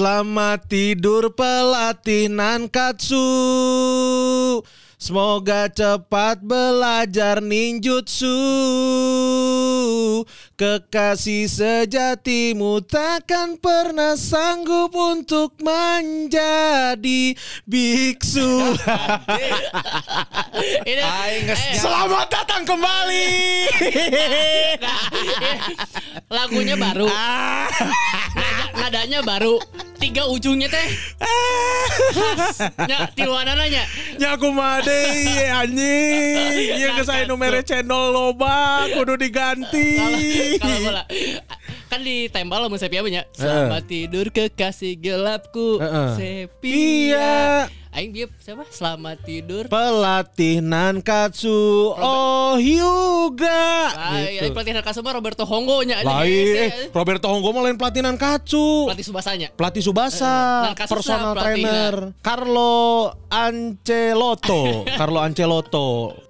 Selamat 0.00 0.64
tidur 0.64 1.28
pelatih 1.28 2.32
Nankatsu 2.32 3.20
Semoga 5.00 5.64
cepat 5.72 6.44
belajar 6.44 7.40
ninjutsu. 7.40 8.36
Kekasih 10.60 11.48
sejatimu 11.48 12.84
takkan 12.84 13.56
pernah 13.56 14.12
sanggup 14.16 14.92
untuk 14.92 15.56
menjadi 15.64 17.32
biksu. 17.64 18.76
Ini 20.84 21.00
eh, 21.00 21.76
Selamat 21.80 22.28
datang 22.28 22.68
kembali. 22.68 23.28
Lagunya 26.28 26.76
baru, 26.76 27.08
Nada- 27.08 28.59
nadanya 28.74 29.22
baru, 29.22 29.58
tiga 29.98 30.26
ujungnya 30.30 30.70
teh. 30.70 30.88
Nya 32.88 33.10
tiluanan 33.14 33.58
nanya. 33.58 33.84
Nyaku 34.20 34.52
made 34.52 35.00
iya, 35.16 35.64
anjing 35.64 36.76
Iya 36.76 36.92
kesain 36.92 37.24
nomere 37.24 37.64
channel 37.64 38.12
loba 38.12 38.84
Kudu 38.92 39.16
diganti 39.16 39.96
Kalau 40.60 40.92
kan 41.86 42.00
ditempel 42.00 42.60
sama 42.60 42.76
Sepia 42.76 43.00
banyak. 43.00 43.24
Selamat 43.32 43.82
tidur 43.84 44.26
kekasih 44.28 44.94
gelapku, 44.94 45.78
Heeh. 45.78 46.10
Sepia. 46.14 46.70
Iya. 46.70 47.40
Aing 47.90 48.14
dia 48.14 48.30
siapa? 48.38 48.62
Selamat 48.70 49.18
tidur. 49.26 49.66
Pelatih 49.66 50.62
Nankatsu 50.62 51.90
Oh 51.98 52.54
Hyuga 52.54 53.90
Ah, 53.90 54.14
gitu. 54.22 54.46
yang 54.46 54.54
pelatih 54.54 54.72
Narka 54.78 54.94
semua 54.94 55.10
Roberto 55.10 55.42
Honggo 55.42 55.82
nya. 55.82 55.98
Lain 56.06 56.70
eh, 56.70 56.70
Roberto 56.94 57.26
Honggo 57.26 57.50
mau 57.50 57.66
lain 57.66 57.74
pelatih 57.74 58.06
Nankatsu 58.06 58.86
Pelatih 58.86 59.02
Subasanya. 59.02 59.48
Pelatih 59.58 59.82
Subasa 59.82 60.70
Nankatsu 60.70 60.92
Personal 60.94 61.34
trainer 61.34 61.94
Carlo 62.22 63.10
Anceloto 63.26 64.62
Carlo 65.02 65.18
Anceloto 65.18 65.88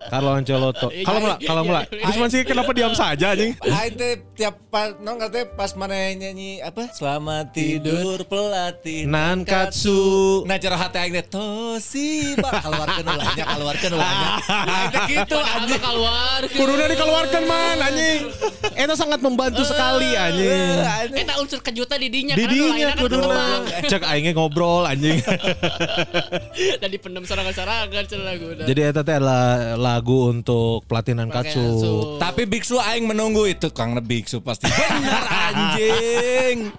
Carlo 0.09 0.31
Anceloto 0.33 0.89
Iya, 0.89 1.05
Kalau 1.05 1.19
iya, 1.21 1.25
mulai 1.29 1.39
Kalau 1.45 1.61
iya, 1.61 1.69
mulai 1.69 1.85
iya. 1.93 2.09
Terus 2.09 2.33
sih 2.33 2.43
kenapa 2.49 2.71
diam 2.73 2.97
saja 2.97 3.37
anjing 3.37 3.53
Aing 3.61 4.01
tiap 4.33 4.57
pas 4.73 4.97
non 4.97 5.21
teh 5.31 5.47
pas 5.47 5.71
mana 5.79 5.95
nyanyi 5.95 6.59
apa? 6.59 6.91
Selamat 6.91 7.55
tidur 7.55 8.27
pelatih 8.27 9.07
Nankatsu 9.07 10.43
Nah 10.43 10.59
cara 10.59 10.75
hati 10.75 10.99
aing 10.99 11.15
teh 11.15 11.27
Toshiba 11.31 12.51
keluarkeun 12.59 13.07
ulahnya 13.07 13.45
keluarkeun 13.47 13.93
ulahnya. 13.95 14.29
Teh 14.91 15.03
gitu 15.07 15.39
anjing. 15.39 15.79
keluar. 15.79 16.41
Kuduna 16.51 16.85
dikeluarkan 16.91 17.43
man 17.47 17.79
anjing 17.79 18.21
Itu 18.75 18.95
sangat 18.99 19.23
membantu 19.23 19.63
sekali 19.63 20.19
anjing 20.19 21.15
Eta 21.15 21.39
unsur 21.39 21.63
kejutan 21.63 22.03
di 22.03 22.09
dinya 22.11 22.35
Didinya 22.35 22.91
kan 22.91 22.99
kuduna 22.99 23.45
Cek 23.87 24.03
aingnya 24.03 24.35
ngobrol 24.35 24.83
anjing 24.83 25.23
dan 26.81 26.89
dipendam 26.91 27.25
sorangan-sorangan 27.25 28.05
cenah 28.09 28.25
lagu. 28.25 28.47
Jadi 28.57 28.81
eta 28.81 29.01
teh 29.07 29.17
adalah 29.17 29.77
lagu 29.77 30.33
untuk 30.33 30.85
pelatih 30.89 31.15
Nankatsu. 31.17 31.67
Tapi 32.19 32.45
biksu 32.49 32.77
aing 32.81 33.07
menunggu 33.07 33.47
itu 33.47 33.71
Kang 33.73 33.95
biksu 34.01 34.41
pasti 34.41 34.67
anjing. 35.27 36.73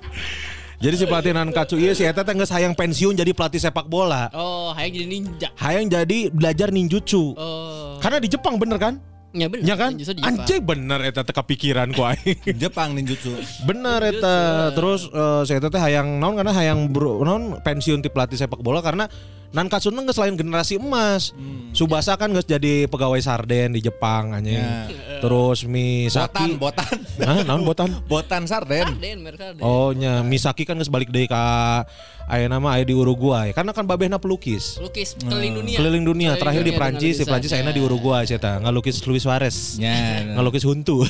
Jadi 0.82 0.96
si 0.98 1.06
pelatih 1.06 1.38
Nankatsu 1.38 1.78
iya 1.78 1.94
si 1.94 2.02
eta 2.02 2.26
teh 2.26 2.34
geus 2.34 2.50
hayang 2.50 2.74
pensiun 2.74 3.14
jadi 3.14 3.30
pelatih 3.38 3.62
sepak 3.62 3.86
bola. 3.86 4.34
Oh, 4.34 4.74
hayang 4.74 4.98
jadi 4.98 5.08
ninja. 5.08 5.50
Hayang 5.62 5.86
jadi 5.94 6.34
belajar 6.34 6.74
ninjutsu. 6.74 7.38
Oh. 7.38 8.02
Karena 8.02 8.18
di 8.18 8.26
Jepang 8.26 8.58
bener 8.58 8.82
kan? 8.82 8.98
Ya 9.32 9.46
bener. 9.46 9.64
Ya 9.64 9.78
kan? 9.78 9.94
Di. 9.94 10.04
Anjing 10.26 10.66
bener 10.66 11.00
eta 11.06 11.22
teh 11.22 11.38
kepikiran 11.38 11.94
ku 11.94 12.02
aing. 12.02 12.34
Jepang 12.66 12.98
ninjutsu. 12.98 13.30
bener 13.70 14.10
eta. 14.10 14.74
Terus 14.74 15.06
eh, 15.06 15.42
si 15.46 15.54
eta 15.54 15.70
teh 15.70 15.78
hayang 15.78 16.18
naon 16.18 16.42
karena 16.42 16.50
hayang 16.50 16.90
bro, 16.90 17.22
naon 17.22 17.62
pensiun 17.62 18.02
ti 18.02 18.10
pelatih 18.10 18.42
sepak 18.42 18.60
bola 18.60 18.82
karena 18.82 19.06
Nankatsu 19.52 19.92
geus 19.92 20.16
selain 20.16 20.36
generasi 20.40 20.80
emas. 20.80 21.36
Subasa 21.76 22.16
kan 22.16 22.32
geus 22.32 22.48
jadi 22.48 22.88
pegawai 22.88 23.20
sarden 23.20 23.76
di 23.76 23.84
Jepang 23.84 24.32
anjing. 24.32 24.60
Ya. 24.60 24.88
Terus 25.20 25.68
Botan, 25.68 25.72
Misaki 25.72 26.48
botan. 26.56 26.96
Hah, 27.20 27.44
naon 27.44 27.68
botan? 27.68 27.92
Botan 28.08 28.44
sarden. 28.48 28.96
Den, 28.98 29.22
mereka 29.22 29.52
Den. 29.52 29.64
Oh 29.64 29.92
nya 29.92 30.24
Misaki 30.24 30.64
kan 30.64 30.80
geus 30.80 30.88
balik 30.88 31.12
deui 31.12 31.28
ka 31.28 31.84
aya 32.32 32.48
nama 32.48 32.72
aya 32.72 32.84
di 32.84 32.96
Uruguay. 32.96 33.52
Karena 33.52 33.70
kan 33.70 33.84
babehna 33.84 34.16
pelukis. 34.16 34.80
Lukis 34.80 35.20
keliling 35.20 35.52
dunia. 35.54 35.76
Keliling 35.76 36.04
dunia, 36.04 36.32
terakhir 36.34 36.64
di 36.64 36.72
Prancis, 36.72 37.20
di 37.20 37.26
Prancis 37.28 37.52
ayeuna 37.52 37.70
di 37.70 37.84
Uruguay 37.84 38.24
eta 38.24 38.56
ngalukis 38.58 39.04
Luis 39.04 39.22
Suarez. 39.22 39.76
Ya. 39.76 40.24
Ngalukis 40.32 40.64
huntu. 40.64 41.04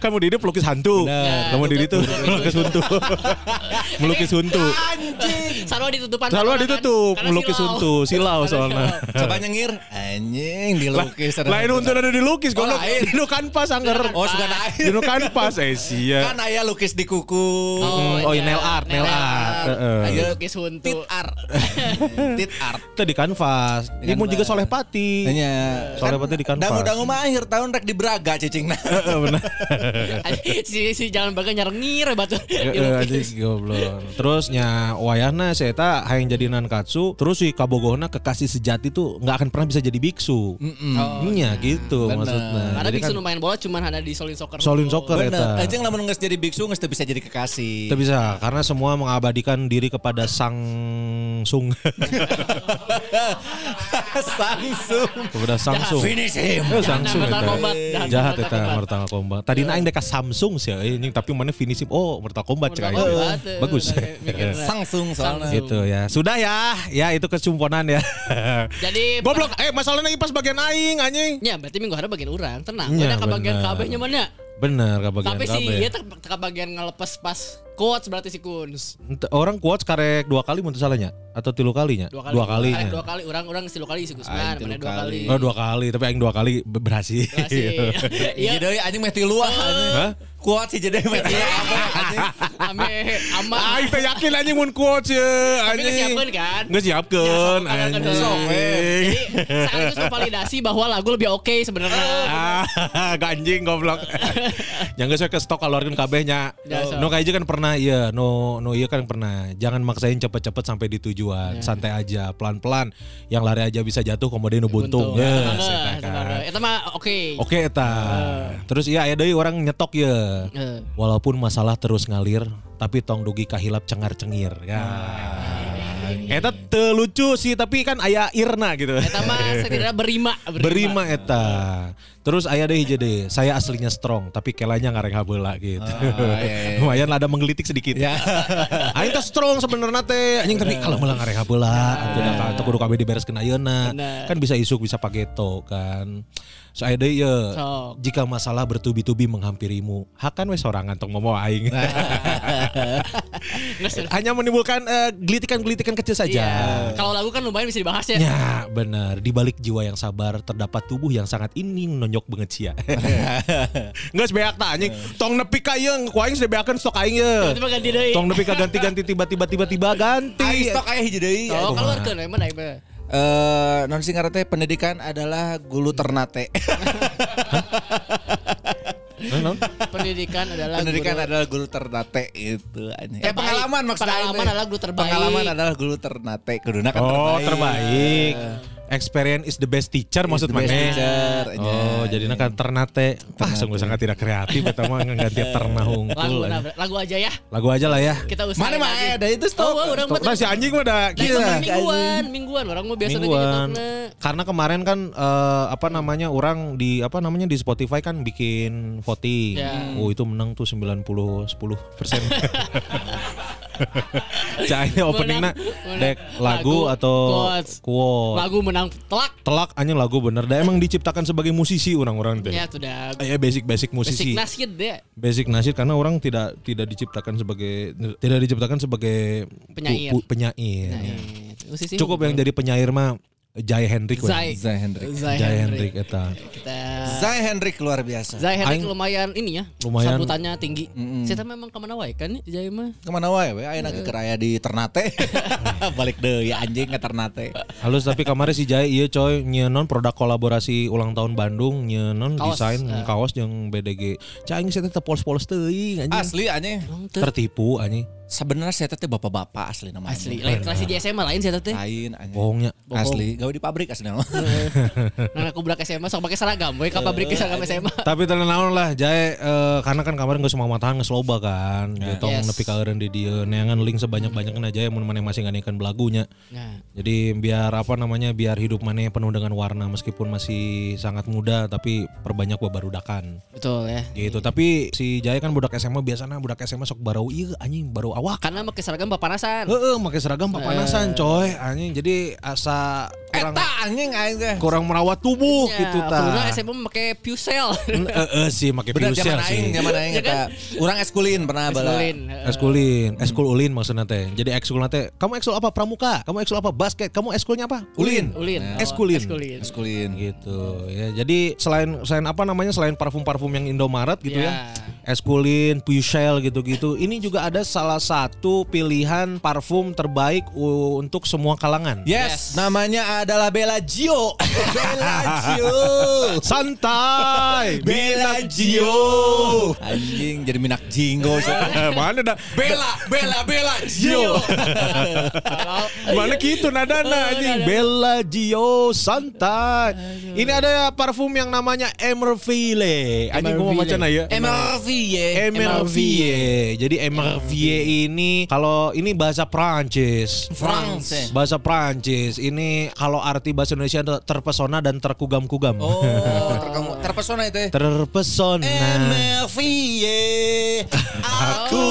kan 0.00 0.08
mau 0.08 0.16
di 0.16 0.28
dia 0.28 0.40
pelukis 0.40 0.64
hantu. 0.68 1.04
Kamu 1.04 1.64
di 1.66 1.76
itu 1.78 1.98
melukis 2.24 2.54
huntu. 2.56 2.80
melukis 3.98 4.30
huntu. 4.32 4.64
Sarwa 5.68 5.92
ditutupan. 5.92 6.32
Selalu 6.32 6.50
ditutup 6.64 7.14
melukis 7.22 7.52
silau. 7.52 7.68
huntu, 7.68 7.92
silau 8.04 8.40
Karena 8.40 8.48
soalnya. 8.48 8.86
Coba 9.20 9.36
nyengir 9.36 9.76
anjing 9.90 10.80
dilukis. 10.80 11.36
Lain 11.38 11.68
huntu 11.68 11.88
ada 11.92 12.08
dilukis 12.08 12.56
Oh, 12.56 12.64
goblok. 12.64 12.80
lain. 12.80 13.00
Di 13.02 13.12
nu 13.12 13.24
kanvas 13.28 13.68
angger. 13.68 13.98
Oh 14.10 14.24
suka 14.24 14.46
Di 14.48 14.56
air. 14.80 14.90
nu 14.90 15.00
kanvas 15.00 15.60
eh 15.60 15.76
sia. 15.76 16.32
Kan 16.32 16.40
aya 16.40 16.64
lukis 16.64 16.96
di 16.96 17.04
kuku. 17.04 17.44
Oh, 17.78 18.32
iya. 18.32 18.40
nail 18.42 18.56
art, 18.58 18.86
nail 18.88 19.04
art. 19.04 19.66
Heeh. 20.04 20.14
Ayo 20.14 20.22
lukis 20.34 20.54
huntu. 20.54 20.84
Tit 20.84 21.00
art. 21.10 21.34
Tit 22.38 22.50
art. 22.62 22.82
Itu 22.94 23.02
di 23.02 23.14
kanvas. 23.14 23.90
Ini 24.02 24.14
mau 24.14 24.30
juga 24.30 24.44
soleh 24.46 24.66
pati. 24.68 25.26
Hanya 25.26 25.52
Soalnya 25.98 26.18
berarti 26.22 26.36
di 26.38 26.46
kanvas. 26.46 26.62
Dangu-dangu 26.62 27.02
mah 27.08 27.18
akhir 27.26 27.44
tahun 27.50 27.68
rek 27.74 27.84
di 27.84 27.94
Braga 27.94 28.34
cicing 28.38 28.70
nah. 28.70 28.78
Heeh, 28.86 29.16
benar. 29.18 29.42
si 30.64 30.80
si 30.94 31.04
jalan 31.10 31.34
baga 31.34 31.50
nyerengir 31.50 32.14
batu. 32.14 32.38
Heeh, 32.48 33.04
goblok. 33.38 34.02
Terus 34.14 34.44
nya 34.52 34.94
wayahna 34.98 35.52
si 35.54 35.66
eta 35.66 36.06
hayang 36.06 36.30
jadi 36.30 36.50
nankatsu, 36.50 37.18
terus 37.18 37.42
si 37.42 37.50
kabogohna 37.52 38.08
kekasih 38.10 38.48
sejati 38.48 38.90
tuh 38.94 39.18
nggak 39.22 39.34
akan 39.42 39.48
pernah 39.50 39.66
bisa 39.70 39.80
jadi 39.82 39.98
biksu. 39.98 40.58
Oh, 40.58 41.28
Nya 41.28 41.54
gitu 41.60 42.08
Bener. 42.08 42.24
maksudnya. 42.24 42.64
Karena 42.74 42.88
Jadi 42.88 42.96
biksu 42.98 43.12
kan 43.12 43.18
nu 43.18 43.22
main 43.22 43.38
bola 43.38 43.54
cuman 43.60 43.82
ada 43.92 44.00
di 44.00 44.12
Solin 44.16 44.36
Soccer. 44.38 44.58
Solin 44.62 44.88
Soccer 44.88 45.18
Bener. 45.20 45.34
eta. 45.34 45.46
Anjing 45.60 45.80
lamun 45.84 46.08
geus 46.08 46.18
jadi 46.18 46.36
biksu 46.40 46.66
geus 46.66 46.80
teu 46.80 46.88
bisa 46.90 47.04
jadi 47.04 47.20
kekasih. 47.20 47.92
Kita 47.92 47.96
bisa 47.98 48.18
karena 48.40 48.60
semua 48.64 48.96
mengabadikan 48.96 49.68
diri 49.68 49.87
kepada 49.88 50.24
sang 50.28 50.56
sung 51.44 51.72
Samsung. 54.38 55.08
kepada 55.32 55.56
Samsung. 55.58 56.02
Finish 56.02 56.36
him. 56.38 56.62
Eh, 56.66 56.82
Samsung 56.82 57.20
Mortal 57.24 57.58
eta. 57.58 58.00
Jahat 58.08 58.34
eta 58.38 58.48
Kombat. 58.48 58.76
Mortal 58.76 59.02
Kombat. 59.10 59.42
Tadi 59.46 59.60
aing 59.66 59.84
deka 59.86 60.02
Samsung 60.02 60.60
sih 60.60 60.74
ini 60.74 61.10
tapi 61.10 61.34
mana 61.34 61.50
finishing 61.54 61.88
oh 61.90 62.22
Mortal 62.22 62.44
Kombat 62.44 62.74
cek 62.74 62.84
aing. 62.90 62.98
Bagus. 63.62 63.92
mikirna. 64.22 64.64
Samsung 64.64 65.14
soalnya. 65.14 65.50
Gitu 65.50 65.78
ya. 65.86 66.06
Sudah 66.10 66.36
ya. 66.38 66.74
Ya 66.90 67.12
itu 67.14 67.26
kesumponan 67.26 67.86
ya. 67.86 68.00
Jadi 68.84 69.20
Goblok, 69.22 69.52
eh 69.58 69.70
masalahnya 69.74 70.14
pas 70.16 70.30
bagian 70.30 70.58
aing 70.58 70.98
anjing. 71.02 71.32
Ya, 71.42 71.54
berarti 71.58 71.78
minggu 71.78 71.94
hari 71.94 72.08
bagian 72.10 72.30
orang. 72.32 72.60
Tenang, 72.64 72.90
Nya, 72.92 73.14
ada 73.14 73.16
ke 73.20 73.26
bagian 73.28 73.56
kabehnya 73.62 73.98
mana? 74.00 74.47
Bener 74.58 74.98
ke 74.98 75.08
bagian 75.12 75.30
Tapi 75.32 75.44
sih 75.44 75.54
kabeh. 75.62 75.76
dia 75.78 75.90
ke 76.18 76.36
bagian 76.36 76.68
ngelepas 76.70 77.10
pas 77.16 77.38
quotes 77.72 78.06
berarti 78.06 78.26
si 78.28 78.38
Kuns. 78.38 78.98
Ente- 79.00 79.30
Orang 79.30 79.56
kuat 79.56 79.80
karek 79.80 80.26
dua 80.26 80.42
kali 80.42 80.58
mun 80.58 80.74
salahnya 80.74 81.14
atau 81.30 81.50
tilu 81.50 81.70
kalinya? 81.70 82.10
Dua 82.10 82.20
kali. 82.20 82.34
Dua 82.34 82.44
kalinya. 82.44 82.80
Eh, 82.80 82.90
dua 82.90 83.04
kali. 83.04 83.22
Orang 83.22 83.44
orang 83.46 83.64
si 83.66 83.78
kali 83.78 84.02
si 84.02 84.12
Gusman, 84.12 84.34
Aing 84.34 84.46
mana 84.48 84.58
tilu 84.58 84.72
dua 84.76 84.92
kali. 84.92 85.18
kali. 85.20 85.20
Oh 85.28 85.38
dua 85.38 85.54
kali, 85.54 85.86
tapi 85.88 86.04
aing 86.04 86.18
dua 86.18 86.32
kali 86.32 86.52
be- 86.60 86.82
berhasil. 86.82 87.22
Kasih. 87.24 87.94
Iya 88.10 88.30
Iya. 88.34 88.52
deui 88.58 88.78
anjing 88.78 88.98
meh 89.00 89.12
tilu 89.12 89.38
ah 89.38 89.46
anjing. 89.46 89.94
Hah? 89.94 90.10
Kuat 90.38 90.70
sih 90.70 90.78
jadi 90.78 91.02
meh 91.02 91.18
tilu 91.18 91.42
anjing. 91.90 92.20
Ame 92.58 92.90
ama. 93.34 93.56
Aing 93.74 93.90
teh 93.90 94.02
yakin 94.02 94.32
anjing 94.34 94.54
mun 94.54 94.70
kuat 94.70 95.06
sih 95.06 95.18
Tapi 95.18 95.82
anjing. 95.82 96.14
ngesiapkeun 96.14 96.30
kan? 96.30 96.62
Nggak 96.70 96.82
Ya, 97.66 97.84
anjing. 97.90 98.04
sok, 98.14 98.36
Jadi 98.46 99.18
sekaligus 99.66 99.98
validasi 100.08 100.56
bahwa 100.62 100.84
lagu 100.86 101.08
lebih 101.10 101.34
oke 101.34 101.56
sebenarnya. 101.62 102.06
Ah, 102.30 102.62
ganjing 103.22 103.66
goblok. 103.66 103.98
Yang 104.98 105.06
geus 105.14 105.22
we 105.26 105.28
ke 105.30 105.38
stok 105.38 105.58
keluarkeun 105.58 105.98
kabehnya. 105.98 106.54
Ya. 106.66 106.86
Nu 106.98 107.10
kayak 107.10 107.34
kan 107.34 107.44
pernah 107.44 107.74
iya 107.74 108.14
no 108.14 108.58
no 108.58 108.72
iya 108.72 108.86
kan 108.86 109.04
pernah 109.04 109.50
jangan 109.54 109.82
maksain 109.82 110.18
cepet-cepet 110.18 110.64
sampai 110.64 110.86
di 110.86 110.98
tujuan 111.02 111.60
santai 111.60 111.92
aja 111.92 112.30
pelan-pelan 112.34 112.90
yang 113.28 113.42
lari 113.42 113.66
aja 113.66 113.82
bisa 113.82 114.00
jatuh 114.02 114.30
kemudian 114.30 114.62
nu 114.62 114.70
buntung 114.70 115.14
ya 115.18 115.54
eta. 115.98 116.46
Itu 116.46 116.58
mah 116.58 116.94
oke. 116.94 117.38
oke 117.38 117.56
eta 117.68 117.92
terus 118.64 118.88
iya 118.88 119.04
aya 119.04 119.14
deui 119.14 119.32
orang 119.32 119.60
nyetok 119.60 119.92
ya 119.94 120.14
Eh. 120.54 120.78
walaupun 120.94 121.36
masalah 121.36 121.74
terus 121.76 122.06
ngalir 122.06 122.46
tapi 122.78 123.02
tong 123.02 123.26
dugi 123.26 123.44
kahilap 123.44 123.84
cengar-cengir 123.84 124.54
ya 124.64 124.82
Eta 126.08 126.50
teu 126.52 126.96
lucu 126.96 127.36
sih 127.36 127.52
tapi 127.52 127.84
kan 127.84 128.00
aya 128.00 128.32
irna 128.32 128.72
gitu. 128.80 128.96
Eta 128.96 129.20
mah 129.28 129.36
sekiranya 129.64 129.92
berima, 129.92 130.32
Berima 130.48 131.04
eta. 131.04 131.44
Terus 132.24 132.44
aya 132.44 132.68
deh 132.68 132.84
deh, 132.84 133.28
saya 133.32 133.56
aslinya 133.56 133.88
strong 133.88 134.28
tapi 134.28 134.52
kelanya 134.52 134.92
ngareng 134.92 135.16
habeula 135.16 135.56
gitu. 135.56 135.84
Lumayan 136.80 137.08
lah 137.08 137.16
ada 137.16 137.28
menggelitik 137.28 137.64
sedikit. 137.64 137.96
Ya. 137.96 138.16
Aing 138.98 139.12
teh 139.12 139.24
strong 139.24 139.60
sebenarnya 139.60 140.04
teh, 140.04 140.44
anjing 140.44 140.60
tapi 140.60 140.76
kalau 140.80 141.00
meula 141.00 141.16
ngareng 141.16 141.40
habeula 141.40 141.76
atuh 141.96 142.20
da 142.20 142.32
ka 142.56 142.62
kudu 142.64 142.76
kabeh 142.80 142.96
dibereskeun 143.00 143.40
ayeuna. 143.40 143.92
Kan 144.28 144.36
bisa 144.40 144.56
isuk 144.56 144.84
bisa 144.84 145.00
pageto 145.00 145.64
kan. 145.64 146.24
So 146.78 146.86
deui 146.86 147.18
ye, 147.18 147.34
Sok. 147.58 147.98
jika 147.98 148.22
masalah 148.22 148.62
bertubi-tubi 148.62 149.26
menghampirimu, 149.26 150.06
hakan 150.14 150.46
we 150.46 150.54
sorangan 150.54 150.94
tong 150.94 151.10
momo 151.10 151.34
aing. 151.34 151.74
Hanya 154.14 154.30
menimbulkan 154.30 154.86
eh, 154.86 155.10
gelitikan-gelitikan 155.10 155.98
kecil 155.98 156.14
saja. 156.14 156.38
Iya. 156.38 156.94
Kalau 156.94 157.10
lagu 157.10 157.34
kan 157.34 157.42
lumayan 157.42 157.66
bisa 157.66 157.82
dibahas 157.82 158.06
ya. 158.06 158.22
Ya 158.22 158.70
benar 158.70 159.18
Di 159.18 159.34
balik 159.34 159.58
jiwa 159.58 159.82
yang 159.82 159.98
sabar 159.98 160.38
Terdapat 160.44 160.84
tubuh 160.86 161.08
yang 161.08 161.24
sangat 161.24 161.48
ining 161.56 161.96
Nonyok 161.96 162.28
banget 162.28 162.48
cia 162.52 162.72
Nggak 164.14 164.26
sebeak 164.28 164.54
tak 164.60 164.70
anjing 164.76 164.92
Tong 165.16 165.34
nepi 165.38 165.58
ka 165.64 165.74
ieu 165.80 166.06
Ku 166.12 166.18
aing 166.20 166.36
sudah 166.36 166.50
beakeun 166.50 166.78
stok 166.78 167.00
aing 167.00 167.18
ye 167.18 167.34
Tiba-tiba 167.48 167.68
ganti 167.72 167.88
deui. 167.90 168.12
Tong 168.12 168.26
nepi 168.28 168.42
ka 168.44 168.54
ganti-ganti 168.54 169.02
Tiba-tiba 169.02 169.44
tiba-tiba 169.48 169.88
ganti 169.96 170.44
Aing 170.44 170.70
stok 170.70 170.86
aya 170.86 171.00
hiji 171.02 171.18
deui. 171.18 171.50
Oh, 171.50 171.74
keluarkeun 171.74 172.18
emang 172.22 172.40
aing 172.44 172.56
Eh, 173.08 173.80
non 173.88 174.04
sing 174.04 174.12
ngaran 174.12 174.28
teh 174.28 174.44
pendidikan 174.44 175.00
adalah 175.00 175.56
gulu 175.56 175.92
ternate. 175.92 176.52
Pendidikan 179.88 180.46
adalah 180.46 180.78
pendidikan 180.78 181.16
guru- 181.16 181.24
adalah 181.24 181.44
guru 181.48 181.66
ternate 181.66 182.24
itu 182.32 182.84
anjing. 182.92 183.18
Eh 183.18 183.24
Terbaik. 183.24 183.34
pengalaman 183.34 183.82
maksudnya. 183.84 184.12
Pengalaman 184.14 184.46
adalah 184.46 184.66
guru 184.66 184.80
terbaik. 184.80 185.02
Pengalaman 185.02 185.44
adalah 185.48 185.72
guru 185.74 185.96
ternate. 185.96 186.54
Kuduna 186.60 186.88
kan 186.92 187.00
Oh 187.00 187.38
terbaik 187.40 188.34
Experience 188.88 189.44
is 189.44 189.56
the 189.56 189.68
best 189.68 189.92
teacher 189.92 190.24
maksud 190.24 190.48
the 190.48 190.56
best 190.56 190.66
mana? 190.66 190.80
teacher, 190.82 191.42
Oh, 191.60 192.02
nya. 192.02 192.08
jadi 192.08 192.24
kan 192.34 192.50
ternate. 192.52 193.20
Wah, 193.36 193.52
sungguh 193.52 193.76
sangat 193.76 194.00
tidak 194.00 194.16
kreatif 194.16 194.64
eta 194.64 194.88
mah 194.88 195.04
ngganti 195.04 195.42
terna 195.48 195.76
Lagu 195.78 195.92
hungkul. 196.08 196.48
nah, 196.48 196.60
lagu 196.72 196.94
aja 196.96 197.16
ya. 197.16 197.32
Lagu 197.52 197.68
aja 197.68 197.86
lah 197.86 198.00
ya. 198.00 198.16
Kita 198.24 198.48
usahain 198.48 198.76
Mana 198.76 198.76
mah 198.80 198.92
ada 199.14 199.26
itu 199.28 199.44
Oh, 199.44 199.52
stok. 199.52 199.72
wah, 199.72 199.86
orang 199.88 200.06
mah 200.08 200.18
Nah, 200.18 200.32
si 200.32 200.44
anjing 200.44 200.72
mah 200.72 200.84
gila. 201.12 201.36
mah 201.38 201.58
mingguan, 201.60 202.22
mingguan 202.32 202.64
orang 202.64 202.84
mah 202.84 202.96
biasa 202.96 203.16
mingguan. 203.18 203.68
Karena 204.16 204.42
kemarin 204.42 204.80
kan 204.82 204.98
eh, 205.12 205.66
apa 205.68 205.86
namanya 205.88 206.32
orang 206.32 206.80
di 206.80 207.04
apa 207.04 207.20
namanya 207.20 207.44
di 207.44 207.60
Spotify 207.60 208.00
kan 208.00 208.24
bikin 208.24 209.04
voting. 209.04 209.60
Ya. 209.60 209.94
Oh 210.00 210.08
itu 210.08 210.24
menang 210.24 210.56
tuh 210.56 210.64
90 210.64 211.04
10 211.04 211.76
persen. 212.00 212.20
Cahaya 214.70 215.02
openingnya 215.06 215.52
menang 215.54 215.98
dek 215.98 216.16
lagu, 216.38 216.86
lagu, 216.86 216.92
atau 216.92 217.16
quotes. 217.30 217.70
quote. 217.80 218.36
Lagu 218.38 218.58
menang 218.60 218.86
telak. 219.08 219.32
Telak 219.42 219.70
anjing 219.74 219.96
lagu 219.96 220.18
bener. 220.20 220.44
Da 220.44 220.60
emang 220.60 220.76
diciptakan 220.76 221.24
sebagai 221.24 221.50
musisi 221.50 221.94
orang-orang 221.94 222.42
teh. 222.42 222.52
Ya 222.52 222.68
sudah. 222.68 223.16
Ya 223.18 223.36
basic 223.36 223.64
basic 223.64 223.88
Basic 223.88 223.94
musisi. 223.94 224.30
naskid 224.34 224.74
deh. 224.74 224.98
Basic 225.14 225.46
nasid 225.46 225.72
karena 225.72 225.94
orang 225.94 226.18
tidak 226.18 226.58
tidak 226.60 226.86
diciptakan 226.88 227.38
sebagai 227.38 227.94
tidak 228.18 228.38
diciptakan 228.42 228.78
sebagai 228.78 229.46
Penyair. 229.72 230.10
pu- 230.12 230.20
pu- 230.20 230.26
penyair. 230.26 230.92
Itu 231.54 231.64
musisi 231.72 231.94
Cukup 231.96 232.18
yang 232.22 232.34
jadi 232.34 232.50
penyair 232.50 232.90
mah 232.90 233.16
Jai 233.62 233.84
Hendrik. 233.86 234.18
Zai. 234.22 234.54
Zai 234.54 234.76
Hendrik. 234.78 235.08
Zai 235.14 235.36
Jai 235.38 235.54
Hendrik. 235.64 235.92
Hendrik 235.94 236.06
eta. 236.06 236.22
Kita 236.34 236.78
Zai 237.18 237.38
Hendrik 237.42 237.76
luar 237.82 238.02
biasa. 238.02 238.38
Zai 238.38 238.58
Hendrik 238.58 238.82
Aing- 238.82 238.90
lumayan 238.90 239.30
ini 239.34 239.62
ya. 239.62 239.64
Lumayan. 239.82 240.18
Sambutannya 240.18 240.52
tinggi. 240.58 240.86
Saya 241.26 241.42
memang 241.42 241.70
ke 241.70 241.78
mana 241.78 241.94
wae 241.98 242.12
kan 242.14 242.38
Jai 242.44 242.70
mah. 242.70 242.94
Ke 243.00 243.10
mana 243.10 243.30
wae 243.30 243.54
we? 243.54 243.62
Ayeuna 243.66 243.90
geger 243.94 244.16
aya 244.18 244.34
di 244.34 244.58
Ternate. 244.58 245.14
Balik 245.98 246.18
deh 246.18 246.50
ya 246.50 246.60
anjing 246.62 246.88
ke 246.90 246.98
Ternate. 246.98 247.54
Halus 247.82 248.06
tapi 248.06 248.26
kemarin 248.26 248.54
si 248.54 248.66
Jai 248.68 248.90
iya 248.90 249.06
coy 249.08 249.42
nyenon 249.46 249.86
produk 249.86 250.12
kolaborasi 250.12 250.90
ulang 250.90 251.14
tahun 251.14 251.38
Bandung 251.38 251.86
nyenon 251.86 252.34
Kaos, 252.34 252.58
desain 252.58 252.82
eh. 252.84 253.04
kaos 253.06 253.32
yang 253.38 253.70
BDG. 253.70 254.18
Cang 254.44 254.66
saya 254.68 254.90
teh 254.90 255.02
polos-polos 255.02 255.46
teuing 255.46 256.04
anjing. 256.08 256.18
Asli 256.18 256.44
anjing. 256.50 256.82
Tertipu 257.14 257.78
anjing. 257.78 258.17
Sebenarnya 258.28 258.76
saya 258.76 258.92
teh 258.92 259.08
bapak-bapak 259.08 259.72
asli 259.72 259.88
namanya. 259.88 260.12
Asli. 260.12 260.44
Lain 260.44 260.60
kelas 260.60 260.84
di 260.84 260.94
SMA 261.00 261.24
lain 261.24 261.40
saya 261.40 261.56
teh. 261.58 261.72
Lain 261.72 262.12
anjing. 262.12 262.36
Bohongnya. 262.36 262.70
Asli, 262.88 263.36
gawe 263.36 263.48
di 263.48 263.60
pabrik 263.60 263.88
asli 263.88 264.04
nama. 264.04 264.20
Nah, 265.32 265.48
aku 265.52 265.60
budak 265.64 265.80
SMA 265.82 266.08
sok 266.08 266.24
pakai 266.24 266.36
seragam, 266.36 266.76
we 266.76 266.88
ka 266.88 267.00
pabrik 267.00 267.28
seragam 267.32 267.60
SMA. 267.64 267.88
Tapi 268.04 268.28
tenan 268.28 268.44
naon 268.44 268.72
lah 268.72 268.92
Jai 268.92 269.32
eh, 269.34 269.78
karena 269.80 270.04
kan 270.04 270.14
kemarin 270.14 270.40
geus 270.40 270.52
semua 270.52 270.68
matahan 270.68 271.00
geus 271.00 271.08
loba 271.08 271.40
kan. 271.40 271.96
Gitu 271.96 272.26
Yes. 272.28 272.44
nepi 272.44 272.62
ka 272.62 272.76
eureun 272.76 273.00
di 273.00 273.08
dieu 273.08 273.48
neangan 273.48 273.80
link 273.80 273.96
sebanyak-banyakna 273.96 274.68
Jai 274.68 274.92
mun 274.92 275.08
maneh 275.08 275.24
masih 275.24 275.48
nganekan 275.48 275.80
belagunya. 275.80 276.28
Nah, 276.52 276.84
Jadi 276.92 277.32
biar 277.32 277.72
apa 277.72 277.96
namanya 277.96 278.36
biar 278.36 278.60
hidup 278.60 278.84
maneh 278.84 279.08
penuh 279.08 279.32
dengan 279.32 279.56
warna 279.56 279.88
meskipun 279.88 280.28
masih 280.28 280.60
sangat 281.00 281.24
muda 281.24 281.64
tapi 281.64 282.04
perbanyak 282.20 282.60
babarudakan. 282.60 283.40
betul 283.48 283.88
ya. 283.88 284.02
gitu 284.14 284.38
tapi 284.38 284.90
si 284.94 285.18
Jaya 285.18 285.38
kan 285.38 285.50
budak 285.50 285.74
SMA 285.78 285.98
biasanya 286.02 286.38
budak 286.38 286.62
SMA 286.62 286.84
sok 286.84 287.00
barau 287.00 287.30
iya 287.30 287.54
anjing 287.58 287.90
baru 287.90 288.14
awak 288.18 288.42
Karena 288.42 288.66
pakai 288.66 288.82
seragam 288.82 289.08
papanasan. 289.08 289.64
Heeh, 289.70 289.96
pakai 290.02 290.20
seragam 290.20 290.50
papanasan 290.50 291.14
coy 291.14 291.54
anjing 291.54 291.94
jadi 291.94 292.34
asa 292.42 293.08
kurang 293.28 293.54
Eta 293.54 293.66
anjing 293.84 294.10
aing 294.12 294.36
teh. 294.40 294.54
kurang 294.58 294.82
merawat 294.88 295.20
tubuh 295.20 295.68
Ya, 295.68 295.84
gitu 295.84 295.98
ta 296.08 296.48
SMA 296.52 296.72
pakai 296.88 297.06
Pusel. 297.18 297.68
Heeh 297.88 298.48
sih 298.48 298.72
pakai 298.72 298.92
aing, 298.96 299.14
sih 299.14 299.76
zaman 299.76 299.92
aing 299.94 300.12
Ya 300.16 300.22
eta. 300.24 300.40
Urang 300.80 300.98
eskulin 300.98 301.44
pernah 301.44 301.70
bala. 301.70 301.94
Eskulin. 301.94 302.18
Eskulin, 302.48 303.10
eskul 303.20 303.46
ulin 303.46 303.72
maksudnya 303.72 304.04
teh. 304.08 304.28
Jadi 304.32 304.50
ekskul 304.56 304.80
teh, 304.88 305.12
kamu 305.20 305.38
ekskul 305.38 305.54
apa 305.54 305.68
pramuka? 305.70 306.24
Kamu 306.24 306.40
ekskul 306.42 306.58
apa 306.58 306.70
basket? 306.72 307.12
Kamu 307.12 307.30
ekskulnya 307.36 307.68
apa? 307.68 307.84
Ulin. 308.00 308.32
Ulin. 308.34 308.62
Oh, 308.64 308.82
Eskulin. 308.82 309.20
Eskulin. 309.20 309.58
Eskulin. 309.62 310.10
gitu 310.18 310.88
ya. 310.88 311.12
Jadi 311.22 311.54
selain 311.60 312.00
selain 312.02 312.26
apa 312.26 312.42
namanya 312.42 312.72
selain 312.74 312.96
parfum-parfum 312.96 313.50
yang 313.54 313.66
Indomaret 313.68 314.18
gitu 314.24 314.40
ya. 314.40 314.50
Ya. 314.50 314.54
Eskulin, 315.08 315.80
Puyshell 315.80 316.44
gitu-gitu. 316.44 316.96
Ini 317.00 317.16
juga 317.22 317.48
ada 317.48 317.64
salah 317.64 318.00
satu 318.08 318.64
pilihan 318.64 319.36
parfum 319.36 319.92
terbaik 319.92 320.48
untuk 320.56 321.28
semua 321.28 321.60
kalangan. 321.60 322.00
Yes, 322.08 322.56
namanya 322.56 323.20
adalah 323.20 323.52
Bella 323.52 323.76
Gio. 323.84 324.32
Bella 324.76 325.16
Gio. 325.44 325.76
Santai, 326.40 327.84
Bella 327.84 328.40
Gio. 328.48 329.76
Anjing 329.84 330.48
jadi 330.48 330.56
minak 330.56 330.88
jinggo. 330.88 331.36
Mana 331.98 332.24
dah? 332.24 332.36
Bella, 332.56 332.96
Bella, 333.12 333.38
Bella 333.44 333.76
Gio. 333.84 334.40
Mana 336.16 336.40
gitu 336.40 336.72
nadana 336.72 337.36
anjing. 337.36 337.68
Bella 337.68 338.24
Gio 338.24 338.96
santai. 338.96 339.92
Ini 340.32 340.48
ada 340.48 340.68
ya 340.72 340.84
parfum 340.96 341.28
yang 341.36 341.52
namanya 341.52 341.92
Emerville. 342.00 343.28
Anjing 343.36 343.52
gua 343.60 343.68
mau 343.68 343.84
macam 343.84 344.00
ya. 344.08 344.24
MRVie. 344.32 345.52
Emerville. 345.52 346.80
Jadi 346.80 346.96
Emerville 347.04 347.97
ini 348.06 348.46
kalau 348.46 348.94
ini 348.94 349.10
bahasa 349.16 349.48
Prancis. 349.48 350.46
France. 350.54 351.34
Bahasa 351.34 351.58
Prancis. 351.58 352.38
Ini 352.38 352.94
kalau 352.94 353.18
arti 353.18 353.50
bahasa 353.50 353.74
Indonesia 353.74 354.04
terpesona 354.22 354.78
dan 354.78 355.02
terkugam-kugam. 355.02 355.80
Oh, 355.82 356.04
terpesona 357.04 357.50
itu. 357.50 357.66
ya? 357.66 357.68
Terpesona. 357.72 358.66
Aku. 361.66 361.86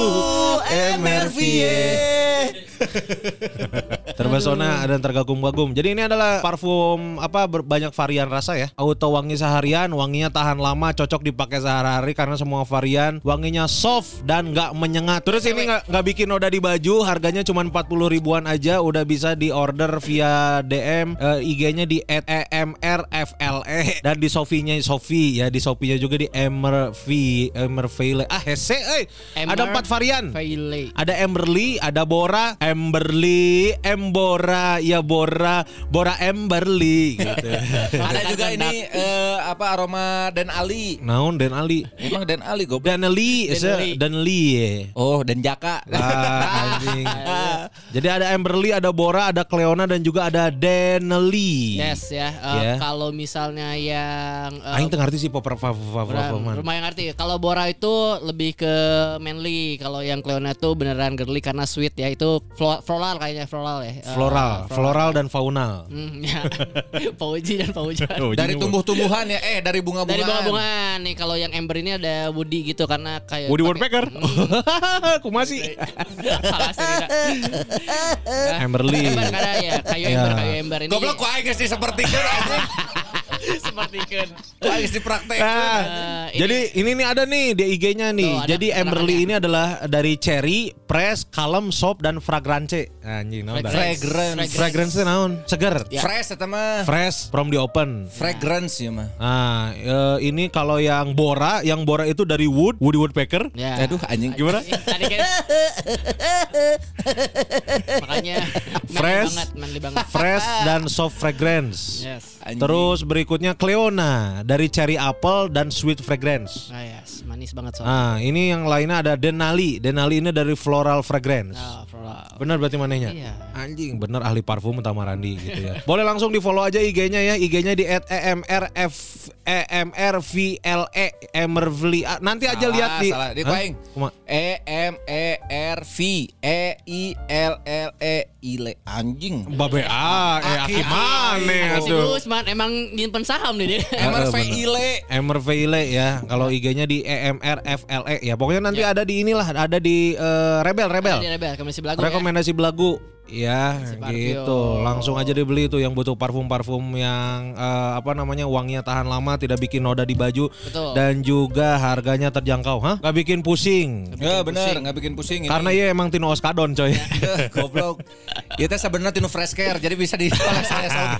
Terpesona 4.18 4.82
dan 4.90 5.00
tergagum-gagum. 5.02 5.78
Jadi 5.78 5.94
ini 5.94 6.02
adalah 6.10 6.42
parfum 6.42 7.22
apa 7.22 7.46
banyak 7.46 7.94
varian 7.94 8.26
rasa 8.30 8.58
ya. 8.58 8.68
Auto 8.74 9.14
wangi 9.14 9.38
seharian, 9.38 9.94
wanginya 9.94 10.34
tahan 10.34 10.58
lama, 10.58 10.90
cocok 10.94 11.22
dipakai 11.22 11.62
sehari-hari 11.62 12.18
karena 12.18 12.34
semua 12.34 12.66
varian 12.66 13.22
wanginya 13.22 13.70
soft 13.70 14.26
dan 14.26 14.54
nggak 14.54 14.74
menyengat. 14.74 15.22
Terus 15.22 15.46
ini 15.46 15.70
nggak 15.70 15.90
nggak 15.90 16.06
bikin 16.14 16.28
noda 16.30 16.50
di 16.50 16.58
baju, 16.58 17.06
harganya 17.06 17.46
cuma 17.46 17.62
40 17.62 18.10
ribuan 18.10 18.50
aja, 18.50 18.82
udah 18.82 19.06
bisa 19.06 19.38
di 19.38 19.54
order 19.54 20.02
via 20.02 20.66
DM 20.66 21.14
eh, 21.18 21.40
IG-nya 21.54 21.86
di 21.86 22.02
@emrfle 22.06 23.62
dan 24.02 24.16
di 24.18 24.30
Sofinya 24.30 24.74
Sofi 24.82 25.42
ya, 25.42 25.54
di 25.54 25.62
Sofinya 25.62 25.98
juga 25.98 26.18
di 26.18 26.28
Emerv 26.34 26.98
Emerville. 27.54 28.26
Ah, 28.28 28.42
hese 28.42 28.78
euy. 28.78 29.04
Ada 29.36 29.70
empat 29.72 29.86
varian. 29.86 30.34
Ada 30.94 31.14
Emberly, 31.24 31.78
ada 31.80 32.04
Bora, 32.04 32.56
Emberly, 32.68 33.72
Embora, 33.80 34.84
ya 34.84 35.00
Bora, 35.00 35.64
Bora 35.88 36.20
Emberly 36.20 37.16
gitu. 37.16 37.48
Ada 38.08 38.22
juga 38.28 38.46
ini 38.52 38.84
eh, 38.84 39.38
apa 39.40 39.72
aroma 39.72 40.06
Dan 40.32 40.52
Ali. 40.52 41.00
Naon 41.00 41.40
Dan 41.40 41.56
Ali. 41.56 41.88
Emang 41.96 42.28
Dan 42.28 42.44
Ali 42.44 42.68
goblok. 42.68 42.88
Daneli, 42.88 43.48
Daneli. 43.52 43.90
Daneli 43.96 44.42
ya. 44.52 44.70
Oh, 44.94 45.24
Dan 45.24 45.40
Jaka. 45.40 45.84
Ah, 45.88 46.76
anjing. 46.76 47.06
Jadi 47.96 48.08
ada 48.08 48.26
Emberly, 48.36 48.76
ada 48.76 48.92
Bora, 48.92 49.32
ada 49.32 49.48
Cleona 49.48 49.88
dan 49.88 50.04
juga 50.04 50.28
ada 50.28 50.52
Deneli. 50.52 51.80
Yes 51.80 52.12
ya. 52.12 52.30
Eh, 52.34 52.56
Ya. 52.58 52.74
Kalau 52.82 53.14
misalnya 53.14 53.78
yang 53.78 54.50
eh, 54.60 54.76
Aing 54.76 54.90
teu 54.90 54.98
ngerti 54.98 55.28
sih 55.28 55.30
popper 55.30 55.56
man. 55.56 56.58
lumayan 56.58 56.84
ngerti. 56.90 57.14
Kalau 57.14 57.38
Bora 57.38 57.70
itu 57.70 58.18
lebih 58.26 58.58
ke 58.58 58.76
manly, 59.22 59.78
kalau 59.78 60.02
yang 60.02 60.20
Cleona 60.20 60.52
itu 60.52 60.74
beneran 60.74 61.14
girly 61.14 61.40
karena 61.40 61.64
sweet 61.64 61.94
ya. 61.96 62.10
Itu 62.10 62.42
flo- 62.58 62.82
floral 62.82 63.16
kayaknya 63.16 63.46
floral 63.46 63.86
ya. 63.86 63.94
Eh, 63.94 64.04
Floral, 64.08 64.66
floral 64.68 65.10
dan 65.14 65.30
faunal. 65.30 65.86
Hmm, 65.86 66.20
ya. 66.20 66.42
Pauji 67.22 67.62
dan 67.62 67.70
Paujan. 67.70 68.10
Oh, 68.18 68.34
Dari 68.40 68.58
tumbuh-tumbuhan 68.58 69.30
ya, 69.30 69.38
eh 69.40 69.62
dari 69.62 69.80
bunga-bungaan. 69.80 70.18
Dari 70.18 70.26
bunga-bungaan 70.26 70.98
nih 71.06 71.14
kalau 71.14 71.36
yang 71.36 71.54
Ember 71.54 71.78
ini 71.78 71.96
ada 71.96 72.34
Woody 72.34 72.74
gitu 72.74 72.84
karena 72.84 73.22
kayak 73.22 73.48
Woody 73.48 73.64
Woodpecker. 73.64 74.10
Hmm, 74.10 75.22
Kumasi. 75.24 75.78
salah 76.42 76.74
sih 76.74 76.84
Rida. 76.84 77.60
Nah, 78.26 78.60
Emberly. 78.60 79.02
Ember 79.08 79.28
karena 79.30 79.54
ya 79.62 79.74
kayu. 79.82 80.06
Ember 80.10 80.32
kayu 80.34 80.54
Ember 80.58 80.80
ini 80.82 80.92
Goblok 80.92 81.16
kok 81.16 81.30
aing 81.30 81.46
geus 81.46 81.60
disepertikeun 81.60 82.26
anjing. 82.26 82.64
seperti 83.68 84.00
kan. 84.06 84.28
Geus 84.58 84.92
dipraktek. 84.92 85.40
Ah, 85.40 85.56
Eh, 86.28 86.36
ini- 86.36 86.40
jadi 86.40 86.58
ini 86.76 86.90
nih 86.94 87.06
ada 87.08 87.24
nih 87.24 87.46
di 87.54 87.66
IG-nya 87.74 88.10
nih. 88.12 88.34
Tuh, 88.34 88.50
jadi 88.50 88.68
Emberly 88.82 89.16
ini 89.24 89.34
adalah 89.36 89.86
dari 89.86 90.18
cherry, 90.18 90.74
press, 90.86 91.24
kalem, 91.24 91.70
soap 91.70 92.02
dan 92.02 92.20
fragrance. 92.20 92.90
Anjing 93.02 93.48
naon 93.48 93.64
dah? 93.64 93.72
Fragrance. 93.72 94.52
Fragrance 94.52 94.94
itu 94.94 95.04
naon? 95.04 95.32
Seger. 95.46 95.76
Fresh 95.88 96.36
eta 96.36 96.46
mah. 96.46 96.84
Fresh 96.84 97.32
from 97.32 97.48
the 97.48 97.58
open. 97.58 98.12
Fragrance 98.12 98.78
ya 98.78 98.92
mah. 98.92 99.08
Nah, 99.18 99.72
eh, 99.72 100.18
ini 100.26 100.50
kalau 100.50 100.78
yang 100.78 101.14
Bora, 101.14 101.64
yang 101.64 101.88
Bora 101.88 102.04
itu 102.04 102.28
dari 102.28 102.46
wood, 102.50 102.76
Woody 102.78 103.00
Woodpecker. 103.00 103.50
Ya. 103.56 103.80
Aduh 103.80 104.02
anjing. 104.06 104.36
Gimana? 104.36 104.60
Tadi 104.64 105.06
kan 105.08 105.20
Makanya 108.02 108.38
Fresh. 108.88 109.34
banget, 109.34 109.50
banget. 109.80 110.06
Fresh 110.10 110.48
dan 110.64 110.82
soft 110.88 111.16
fragrance. 111.16 112.04
Yes. 112.04 112.40
Anjing. 112.44 112.60
Terus 112.60 113.00
berikutnya 113.38 113.54
Cleona 113.54 114.42
dari 114.42 114.66
cherry 114.66 114.98
apple 114.98 115.54
dan 115.54 115.70
sweet 115.70 116.02
fragrance. 116.02 116.74
Ah, 116.74 116.82
yes, 116.82 117.17
manis 117.28 117.52
banget 117.52 117.78
soalnya. 117.78 117.92
Nah, 117.92 118.14
ini 118.24 118.56
yang 118.56 118.64
lainnya 118.64 119.04
ada 119.04 119.14
Denali. 119.20 119.78
Denali 119.78 120.24
ini 120.24 120.32
dari 120.32 120.56
floral 120.56 121.04
fragrance. 121.04 121.60
Ah, 121.60 121.84
floral. 121.84 122.40
Benar 122.40 122.56
berarti 122.58 122.78
mananya? 122.80 123.12
Iya. 123.12 123.34
Anjing, 123.52 124.00
bener 124.00 124.24
ahli 124.24 124.40
parfum 124.40 124.80
Tamarandi 124.80 125.36
gitu 125.36 125.60
ya. 125.60 125.84
Boleh 125.84 126.08
langsung 126.08 126.32
di 126.32 126.40
follow 126.40 126.64
aja 126.64 126.80
IG-nya 126.80 127.20
ya. 127.20 127.36
IG-nya 127.36 127.76
di 127.76 127.84
@emrf 127.84 128.96
emrvle 129.48 130.60
emervli. 131.36 132.02
Ah, 132.08 132.20
Nanti 132.24 132.48
aja 132.48 132.68
Salah, 132.68 132.76
lihat 132.76 132.92
di 133.04 133.10
salah. 133.12 133.30
Di 133.36 133.42
Hah? 133.44 133.58
aing. 133.60 133.74
Kuma- 133.92 134.14
E 134.28 134.48
M 134.64 134.94
E 135.08 135.28
R 135.48 135.80
V 135.84 135.98
E 136.44 136.62
I 136.84 137.04
L 137.28 137.54
L 137.64 137.90
E 138.00 138.18
I 138.44 138.54
L 138.60 138.66
anjing. 138.86 139.48
Babe 139.56 139.84
ah, 139.88 140.40
eh 140.40 140.58
Aki, 140.68 140.82
Si 141.84 141.92
aduh. 141.92 142.20
Emang 142.48 142.72
nyimpen 142.96 143.24
saham 143.24 143.56
nih 143.60 143.68
dia. 143.78 143.82
M 144.00 144.14
R 144.14 144.28
V 144.30 144.36
bener. 144.36 144.56
I 144.56 144.64
L 144.64 144.76
E. 144.78 144.92
Emervile 145.10 145.82
ya. 145.90 146.10
Kalau 146.24 146.48
IG-nya 146.48 146.86
di 146.86 147.04
EMRFLE 147.18 148.16
ya. 148.22 148.36
Pokoknya 148.38 148.62
nanti 148.70 148.82
ada 148.86 149.02
di 149.02 149.26
inilah, 149.26 149.48
ada 149.50 149.78
di 149.82 150.14
eh, 150.14 150.60
Rebel 150.62 150.88
Rebel. 150.90 151.18
Ada 151.20 151.32
Rebel, 151.36 151.52
rekomendasi 151.58 151.82
belagu 151.82 152.00
ya. 152.00 152.06
Rekomendasi 152.10 152.52
belagu. 152.54 152.92
Ya, 153.28 153.76
Parfum. 154.00 154.16
gitu. 154.16 154.60
Langsung 154.80 155.16
aja 155.16 155.32
dibeli 155.32 155.68
tuh 155.68 155.78
yang 155.78 155.92
butuh 155.92 156.16
parfum-parfum 156.16 156.80
yang 156.96 157.52
eh, 157.54 157.92
apa 157.96 158.12
namanya 158.12 158.48
wanginya 158.48 158.80
tahan 158.80 159.04
lama, 159.04 159.36
tidak 159.36 159.60
bikin 159.60 159.84
noda 159.84 160.02
di 160.02 160.16
baju 160.16 160.48
Betul. 160.48 160.96
dan 160.96 161.20
juga 161.20 161.76
harganya 161.76 162.32
terjangkau, 162.32 162.80
hah? 162.80 162.96
Gak 162.98 163.16
bikin 163.18 163.44
pusing. 163.44 164.16
Ya 164.16 164.40
bener, 164.42 164.80
nggak 164.80 164.96
bikin 164.96 165.14
pusing 165.14 165.44
ini. 165.44 165.52
Karena 165.52 165.70
iya 165.70 165.92
emang 165.92 166.08
Tino 166.08 166.32
Oskadon 166.32 166.72
coy. 166.72 166.96
goblok. 167.56 168.00
Ya 168.56 168.66
teh 168.66 168.80
sebenarnya 168.80 169.12
tinu 169.14 169.28
fresh 169.28 169.54
care 169.54 169.76
jadi 169.78 169.94
bisa 169.94 170.16
di 170.16 170.32
saya? 170.32 171.20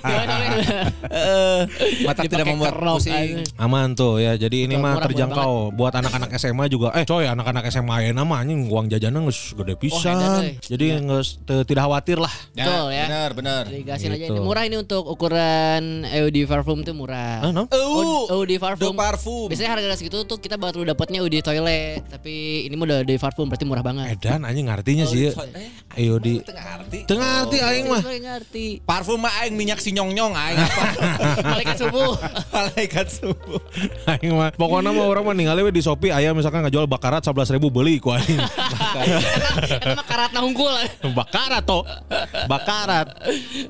Eh, 1.08 1.60
Mata 2.04 2.24
tidak 2.24 2.46
membuat 2.46 2.74
pusing. 2.78 3.12
anjing. 3.12 3.44
Aman 3.58 3.92
tuh 3.92 4.16
ya. 4.18 4.34
Jadi 4.34 4.64
ini 4.64 4.76
Betul, 4.76 4.84
mah 4.84 4.94
terjangkau 5.04 5.52
buat 5.72 5.92
anak-anak 5.92 6.30
SMA 6.36 6.68
juga. 6.68 6.92
Eh 6.94 7.04
coy, 7.04 7.24
anak-anak 7.26 7.68
SMA 7.68 8.10
mah 8.14 8.38
anjing 8.40 8.68
uang 8.68 8.88
jajannya 8.88 9.20
geus 9.24 9.52
gede 9.52 9.74
pisan. 9.76 10.16
euy. 10.16 10.56
Jadi 10.60 10.86
geus 11.00 11.40
teu- 11.42 11.64
tidak 11.64 11.84
khawatir 11.84 11.97
lah. 12.00 12.34
Betul 12.50 12.86
ya. 12.90 13.04
Benar, 13.06 13.30
benar. 13.32 13.62
Digasin 13.66 14.10
aja 14.10 14.18
Gitu. 14.20 14.34
ini 14.34 14.40
murah 14.40 14.62
ini 14.62 14.76
untuk 14.76 15.02
ukuran 15.04 16.04
EOD 16.04 16.44
parfum 16.44 16.80
tuh 16.80 16.92
murah. 16.92 17.40
Ah, 17.40 17.50
no? 17.50 17.64
Oh, 17.68 18.28
EOD 18.30 18.56
parfum. 18.56 18.92
parfum. 18.92 19.46
Biasanya 19.48 19.70
harga 19.72 19.96
segitu 19.96 20.22
tuh 20.22 20.36
kita 20.36 20.54
baru 20.54 20.84
dapatnya 20.84 21.20
EOD 21.20 21.40
toilet, 21.40 22.02
tapi 22.06 22.34
ini 22.64 22.74
mah 22.74 22.84
udah 22.84 22.96
EOD 23.02 23.12
parfum 23.16 23.46
berarti 23.46 23.64
murah 23.64 23.82
banget. 23.82 24.14
Edan 24.14 24.42
anjing 24.42 24.66
ngartinya 24.66 25.04
sih. 25.04 25.30
Eh, 25.30 25.70
Ayo 25.96 26.16
di 26.16 26.38
tengah 26.38 26.64
arti. 26.78 26.98
Tengah 27.04 27.28
arti 27.42 27.58
aing 27.58 27.86
mah. 27.86 28.02
Ngerti. 28.04 28.66
Parfum 28.82 29.18
mah 29.18 29.32
aing 29.40 29.54
minyak 29.54 29.78
si 29.78 29.90
nyong-nyong 29.90 30.30
aing 30.30 30.58
apa? 30.58 30.82
Malaikat 31.56 31.76
subuh. 31.78 32.12
Malaikat 32.54 33.06
subuh. 33.08 33.60
Aing 34.06 34.36
mah 34.36 34.52
pokoknya 34.52 34.92
mah 34.92 35.06
orang 35.06 35.24
mah 35.24 35.32
ningali 35.32 35.64
di 35.68 35.80
Shopee 35.80 36.12
aya 36.12 36.30
misalkan 36.30 36.60
ngajual 36.60 36.84
bakarat 36.84 37.24
11.000 37.24 37.56
beli 37.68 37.96
ku 37.96 38.12
aing. 38.12 38.36
Itu 39.64 39.88
mah 39.90 40.04
karatna 40.04 40.44
hungkul. 40.44 40.70
bakarat 41.14 41.64
toh. 41.64 41.87
Bakarat. 42.46 43.18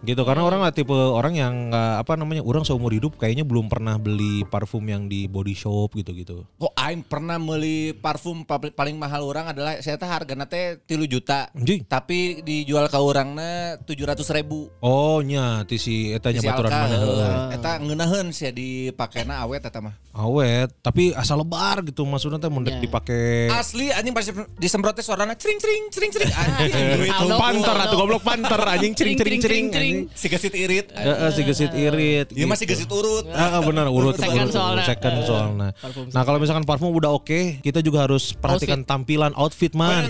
Gitu 0.00 0.22
karena 0.22 0.42
orang 0.42 0.60
lah 0.60 0.70
tipe 0.70 0.92
orang 0.92 1.34
yang 1.34 1.54
apa 1.72 2.14
namanya 2.14 2.40
orang 2.40 2.62
seumur 2.62 2.90
hidup 2.90 3.16
kayaknya 3.16 3.42
belum 3.42 3.66
pernah 3.66 3.96
beli 3.96 4.42
parfum 4.44 4.82
yang 4.82 5.06
di 5.06 5.26
body 5.26 5.54
shop 5.54 5.94
gitu-gitu. 5.94 6.44
Kok 6.56 6.72
aing 6.74 7.02
pernah 7.02 7.36
beli 7.36 7.92
parfum 7.92 8.42
pa- 8.42 8.60
paling 8.60 8.94
mahal 8.94 9.24
orang 9.24 9.50
adalah 9.50 9.78
saya 9.78 9.96
teh 9.96 10.06
hargana 10.06 10.44
teh 10.44 10.78
3 10.80 11.06
juta. 11.06 11.50
Anjing. 11.52 11.84
Tapi 11.84 12.40
dijual 12.40 12.86
ke 12.86 12.96
orangna 12.96 13.76
700 13.82 14.22
ribu. 14.34 14.70
Oh 14.78 15.20
nya 15.20 15.62
ti 15.64 15.76
si 15.76 16.10
eta 16.10 16.30
nya 16.30 16.40
Si 16.40 16.46
baturan 16.46 16.70
mana 16.70 16.96
heeh. 16.96 17.34
Eta 17.54 17.72
ngeunaheun 17.78 18.30
sih 18.30 18.50
dipakena 18.50 19.40
awet 19.40 19.62
eta 19.62 19.78
mah. 19.78 19.94
Awet, 20.10 20.82
tapi 20.82 21.14
asal 21.14 21.38
lebar 21.38 21.78
gitu 21.84 22.02
maksudnya 22.02 22.38
teh 22.38 22.50
mendek 22.50 22.74
Ya. 22.74 22.82
dipake 22.82 23.46
Asli 23.48 23.88
anjing 23.88 24.10
pasti 24.10 24.30
disemprotnya 24.54 24.98
suaranya 24.98 25.34
cering 25.34 25.56
cering 25.56 25.84
cering 25.88 26.10
cering 26.10 26.30
anjing. 26.30 27.10
Aldo. 27.18 27.36
panter 27.38 27.76
atau 27.80 27.96
goblok 28.08 28.24
panter 28.24 28.56
anjing 28.64 28.96
cering 28.96 29.16
cering 29.20 29.40
cering 29.68 29.96
si 30.16 30.26
gesit 30.26 30.54
irit. 30.56 30.86
Heeh, 30.90 31.28
si 31.30 31.40
gesit 31.44 31.72
irit. 31.76 32.32
Iya 32.32 32.48
masih 32.48 32.64
gitu. 32.64 32.80
gesit 32.80 32.88
urut. 32.88 33.28
Ah, 33.30 33.58
ah, 33.58 33.62
benar 33.62 33.92
urut 33.92 34.16
Second 34.16 34.48
urut, 34.48 34.56
soalnya. 34.56 34.84
second 34.88 35.16
soalnya. 35.28 35.68
Nah 36.08 36.22
kalau 36.24 36.40
misalkan 36.40 36.64
parfum 36.64 36.88
udah 36.88 37.12
oke, 37.12 37.60
kita 37.60 37.84
juga 37.84 38.08
harus 38.08 38.32
perhatikan 38.32 38.80
tampilan 38.80 39.36
outfit 39.36 39.76
man. 39.76 40.08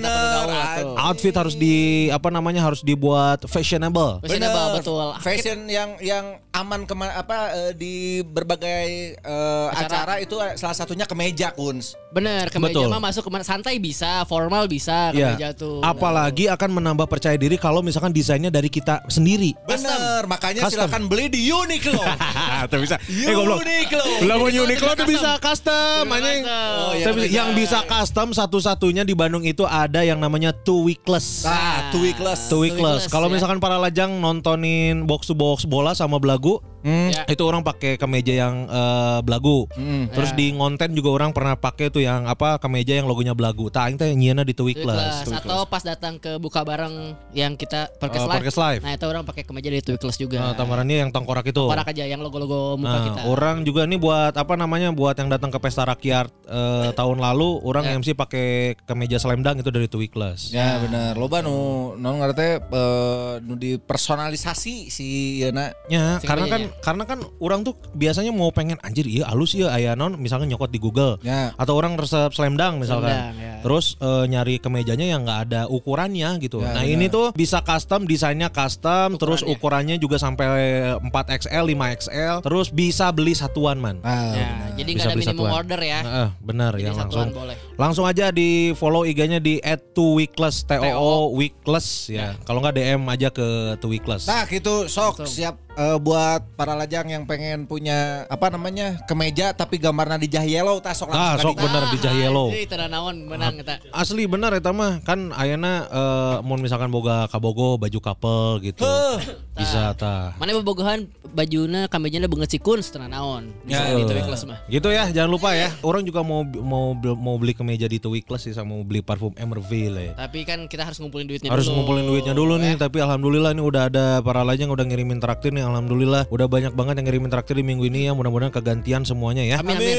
Outfit 0.95 1.35
harus 1.35 1.59
di 1.59 2.07
apa 2.09 2.31
namanya 2.31 2.62
harus 2.62 2.87
dibuat 2.87 3.43
fashionable. 3.50 4.23
Fashionable 4.23 4.78
betul. 4.78 5.07
Fashion 5.19 5.67
yang 5.67 5.99
yang 5.99 6.38
aman 6.55 6.87
kema 6.87 7.11
apa 7.14 7.50
eh, 7.50 7.73
di 7.75 7.95
berbagai 8.23 8.87
eh, 9.19 9.67
acara. 9.75 10.21
itu 10.21 10.35
salah 10.55 10.76
satunya 10.76 11.02
kemeja 11.02 11.50
Kuns. 11.50 11.99
Bener, 12.11 12.49
kemeja 12.49 12.83
Betul. 12.83 12.90
mah 12.90 13.00
masuk 13.00 13.23
ke 13.25 13.31
mana 13.31 13.45
santai 13.45 13.78
bisa, 13.78 14.23
formal 14.25 14.67
bisa 14.67 15.11
kemeja 15.11 15.50
Ya. 15.50 15.57
tuh. 15.57 15.81
Apalagi 15.81 16.49
akan 16.49 16.81
menambah 16.81 17.07
percaya 17.07 17.35
diri 17.35 17.57
kalau 17.57 17.78
misalkan 17.81 18.11
desainnya 18.11 18.49
dari 18.49 18.69
kita 18.69 19.05
sendiri. 19.07 19.55
Bener, 19.67 20.27
makanya 20.27 20.67
Custom. 20.67 20.87
silakan 20.87 21.03
beli 21.07 21.29
di 21.29 21.49
Uniqlo. 21.49 22.01
Tuh 22.71 22.79
bisa. 22.83 22.97
Eh 23.09 23.33
goblok. 23.33 23.63
Uniqlo. 23.63 24.05
Mau 24.27 24.47
Uniqlo 24.47 24.93
tuh 24.95 25.07
bisa 25.07 25.39
custom 25.39 26.05
anjing. 26.09 26.43
Oh, 26.45 26.93
iya, 26.95 27.07
Tapi 27.11 27.27
bisa. 27.27 27.35
yang 27.35 27.49
bisa 27.55 27.79
custom 27.85 28.31
satu-satunya 28.33 29.03
di 29.03 29.15
Bandung 29.15 29.43
itu 29.43 29.65
ada 29.65 30.03
yang 30.03 30.19
namanya 30.19 30.51
Two 30.53 30.87
Weekless. 30.87 31.45
Nah, 31.45 31.91
two 31.91 32.03
weekless. 32.05 32.49
Two 32.49 32.63
Weekless. 32.63 33.09
Weekless, 33.09 33.13
Kalau 33.13 33.29
ya. 33.29 33.35
misalkan 33.37 33.59
para 33.59 33.77
lajang 33.77 34.11
nontonin 34.19 35.07
box 35.07 35.31
to 35.31 35.35
box 35.35 35.65
bola 35.65 35.93
sama 35.93 36.19
belagu, 36.19 36.59
Ya. 36.81 37.27
itu 37.27 37.43
orang 37.43 37.61
pakai 37.61 37.95
kemeja 37.95 38.33
yang 38.39 38.65
eh, 38.65 39.19
belagu. 39.21 39.67
Terus 40.09 40.31
Ya. 40.31 40.37
di 40.37 40.47
ngonten 40.53 40.93
juga 40.93 41.11
orang 41.13 41.31
pernah 41.31 41.55
pakai 41.55 41.89
tuh 41.89 42.01
yang 42.01 42.25
apa 42.25 42.57
kemeja 42.57 42.95
yang 42.95 43.05
logonya 43.05 43.33
belagu. 43.33 43.67
Tak 43.67 43.83
aing 43.85 43.97
teh 43.97 44.11
nyieuna 44.11 44.43
di 44.43 44.53
Two 44.53 44.65
Weekless. 44.65 45.25
Weekless. 45.25 45.43
Atau 45.43 45.67
pas 45.67 45.83
datang 45.83 46.17
ke 46.17 46.37
buka 46.37 46.63
bareng 46.63 47.13
yang 47.33 47.55
kita 47.55 47.91
podcast 47.97 48.25
Oh, 48.25 48.31
live. 48.31 48.47
live. 48.49 48.83
Nah 48.83 48.93
itu 48.93 49.05
orang 49.05 49.23
pakai 49.23 49.43
kemeja 49.43 49.69
dari 49.69 49.83
Weekless 49.83 50.17
juga. 50.17 50.39
Nah, 50.41 50.55
tamarannya 50.55 50.97
yang 50.99 51.11
tengkorak 51.11 51.45
itu. 51.45 51.65
Korak 51.65 51.89
aja 51.89 52.05
yang 52.05 52.19
logo-logo 52.19 52.77
muka 52.77 52.89
Nah, 52.89 53.03
kita. 53.05 53.21
orang 53.27 53.57
juga 53.63 53.83
nih 53.83 53.97
buat 53.97 54.33
apa 54.33 54.55
namanya 54.55 54.91
buat 54.91 55.15
yang 55.15 55.27
datang 55.27 55.49
ke 55.49 55.59
pesta 55.59 55.83
rakyat 55.83 56.31
eh, 56.45 56.91
tahun 56.93 57.19
lalu, 57.19 57.59
orang 57.61 57.85
Ya. 57.85 57.97
MC 57.97 58.13
pakai 58.13 58.49
kemeja 58.81 59.17
slam 59.17 59.41
dunk 59.41 59.61
itu 59.61 59.71
dari 59.71 59.87
Two 59.87 59.99
Weekless. 59.99 60.49
Ya 60.49 60.79
bener, 60.79 61.15
loba 61.15 61.41
nu 61.41 61.59
non 61.95 62.19
ngarete 62.19 62.63
eh, 62.63 63.33
nu 63.41 63.57
dipersonalisasi 63.57 64.89
si 64.89 65.07
Yana. 65.41 65.75
Ya, 65.89 66.19
Si 66.19 66.27
karena 66.27 66.47
kan 66.47 66.63
karena 66.79 67.03
kan 67.03 67.19
orang 67.39 67.61
tuh 67.61 67.75
biasanya 67.93 68.31
mau 68.31 68.49
pengen 68.49 68.77
anjir 68.81 69.05
iya 69.05 69.27
halus 69.27 69.53
ya 69.53 69.69
aya 69.69 69.93
non 69.93 70.15
misalnya 70.15 70.49
nyokot 70.49 70.69
di 70.69 70.79
Google 70.79 71.17
Ya. 71.21 71.51
atau 71.55 71.75
orang 71.75 71.95
resep 71.95 72.31
slam 72.31 72.55
dunk 72.55 72.81
misalkan. 72.81 73.09
Slam 73.09 73.25
dunk, 73.31 73.37
ya. 73.39 73.55
Terus 73.59 73.87
eh, 73.99 74.25
nyari 74.27 74.55
kemejanya 74.57 75.07
yang 75.09 75.23
nggak 75.23 75.41
ada 75.45 75.61
ukurannya 75.67 76.39
gitu. 76.39 76.59
Ya, 76.59 76.71
nah, 76.71 76.81
benar. 76.81 76.95
ini 76.95 77.07
tuh 77.07 77.27
bisa 77.33 77.59
custom, 77.59 78.05
desainnya 78.05 78.49
custom, 78.49 79.15
terus 79.15 79.43
ukurannya 79.43 79.97
juga 79.97 80.15
sampai 80.15 80.47
4XL, 81.03 81.65
5XL, 81.69 82.37
terus 82.41 82.67
bisa 82.69 83.11
beli 83.11 83.33
satuan 83.33 83.77
man. 83.77 83.99
Ah, 84.01 84.31
Ya, 84.31 84.51
jadi 84.77 84.91
nggak 84.93 84.95
Bisa 84.95 85.03
ada 85.05 85.15
beli 85.15 85.25
minimum 85.25 85.43
satuan. 85.43 85.59
order 85.59 85.81
ya. 85.81 86.01
Heeh, 86.01 86.29
benar 86.41 86.73
Jadi 86.73 86.85
ya 86.85 86.93
langsung. 86.95 87.29
boleh. 87.33 87.57
Langsung 87.75 88.05
aja 88.05 88.31
di 88.31 88.49
follow 88.73 89.03
IG-nya 89.03 89.39
di 89.39 89.59
@2weekless 89.59 90.63
T 90.63 90.73
O 90.77 90.87
O 90.95 91.11
weekless 91.33 92.07
ya. 92.09 92.39
Kalau 92.43 92.59
nggak 92.59 92.75
DM 92.75 93.03
aja 93.05 93.29
ke 93.29 93.47
two 93.79 93.89
weekless. 93.89 94.27
Nah 94.27 94.45
gitu 94.45 94.87
sok 94.87 95.23
siap 95.25 95.59
eh, 95.73 95.97
buat 95.97 96.43
para 96.59 96.75
lajang 96.75 97.07
yang 97.07 97.23
pengen 97.23 97.65
punya 97.65 98.27
apa 98.27 98.50
namanya 98.50 98.99
kemeja 99.07 99.55
tapi 99.55 99.79
gambarnya 99.79 100.19
di 100.19 100.27
yellow 100.27 100.83
tas 100.83 100.99
sok 100.99 101.15
Ah, 101.15 101.38
sok 101.38 101.55
bener 101.55 101.87
di 101.88 101.99
Jahelo. 102.03 102.50
Jadi 102.50 102.67
tanda 102.67 102.91
naon 102.91 103.23
menang 103.23 103.62
eta. 103.62 103.79
Asli 103.88 104.27
bener 104.27 104.50
eta 104.53 104.75
mah 104.75 104.99
kan 105.00 105.31
ayana 105.33 105.87
eh 105.87 106.37
mun 106.43 106.59
misalkan 106.59 106.91
boga 106.91 107.31
kabogo 107.31 107.79
baju 107.79 107.99
couple 108.03 108.59
gitu. 108.61 108.83
Bisa 109.55 109.95
tah. 109.95 110.35
Mana 110.35 110.55
bobogohan 110.55 111.07
bajuna 111.29 111.87
kamejana 111.87 112.27
beungeut 112.27 112.49
sikun 112.49 112.79
setengah 112.79 113.07
naon. 113.09 113.55
Bisa 113.62 113.79
Ya, 113.79 113.95
di 113.95 114.03
Eh, 114.09 114.25
Class 114.27 114.43
mah. 114.43 114.59
Gitu 114.67 114.88
ya, 114.88 115.07
jangan 115.09 115.31
lupa 115.31 115.55
ya. 115.55 115.71
Orang 115.81 116.03
juga 116.03 116.21
mau 116.21 116.43
mau 116.43 116.91
mau 117.15 117.38
beli 117.38 117.55
kemeja 117.55 117.87
di 117.87 118.03
Two 118.03 118.11
Weekless 118.11 118.43
sih 118.43 118.53
sama 118.53 118.73
mau 118.73 118.83
beli 118.83 118.99
parfum 118.99 119.31
Emerville 119.38 120.11
ya. 120.11 120.12
Tapi 120.19 120.43
kan 120.43 120.67
kita 120.67 120.83
harus 120.83 120.99
ngumpulin 120.99 121.31
duitnya 121.31 121.47
Harus 121.49 121.71
dulu. 121.71 121.79
ngumpulin 121.79 122.05
duitnya 122.05 122.35
dulu 122.35 122.59
nih, 122.59 122.75
tapi 122.75 122.99
alhamdulillah 122.99 123.53
ini 123.53 123.62
udah 123.62 123.83
ada 123.87 124.05
para 124.19 124.43
lain 124.43 124.67
yang 124.67 124.73
udah 124.73 124.83
ngirimin 124.83 125.19
traktir 125.19 125.55
nih. 125.55 125.62
Alhamdulillah 125.62 126.27
udah 126.27 126.47
banyak 126.49 126.73
banget 126.73 126.99
yang 126.99 127.07
ngirimin 127.07 127.31
traktir 127.31 127.55
di 127.55 127.64
minggu 127.64 127.85
ini 127.87 128.09
ya. 128.09 128.12
Mudah-mudahan 128.17 128.50
kegantian 128.50 129.05
semuanya 129.05 129.45
ya. 129.45 129.61
Amin 129.61 129.76
amin. 129.76 129.97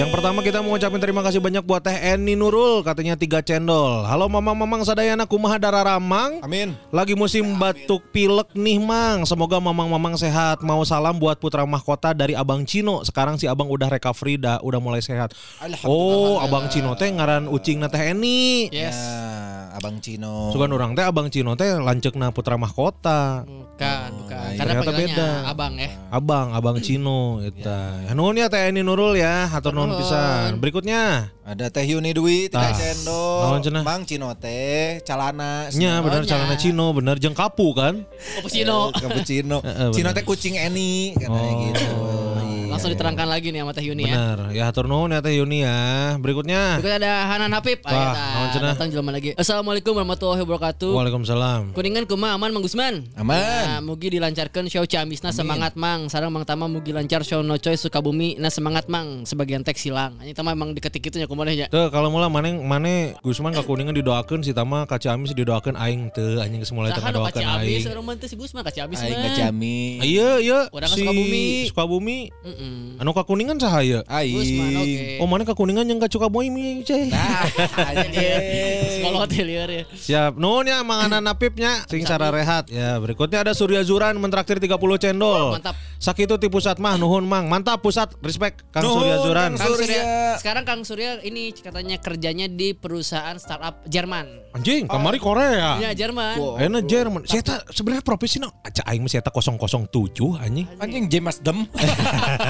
Yang 0.00 0.10
pertama 0.16 0.40
kita 0.40 0.64
mau 0.64 0.80
ucapin 0.80 0.96
terima 0.96 1.20
kasih 1.20 1.44
banyak 1.44 1.60
buat 1.60 1.84
Teh 1.84 1.92
Eni 1.92 2.32
Nurul 2.32 2.80
katanya 2.80 3.20
tiga 3.20 3.44
cendol. 3.44 4.08
Halo 4.08 4.32
mamang-mamang 4.32 4.80
sadayana 4.80 5.28
kumaha 5.28 5.60
dararamang. 5.60 6.40
Amin. 6.40 6.72
Lagi 6.88 7.12
musim 7.12 7.44
batuk 7.60 8.00
pilek 8.08 8.48
nih 8.56 8.80
Mang. 8.80 9.28
Semoga 9.28 9.60
mamang-mamang 9.60 10.16
sehat. 10.16 10.64
Mau 10.64 10.80
salam 10.88 11.20
buat 11.20 11.36
putra 11.36 11.68
mahkota 11.68 12.16
dari 12.16 12.32
Abang 12.32 12.64
Cino. 12.64 13.04
Sekarang 13.04 13.36
si 13.36 13.44
Abang 13.44 13.68
udah 13.68 13.92
recovery 13.92 14.40
dah, 14.40 14.62
udah 14.64 14.80
mulai 14.80 15.04
sehat. 15.04 15.36
Oh, 15.84 16.40
Abang 16.40 16.72
Cino 16.72 16.96
teh 16.96 17.12
ngaran 17.12 17.50
ucing 17.50 17.82
na 17.82 17.92
Teh 17.92 18.14
Eni. 18.14 18.72
Yes. 18.72 18.96
Ya, 18.96 19.49
Abang 19.70 20.02
Cino. 20.02 20.50
Sugan 20.50 20.74
orang 20.74 20.98
teh 20.98 21.06
Abang 21.06 21.30
Cino 21.30 21.54
teh 21.54 21.70
lanceukna 21.78 22.34
putra 22.34 22.58
mahkota. 22.58 23.46
Bukan, 23.46 24.08
bukan. 24.24 24.48
iya. 24.50 24.58
Karena 24.58 24.72
Ternyata 24.76 24.90
panggilannya 24.90 25.14
beda. 25.14 25.30
Abang 25.46 25.72
ya. 25.78 25.90
Abang, 26.10 26.46
Abang 26.52 26.76
Cino 26.82 27.38
eta. 27.40 27.80
Ya. 28.04 28.12
Nuhun 28.18 28.34
ya 28.36 28.50
Teh 28.50 28.68
Eni 28.68 28.82
Nurul 28.82 29.14
ya, 29.14 29.46
hatur 29.46 29.70
nuhun 29.72 29.94
pisan. 29.94 30.58
Berikutnya. 30.58 31.30
Ada 31.46 31.70
Teh 31.70 31.86
Yuni 31.86 32.10
Dwi, 32.10 32.50
cendol. 32.50 33.42
Naon 33.46 33.62
cenah? 33.62 33.82
Mang 33.86 34.02
Cino 34.06 34.34
teh, 34.34 34.98
calana. 35.06 35.66
Nya 35.74 36.02
bener 36.02 36.22
Semuanya. 36.26 36.46
calana 36.50 36.54
Cino, 36.58 36.86
bener 36.90 37.16
jeung 37.22 37.34
kapu 37.34 37.70
kan. 37.74 38.02
Cappuccino. 38.38 38.90
Cappuccino. 38.94 39.58
Heeh, 39.62 39.86
bener. 39.90 39.94
Cino 39.94 40.10
teh 40.10 40.24
kucing 40.26 40.54
Eni, 40.58 41.14
katanya 41.14 41.54
Oh. 41.94 42.39
Iya. 42.70 42.78
Langsung 42.78 42.94
diterangkan 42.94 43.26
lagi 43.26 43.50
nih 43.50 43.66
sama 43.66 43.72
Teh 43.74 43.82
Yuni 43.82 44.02
ya. 44.06 44.14
Bener. 44.14 44.38
Ya 44.54 44.62
hatur 44.70 44.86
nuhun 44.86 45.10
ya 45.10 45.18
Teh 45.18 45.34
Yuni 45.34 45.66
ya. 45.66 46.14
Berikutnya. 46.22 46.78
Berikut 46.78 47.02
ada 47.02 47.12
Hanan 47.26 47.50
Habib. 47.50 47.82
Wah, 47.82 48.46
cenah? 48.54 48.78
datang 48.78 48.94
jelema 48.94 49.10
lagi. 49.10 49.34
Assalamualaikum 49.34 49.90
warahmatullahi 49.98 50.46
wabarakatuh. 50.46 50.92
Waalaikumsalam. 50.94 51.74
Kuningan 51.74 52.06
kumaha 52.06 52.38
aman 52.38 52.54
Mang 52.54 52.62
Gusman? 52.62 53.10
Aman. 53.18 53.42
Nah, 53.42 53.82
mugi 53.82 54.14
dilancarkan 54.14 54.70
show 54.70 54.86
Ciamisna 54.86 55.34
semangat 55.34 55.74
Mang. 55.74 56.06
Sarang 56.06 56.30
Mang 56.30 56.46
Tama 56.46 56.70
mugi 56.70 56.94
lancar 56.94 57.26
show 57.26 57.42
Nocoy 57.42 57.74
Sukabumi 57.74 58.38
na 58.38 58.54
semangat 58.54 58.86
Mang. 58.86 59.26
Sebagian 59.26 59.66
teks 59.66 59.82
hilang. 59.90 60.14
Ini 60.22 60.30
tama 60.30 60.54
emang 60.54 60.70
diketik 60.70 61.10
itu 61.10 61.18
nya 61.18 61.26
kumaha 61.26 61.50
nya. 61.50 61.66
Tuh 61.66 61.90
kalau 61.90 62.14
mula 62.14 62.30
maneh 62.30 62.54
maneh 62.54 63.18
Gusman 63.26 63.50
ka 63.50 63.66
Kuningan 63.66 63.98
didoakeun 63.98 64.46
si 64.46 64.54
Tama 64.54 64.86
ka 64.86 65.02
Ciamis 65.02 65.34
didoakeun 65.34 65.74
aing 65.74 66.14
teu 66.14 66.38
anjing 66.38 66.62
ka 66.62 66.70
ngadoakeun 66.70 67.42
Ciamis, 67.42 67.82
aing. 67.82 67.90
orang 67.90 68.04
mah 68.06 68.14
teu 68.14 68.28
si 68.30 68.36
Gusman 68.38 68.62
ka 68.62 68.70
Ciamis 68.70 69.02
Aing 69.02 69.18
mah. 69.18 69.22
ngejami. 69.34 69.78
Iya 70.06 70.30
iya 70.38 70.58
Urang 70.70 70.90
ka 70.90 70.94
si 70.94 71.02
Sukabumi. 71.02 71.46
Sukabumi. 71.72 72.18
Anu 72.44 72.59
ka 73.20 73.22
Kuningan 73.26 73.56
saha 73.60 73.80
ya? 73.84 74.00
Gusman 74.06 74.76
oke. 74.80 75.18
Oh 75.20 75.28
mana 75.28 75.42
ka 75.44 75.54
Kuningan 75.56 75.84
yang 75.88 75.98
ka 76.00 76.08
Sukabumi 76.08 76.84
ceh. 76.84 77.10
Nah, 77.10 77.44
Sekolah 78.90 79.26
teh 79.28 79.42
lieur 79.44 79.70
ya. 79.70 79.84
Siap. 79.90 80.32
Nuhun 80.36 80.68
ya 80.68 80.84
manganan 80.84 81.24
napipnya 81.28 81.84
sing 81.88 82.04
cara 82.04 82.28
rehat. 82.32 82.68
Ya, 82.68 82.96
berikutnya 83.00 83.44
ada 83.44 83.52
Surya 83.52 83.84
Zuran 83.84 84.16
mentraktir 84.20 84.60
30 84.60 84.76
cendol. 85.00 85.56
Mantap. 85.56 85.74
Sakitu 86.00 86.40
ti 86.40 86.48
pusat 86.48 86.80
mah 86.80 86.96
nuhun 86.96 87.24
Mang. 87.28 87.48
Mantap 87.48 87.84
pusat. 87.84 88.12
Respect 88.24 88.64
Kang 88.72 88.84
Nuhun, 88.84 89.04
Surya 89.04 89.16
Zuran. 89.20 89.50
Kang 89.56 89.60
Kang 89.60 89.74
Surya. 89.76 90.00
Surya. 90.00 90.02
Sekarang 90.40 90.64
Kang 90.64 90.82
Surya 90.82 91.10
ini 91.24 91.52
katanya 91.52 91.96
kerjanya 92.00 92.46
di 92.48 92.72
perusahaan 92.72 93.36
startup 93.36 93.84
Jerman. 93.86 94.52
Anjing, 94.56 94.90
kemari 94.90 95.22
Korea. 95.22 95.78
Ya 95.78 95.90
Jerman. 95.94 96.58
Ayeuna 96.58 96.80
Jerman. 96.82 97.22
Saya 97.28 97.42
tak 97.44 97.70
sebenarnya 97.70 98.02
profesi 98.02 98.42
no, 98.42 98.50
aja 98.66 98.82
aing 98.88 99.06
saya 99.06 99.22
tak 99.22 99.36
007 99.38 99.60
anjing. 100.40 100.66
Anjing 100.82 101.04
James 101.06 101.38
Dem. 101.44 101.68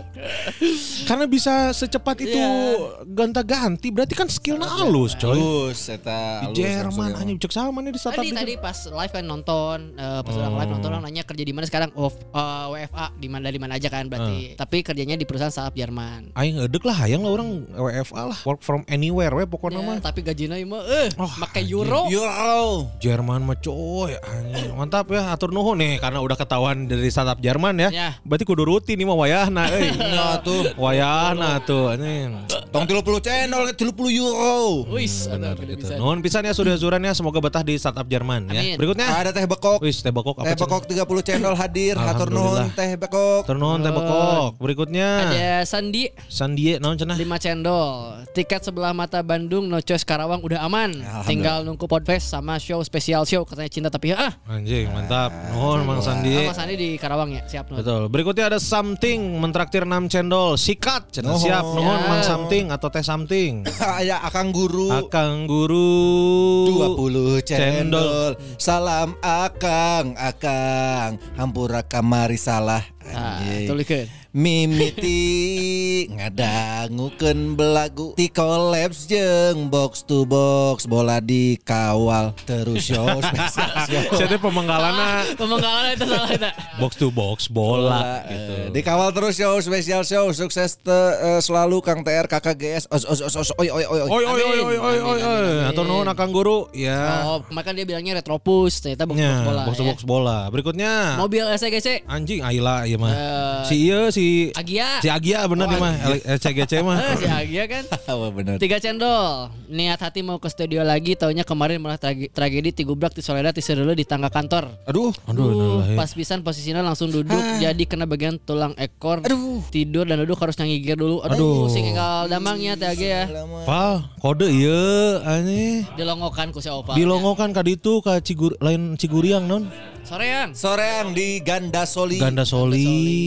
Karena 1.08 1.24
bisa 1.26 1.52
secepat 1.70 2.16
itu 2.20 2.38
gonta-ganti 3.06 3.88
berarti 3.88 4.14
kan 4.14 4.26
skillnya 4.26 4.68
halus 4.68 5.14
coy. 5.14 5.32
Halus 5.32 5.80
eta 5.86 6.48
Di 6.48 6.62
Jerman 6.62 7.12
anjing 7.14 7.38
cek 7.38 7.52
sama 7.52 7.80
nih 7.80 7.90
di 7.90 7.98
startup 7.98 8.18
Tadi 8.18 8.30
di 8.30 8.34
tadi 8.34 8.54
pas 8.56 8.78
live 8.84 9.12
kan 9.12 9.24
nonton 9.24 9.78
eh, 9.94 10.20
pas 10.20 10.34
orang 10.34 10.54
live 10.54 10.60
Oh. 10.62 10.72
nonton 10.72 10.88
orang 10.90 11.02
nanya 11.04 11.22
kerja 11.22 11.42
di 11.42 11.50
mana 11.50 11.66
sekarang 11.66 11.90
oh 11.94 12.08
eh, 12.08 12.86
WFA 12.86 13.06
di 13.14 13.26
mana 13.26 13.42
dari 13.44 13.58
mana 13.58 13.74
aja 13.74 13.88
kan 13.88 14.06
berarti 14.06 14.54
tapi 14.54 14.80
kerjanya 14.80 15.14
di 15.14 15.24
perusahaan 15.24 15.50
startup 15.50 15.74
Jerman. 15.74 16.32
Aing 16.32 16.56
edek 16.58 16.82
lah 16.82 16.96
hayang 16.96 17.20
lah 17.20 17.32
orang 17.32 17.48
WFA 17.68 18.22
lah 18.26 18.38
work 18.42 18.60
from 18.60 18.86
anywhere 18.86 19.30
we 19.30 19.44
pokoknya 19.44 19.74
Ya, 19.74 19.88
mah. 19.88 19.98
tapi 20.00 20.22
gajinya 20.22 20.54
mah 20.62 20.80
eh 20.86 21.08
Oh, 21.14 21.28
pakai 21.40 21.66
euro. 21.66 22.06
Euro. 22.06 22.88
Jerman 22.98 23.42
mah 23.42 23.56
coy 23.56 24.14
anjing. 24.16 24.70
Mantap 24.72 25.08
ya 25.08 25.28
atur 25.28 25.50
nuhun 25.50 25.76
nih 25.76 25.98
karena 25.98 26.18
udah 26.18 26.36
ketahuan 26.36 26.86
dari 26.86 27.08
startup 27.08 27.36
Jerman 27.36 27.74
ya. 27.78 27.88
Ya. 27.90 28.08
Berarti 28.22 28.44
kudu 28.44 28.62
rutin 28.62 28.94
nih 28.94 29.04
mah 29.04 29.16
wayahna 29.16 29.64
Nah 29.90 30.38
tuh. 30.42 30.72
Wayahna 30.78 31.58
tuh 31.62 31.92
anjing. 31.92 32.36
Tong 32.72 32.88
30 32.88 33.04
channel 33.20 33.62
30 33.68 33.84
euro. 34.16 34.88
Wis, 34.96 35.28
Benar 35.28 35.60
ada 35.60 35.64
gitu. 35.68 35.84
Nuhun 36.00 36.24
pisan 36.24 36.40
ya 36.48 36.56
Surya 36.56 36.76
Zuran 36.80 37.04
ya 37.04 37.12
semoga 37.12 37.36
betah 37.36 37.60
di 37.60 37.76
startup 37.76 38.08
Jerman 38.08 38.48
ya. 38.48 38.80
Berikutnya. 38.80 39.12
Ada 39.12 39.30
teh 39.36 39.44
bekok. 39.44 39.84
Wis 39.84 40.00
teh 40.00 40.08
bekok 40.08 40.40
apa 40.40 40.56
Teh 40.56 40.56
bekok 40.56 40.82
30 40.88 41.04
channel 41.26 41.52
hadir. 41.52 41.94
Hatur 42.00 42.32
nuhun 42.32 42.72
teh 42.72 42.96
bekok. 42.96 43.44
Tur 43.44 43.60
nuhun 43.60 43.84
teh 43.84 43.92
bekok. 43.92 44.56
Berikutnya 44.56 45.08
Ada 45.28 45.68
Sandi 45.68 46.08
Sandie 46.32 46.80
naon 46.80 46.96
cenah? 46.96 47.16
5 47.20 47.44
cendol. 47.44 48.24
Tiket 48.32 48.64
sebelah 48.64 48.96
mata 48.96 49.20
Bandung 49.20 49.68
No 49.68 49.76
Choice 49.84 50.08
Karawang 50.08 50.40
udah 50.40 50.64
aman. 50.64 50.96
Tinggal 51.28 51.68
nunggu 51.68 51.84
Podfest 51.84 52.32
sama 52.32 52.56
show 52.56 52.80
spesial 52.80 53.28
show 53.28 53.44
katanya 53.44 53.68
cinta 53.68 53.88
tapi 53.92 54.16
ah. 54.16 54.32
Anjing 54.48 54.88
mantap. 54.88 55.28
Nuhun 55.52 55.84
Mang 55.84 56.00
Sandi. 56.00 56.48
Sama 56.48 56.56
Sandi 56.56 56.74
di 56.80 56.96
Karawang 56.96 57.36
ya, 57.36 57.44
siap 57.44 57.68
nuhun. 57.68 57.84
Betul. 57.84 58.02
Berikutnya 58.08 58.48
ada 58.48 58.56
something 58.56 59.36
mentraktir 59.72 59.88
6 59.88 60.12
cendol. 60.12 60.52
Sikat 60.60 61.02
cenah 61.16 61.32
Nuhun. 61.32 61.40
siap 61.40 61.64
nuhun 61.64 62.00
Ya. 62.02 62.08
Mang 62.08 62.22
something 62.22 62.64
atau 62.68 62.88
teh 62.92 63.00
something. 63.00 63.64
Aya 63.80 64.20
Akang 64.28 64.52
Guru. 64.52 64.92
Akang 64.92 65.48
guru 65.48 66.68
20 67.00 67.40
cendol. 67.40 68.36
Salam 68.60 69.16
Akang, 69.24 70.12
Akang. 70.20 71.16
Hampura 71.40 71.80
kamari 71.80 72.36
salah. 72.36 72.84
Ah, 73.08 73.40
tulikeun. 73.66 74.21
Mimiti 74.32 75.20
ngadangukeun 76.08 77.52
belagu 77.52 78.16
ti 78.16 78.26
collabs 78.26 79.04
jeung 79.04 79.68
box 79.68 80.02
to 80.02 80.24
box 80.24 80.84
bola 80.84 81.20
dikawal 81.20 82.32
terus 82.42 82.80
show 82.82 83.04
spesial 83.22 83.70
show. 83.84 84.02
Saya 84.14 84.36
pemenggalana 84.36 85.28
Pemenggalan 85.36 85.92
itu 85.92 86.06
salah 86.06 86.30
itu. 86.30 86.48
box 86.76 86.92
to 86.96 87.08
box 87.08 87.38
bola 87.46 88.24
Eh, 88.24 88.32
gitu. 88.32 88.52
Dikawal 88.72 89.12
terus 89.12 89.36
show 89.36 89.52
spesial 89.58 90.00
show 90.00 90.24
sukses 90.30 90.76
te- 90.76 90.90
eh, 91.20 91.40
selalu 91.40 91.78
Kang 91.78 92.00
TR 92.00 92.24
KKGS 92.24 92.88
os 92.88 93.04
os 93.04 93.20
os 93.20 93.34
os 93.36 93.48
oi 93.56 93.68
oi 93.68 93.84
oi 93.84 94.00
Oi 94.02 94.24
oi 94.24 94.40
oi 94.40 94.58
oi 94.58 94.76
oi 94.78 94.98
oi 94.98 95.20
oi. 95.20 95.44
Atau 95.66 95.84
nuhun 95.84 96.08
Akang 96.08 96.30
guru 96.30 96.72
ya. 96.72 97.28
Oh, 97.28 97.44
kemarin 97.44 97.74
dia 97.74 97.84
bilangnya 97.84 98.12
retropus, 98.16 98.80
ternyata 98.80 99.04
box 99.04 99.14
box 99.14 99.28
Ya, 99.28 99.44
bola. 99.44 99.62
box 99.64 99.74
to 99.76 99.84
ya. 99.84 99.88
box 99.92 100.00
bola. 100.02 100.38
Berikutnya 100.48 100.92
Mobil 101.16 101.44
SGC 101.44 102.08
anjing 102.08 102.40
Aila 102.40 102.88
ieu 102.88 102.96
mah. 102.96 103.12
Eh, 103.12 103.60
Si 103.68 103.76
ieu 103.82 104.08
si 104.08 104.21
Agia. 104.52 104.98
si 104.98 105.08
Agia 105.08 105.42
bener 105.44 105.66
nih 105.66 105.78
mah 105.78 105.94
LCGC 106.28 106.72
mah. 106.86 106.96
Eh, 106.96 107.16
si 107.16 107.26
Agia 107.26 107.64
kan. 107.66 107.84
Oh 108.12 108.28
bener. 108.28 108.56
Tiga 108.56 108.76
cendol. 108.76 109.48
Niat 109.66 109.98
hati 109.98 110.20
mau 110.20 110.36
ke 110.36 110.46
studio 110.46 110.82
lagi, 110.82 111.14
taunya 111.14 111.42
kemarin 111.42 111.78
malah 111.78 111.96
trage- 111.96 112.28
tragedi 112.28 112.70
ti 112.70 112.82
gubrak 112.82 113.10
ti 113.10 113.20
Soledad 113.20 113.50
ti 113.50 113.60
Serulu 113.60 113.92
di 113.92 114.04
tangga 114.04 114.28
kantor. 114.28 114.68
Aduh. 114.84 115.10
Aduh, 115.24 115.48
Duh, 115.48 115.58
nah, 115.82 115.96
pas 115.96 116.10
pisan 116.10 116.40
posisinya 116.40 116.80
langsung 116.80 117.08
duduk 117.08 117.32
jadi 117.58 117.82
kena 117.82 118.04
bagian 118.04 118.36
tulang 118.38 118.76
ekor. 118.76 119.22
Aduh. 119.22 119.64
Tidur 119.68 120.04
dan 120.04 120.18
duduk 120.18 120.36
harus 120.36 120.54
ngigir 120.54 120.94
dulu. 120.94 121.20
Aduh, 121.20 121.34
Aduh. 121.34 121.54
pusing 121.64 121.90
enggal 121.90 122.28
damangnya 122.28 122.76
teh 122.76 122.86
Agia 122.86 123.08
ya. 123.08 123.24
Pal, 123.62 124.06
kode 124.18 124.46
ieu 124.46 124.76
aneh. 125.22 125.88
Dilongokan 125.94 126.50
ku 126.50 126.58
si 126.58 126.68
Opa. 126.68 126.92
Dilongokan 126.92 127.50
ka 127.50 127.60
ditu 127.60 127.98
ka 127.98 128.20
Cigur 128.20 128.54
lain 128.58 128.94
Ciguriang 128.94 129.44
non. 129.44 129.66
Soreang. 130.02 130.50
Soreang 130.50 131.14
di 131.14 131.38
Ganda 131.38 131.86
Soli. 131.86 132.18
Ganda 132.18 132.42
Soli. 132.42 132.82
Soli. 132.82 133.22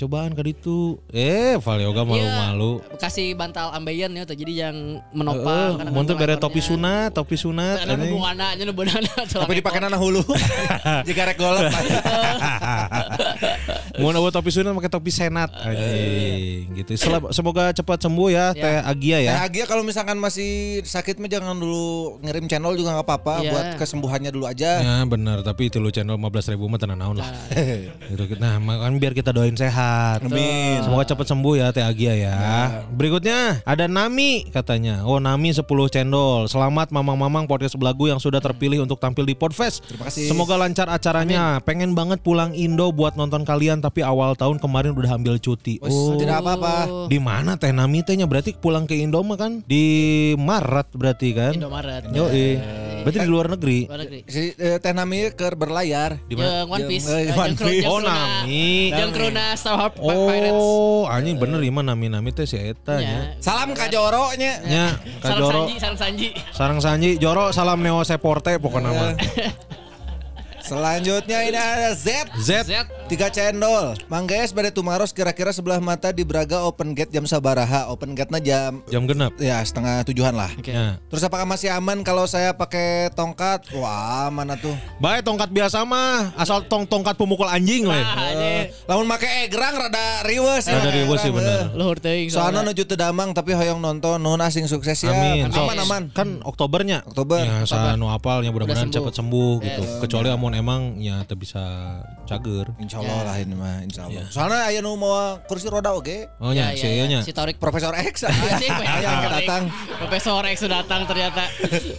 Cobaan 0.00 0.32
ke 0.32 0.40
itu. 0.48 0.96
Eh, 1.12 1.60
Val 1.60 1.76
Yoga 1.84 2.08
malu-malu. 2.08 2.80
Iya, 2.80 2.96
kasih 2.96 3.36
bantal 3.36 3.68
ambeien 3.76 4.08
ya 4.16 4.24
tuh 4.24 4.32
jadi 4.32 4.68
yang 4.68 5.04
menopang 5.12 5.76
mun 5.92 6.08
teh 6.08 6.16
bere 6.16 6.40
topi 6.40 6.64
sunat, 6.64 7.12
topi 7.12 7.36
sunat. 7.36 7.84
Karena 7.84 8.00
anjing. 8.00 8.16
hubungan 8.16 8.36
nya 8.40 8.64
nu 8.64 8.72
Tapi 9.44 9.52
dipakai 9.60 9.80
nana 9.84 10.00
hulu. 10.00 10.24
Jika 11.08 11.28
rek 11.28 11.36
golep. 11.36 11.68
Mau 14.00 14.08
nawa 14.16 14.32
topi 14.32 14.48
sunat 14.48 14.72
pakai 14.72 14.88
topi 14.88 15.12
senat 15.12 15.52
anjing 15.52 16.72
gitu. 16.80 16.96
Semoga 17.32 17.76
cepat 17.76 18.00
sembuh 18.00 18.28
ya, 18.32 18.56
Teh 18.56 18.80
Agia 18.80 19.20
ya. 19.20 19.36
Ya 19.36 19.44
Agia 19.44 19.68
kalau 19.68 19.84
misalkan 19.84 20.16
masih 20.16 20.80
sakit 20.80 21.20
mah 21.20 21.28
jangan 21.28 21.60
dulu 21.60 22.16
ngirim 22.24 22.48
channel 22.48 22.72
juga 22.72 22.96
nggak 22.96 23.04
apa-apa 23.04 23.34
Iya. 23.44 23.50
buat 23.52 23.66
kesembuhannya 23.76 24.30
dulu 24.32 24.48
aja. 24.48 24.80
Ya 24.80 24.96
benar, 25.04 25.44
tapi 25.44 25.68
itu 25.68 25.76
lu 25.76 25.92
channel 25.92 26.09
15 26.10 26.52
ribu 26.56 26.66
mah 26.66 26.78
tenang 26.80 26.98
naon 26.98 27.16
lah. 27.18 27.30
gitu. 28.10 28.24
Nah, 28.40 28.58
kan 28.58 28.92
biar 28.96 29.12
kita 29.12 29.30
doain 29.30 29.54
sehat. 29.54 30.24
Amin. 30.24 30.82
Semoga 30.82 31.04
cepat 31.06 31.26
sembuh 31.28 31.54
ya 31.54 31.66
Teh 31.70 31.84
Agia 31.84 32.14
ya. 32.16 32.34
Berikutnya 32.90 33.62
ada 33.62 33.86
Nami 33.86 34.48
katanya. 34.50 35.06
Oh 35.06 35.22
Nami 35.22 35.54
10 35.54 35.62
cendol. 35.92 36.50
Selamat 36.50 36.90
mamang-mamang 36.90 37.46
podcast 37.46 37.76
belagu 37.76 38.10
yang 38.10 38.18
sudah 38.18 38.42
terpilih 38.42 38.82
untuk 38.82 38.98
tampil 38.98 39.22
di 39.22 39.36
Podfest. 39.36 39.86
Terima 39.86 40.08
kasih. 40.08 40.26
Semoga 40.26 40.56
lancar 40.56 40.90
acaranya. 40.90 41.62
Pengen 41.62 41.92
banget 41.92 42.24
pulang 42.24 42.56
Indo 42.56 42.90
buat 42.90 43.14
nonton 43.14 43.44
kalian 43.44 43.78
tapi 43.78 44.02
awal 44.02 44.34
tahun 44.34 44.58
kemarin 44.58 44.96
udah 44.96 45.14
ambil 45.14 45.36
cuti. 45.36 45.78
Wes, 45.78 45.92
Oh. 45.92 46.16
tidak 46.16 46.40
apa-apa. 46.40 47.06
Di 47.12 47.20
mana 47.20 47.60
Teh 47.60 47.70
Nami 47.70 48.00
tehnya 48.00 48.24
berarti 48.24 48.56
pulang 48.56 48.88
ke 48.88 48.96
Indo 48.96 49.20
mah 49.20 49.36
kan 49.36 49.60
di 49.68 49.84
Maret 50.34 50.96
berarti 50.96 51.28
kan? 51.36 51.52
Indomaret. 51.52 52.08
Yo, 52.10 52.24
berarti 53.04 53.18
di 53.20 53.30
luar 53.30 53.46
negeri. 53.52 53.84
Luar 53.84 54.00
negeri. 54.00 54.20
Si 54.24 54.56
eh, 54.56 54.80
Teh 54.80 54.92
Nami 54.96 55.30
ke 55.36 55.52
berlayar. 55.52 55.99
Di 56.24 56.34
mana? 56.34 56.64
Yang 56.64 56.68
One 56.68 56.84
Piece. 56.86 57.06
Yang- 57.06 57.36
One 57.36 57.54
Piece. 57.54 57.82
yang 57.82 57.90
Oh, 57.90 58.00
Nami. 58.00 58.66
Yang 58.90 59.10
Kruna 59.10 59.46
Star 59.54 59.76
Hawk 59.76 59.94
Pirates. 59.96 60.54
Oh, 60.54 61.02
anjing 61.04 61.36
bener 61.36 61.60
iman 61.60 61.84
nami-nami 61.86 62.30
teh 62.30 62.44
si 62.44 62.56
eta 62.56 62.96
Ya. 62.96 63.04
nya. 63.04 63.18
Salam 63.38 63.72
Kak 63.72 63.88
Joro 63.88 64.32
nya. 64.34 64.52
Nya, 64.62 64.86
Kak 65.18 65.30
Sarang 65.30 65.40
Joro. 65.40 65.60
Sanji, 65.60 65.74
Sarang 65.76 65.98
Sanji. 65.98 66.28
Sarang 66.50 66.80
Sanji, 66.80 67.10
Joro 67.16 67.44
salam 67.50 67.78
Neo 67.78 68.00
Seporte 68.02 68.56
pokoknya 68.56 68.88
nama. 68.88 69.06
Selanjutnya 70.70 71.42
ini 71.42 71.58
ada 71.58 71.90
Z. 71.92 72.30
Z. 72.38 72.62
Z. 72.62 72.72
Tiga 73.10 73.26
cendol. 73.26 73.98
Mangges 74.06 74.54
pada 74.54 74.70
Tumaros 74.70 75.10
kira-kira 75.10 75.50
sebelah 75.50 75.82
mata 75.82 76.14
di 76.14 76.22
Braga 76.22 76.62
open 76.62 76.94
gate 76.94 77.10
jam 77.10 77.26
sabaraha. 77.26 77.90
Open 77.90 78.14
gate-nya 78.14 78.38
jam 78.38 78.78
Jam 78.86 79.02
genap. 79.02 79.34
ya 79.34 79.58
setengah 79.60 80.06
tujuhan 80.06 80.30
lah. 80.30 80.46
Oke. 80.54 80.70
Ya. 80.70 81.02
Terus 81.10 81.26
apakah 81.26 81.42
masih 81.42 81.74
aman 81.74 82.06
kalau 82.06 82.22
saya 82.24 82.54
pakai 82.54 83.10
tongkat? 83.10 83.66
Wah, 83.74 84.30
mana 84.30 84.54
tuh? 84.54 84.70
Baik 85.02 85.26
tongkat 85.26 85.50
biasa 85.50 85.82
mah, 85.82 86.30
asal 86.38 86.62
tong 86.62 86.86
tongkat 86.86 87.18
pemukul 87.18 87.50
anjing. 87.50 87.90
Ah, 87.90 88.30
ini 88.30 88.70
Lamun 88.86 89.10
make 89.10 89.26
egrang 89.50 89.74
rada 89.74 90.22
riwes. 90.22 90.70
Rada 90.70 90.86
ya, 90.86 91.02
riwes 91.02 91.18
sih, 91.18 91.34
bener. 91.34 91.66
eh. 91.66 91.74
luhur 91.74 91.98
teuing 91.98 92.30
Soalnya 92.30 92.62
nuju 92.62 92.86
teu 92.86 92.94
damang 92.94 93.34
tapi 93.34 93.58
hoyong 93.58 93.82
nonton 93.82 94.22
nuhun 94.22 94.38
asing 94.38 94.70
sukses 94.70 95.02
ya. 95.02 95.10
Amin. 95.10 95.50
Aman 95.50 95.74
So, 95.74 95.82
aman. 95.82 96.02
Kan 96.14 96.38
Oktobernya. 96.46 97.02
Oktober. 97.10 97.42
Ya, 97.42 97.66
saya 97.66 97.98
nu 97.98 98.06
apalnya 98.06 98.54
mudah-mudahan 98.54 98.86
cepet 98.86 99.18
sembuh 99.18 99.54
gitu. 99.58 99.82
Kecuali 100.06 100.30
amun 100.30 100.59
emang 100.60 101.00
ya 101.00 101.24
teu 101.24 101.34
bisa 101.34 101.58
cager. 102.28 102.68
Insya 102.76 103.00
Allah 103.00 103.18
lah 103.24 103.36
ini 103.40 103.56
mah, 103.56 103.80
insya 103.80 104.04
Allah. 104.04 104.28
Soalnya 104.28 104.68
aya 104.68 104.78
nu 104.78 104.94
mau 104.94 105.40
kursi 105.48 105.66
roda 105.66 105.90
oke. 105.90 106.28
Oh 106.38 106.52
nya, 106.52 106.76
si 106.76 106.84
ieu 106.84 107.08
nya. 107.08 107.24
Si 107.24 107.32
Torik 107.32 107.56
Profesor 107.56 107.96
X. 107.96 108.22
Anjing, 108.28 108.68
Aya 108.70 109.00
yang 109.00 109.18
Torik. 109.24 109.34
datang. 109.42 109.62
Profesor 109.96 110.44
X 110.44 110.56
sudah 110.60 110.84
datang 110.84 111.08
ternyata. 111.08 111.42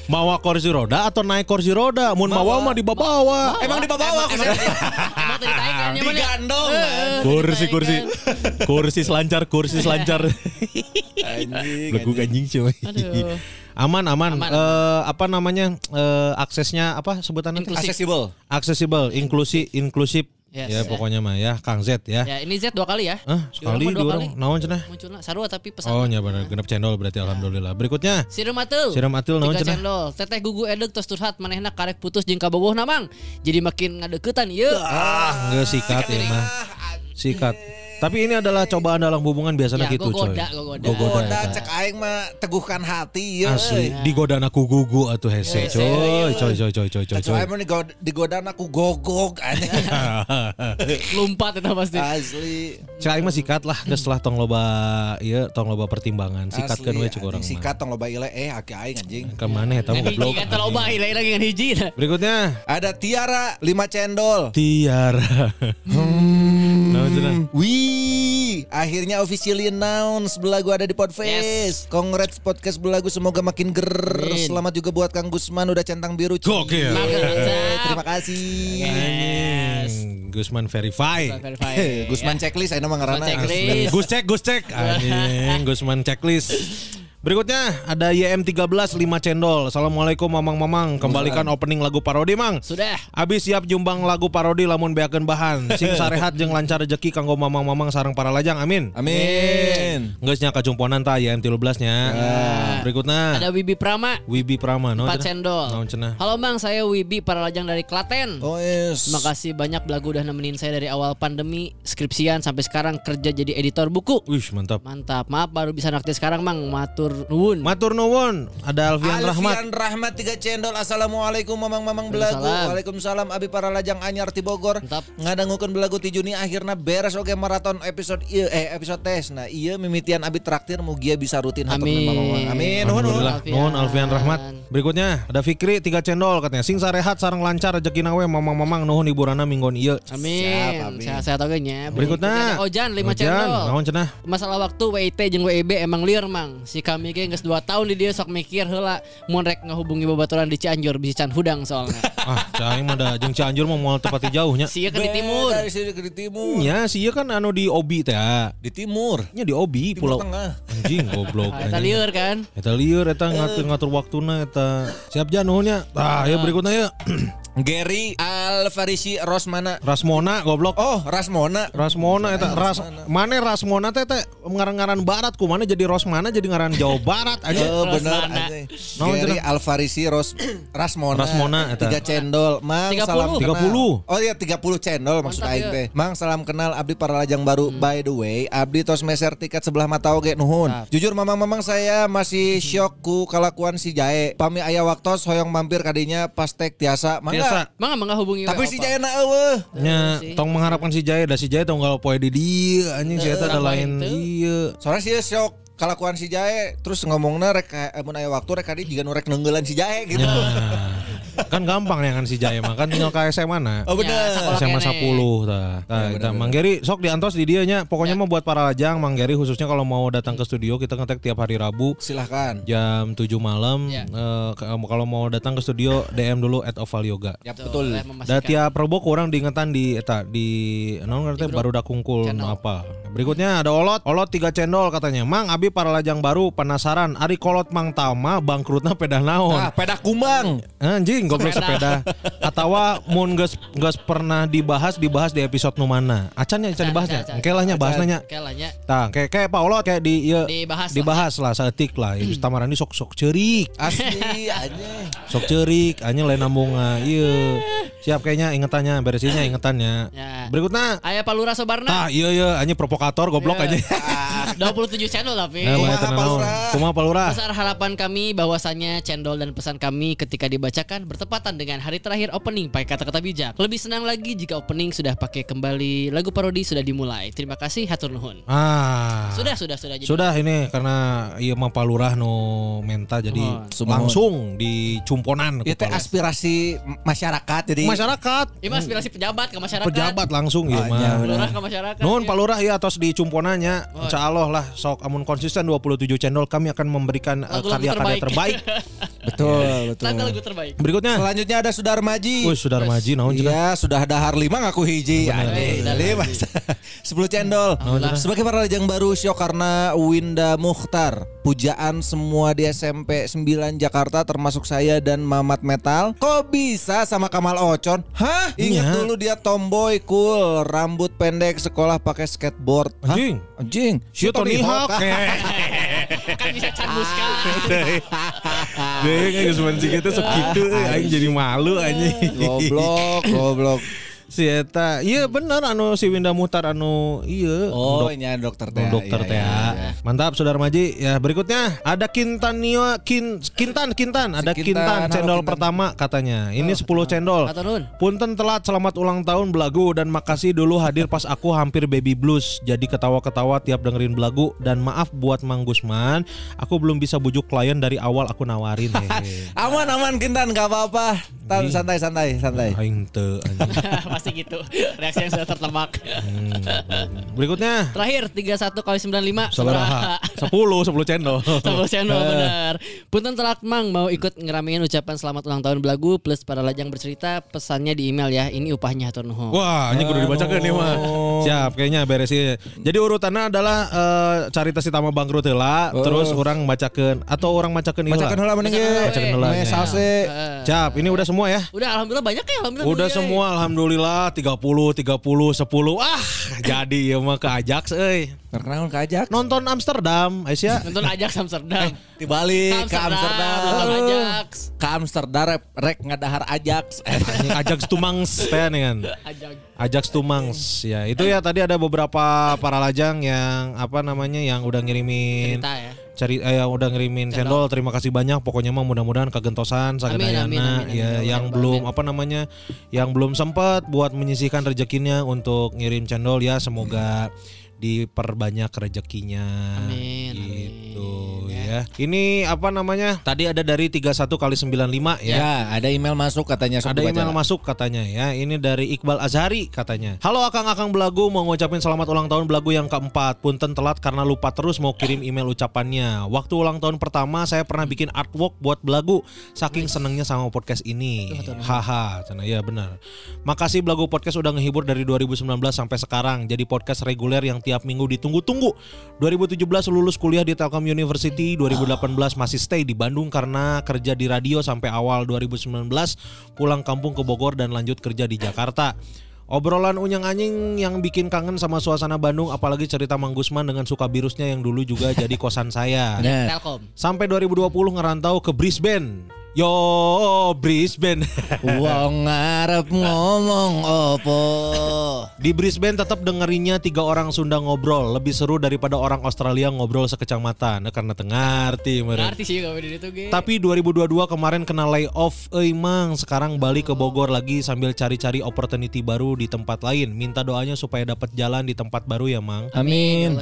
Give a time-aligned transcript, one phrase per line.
[0.06, 2.14] Mawa kursi roda atau naik kursi roda?
[2.14, 3.58] Mun mawa mah di bawah.
[3.60, 4.30] Emang di bawah.
[4.30, 4.56] Emang
[5.42, 6.70] tadi tanya kan Digandong.
[7.26, 7.96] kursi kursi
[8.64, 10.22] kursi selancar kursi selancar
[11.22, 11.92] Anjing.
[11.94, 12.64] Lagu anjing.
[12.86, 13.38] Aduh.
[13.74, 15.76] Aman aman, Aman, Eh, apa namanya?
[15.92, 17.88] Eh, aksesnya apa sebutannya Inklusif.
[17.92, 18.24] Accessible.
[18.48, 20.68] aksesibel inklusif inklusif Yes.
[20.68, 22.28] ya pokoknya mah ya Kang Z ya.
[22.28, 23.24] Ya ini Z dua kali ya.
[23.24, 24.36] ah sekali dua mah orang.
[24.36, 24.84] naon cenah?
[24.84, 25.96] Munculnya sarua tapi pesan.
[25.96, 26.44] oh nya bener.
[26.52, 27.72] Genep channel berarti alhamdulillah.
[27.72, 28.28] Berikutnya?
[28.28, 28.92] Sirum atuh.
[28.92, 29.80] Siram atil naon cenah?
[29.80, 30.12] cendol.
[30.12, 33.08] Teteh gugu edek tos turhat manehna karek putus jeung kabogoh namang.
[33.48, 34.76] Jadi makin ngadeukeutan ieu.
[34.76, 36.44] ah nggak sikat ya mah
[37.16, 37.56] sikat
[38.02, 40.86] tapi ini adalah cobaan dalam hubungan biasanya Ya, gitu coy gogoda, gogoda.
[40.90, 41.54] gogoda Goda eta.
[41.54, 43.54] cek aing mah teguhkan hati ya.
[43.54, 45.78] asli digoda aku gugu atuh hese Hese.
[45.78, 49.70] coy coy coy coy coy coy coy aing mah digoda, digoda aku gogog anjing.
[51.14, 51.98] Lumpat eta pasti.
[51.98, 52.60] Asli.
[52.98, 54.62] Cek aing mah sikat lah geus lah tong loba
[55.20, 58.98] ieu tong loba pertimbangan sikatkeun we cek urang Sikat tong loba ile eh aki aing
[58.98, 59.26] anjing.
[59.36, 60.34] Ke mana eta mah Hiji goblok.
[60.36, 61.68] kan terloba hilai lagi dengan hiji.
[61.94, 62.36] Berikutnya
[62.66, 64.42] Ada Tiara 5 cendol.
[64.52, 65.54] Tiara.
[65.86, 66.61] Naon
[67.10, 67.34] cenah?
[67.56, 71.90] Wih, akhirnya officially announce Belagu ada di Podfest.
[71.90, 73.88] Congrats podcast Belagu semoga makin ger.
[73.88, 74.38] Amin.
[74.38, 76.38] Selamat juga buat Kang Gusman udah centang biru.
[76.38, 76.94] Gokil.
[77.82, 78.86] Terima kasih.
[78.86, 81.42] Anjing, Gusman verify.
[81.42, 81.76] Verify.
[82.12, 83.26] Gusman checklist saya nama ngarana.
[83.26, 83.90] Gusman checklist.
[83.90, 84.64] Gus cek, Gus cek.
[84.78, 86.54] Anjing, Gusman checklist.
[87.22, 89.70] Berikutnya ada YM13 5 cendol.
[89.70, 90.98] Assalamualaikum mamang-mamang.
[90.98, 92.66] Kembalikan opening lagu parodi, Mang.
[92.66, 92.98] Sudah.
[93.14, 95.70] Abis siap jumbang lagu parodi lamun beakeun bahan.
[95.78, 98.58] Sing sarehat jeung lancar rezeki kanggo mamang-mamang sareng para lajang.
[98.58, 98.90] Amin.
[98.98, 100.18] Amin.
[100.18, 101.96] Geus nya kajumponan ta YM13 nya.
[102.82, 104.18] Berikutnya Ada Wibi Prama.
[104.26, 105.22] Wibi Prama naon 4 cenah?
[105.22, 105.68] cendol.
[105.78, 106.12] Naon cenah?
[106.18, 108.42] Halo Bang, saya Wibi para lajang dari Klaten.
[108.42, 109.06] Oh yes.
[109.06, 113.54] Terima kasih banyak belagu udah nemenin saya dari awal pandemi, skripsian sampai sekarang kerja jadi
[113.54, 114.26] editor buku.
[114.26, 114.82] Wih, mantap.
[114.82, 117.58] Mantap, maaf baru bisa naktir sekarang Bang, matur nuwun.
[117.62, 118.48] Matur nuwun.
[118.64, 119.54] Ada Alfian Rahmat.
[119.56, 123.32] Alfian Rahmat tiga cendol Assalamualaikum mamang mamang belagu Waalaikumsalam.
[123.32, 124.82] Abi para lajang anyar ti Bogor.
[125.20, 129.80] Ngadangukeun belagu ti Juni akhirnya beres oke maraton episode ieu eh episode tes Nah iya
[129.80, 132.06] mimitian Abi traktir mugia bisa rutin hatur Amin.
[132.06, 133.22] mamang Amin nuhun, nuhun.
[133.22, 133.36] Alhamdulillah.
[133.42, 133.54] Alfian.
[133.56, 134.40] Nuhun Alfian Rahmat.
[134.72, 136.64] Berikutnya ada Fikri tiga cendol katanya.
[136.64, 139.98] Sing sarehat sareng lancar rezeki nawe mamang-mamang nuhun hiburanna minggon ieu.
[140.14, 140.78] Amin.
[140.80, 141.02] Amin.
[141.02, 141.90] Sehat-sehat oge nya.
[141.90, 143.50] Berikutnya Ojan 5 Ojan, cendol.
[143.68, 144.08] Naon cenah?
[144.24, 146.62] Masalah waktu WIT jeung WIB emang liar mang.
[146.64, 150.46] Si kami ge geus 2 tahun di dia sok mikir heula mun rek ngahubungi babaturan
[150.46, 151.98] di Cianjur bisa can hudang soalnya.
[152.22, 154.70] Ah, cai mah da jeung Cianjur mah moal tepati jauhnya.
[154.70, 155.50] Sia kan di timur.
[155.50, 158.14] Dari sini ke di timur Nya sih kan anu di Obi teh.
[158.14, 158.54] ah.
[158.62, 161.50] Di timur Nya di Obi Timur pulau Tengah anjing goblok.
[161.66, 162.46] Eta lieur kan.
[162.54, 164.94] Eta lieur eta ngatur ngatur waktuna eta.
[165.10, 165.90] Siap jan nuhunnya.
[165.98, 166.88] Ah, ya berikutnya ya.
[167.60, 169.76] Gary Alfarisi Rosmana.
[169.84, 170.80] Rasmona goblok.
[170.80, 171.68] Oh, Rasmona.
[171.76, 172.80] Rasmona eta ras
[173.12, 177.68] mana Rasmona teh teh ngaran-ngaran barat ku mana jadi Rosmana jadi ngaran Jawa Barat aja.
[177.68, 178.32] Oh bener.
[178.96, 179.36] Naon Gary?
[179.44, 180.32] Alfarisi Ros
[180.72, 181.28] Rasmona.
[181.28, 181.92] Rasmona, eta.
[181.92, 182.64] Tiga cendol.
[182.64, 183.04] Mang 30.
[183.04, 183.56] salam kenal.
[183.68, 184.08] 30.
[184.08, 185.72] Oh iya 30 cendol maksud aing ya.
[185.76, 185.86] teh.
[185.92, 187.68] Mang salam kenal abdi para lajang baru.
[187.68, 190.72] By the way, abdi tos meser tiket sebelah mata oge nuhun.
[190.72, 190.88] Mantap.
[190.88, 194.40] Jujur mamang-mamang saya masih syok ku kalakuan si Jae.
[194.40, 197.20] Pami aya waktos hoyong mampir kadinya pas tek tiasa.
[197.20, 197.44] Mangga.
[197.52, 197.76] Biasa.
[197.76, 198.78] Mangga mangga hubungi Tapi si.
[198.80, 199.58] Jae na eueuh.
[199.76, 200.34] Nya sih.
[200.40, 203.52] tong mengharapkan si Jaya da si Jaya tong kalau poe di dia anjing si eta
[203.52, 204.08] ada lain teu.
[204.08, 204.60] iya.
[204.80, 208.86] Soalnya sih syok kalakuan si Jae terus ngomongna rek eh, mun aya waktu rek kadi
[208.88, 210.24] jiga nu rek nenggelan si Jae gitu.
[211.48, 213.84] Kan gampang nih kan si Jaya mah kan tinggal ke SMA na.
[213.86, 214.28] Oh Ya, bener.
[214.32, 215.00] sekolah SMA kene.
[215.04, 215.72] 10 tah.
[215.84, 217.84] Tah, eta Mang Geri sok diantos di dieu nya.
[217.84, 221.20] Pokoknya mah buat para lajang Mang Geri khususnya kalau mau datang ke studio kita ngetek
[221.22, 222.64] tiap hari Rabu Silahkan.
[222.64, 223.88] jam 7 malam.
[223.88, 224.04] Ya.
[224.04, 227.34] Eh, ke- kalau mau datang ke studio DM dulu at Oval Yoga.
[227.42, 227.90] Ya betul.
[227.90, 228.42] oleh Da memastikan.
[228.42, 230.48] tiap Rebo kurang diingetan di eta di
[231.02, 232.84] naon ngerti baru dak kungkul apa.
[233.08, 235.22] Berikutnya ada Olot, Olot 3 cendol katanya.
[235.22, 239.52] Mang abi para lajang baru penasaran ari kolot Mang Tama bangkrutna pedah naon.
[239.54, 240.64] Nah, peda kumbang.
[240.78, 242.02] Anjing goblok Sepeda.
[242.02, 242.38] sepeda.
[242.40, 246.30] Atawa mun geus geus pernah dibahas dibahas di episode nu mana.
[246.34, 247.20] Acan nya acan dibahasnya.
[247.34, 248.20] Engke lah nya bahasna nya.
[248.22, 248.70] Oke lah nya.
[248.84, 250.96] Tah, kayak kayak Pak Olot kayak di ieu Dibahas lah.
[250.96, 252.16] dibahas lah saeutik lah.
[252.16, 253.70] Ieu tamarani sok sok ceurik.
[253.76, 254.90] Asli aja.
[255.28, 257.60] Sok ceurik anjing lain nambung ieu.
[258.06, 260.10] Siap kayaknya ingetannya beresinnya ingetannya.
[260.10, 260.50] Ya.
[260.50, 261.86] Berikutnya Aya Palura Sobarna.
[261.86, 263.66] Tah iya iya anjing provokator goblok Iya.
[263.70, 263.84] anjing.
[264.54, 265.62] 27 channel tapi.
[265.62, 266.26] Eh, Kumaha, bae tenang Pak.
[266.28, 266.54] Lurah?
[266.72, 267.30] Kumaha Pak Lurah?
[267.32, 272.68] Besar harapan kami bahwasannya cendol dan pesan kami ketika dibacakan bertepatan dengan hari terakhir opening
[272.68, 273.54] pakai kata-kata bijak.
[273.56, 277.30] Lebih senang lagi jika opening sudah pakai kembali lagu parodi sudah dimulai.
[277.30, 278.42] Terima kasih hatur nuhun.
[278.46, 279.30] Ah.
[279.32, 280.08] Sudah sudah sudah jadi.
[280.08, 280.96] Sudah ini karena
[281.38, 282.32] iya mah Pak Lurah nu
[282.82, 283.88] menta jadi Mohon.
[283.88, 289.88] langsung di cumponan Itu aspirasi masyarakat jadi masyarakat Ini mah aspirasi pejabat ke masyarakat.
[289.88, 291.26] pejabat langsung Ah, iya iya, mah.
[291.26, 292.02] Lurah ke masyarakat.
[292.02, 292.22] Nuhun.
[292.24, 296.74] Pak Lurah ya atas di cumponannya Insya Allah lah sok amun konsisten 27 channel kami
[296.74, 298.58] akan memberikan eh, karya-karya terbaik.
[299.28, 300.06] betul betul.
[300.10, 300.74] Tanggal lagu terbaik.
[300.82, 302.38] Berikutnya Selanjutnya ada Sudarmaji.
[302.50, 303.54] Wih Sudar Maji naon cenah?
[303.54, 306.26] Iya sudah dahar lima ngaku hiji lima.
[307.08, 307.78] 10 cendol
[308.18, 313.42] Sebagai para lajang baru Syok karena Winda Mukhtar Pujaan semua di SMP 9
[313.76, 318.06] Jakarta Termasuk saya dan Mamat Metal Kok bisa sama Kamal Ocon?
[318.14, 318.54] Hah?
[318.56, 318.94] Ingat Iya.
[318.94, 323.18] dulu dia tomboy cool Rambut pendek sekolah pakai skateboard Hah?
[323.18, 323.42] Anjing.
[323.58, 324.94] Anjing Si Tony Hawk.
[326.12, 327.28] kan bisa canduskan.
[329.02, 332.36] Deh, geus menci gitu sok kitu eh, aing jadi malu anjing.
[332.38, 333.82] Goblok Goblok
[334.32, 337.68] Si eta, iya bener anu si Winda Muhtar anu iya.
[337.68, 339.92] Oh Dok- ini dokter Oh, teh dokter teh ya.
[340.08, 340.96] Mantap Saudara Maji.
[340.96, 345.50] Ya, berikutnya ada Kintanio Kin Kintan Kintan, ada Si Kintan, Kintan, halo, cendol Kintan.
[345.52, 346.56] pertama katanya.
[346.56, 347.44] Ini 10 cendol.
[348.00, 352.64] Punten telat selamat ulang tahun belagu dan makasih dulu hadir pas aku hampir baby blues.
[352.64, 356.24] Jadi ketawa-ketawa tiap dengerin belagu dan maaf buat Mang Gusman,
[356.56, 358.96] aku belum bisa bujuk klien dari awal aku nawarin.
[359.60, 361.20] Aman aman Kintan gak apa-apa
[361.68, 363.76] santai santai santai Aing teu anjing.
[364.22, 364.62] Pasti gitu.
[365.02, 365.98] Reaksi yang sudah tertebak.
[365.98, 367.34] Hmm.
[367.34, 371.42] Berikutnya Terakhir 31 kali 95 Sabaraha 10 10 cendol.
[371.42, 372.28] Sama channel Eh.
[372.30, 372.74] benar.
[373.10, 377.42] Punten telat Mang mau ikut ngeramein ucapan selamat ulang tahun belagu plus para lajang bercerita
[377.42, 378.46] pesannya di email ya.
[378.46, 379.58] Ini upahnya hatur nuhun.
[379.58, 380.94] Wah, ini kudu dibacakan nih mah.
[381.42, 382.54] Siap, kayaknya beres sih.
[382.78, 388.06] Jadi urutannya adalah eh, carita si tama bangkrut heula, terus orang bacakeun atau orang bacakeun
[388.06, 388.22] heula.
[388.22, 388.78] Bacakan heula mending.
[388.78, 389.66] Bacakan heula, Me ya.
[389.66, 390.10] salse.
[390.62, 391.66] Siap, ini udah semua ya.
[391.74, 392.86] Udah alhamdulillah banyak ya alhamdulillah.
[392.86, 393.18] Udah dulu ya.
[393.18, 396.00] semua alhamdulillah 30 30 10.
[396.00, 396.24] Ah,
[396.64, 398.32] jadi ya mah ke Ajax euy.
[398.52, 399.32] Perkenalan ke ajak.
[399.32, 400.84] Nonton Amsterdam, Aisyah.
[400.84, 401.96] Nonton Ajax Amsterdam.
[402.20, 403.58] Dibalik ke Amsterdam, Amsterdam.
[403.64, 404.48] nonton Ajax.
[404.76, 407.00] Ke Amsterdam rek, rek ngadahar Ajax.
[407.08, 408.98] Anjing, Ajax Tumangs teh nih kan.
[409.24, 409.52] Ajax.
[409.80, 414.84] Ajax Tumangs ya itu ya tadi ada beberapa para lajang yang apa namanya yang udah
[414.84, 415.92] ngirimin Cerita ya.
[416.22, 417.66] Cari eh, udah ngirimin cendol.
[417.66, 418.46] terima kasih banyak.
[418.46, 421.56] Pokoknya mah mudah-mudahan kagentosan Amin, amin, sagadayana amin, amin, ya amin, yang amin.
[421.58, 422.42] belum apa namanya
[422.94, 427.34] yang belum sempat buat menyisihkan rezekinya untuk ngirim cendol ya semoga
[427.82, 429.46] diperbanyak rezekinya.
[429.82, 431.02] Amin, gitu.
[431.02, 431.41] amin,
[431.72, 436.44] ya ini apa namanya tadi ada dari 31 kali 95 ya Ya, ada email masuk
[436.44, 438.36] katanya ada email masuk katanya ya.
[438.36, 440.20] Ini dari Iqbal Azhari katanya.
[440.20, 443.40] Halo akang-akang belagu mau ngucapin selamat ulang tahun belagu yang keempat.
[443.40, 446.28] Punten telat karena lupa terus mau kirim email ucapannya.
[446.28, 449.24] Waktu ulang tahun pertama saya pernah bikin artwork buat belagu.
[449.56, 451.32] Saking senengnya sama podcast ini.
[451.64, 453.00] Haha, cina ya benar.
[453.48, 456.46] Makasih belagu podcast udah ngehibur dari 2019 sampai sekarang.
[456.52, 458.76] Jadi podcast reguler yang tiap minggu ditunggu-tunggu.
[459.24, 461.56] 2017 lulus kuliah di Telkom University.
[461.62, 465.70] 2018 masih stay di Bandung karena kerja di radio sampai awal 2019
[466.58, 468.98] pulang kampung ke Bogor dan lanjut kerja di Jakarta.
[469.52, 474.08] Obrolan unyang anjing yang bikin kangen sama suasana Bandung apalagi cerita Mang Gusman dengan suka
[474.08, 476.24] virusnya yang dulu juga jadi kosan saya.
[476.56, 476.88] Telkom.
[476.96, 479.41] Sampai 2020 ngerantau ke Brisbane.
[479.52, 481.28] Yo Brisbane.
[481.84, 484.44] Wong ngarep ngomong opo.
[485.44, 490.40] Di Brisbane tetap dengerinnya tiga orang Sunda ngobrol lebih seru daripada orang Australia ngobrol sekecang
[490.40, 490.80] mata.
[490.80, 492.32] Nah, karena tengarti meureun.
[492.32, 493.28] Artis sih kalau di itu ge.
[493.28, 499.04] Tapi 2022 kemarin kena layoff euy mang sekarang balik ke Bogor lagi sambil cari-cari opportunity
[499.04, 500.16] baru di tempat lain.
[500.16, 502.72] Minta doanya supaya dapat jalan di tempat baru ya mang.
[502.72, 503.36] Amin.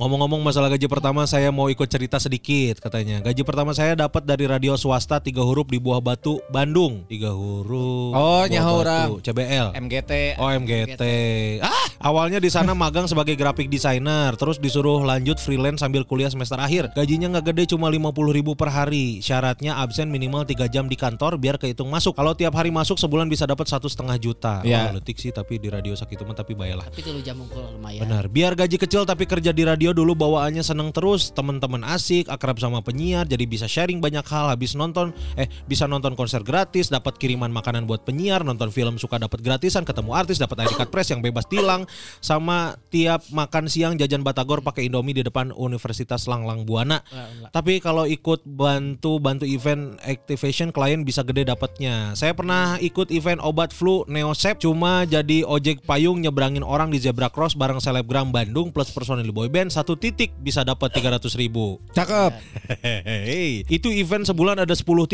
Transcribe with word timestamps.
Ngomong-ngomong 0.00 0.40
masalah 0.40 0.72
gaji 0.72 0.88
pertama 0.88 1.28
saya 1.28 1.52
mau 1.52 1.68
ikut 1.68 1.84
cerita 1.84 2.16
sedikit 2.16 2.80
katanya. 2.80 3.20
Gaji 3.20 3.44
pertama 3.44 3.76
saya 3.76 3.92
dapat 3.92 4.24
dari 4.24 4.48
radio 4.48 4.72
swasta 4.80 5.20
tiga 5.34 5.50
huruf 5.50 5.66
di 5.66 5.82
Buah 5.82 5.98
Batu 5.98 6.38
Bandung. 6.46 7.02
Tiga 7.10 7.34
huruf. 7.34 8.14
Oh, 8.14 8.46
nyaho. 8.46 9.18
CBL. 9.18 9.74
MGT. 9.74 10.38
Oh 10.38 10.46
MGT. 10.46 11.02
Ah, 11.58 12.14
awalnya 12.14 12.38
di 12.38 12.46
sana 12.46 12.70
magang 12.70 13.10
sebagai 13.10 13.34
graphic 13.34 13.66
designer, 13.66 14.38
terus 14.38 14.62
disuruh 14.62 15.02
lanjut 15.02 15.42
freelance 15.42 15.82
sambil 15.82 16.06
kuliah 16.06 16.30
semester 16.30 16.54
akhir. 16.54 16.94
Gajinya 16.94 17.34
nggak 17.34 17.50
gede 17.50 17.74
cuma 17.74 17.90
50 17.90 18.14
ribu 18.30 18.54
per 18.54 18.70
hari. 18.70 19.18
Syaratnya 19.18 19.74
absen 19.82 20.06
minimal 20.06 20.46
3 20.46 20.70
jam 20.70 20.86
di 20.86 20.94
kantor 20.94 21.34
biar 21.34 21.58
kehitung 21.58 21.90
masuk. 21.90 22.14
Kalau 22.14 22.38
tiap 22.38 22.54
hari 22.54 22.70
masuk 22.70 22.94
sebulan 23.02 23.26
bisa 23.26 23.42
dapat 23.42 23.66
satu 23.66 23.90
setengah 23.90 24.14
juta. 24.22 24.62
Ya. 24.62 24.94
Oh, 24.94 25.02
letik 25.02 25.18
sih 25.18 25.34
tapi 25.34 25.58
di 25.58 25.66
radio 25.66 25.98
sakit 25.98 26.22
mah 26.22 26.38
tapi 26.38 26.54
bayalah. 26.54 26.86
Tapi 26.94 27.10
lu 27.10 27.18
jam 27.26 27.42
lumayan. 27.42 28.06
Benar. 28.06 28.30
Biar 28.30 28.54
gaji 28.54 28.78
kecil 28.78 29.02
tapi 29.02 29.26
kerja 29.26 29.50
di 29.50 29.66
radio 29.66 29.90
dulu 29.90 30.14
bawaannya 30.14 30.62
seneng 30.62 30.94
terus, 30.94 31.34
teman-teman 31.34 31.82
asik, 31.90 32.30
akrab 32.30 32.62
sama 32.62 32.86
penyiar, 32.86 33.26
jadi 33.26 33.42
bisa 33.50 33.66
sharing 33.66 33.98
banyak 33.98 34.22
hal. 34.30 34.54
Habis 34.54 34.78
nonton, 34.78 35.10
eh 35.34 35.48
bisa 35.66 35.88
nonton 35.88 36.14
konser 36.14 36.44
gratis, 36.46 36.88
dapat 36.92 37.16
kiriman 37.16 37.50
makanan 37.50 37.88
buat 37.88 38.04
penyiar, 38.04 38.44
nonton 38.44 38.68
film 38.70 38.96
suka 39.00 39.16
dapat 39.16 39.40
gratisan, 39.40 39.82
ketemu 39.82 40.12
artis, 40.14 40.38
dapat 40.38 40.68
ID 40.68 40.74
card 40.76 40.90
press 40.90 41.08
yang 41.10 41.24
bebas 41.24 41.48
tilang, 41.48 41.88
sama 42.20 42.76
tiap 42.88 43.24
makan 43.32 43.66
siang 43.66 43.94
jajan 43.98 44.22
batagor 44.22 44.60
pakai 44.60 44.88
Indomie 44.88 45.16
di 45.16 45.22
depan 45.24 45.54
Universitas 45.54 46.26
Langlang 46.26 46.66
Buana. 46.68 47.00
Tapi 47.50 47.78
kalau 47.78 48.04
ikut 48.08 48.44
bantu 48.44 49.18
bantu 49.22 49.44
event 49.48 49.96
activation 50.04 50.70
klien 50.74 51.06
bisa 51.06 51.24
gede 51.24 51.48
dapatnya. 51.48 52.12
Saya 52.18 52.36
pernah 52.36 52.76
ikut 52.80 53.08
event 53.14 53.40
obat 53.40 53.70
flu 53.70 54.04
Neosep 54.10 54.60
cuma 54.60 55.08
jadi 55.08 55.46
ojek 55.46 55.86
payung 55.86 56.20
nyebrangin 56.20 56.66
orang 56.66 56.90
di 56.90 56.98
zebra 57.00 57.30
cross 57.30 57.56
bareng 57.56 57.80
selebgram 57.80 58.30
Bandung 58.34 58.74
plus 58.74 58.90
personil 58.90 59.30
boyband 59.30 59.70
satu 59.70 59.94
titik 59.94 60.34
bisa 60.40 60.66
dapat 60.66 60.92
300 60.92 61.24
ribu. 61.40 61.78
Cakep. 61.94 62.32
Hehehe. 62.84 63.64
Itu 63.70 63.88
event 63.90 64.26
sebulan 64.26 64.62
ada 64.62 64.74
10 64.74 64.84
titik. 65.06 65.13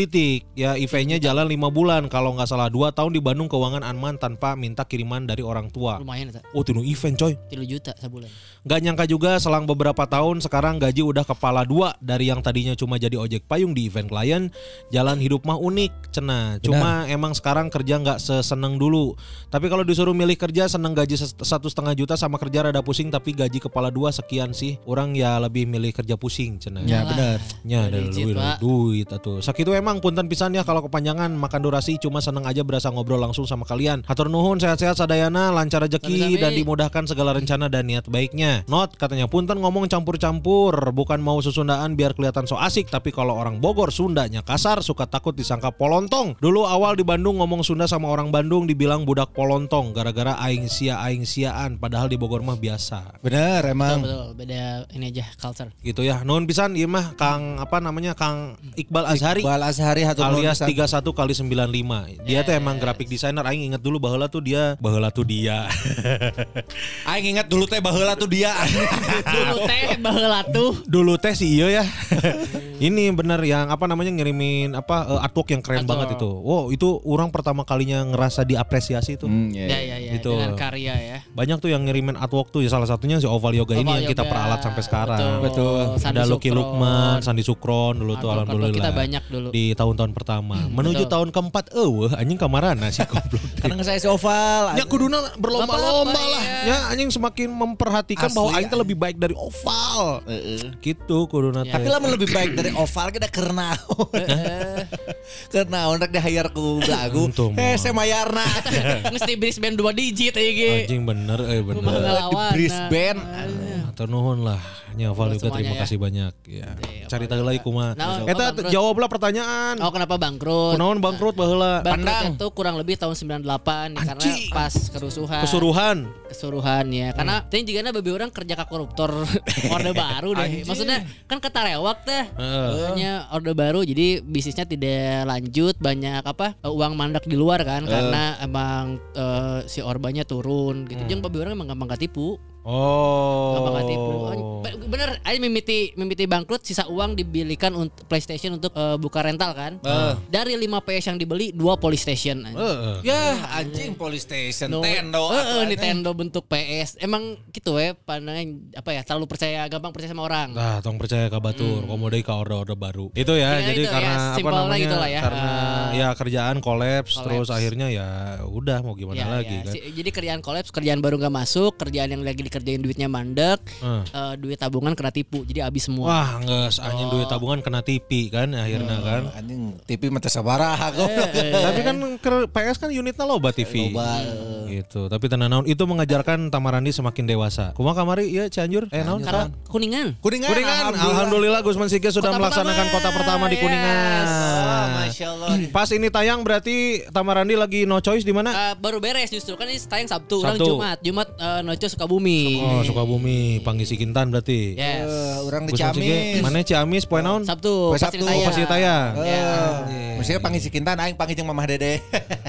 Ya 0.56 0.78
eventnya 0.78 1.18
jalan 1.20 1.48
5 1.50 1.68
bulan. 1.68 2.02
Kalau 2.08 2.32
nggak 2.36 2.48
salah 2.48 2.70
2 2.70 2.94
tahun 2.94 3.12
di 3.12 3.20
Bandung 3.20 3.50
keuangan 3.50 3.82
aman 3.84 4.16
tanpa 4.16 4.54
minta 4.54 4.86
kiriman 4.86 5.26
dari 5.26 5.42
orang 5.44 5.68
tua. 5.68 5.98
Lumayan 6.00 6.30
eta. 6.30 6.40
Oh 6.54 6.62
tinu 6.62 6.80
event 6.86 7.16
coy. 7.18 7.34
3 7.50 7.60
juta 7.66 7.92
sebulan. 7.98 8.30
Gak 8.60 8.80
nyangka 8.84 9.08
juga 9.08 9.40
selang 9.40 9.64
beberapa 9.64 10.04
tahun 10.04 10.44
sekarang 10.44 10.76
gaji 10.76 11.00
udah 11.00 11.24
kepala 11.24 11.64
dua 11.64 11.96
dari 11.96 12.28
yang 12.28 12.44
tadinya 12.44 12.76
cuma 12.76 13.00
jadi 13.00 13.16
ojek 13.16 13.48
payung 13.48 13.72
di 13.72 13.88
event 13.88 14.12
klien. 14.12 14.52
Jalan 14.92 15.16
hidup 15.16 15.48
mah 15.48 15.56
unik, 15.56 16.12
cena. 16.12 16.60
Cuma 16.60 17.08
emang 17.08 17.32
sekarang 17.32 17.72
kerja 17.72 17.96
nggak 17.96 18.20
seseneng 18.20 18.76
dulu. 18.76 19.16
Tapi 19.48 19.72
kalau 19.72 19.80
disuruh 19.80 20.12
milih 20.12 20.36
kerja 20.36 20.68
seneng 20.68 20.92
gaji 20.92 21.16
satu 21.40 21.72
setengah 21.72 21.96
juta 21.96 22.14
sama 22.20 22.36
kerja 22.36 22.68
rada 22.68 22.84
pusing 22.84 23.08
tapi 23.08 23.32
gaji 23.32 23.64
kepala 23.64 23.88
dua 23.88 24.12
sekian 24.12 24.52
sih. 24.52 24.76
Orang 24.84 25.16
ya 25.16 25.40
lebih 25.40 25.64
milih 25.64 25.96
kerja 25.96 26.20
pusing, 26.20 26.60
cena. 26.60 26.84
Ya 26.84 27.08
benar. 27.08 27.40
Ya, 27.64 27.88
Udah 27.88 27.96
ada 27.96 27.98
duit, 28.12 28.34
Pak. 28.36 28.56
duit 28.60 29.08
atuh. 29.08 29.38
Sakitu 29.40 29.72
emang 29.90 30.06
punten 30.06 30.30
pisan 30.30 30.54
ya 30.54 30.62
kalau 30.62 30.86
kepanjangan 30.86 31.34
makan 31.34 31.66
durasi 31.66 31.98
cuma 31.98 32.22
seneng 32.22 32.46
aja 32.46 32.62
berasa 32.62 32.94
ngobrol 32.94 33.18
langsung 33.18 33.42
sama 33.42 33.66
kalian. 33.66 34.06
Hatur 34.06 34.30
nuhun 34.30 34.62
sehat-sehat 34.62 35.02
sadayana, 35.02 35.50
lancar 35.50 35.82
rezeki 35.82 36.38
dan 36.38 36.54
dimudahkan 36.54 37.10
segala 37.10 37.34
rencana 37.34 37.66
dan 37.66 37.90
niat 37.90 38.06
baiknya. 38.06 38.62
Not 38.70 38.94
katanya 38.94 39.26
punten 39.26 39.58
ngomong 39.58 39.90
campur-campur, 39.90 40.94
bukan 40.94 41.18
mau 41.18 41.42
susundaan 41.42 41.98
biar 41.98 42.14
kelihatan 42.14 42.46
so 42.46 42.54
asik, 42.54 42.86
tapi 42.86 43.10
kalau 43.10 43.34
orang 43.34 43.58
Bogor 43.58 43.90
Sundanya 43.90 44.46
kasar, 44.46 44.78
suka 44.86 45.10
takut 45.10 45.34
disangka 45.34 45.74
polontong. 45.74 46.38
Dulu 46.38 46.70
awal 46.70 46.94
di 46.94 47.02
Bandung 47.02 47.42
ngomong 47.42 47.66
Sunda 47.66 47.90
sama 47.90 48.06
orang 48.14 48.30
Bandung 48.30 48.70
dibilang 48.70 49.02
budak 49.02 49.34
polontong 49.34 49.90
gara-gara 49.90 50.38
aing 50.46 50.70
sia 50.70 51.02
aing 51.02 51.26
siaan, 51.26 51.82
padahal 51.82 52.06
di 52.06 52.14
Bogor 52.14 52.46
mah 52.46 52.54
biasa. 52.54 53.18
Benar 53.26 53.66
Betul, 53.66 53.74
emang. 53.74 53.98
betul. 54.06 54.26
Beda 54.38 54.62
ini 54.94 55.10
aja 55.10 55.26
culture. 55.34 55.74
Gitu 55.82 56.06
ya. 56.06 56.22
Nuhun 56.22 56.46
pisan 56.46 56.78
ieu 56.78 56.86
mah 56.86 57.18
Kang 57.18 57.58
apa 57.58 57.82
namanya 57.82 58.14
Kang 58.14 58.54
Iqbal 58.78 59.10
Azhari. 59.10 59.42
Iqbal 59.42 59.66
Azhari 59.66 59.79
hatur 59.80 60.24
nuhun 60.26 60.44
alias 60.44 60.60
pisan. 60.60 61.00
31 61.02 61.10
kali 61.12 61.32
95. 61.32 62.22
Dia 62.22 62.40
tuh 62.40 62.52
emang 62.52 62.76
graphic 62.76 63.08
designer 63.08 63.44
aing 63.44 63.66
inget 63.66 63.80
dulu 63.80 63.98
baheula 63.98 64.26
tuh 64.26 64.40
dia 64.40 64.76
baheula 64.78 65.08
tuh 65.08 65.24
dia. 65.24 65.66
Aing 67.10 67.36
ingat 67.36 67.46
dulu 67.46 67.64
teh 67.64 67.80
baheula 67.80 68.14
tuh 68.14 68.28
dia. 68.28 68.52
Dulu 69.34 69.56
teh 69.64 69.96
baheula 69.98 70.40
tuh. 70.46 70.72
dulu 70.86 71.14
teh 71.16 71.32
sih 71.32 71.58
iya 71.58 71.82
ya. 71.82 71.84
Ini 72.86 73.12
bener 73.12 73.36
yang 73.42 73.68
apa 73.68 73.84
namanya 73.84 74.08
ngirimin 74.10 74.72
apa 74.72 75.04
eh, 75.06 75.20
artwork 75.20 75.52
yang 75.52 75.60
keren 75.60 75.84
banget 75.84 76.16
itu. 76.16 76.28
Wow, 76.30 76.72
itu 76.72 76.96
orang 77.04 77.28
pertama 77.28 77.62
kalinya 77.62 78.00
ngerasa 78.04 78.42
diapresiasi 78.42 79.16
tuh. 79.16 79.28
Hmm, 79.28 79.52
ya, 79.52 79.68
Ya 79.68 79.78
ya. 79.78 79.78
ya 79.84 79.96
ya 80.00 80.10
Gitu. 80.16 80.32
dengan 80.32 80.56
karya 80.56 80.94
ya. 80.96 81.18
Banyak 81.30 81.60
tuh 81.60 81.68
yang 81.68 81.84
ngirimin 81.84 82.16
artwork 82.16 82.48
tuh 82.48 82.64
ya 82.64 82.72
salah 82.72 82.88
satunya 82.88 83.20
si 83.20 83.28
Oval 83.28 83.52
Yoga 83.52 83.76
ini 83.76 83.90
yang 83.92 84.08
kita 84.08 84.24
peralat 84.24 84.60
sampai 84.60 84.82
sekarang. 84.82 85.44
Betul. 85.44 86.00
Sandi 86.00 86.18
Ada 86.18 86.26
Lucky. 86.26 86.50
Lukman, 86.50 87.20
Sandi 87.20 87.44
Sukron 87.44 87.94
dulu 87.96 88.16
tuh 88.16 88.28
alhamdulillah. 88.28 88.74
kita 88.74 88.92
banyak 88.92 89.22
dulu. 89.28 89.48
Di 89.52 89.69
tahun-tahun 89.74 90.12
pertama. 90.14 90.56
Menuju 90.70 91.04
betul. 91.06 91.12
tahun 91.12 91.28
keempat, 91.34 91.64
eueuh 91.74 92.12
anjing 92.14 92.38
kamarana 92.38 92.88
sih 92.88 93.06
goblok. 93.10 93.42
Karena 93.60 93.82
saya 93.82 93.98
si 93.98 94.08
oval. 94.08 94.76
Ya 94.78 94.84
kuduna 94.86 95.18
berlomba-lomba 95.36 96.16
lah. 96.16 96.42
ya. 96.44 96.62
Ya 96.64 96.78
anjing 96.92 97.10
semakin 97.10 97.48
memperhatikan 97.50 98.30
bahwa 98.32 98.50
Asli, 98.54 98.58
aing 98.62 98.68
teh 98.70 98.78
lebih 98.78 98.96
baik 98.96 99.16
dari 99.16 99.34
oval. 99.36 100.24
Heeh. 100.26 100.76
Gitu 100.80 101.18
kuduna 101.28 101.66
teh. 101.66 101.74
Tapi 101.74 101.86
lah 101.88 101.98
lebih 102.00 102.28
baik 102.30 102.56
dari 102.56 102.70
oval 102.74 103.08
kita 103.12 103.28
karena 103.30 103.76
karena 105.52 105.78
orang 105.90 106.10
di 106.10 106.20
hire 106.20 106.50
ku 106.50 106.80
belagu. 106.82 107.30
Untung, 107.30 107.52
Eh 107.58 107.76
saya 107.76 107.92
mayarna. 107.94 108.46
Mesti 109.14 109.36
Brisbane 109.36 109.76
2 109.76 109.90
digit 109.94 110.34
aja. 110.36 110.68
Anjing 110.84 111.02
bener 111.04 111.38
eh 111.46 111.60
bener. 111.62 111.90
Di 111.90 112.52
Brisbane. 112.54 113.20
Atau 113.90 114.06
nuhun 114.06 114.46
lah. 114.46 114.62
Nya 114.94 115.10
juga 115.10 115.50
terima 115.50 115.74
ya. 115.74 115.80
kasih 115.82 115.98
banyak 115.98 116.32
ya. 116.46 116.68
Oke, 116.78 117.10
Cari 117.10 117.24
tahu 117.26 117.42
lagi 117.42 117.60
kumaha. 117.62 117.98
Nah, 117.98 118.22
Eta 118.22 118.54
oh, 118.54 118.70
jawablah 118.70 119.10
pertanyaan. 119.10 119.82
Oh 119.82 119.90
kenapa 119.90 120.14
bangkrut? 120.14 120.78
Kunaon 120.78 121.02
bangkrut 121.02 121.34
baheula? 121.34 121.82
Bangkrut 121.82 122.06
Pandang. 122.06 122.38
itu 122.38 122.46
kurang 122.54 122.74
lebih 122.78 122.94
tahun 122.94 123.18
98 123.18 123.42
nih, 123.42 124.06
karena 124.06 124.22
Anjing. 124.22 124.50
pas 124.54 124.74
kerusuhan. 124.94 125.42
Kesuruhan. 125.42 125.98
kesuruhan 126.30 126.86
ya 126.94 127.10
karena 127.10 127.42
Hmm. 127.42 127.66
juga 127.66 127.90
babi 127.90 128.10
orang 128.14 128.30
kerja 128.30 128.54
ke 128.54 128.64
koruptor 128.70 129.10
orde 129.74 129.90
baru 129.90 130.30
deh 130.38 130.62
maksudnya 130.62 131.02
kan 131.26 131.42
ketarewak 131.42 132.06
teh 132.06 132.24
Heeh. 132.38 132.86
hanya 132.94 133.12
orde 133.34 133.50
baru 133.50 133.82
jadi 133.82 134.22
bisnisnya 134.22 134.62
tidak 134.62 135.26
lanjut 135.26 135.74
banyak 135.82 136.22
apa 136.22 136.54
eh, 136.54 136.70
uang 136.70 136.94
mandak 136.94 137.26
di 137.26 137.34
luar 137.34 137.66
kan 137.66 137.82
karena 137.82 138.38
emang 138.40 139.02
eh, 139.12 139.66
si 139.66 139.82
orbanya 139.82 140.22
turun 140.22 140.86
gitu 140.86 141.02
jeung 141.10 141.20
babi 141.20 141.42
orang 141.42 141.58
emang 141.58 141.74
gampang 141.74 141.98
ketipu 141.98 142.38
Oh. 142.62 143.72
ketipu 143.74 144.10
Be- 144.60 144.76
bener 144.86 145.16
aja 145.22 145.38
mimiti 145.38 145.94
mimiti 145.94 146.24
bangkrut 146.24 146.60
sisa 146.60 146.84
uang 146.84 147.16
dibelikan 147.16 147.72
untuk 147.72 148.04
PlayStation 148.04 148.52
untuk 148.52 148.74
eh, 148.74 148.96
buka 148.96 149.22
rental 149.22 149.52
kan 149.52 149.72
dari 150.26 150.52
5 150.54 150.68
PS 150.80 151.04
yang 151.06 151.16
dibeli 151.16 151.50
dua 151.50 151.74
PlayStation 151.74 152.44
Heeh. 152.44 152.96
Ya 153.02 153.20
anjing 153.54 153.94
police 153.94 154.22
station 154.22 154.68
No. 154.70 154.80
Nintendo. 154.80 155.30
Atuh, 155.30 155.64
anjing. 155.64 155.68
Nintendo 155.72 156.10
bentuk 156.12 156.44
PS. 156.44 156.98
Emang 156.98 157.38
gitu 157.48 157.74
ya 157.74 157.96
pandangan 157.96 158.46
apa 158.72 158.90
ya 158.92 159.00
terlalu 159.00 159.26
percaya 159.26 159.64
gampang 159.66 159.90
percaya 159.90 160.10
sama 160.10 160.22
orang. 160.22 160.52
Nah, 160.52 160.78
tong 160.80 160.94
percaya 160.94 161.26
ke 161.26 161.38
batur, 161.38 161.82
komo 161.82 162.06
deui 162.06 162.20
ka 162.20 162.36
order-order 162.36 162.76
baru. 162.76 163.08
Itu 163.12 163.32
ya, 163.32 163.56
Ya, 163.56 163.72
jadi 163.72 163.80
itu 163.80 163.88
ya, 163.88 163.90
karena 163.90 164.12
apa 164.12 164.36
simpelnya 164.36 164.62
namanya? 164.62 164.80
gitu 164.80 164.96
lah 164.96 165.08
ya. 165.08 165.20
Karena 165.20 165.48
Eh, 165.50 165.86
ya 165.96 166.08
kerjaan 166.12 166.56
kolaps, 166.58 167.12
kolaps. 167.12 167.24
terus 167.24 167.48
akhirnya 167.48 167.86
ya 167.88 168.08
udah 168.44 168.78
mau 168.80 168.94
gimana 168.94 169.16
Ya, 169.16 169.26
lagi 169.28 169.56
ya. 169.56 169.64
kan. 169.64 169.74
Jadi 169.90 170.10
kerjaan 170.10 170.40
kolaps, 170.40 170.70
kerjaan 170.70 171.00
baru 171.00 171.16
nggak 171.16 171.34
masuk, 171.34 171.72
kerjaan 171.76 172.10
yang 172.10 172.22
lagi 172.22 172.40
dikerjain 172.50 172.82
duitnya 172.82 173.06
mandek, 173.06 173.62
Eh. 173.78 174.02
eh, 174.02 174.34
duit 174.34 174.58
tabungan 174.58 174.90
kena 174.92 175.08
tipu 175.08 175.46
jadi 175.46 175.62
habis 175.62 175.86
semua. 175.86 176.10
Wah, 176.10 176.30
nggak 176.36 176.82
anjing 176.82 177.08
duit 177.08 177.30
tabungan 177.30 177.62
kena 177.62 177.78
TV 177.80 178.26
kan 178.26 178.50
akhirnya 178.50 178.98
kan. 178.98 179.22
Anjing 179.32 179.78
TV 179.86 180.10
mah 180.10 180.18
teu 180.18 180.26
sabaraha 180.28 180.90
goblok. 180.98 181.30
Tapi 181.30 181.80
kan 181.80 181.96
PS 182.50 182.76
kan 182.76 182.90
unitnya 182.90 183.22
loba 183.22 183.54
TV. 183.54 183.94
Loba, 183.94 184.18
Gitu. 184.66 185.06
Tapi 185.06 185.26
tenan 185.26 185.50
naon 185.50 185.66
itu 185.66 185.82
mengajarkan 185.82 186.46
Tamarandi 186.46 186.90
semakin 186.90 187.24
dewasa. 187.24 187.70
Kumaha 187.74 188.02
kamari 188.02 188.26
ya 188.28 188.46
Cianjur? 188.46 188.90
Eh 188.90 189.02
naon? 189.02 189.22
Kuningan. 189.66 190.18
Kuningan, 190.18 190.50
Kuningan. 190.50 190.94
Alhamdulillah 190.94 191.60
Gusman 191.60 191.86
Sige 191.86 192.06
sudah 192.08 192.30
Kota 192.30 192.38
melaksanakan 192.40 192.86
pertama. 192.88 192.94
kota 192.96 193.08
pertama 193.14 193.44
di 193.46 193.56
Kuningan. 193.58 194.24
Ah, 194.24 194.86
Masya 195.04 195.26
Allah. 195.28 195.48
Pas 195.68 195.90
ini 195.90 196.06
tayang 196.06 196.42
berarti 196.42 197.02
Tamarandi 197.06 197.54
lagi 197.54 197.80
no 197.82 197.98
choice 197.98 198.22
di 198.22 198.30
mana? 198.30 198.50
Eh, 198.50 198.74
baru 198.76 198.98
beres 198.98 199.28
justru 199.28 199.54
kan 199.54 199.66
ini 199.66 199.78
tayang 199.78 200.06
Sabtu, 200.06 200.38
orang 200.38 200.54
Sabtu. 200.56 200.66
Jumat. 200.72 200.98
Jumat 201.02 201.28
uh, 201.36 201.60
Noco 201.60 201.86
Sukabumi. 201.86 202.39
Oh, 202.58 202.80
Sukabumi, 202.82 203.38
Panggisi 203.60 203.94
Kintan 203.94 204.28
berarti. 204.28 204.74
Yes. 204.74 205.04
Eh, 205.04 205.36
orang 205.42 205.64
di 205.64 205.72
Ciamis. 205.72 206.40
mana 206.40 206.60
Ciamis 206.60 207.04
poe 207.04 207.20
naon? 207.20 207.42
Sabtu, 207.42 207.92
Pas 207.92 208.00
pasti 208.00 208.16
Sabtu. 208.16 208.24
Oh, 208.24 208.28
tayang. 208.28 208.46
pasti 208.46 208.62
tayang. 208.64 209.08
Ya. 209.18 209.52
Eh, 209.84 210.10
Maksudnya 210.14 210.40
panggil 210.40 210.60
si 210.60 210.68
Kintan 210.68 210.96
aing 210.96 211.14
panggil 211.14 211.34
jeung 211.34 211.48
Mamah 211.48 211.66
Dede. 211.66 212.04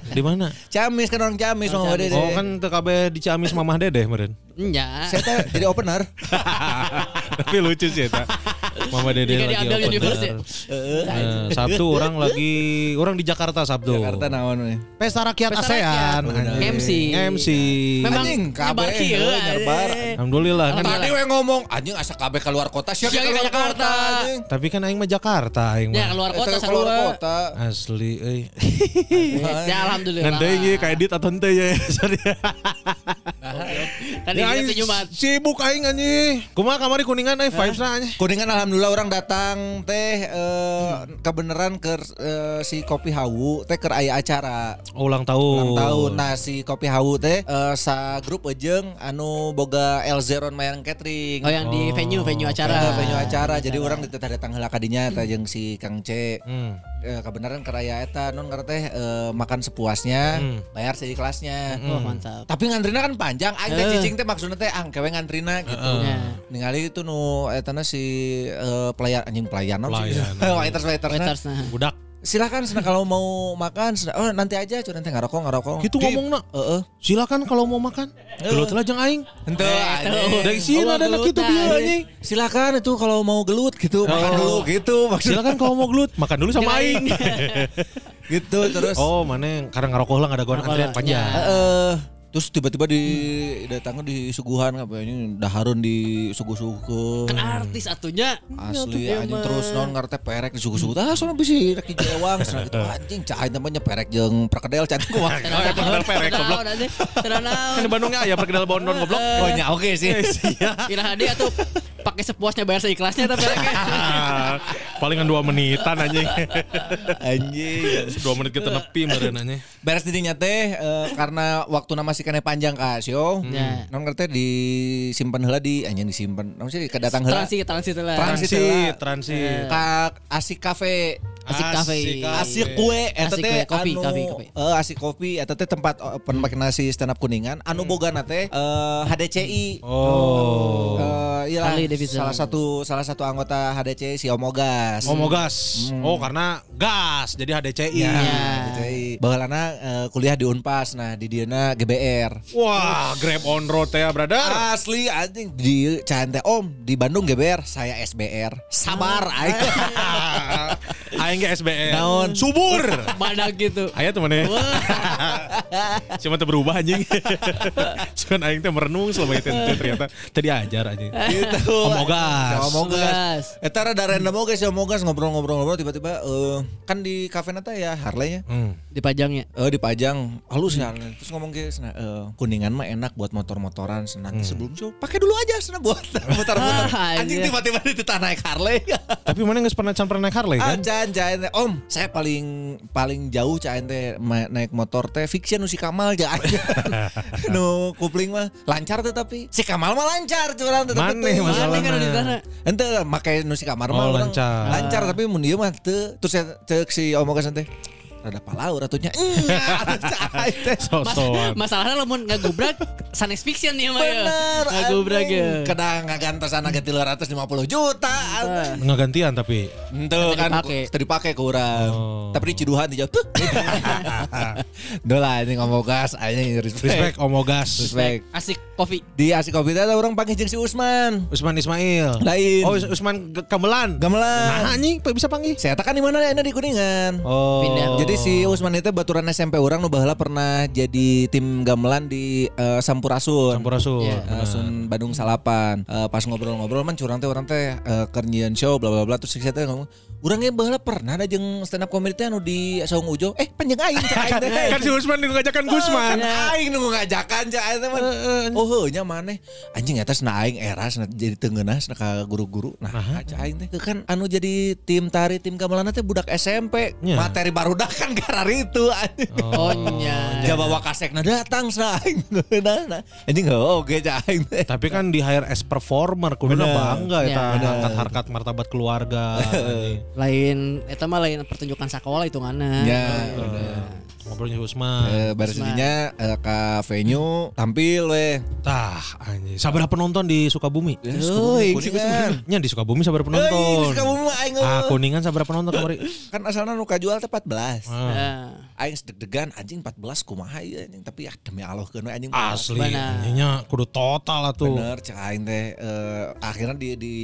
Di 0.07 0.19
mana? 0.19 0.51
Ciamis 0.67 1.07
kan 1.07 1.19
orang 1.19 1.35
Ciamis 1.35 1.71
Oh, 1.71 1.81
Mamah. 1.81 1.95
Dede. 1.95 2.13
Oh 2.13 2.29
kan 2.29 2.47
TKB 2.57 2.87
di 3.09 3.19
Ciamis 3.19 3.51
Mamah 3.51 3.77
Dedeh 3.77 4.05
meren. 4.05 4.31
Nya. 4.53 5.07
Saya 5.07 5.21
teh 5.21 5.37
jadi 5.51 5.65
opener. 5.65 6.03
Tapi 7.39 7.57
lucu 7.57 7.87
sih 7.87 8.05
eta. 8.05 8.27
Mama 8.89 9.09
Dede 9.11 9.29
Jika 9.29 9.43
lagi 9.43 9.53
diambil 9.53 9.77
opener. 9.77 9.89
universe 9.91 10.21
ya? 10.21 10.33
Eh, 10.67 11.53
Sabtu 11.53 11.85
orang 11.85 12.13
lagi 12.15 12.51
orang 12.95 13.13
di 13.13 13.23
Jakarta 13.23 13.61
Sabtu. 13.61 13.93
Jakarta 13.93 14.25
naon 14.27 14.57
we. 14.59 14.73
Pesta 14.97 15.21
Rakyat 15.21 15.51
Pesta 15.51 15.67
ASEAN. 15.67 16.21
Rakyat. 16.25 16.57
MC. 16.71 16.89
MC. 17.29 17.47
Memang 18.01 18.23
Anjing, 18.23 18.41
nyebar 18.49 18.87
kabeh, 18.87 19.09
nyebar. 19.11 19.89
Alhamdulillah 20.17 20.67
kan. 20.71 20.83
Tadi 20.83 21.09
we 21.09 21.21
ngomong 21.23 21.61
anjing 21.67 21.93
asa 21.93 22.13
kabeh 22.15 22.39
keluar 22.39 22.67
kota 22.67 22.91
siapa 22.91 23.13
keluar 23.13 23.35
ke 23.35 23.41
Jakarta? 23.45 23.89
Tapi 24.47 24.65
kan 24.67 24.81
aing 24.81 24.97
mah 24.97 25.05
Jakarta 25.05 25.75
aing 25.75 25.91
Ya 25.91 26.07
mah. 26.07 26.07
keluar 26.11 26.29
Eta 26.31 26.39
kota 26.39 26.57
keluar 26.63 26.85
kota. 27.13 27.37
Asli 27.59 28.11
euy. 28.17 28.41
Ya 29.67 29.85
alhamdulillah. 29.85 30.23
Ngan 30.23 30.33
teh 30.37 30.51
ieu 30.57 30.75
ka 30.75 30.87
edit 30.89 31.11
atau 31.11 31.27
henteu 31.27 31.51
ya. 31.51 31.75
Sorry. 31.95 32.17
Tadi 34.23 34.39
Ya, 34.39 34.47
aing. 34.51 34.65
Sibuk 35.11 35.59
aing 35.59 35.83
anjing. 35.85 36.41
Kumaha 36.53 36.79
kamari 36.79 37.03
kuningan 37.03 37.35
euy 37.37 37.51
vibes-na 37.51 37.99
anjing. 37.99 38.13
Kuningan 38.15 38.47
alhamdulillah 38.47 38.70
orang 38.79 39.11
datang 39.11 39.83
teh 39.83 40.23
eh, 40.23 40.87
kebenaran 41.19 41.75
ke 41.75 41.99
eh, 42.15 42.61
si 42.63 42.87
Kopi 42.87 43.11
Hawu 43.11 43.67
teh 43.67 43.75
keur 43.75 43.91
aya 43.91 44.15
acara 44.15 44.79
Oh, 44.95 45.11
ulang 45.11 45.27
tahun. 45.27 45.75
ulang 45.75 45.75
tahun. 45.75 46.09
Nah 46.15 46.33
si 46.39 46.63
Kopi 46.63 46.87
Hawu 46.87 47.19
teh 47.19 47.43
eh, 47.43 47.73
sa 47.75 48.21
grup 48.23 48.47
ejeng 48.47 48.95
anu 48.97 49.51
boga 49.51 50.05
El 50.07 50.23
Zeron 50.23 50.55
Mayang 50.55 50.85
Catering. 50.85 51.43
Oh 51.43 51.51
yang 51.51 51.67
di 51.67 51.91
venue 51.91 52.23
venue 52.23 52.47
acara. 52.47 52.71
Ada 52.71 52.91
venue 52.95 53.19
acara 53.19 53.55
jadi 53.59 53.77
orang 53.81 53.99
dititah 54.07 54.29
datang 54.31 54.55
heula 54.55 54.71
kadinya 54.71 55.11
jeung 55.25 55.43
si 55.43 55.75
Kang 55.75 55.99
C. 55.99 56.39
Hmm. 56.45 56.79
Eh, 57.01 57.17
kebenaran 57.25 57.65
keraya 57.65 58.05
eta 58.05 58.29
non 58.29 58.45
teh 58.61 58.93
eh, 58.93 59.29
makan 59.33 59.65
sepuasnya, 59.65 60.37
Hmm. 60.37 60.59
bayar 60.69 60.93
seikhlasnya. 60.93 61.81
Wah 61.81 61.97
mantap. 61.97 62.45
Tapi 62.45 62.69
ngantrina 62.69 63.01
kan 63.01 63.17
panjang, 63.17 63.53
aing 63.57 63.73
teh 63.73 63.85
Eh. 63.85 63.91
cicing 63.97 64.13
teh 64.21 64.25
maksudnya 64.25 64.53
teh 64.53 64.69
ang 64.69 64.93
kewe 64.93 65.09
ngantrina 65.09 65.65
gitu. 65.65 65.91
Ya. 66.05 66.37
Ningali 66.53 66.93
itu 66.93 67.01
nu 67.01 67.49
eta 67.49 67.73
si 67.81 68.03
eh, 68.45 68.89
pelayan 68.93 69.25
anjing 69.25 69.49
pelayan 69.49 69.81
non 69.81 69.89
sih. 69.97 70.13
Pelayan. 70.13 70.33
Waiters 70.61 70.85
waiters. 70.85 71.41
Budak. 71.73 72.10
Silakan 72.21 72.69
sana 72.69 72.85
kalau 72.85 73.01
mau 73.01 73.57
makan, 73.57 73.97
sana, 73.97 74.13
oh 74.13 74.29
nanti 74.29 74.53
aja 74.53 74.77
cuy 74.77 74.93
nanti 74.93 75.09
ngarokok 75.09 75.41
ngarokok. 75.41 75.77
Gitu 75.81 75.97
ngomongna. 75.97 76.45
Heeh. 76.53 76.85
Silakan 77.01 77.49
kalau 77.49 77.65
mau 77.65 77.81
makan. 77.81 78.13
Gelut 78.37 78.69
lah 78.69 78.85
jeung 78.85 79.01
aing. 79.01 79.25
Henteu 79.41 79.65
Eh, 79.65 79.97
tuh. 80.05 80.41
Dari 80.45 80.61
sini 80.61 80.85
ada 80.85 81.01
anak 81.01 81.17
gelut 81.17 81.25
itu 81.27 81.41
dah. 81.41 81.49
dia 81.49 81.63
anjing. 81.73 82.03
Silakan 82.21 82.71
itu 82.77 82.91
kalau 82.93 83.25
mau 83.25 83.41
gelut 83.41 83.73
gitu, 83.73 84.05
makan 84.05 84.31
Oh. 84.31 84.37
dulu 84.37 84.57
gitu 84.69 84.97
maksudnya. 85.09 85.41
Silakan 85.41 85.55
kalau 85.57 85.73
mau 85.73 85.89
gelut, 85.89 86.13
makan 86.13 86.37
dulu 86.37 86.51
sama 86.53 86.71
aing. 86.77 87.09
gitu 88.37 88.59
terus. 88.69 88.95
oh, 89.01 89.25
mana 89.25 89.65
karena 89.73 89.87
ngarokok 89.89 90.17
lah 90.21 90.29
ada 90.29 90.45
gua 90.45 90.61
antrian 90.61 90.93
panjang. 90.93 91.25
Terus 92.31 92.47
tiba-tiba 92.47 92.87
di 92.87 93.03
datangnya 93.67 94.07
di 94.07 94.31
suguhan 94.31 94.79
apa 94.79 95.03
ini 95.03 95.35
daharun 95.35 95.83
di 95.83 96.31
suguh-suguh. 96.31 97.27
Kan 97.27 97.35
artis 97.35 97.91
atunya. 97.91 98.39
Asli 98.55 99.11
Ya, 99.11 99.19
anjing 99.19 99.35
terus 99.43 99.75
non 99.75 99.91
teh 99.91 100.15
perek 100.15 100.55
di 100.55 100.61
suguh-suguh. 100.63 100.95
Ah 100.95 101.11
soalnya 101.11 101.35
bisa 101.35 101.51
rek 101.51 101.91
jewang 101.91 102.39
sana 102.47 102.63
gitu 102.63 102.79
anjing 102.79 103.21
cai 103.27 103.51
namanya 103.51 103.83
perek 103.83 104.07
jeung 104.07 104.47
perkedel 104.47 104.87
can. 104.87 105.03
Oh, 105.11 105.27
perkedel 105.75 106.03
perek, 106.07 106.31
goblok. 106.31 106.59
Kan 107.19 107.83
di 107.83 107.89
Bandungnya 107.91 108.23
ya 108.23 108.39
perkedel 108.39 108.63
bondon 108.63 108.95
goblok. 109.03 109.19
Oh 109.19 109.49
nya 109.51 109.67
oke 109.75 109.91
sih. 109.99 110.15
Kira 110.89 111.03
hadi 111.03 111.27
atuh 111.27 111.51
pakai 112.01 112.23
sepuasnya 112.25 112.65
bayar 112.65 112.81
seikhlasnya 112.83 113.25
tapi 113.29 113.45
Palingan 115.01 115.25
dua 115.25 115.41
menitan 115.41 115.97
anjing. 115.97 116.29
Anjing. 117.17 118.05
dua 118.21 118.33
menit 118.37 118.53
kita 118.53 118.69
nepi 118.69 119.09
meureun 119.09 119.33
anjing. 119.33 119.57
Beres 119.81 120.05
dirinya 120.05 120.37
teh 120.37 120.77
eh, 120.77 121.07
karena 121.17 121.65
waktu 121.65 121.97
nama 121.97 122.13
si 122.13 122.21
kene 122.21 122.45
panjang 122.45 122.77
kak 122.77 123.01
Sio. 123.01 123.41
Ya. 123.49 123.89
Non 123.89 124.05
ngerti 124.05 124.29
disimpan 124.29 125.41
heula 125.41 125.57
di 125.57 125.89
anjing 125.89 126.05
disimpan. 126.05 126.53
Namun 126.53 126.69
sih 126.69 126.85
kedatang 126.85 127.25
heula. 127.25 127.41
transit 127.41 127.65
transit 127.65 127.95
lah. 127.97 128.17
Transit. 128.17 128.49
Transit, 128.53 128.93
transit. 129.01 129.65
Ka 129.73 130.13
Asik 130.29 130.61
Cafe. 130.61 131.17
Asik 131.41 131.65
cafe. 131.73 131.97
Asik 132.21 132.67
kue 132.75 133.01
eta 133.11 133.33
Asik 133.33 133.43
teh 133.43 133.55
kopi, 133.65 133.91
anu 133.91 134.01
kopi, 134.01 134.21
kopi. 134.29 134.45
eh, 134.53 134.73
asik 134.77 134.97
kopi 134.97 135.31
eta 135.37 135.53
teh 135.53 135.65
tempat 135.65 135.97
open 135.99 136.37
mic 136.37 136.53
nasi 136.53 136.87
stand 136.89 137.09
up 137.09 137.17
kuningan 137.17 137.59
anu 137.65 137.83
bogana 137.83 138.21
teh 138.21 138.45
eh, 138.47 139.01
HDCI. 139.07 139.81
Oh. 139.81 141.01
Eh, 141.01 141.57
iyalah, 141.57 141.75
salah 142.05 142.35
satu 142.35 142.85
salah 142.85 143.01
satu 143.01 143.25
anggota 143.25 143.73
HDCI 143.73 144.15
si 144.15 144.27
Omogas. 144.29 145.09
Omogas. 145.09 145.89
Oh, 146.01 146.21
karena 146.21 146.61
gas 146.77 147.33
jadi 147.33 147.57
HDCI. 147.57 147.97
Ya, 147.97 148.09
Ya. 148.11 148.21
HDCI. 148.77 149.17
Baheulana 149.17 149.61
eh, 149.73 150.05
kuliah 150.13 150.37
di 150.37 150.45
Unpas. 150.45 150.93
Nah, 150.93 151.17
di 151.17 151.25
dieuna 151.25 151.73
GBR. 151.73 152.53
Wah, 152.53 153.17
Grab 153.17 153.41
on 153.45 153.65
road 153.65 153.89
ya, 153.89 154.13
brother. 154.13 154.41
Asli 154.71 155.07
anjing 155.07 155.53
di 155.55 155.97
Caen 156.03 156.29
teh 156.29 156.43
Om, 156.43 156.85
di 156.85 156.93
Bandung 156.93 157.25
GBR, 157.25 157.65
saya 157.65 157.97
SBR. 158.01 158.69
Sabar 158.69 159.25
aing. 159.27 159.59
Aing 161.21 161.40
ge 161.41 161.47
SBR. 161.57 161.97
Naon? 161.97 162.29
Subur. 162.37 162.85
Mana 163.21 163.49
gitu. 163.49 163.89
Aya 163.97 164.13
teman 164.13 164.29
ya. 164.29 164.45
Cuma 166.21 166.37
teu 166.37 166.45
berubah 166.45 166.79
anjing. 166.79 167.01
Cuman 168.21 168.39
aing 168.45 168.61
teh 168.61 168.69
merenung 168.69 169.09
selama 169.09 169.41
itu 169.41 169.49
teh 169.49 169.75
ternyata 169.75 170.05
tadi 170.29 170.47
ajar 170.53 170.83
anjing. 170.93 171.09
gitu. 171.09 171.73
Omogas. 171.89 172.51
Ya, 172.53 172.59
Omogas. 172.69 173.43
Eta 173.59 173.79
rada 173.81 174.03
random 174.05 174.35
oge 174.37 174.53
si 174.55 174.65
Omogas 174.69 175.01
ngobrol-ngobrol-ngobrol 175.01 175.81
tiba-tiba 175.81 176.21
eh 176.21 176.57
kan 176.85 177.01
di 177.01 177.25
kafe 177.27 177.51
nata 177.51 177.73
ya 177.73 177.97
Harley-nya. 177.97 178.45
Hmm. 178.45 178.77
Dipajangnya. 178.93 179.49
Eh 179.57 179.69
dipajang 179.73 180.39
halus 180.51 180.77
ya 180.77 180.91
terus 180.93 181.29
ngomong 181.31 181.49
ke 181.55 181.71
sana 181.71 181.95
eh, 181.95 182.23
kuningan 182.35 182.75
mah 182.75 182.85
enak 182.85 183.15
buat 183.15 183.31
motor-motoran 183.31 184.05
nanti 184.19 184.43
sebelum 184.43 184.71
show 184.75 184.89
pakai 184.91 185.17
dulu 185.17 185.33
aja 185.33 185.57
sana 185.63 185.79
buat 185.79 186.01
mutar-mutar 186.35 186.89
Ah, 186.91 187.17
anjing 187.17 187.41
iya. 187.41 187.47
tiba-tiba 187.47 187.79
di 187.81 187.93
naik 187.95 188.41
Harley 188.43 188.83
Tapi 189.23 189.39
mana 189.41 189.63
nggak 189.63 189.73
pernah 189.73 189.93
can 189.95 190.05
pernah 190.05 190.27
naik 190.27 190.35
Harley 190.35 190.59
Ah, 190.59 190.75
kan? 190.75 190.79
Can, 190.83 191.07
can, 191.21 191.37
teh. 191.37 191.51
Om, 191.53 191.71
saya 191.85 192.09
paling 192.09 192.45
paling 192.89 193.29
jauh 193.29 193.61
ma- 194.17 194.49
naik 194.49 194.73
motor 194.73 195.05
teh 195.05 195.29
fiction 195.29 195.61
nu 195.61 195.69
si 195.69 195.77
Kamal 195.77 196.17
ja. 196.17 196.33
nu 197.53 197.93
kupling 198.01 198.33
mah 198.33 198.49
lancar 198.65 199.05
teh 199.05 199.13
tapi 199.13 199.45
si 199.53 199.61
Kamal 199.61 199.93
mah 199.93 200.17
lancar 200.17 200.57
curang 200.57 200.89
teh 200.89 200.97
Maneh 200.97 201.37
teu. 201.37 201.45
masalahna. 201.45 201.77
Mana 201.77 201.85
kan 201.85 201.93
di 202.01 202.09
sana. 202.09 202.35
Ente 202.65 202.85
make 203.05 203.33
nu 203.45 203.53
si 203.53 203.69
Kamar 203.69 203.93
Oh, 203.93 203.95
mah 203.95 204.05
urang 204.09 204.33
lancar. 204.33 204.65
Lancar 204.73 205.01
tapi 205.05 205.29
mun 205.29 205.45
ieu 205.45 205.61
mah 205.61 205.69
teu. 205.77 206.17
Terus 206.17 206.31
saya 206.33 206.57
cek 206.65 206.89
si 206.89 207.13
Omogas 207.13 207.45
teh 207.53 207.69
rada 208.21 208.39
palaur 208.39 208.85
atunya. 208.85 209.09
Nya, 209.11 209.61
atuh 209.81 209.99
cai 210.05 210.51
teh. 210.53 210.77
Sosokan. 210.85 211.57
Masalahnya 211.57 212.05
lamun 212.05 212.29
ngagubrak 212.29 212.77
sanes 213.11 213.41
fiction 213.41 213.73
ya 213.75 213.91
mah 213.91 214.01
ya. 214.01 214.13
Bener, 214.23 214.63
Ngagubrak 214.69 215.27
ya. 215.27 215.49
Kadang 215.65 216.07
ngagantosan 216.07 216.63
aga 216.63 216.81
350 216.81 217.65
juta. 217.65 218.15
anjing. 218.41 218.85
Nggak 218.85 218.97
gantian 218.97 219.31
tapi. 219.33 219.67
Ente 219.91 220.15
kan 220.37 220.49
dipake. 220.61 220.79
tadi 220.87 221.03
dipakai 221.03 221.31
ke 221.33 221.41
urang. 221.41 221.89
Oh. 221.91 222.29
Tapi 222.31 222.43
di 222.53 222.55
ciduhan 222.61 222.87
dijawab. 222.87 223.11
Duh 225.01 225.19
lah 225.19 225.41
ini 225.43 225.57
ngomong 225.57 225.83
gas 225.83 226.13
aja 226.15 226.39
respect. 226.61 226.85
Respect 226.85 227.15
Omogas. 227.17 227.69
Respect. 227.81 228.21
Asik 228.31 228.57
kopi. 228.77 229.01
Di 229.17 229.33
asik 229.33 229.51
kopi 229.53 229.73
teh 229.73 229.83
orang 229.83 230.13
panggil 230.13 230.37
jeung 230.37 230.51
si 230.51 230.57
Usman. 230.57 231.25
Usman 231.33 231.57
Ismail. 231.57 232.21
Lain. 232.21 232.63
Oh, 232.63 232.77
Us- 232.77 232.87
Usman 232.87 233.33
Gamelan. 233.49 233.97
Gamelan. 233.97 234.47
Nah, 234.47 234.73
anjing 234.77 235.01
bisa 235.01 235.27
panggil. 235.27 235.57
Saya 235.57 235.73
tekan 235.73 235.97
di 235.97 236.03
mana 236.03 236.21
enak 236.21 236.43
di 236.45 236.53
Kuningan. 236.53 237.21
Oh. 237.25 237.65
Pindah. 237.65 237.87
Jadi 238.01 238.10
Jadi 238.11 238.27
si 238.27 238.35
Usman 238.43 238.75
itu 238.75 238.91
baturan 238.91 239.23
SMP 239.31 239.55
orang 239.55 239.79
nu 239.79 239.87
baheula 239.87 240.19
pernah 240.19 240.67
jadi 240.67 241.31
tim 241.31 241.63
gamelan 241.63 242.11
di 242.11 242.43
eh, 242.51 242.83
Sampurasun. 242.83 243.55
Sampurasun. 243.55 244.03
Iya. 244.03 244.19
Eh, 244.27 244.43
Sun 244.43 244.91
Bandung 244.91 245.15
Salapan. 245.15 245.87
Eh, 245.87 246.11
pas 246.11 246.19
ngobrol-ngobrol 246.27 246.83
man 246.83 246.99
curang 246.99 247.23
teh 247.23 247.31
orang 247.31 247.47
teh 247.47 247.71
eh, 247.71 248.05
keur 248.11 248.27
nyieun 248.27 248.51
show 248.51 248.75
bla 248.83 248.91
bla 248.91 249.07
bla 249.07 249.15
terus 249.15 249.39
teh 249.39 249.63
ngomong 249.63 249.87
urangnya 250.21 250.53
baheula 250.53 250.77
pernah 250.77 251.17
ada 251.17 251.25
jeung 251.25 251.65
stand 251.65 251.83
up 251.83 251.89
comedy 251.89 252.13
teh 252.13 252.29
anu 252.29 252.37
di 252.37 252.79
Saung 252.85 253.09
Ujo. 253.09 253.33
Eh 253.37 253.49
panjang 253.49 253.81
aing 253.81 253.97
cek 253.97 254.17
aing 254.17 254.41
teh. 254.41 254.51
kan 254.73 254.79
si 254.79 254.89
Usman 254.89 255.17
nih 255.17 255.27
ngajakan 255.33 255.65
Gusman. 255.65 256.17
Kan 256.17 256.53
aing 256.55 256.69
nu 256.69 256.79
ngajakan 256.89 257.43
cek 257.49 257.63
aing 257.63 257.79
teh 257.81 257.89
man. 257.89 258.01
Oh 258.53 258.65
heuh 258.69 258.85
nya 258.93 259.01
maneh. 259.01 259.41
Anjing 259.73 259.97
eta 259.97 260.13
cenah 260.13 260.45
aing 260.45 260.57
era 260.61 260.85
cenah 260.85 261.09
jadi 261.09 261.35
teungeunah 261.35 261.77
cenah 261.81 261.97
ka 261.97 262.09
guru-guru. 262.29 262.77
Nah, 262.77 262.93
cek 263.25 263.37
aing 263.37 263.55
teh 263.57 263.67
kan 263.81 264.05
anu 264.05 264.29
jadi 264.29 264.77
tim 264.77 265.09
tari 265.09 265.41
tim 265.41 265.57
gamelan 265.57 265.89
teh 265.89 266.05
budak 266.05 266.29
SMP. 266.29 266.93
Materi 267.01 267.49
barudak 267.49 267.89
kan 267.89 268.13
karar 268.13 268.47
itu 268.47 268.87
anjing. 268.93 269.29
Oh 269.41 269.73
nya. 269.97 270.17
Jawa 270.45 270.69
Wakasekna 270.77 271.25
datang 271.25 271.73
cenah 271.73 271.97
aing. 272.01 272.19
Nah, 272.61 272.85
nah. 272.85 273.01
Anjing 273.25 273.49
oge 273.49 274.05
cek 274.05 274.15
aing 274.29 274.43
teh. 274.45 274.63
Tapi 274.69 274.87
kan 274.93 275.09
di 275.09 275.17
hire 275.17 275.49
as 275.49 275.65
performer, 275.65 276.37
kudu 276.37 276.53
Bener. 276.53 276.69
bangga 276.77 277.19
Ya. 277.25 277.33
eta 277.33 277.41
angkat 277.57 277.93
harkat 277.97 278.25
martabat 278.29 278.67
keluarga. 278.69 279.41
Lain 280.13 280.83
eta 280.85 281.05
mah 281.05 281.19
lain 281.19 281.43
pertunjukan 281.43 281.87
sekolah 281.87 282.27
hitunganna. 282.27 282.83
Ya, 282.83 283.31
Ngobrolnya 284.21 284.61
Usman. 284.61 285.09
Eh, 285.09 285.31
baris 285.33 285.57
dinya 285.57 286.13
eh, 286.13 286.37
ka 286.37 286.85
venue 286.85 287.49
tampil 287.51 288.05
weh. 288.05 288.37
Tah, 288.61 289.01
anjing. 289.19 289.57
Sabar 289.57 289.89
penonton 289.89 290.23
di 290.23 290.45
Sukabumi. 290.45 290.93
Euy, 291.01 291.73
Kuningan. 291.73 292.45
Nya 292.45 292.61
di 292.61 292.69
Sukabumi 292.69 293.01
sabar 293.01 293.21
Euy, 293.21 293.27
penonton. 293.27 293.91
kamu 293.91 294.11
mah 294.21 294.35
aing 294.39 294.55
Ah, 294.55 294.81
kuningan 294.85 295.19
sabar 295.19 295.41
penonton 295.41 295.73
kemarin. 295.73 296.05
Kan 296.31 296.45
asalna 296.45 296.77
nu 296.77 296.85
kajual 296.85 297.17
teh 297.17 297.25
14. 297.27 297.89
Ah, 297.89 298.11
Ya. 298.13 298.31
Aing 298.77 298.93
deg-degan 298.95 299.49
anjing 299.53 299.81
14 299.81 299.97
kumaha 300.21 300.61
ieu 300.61 300.79
anjing 300.79 301.01
tapi 301.01 301.25
ya 301.25 301.33
demi 301.37 301.65
Allah 301.65 301.83
keun 301.83 302.05
we 302.05 302.13
anjing. 302.13 302.29
Asli, 302.31 302.77
nya 303.33 303.65
kudu 303.65 303.83
total 303.83 304.47
lah 304.47 304.53
tuh. 304.53 304.69
Bener 304.71 305.01
cek 305.01 305.17
aing 305.17 305.43
teh 305.43 305.65
eh, 305.73 306.25
akhirnya 306.39 306.77
di 306.77 306.89
di 306.93 307.15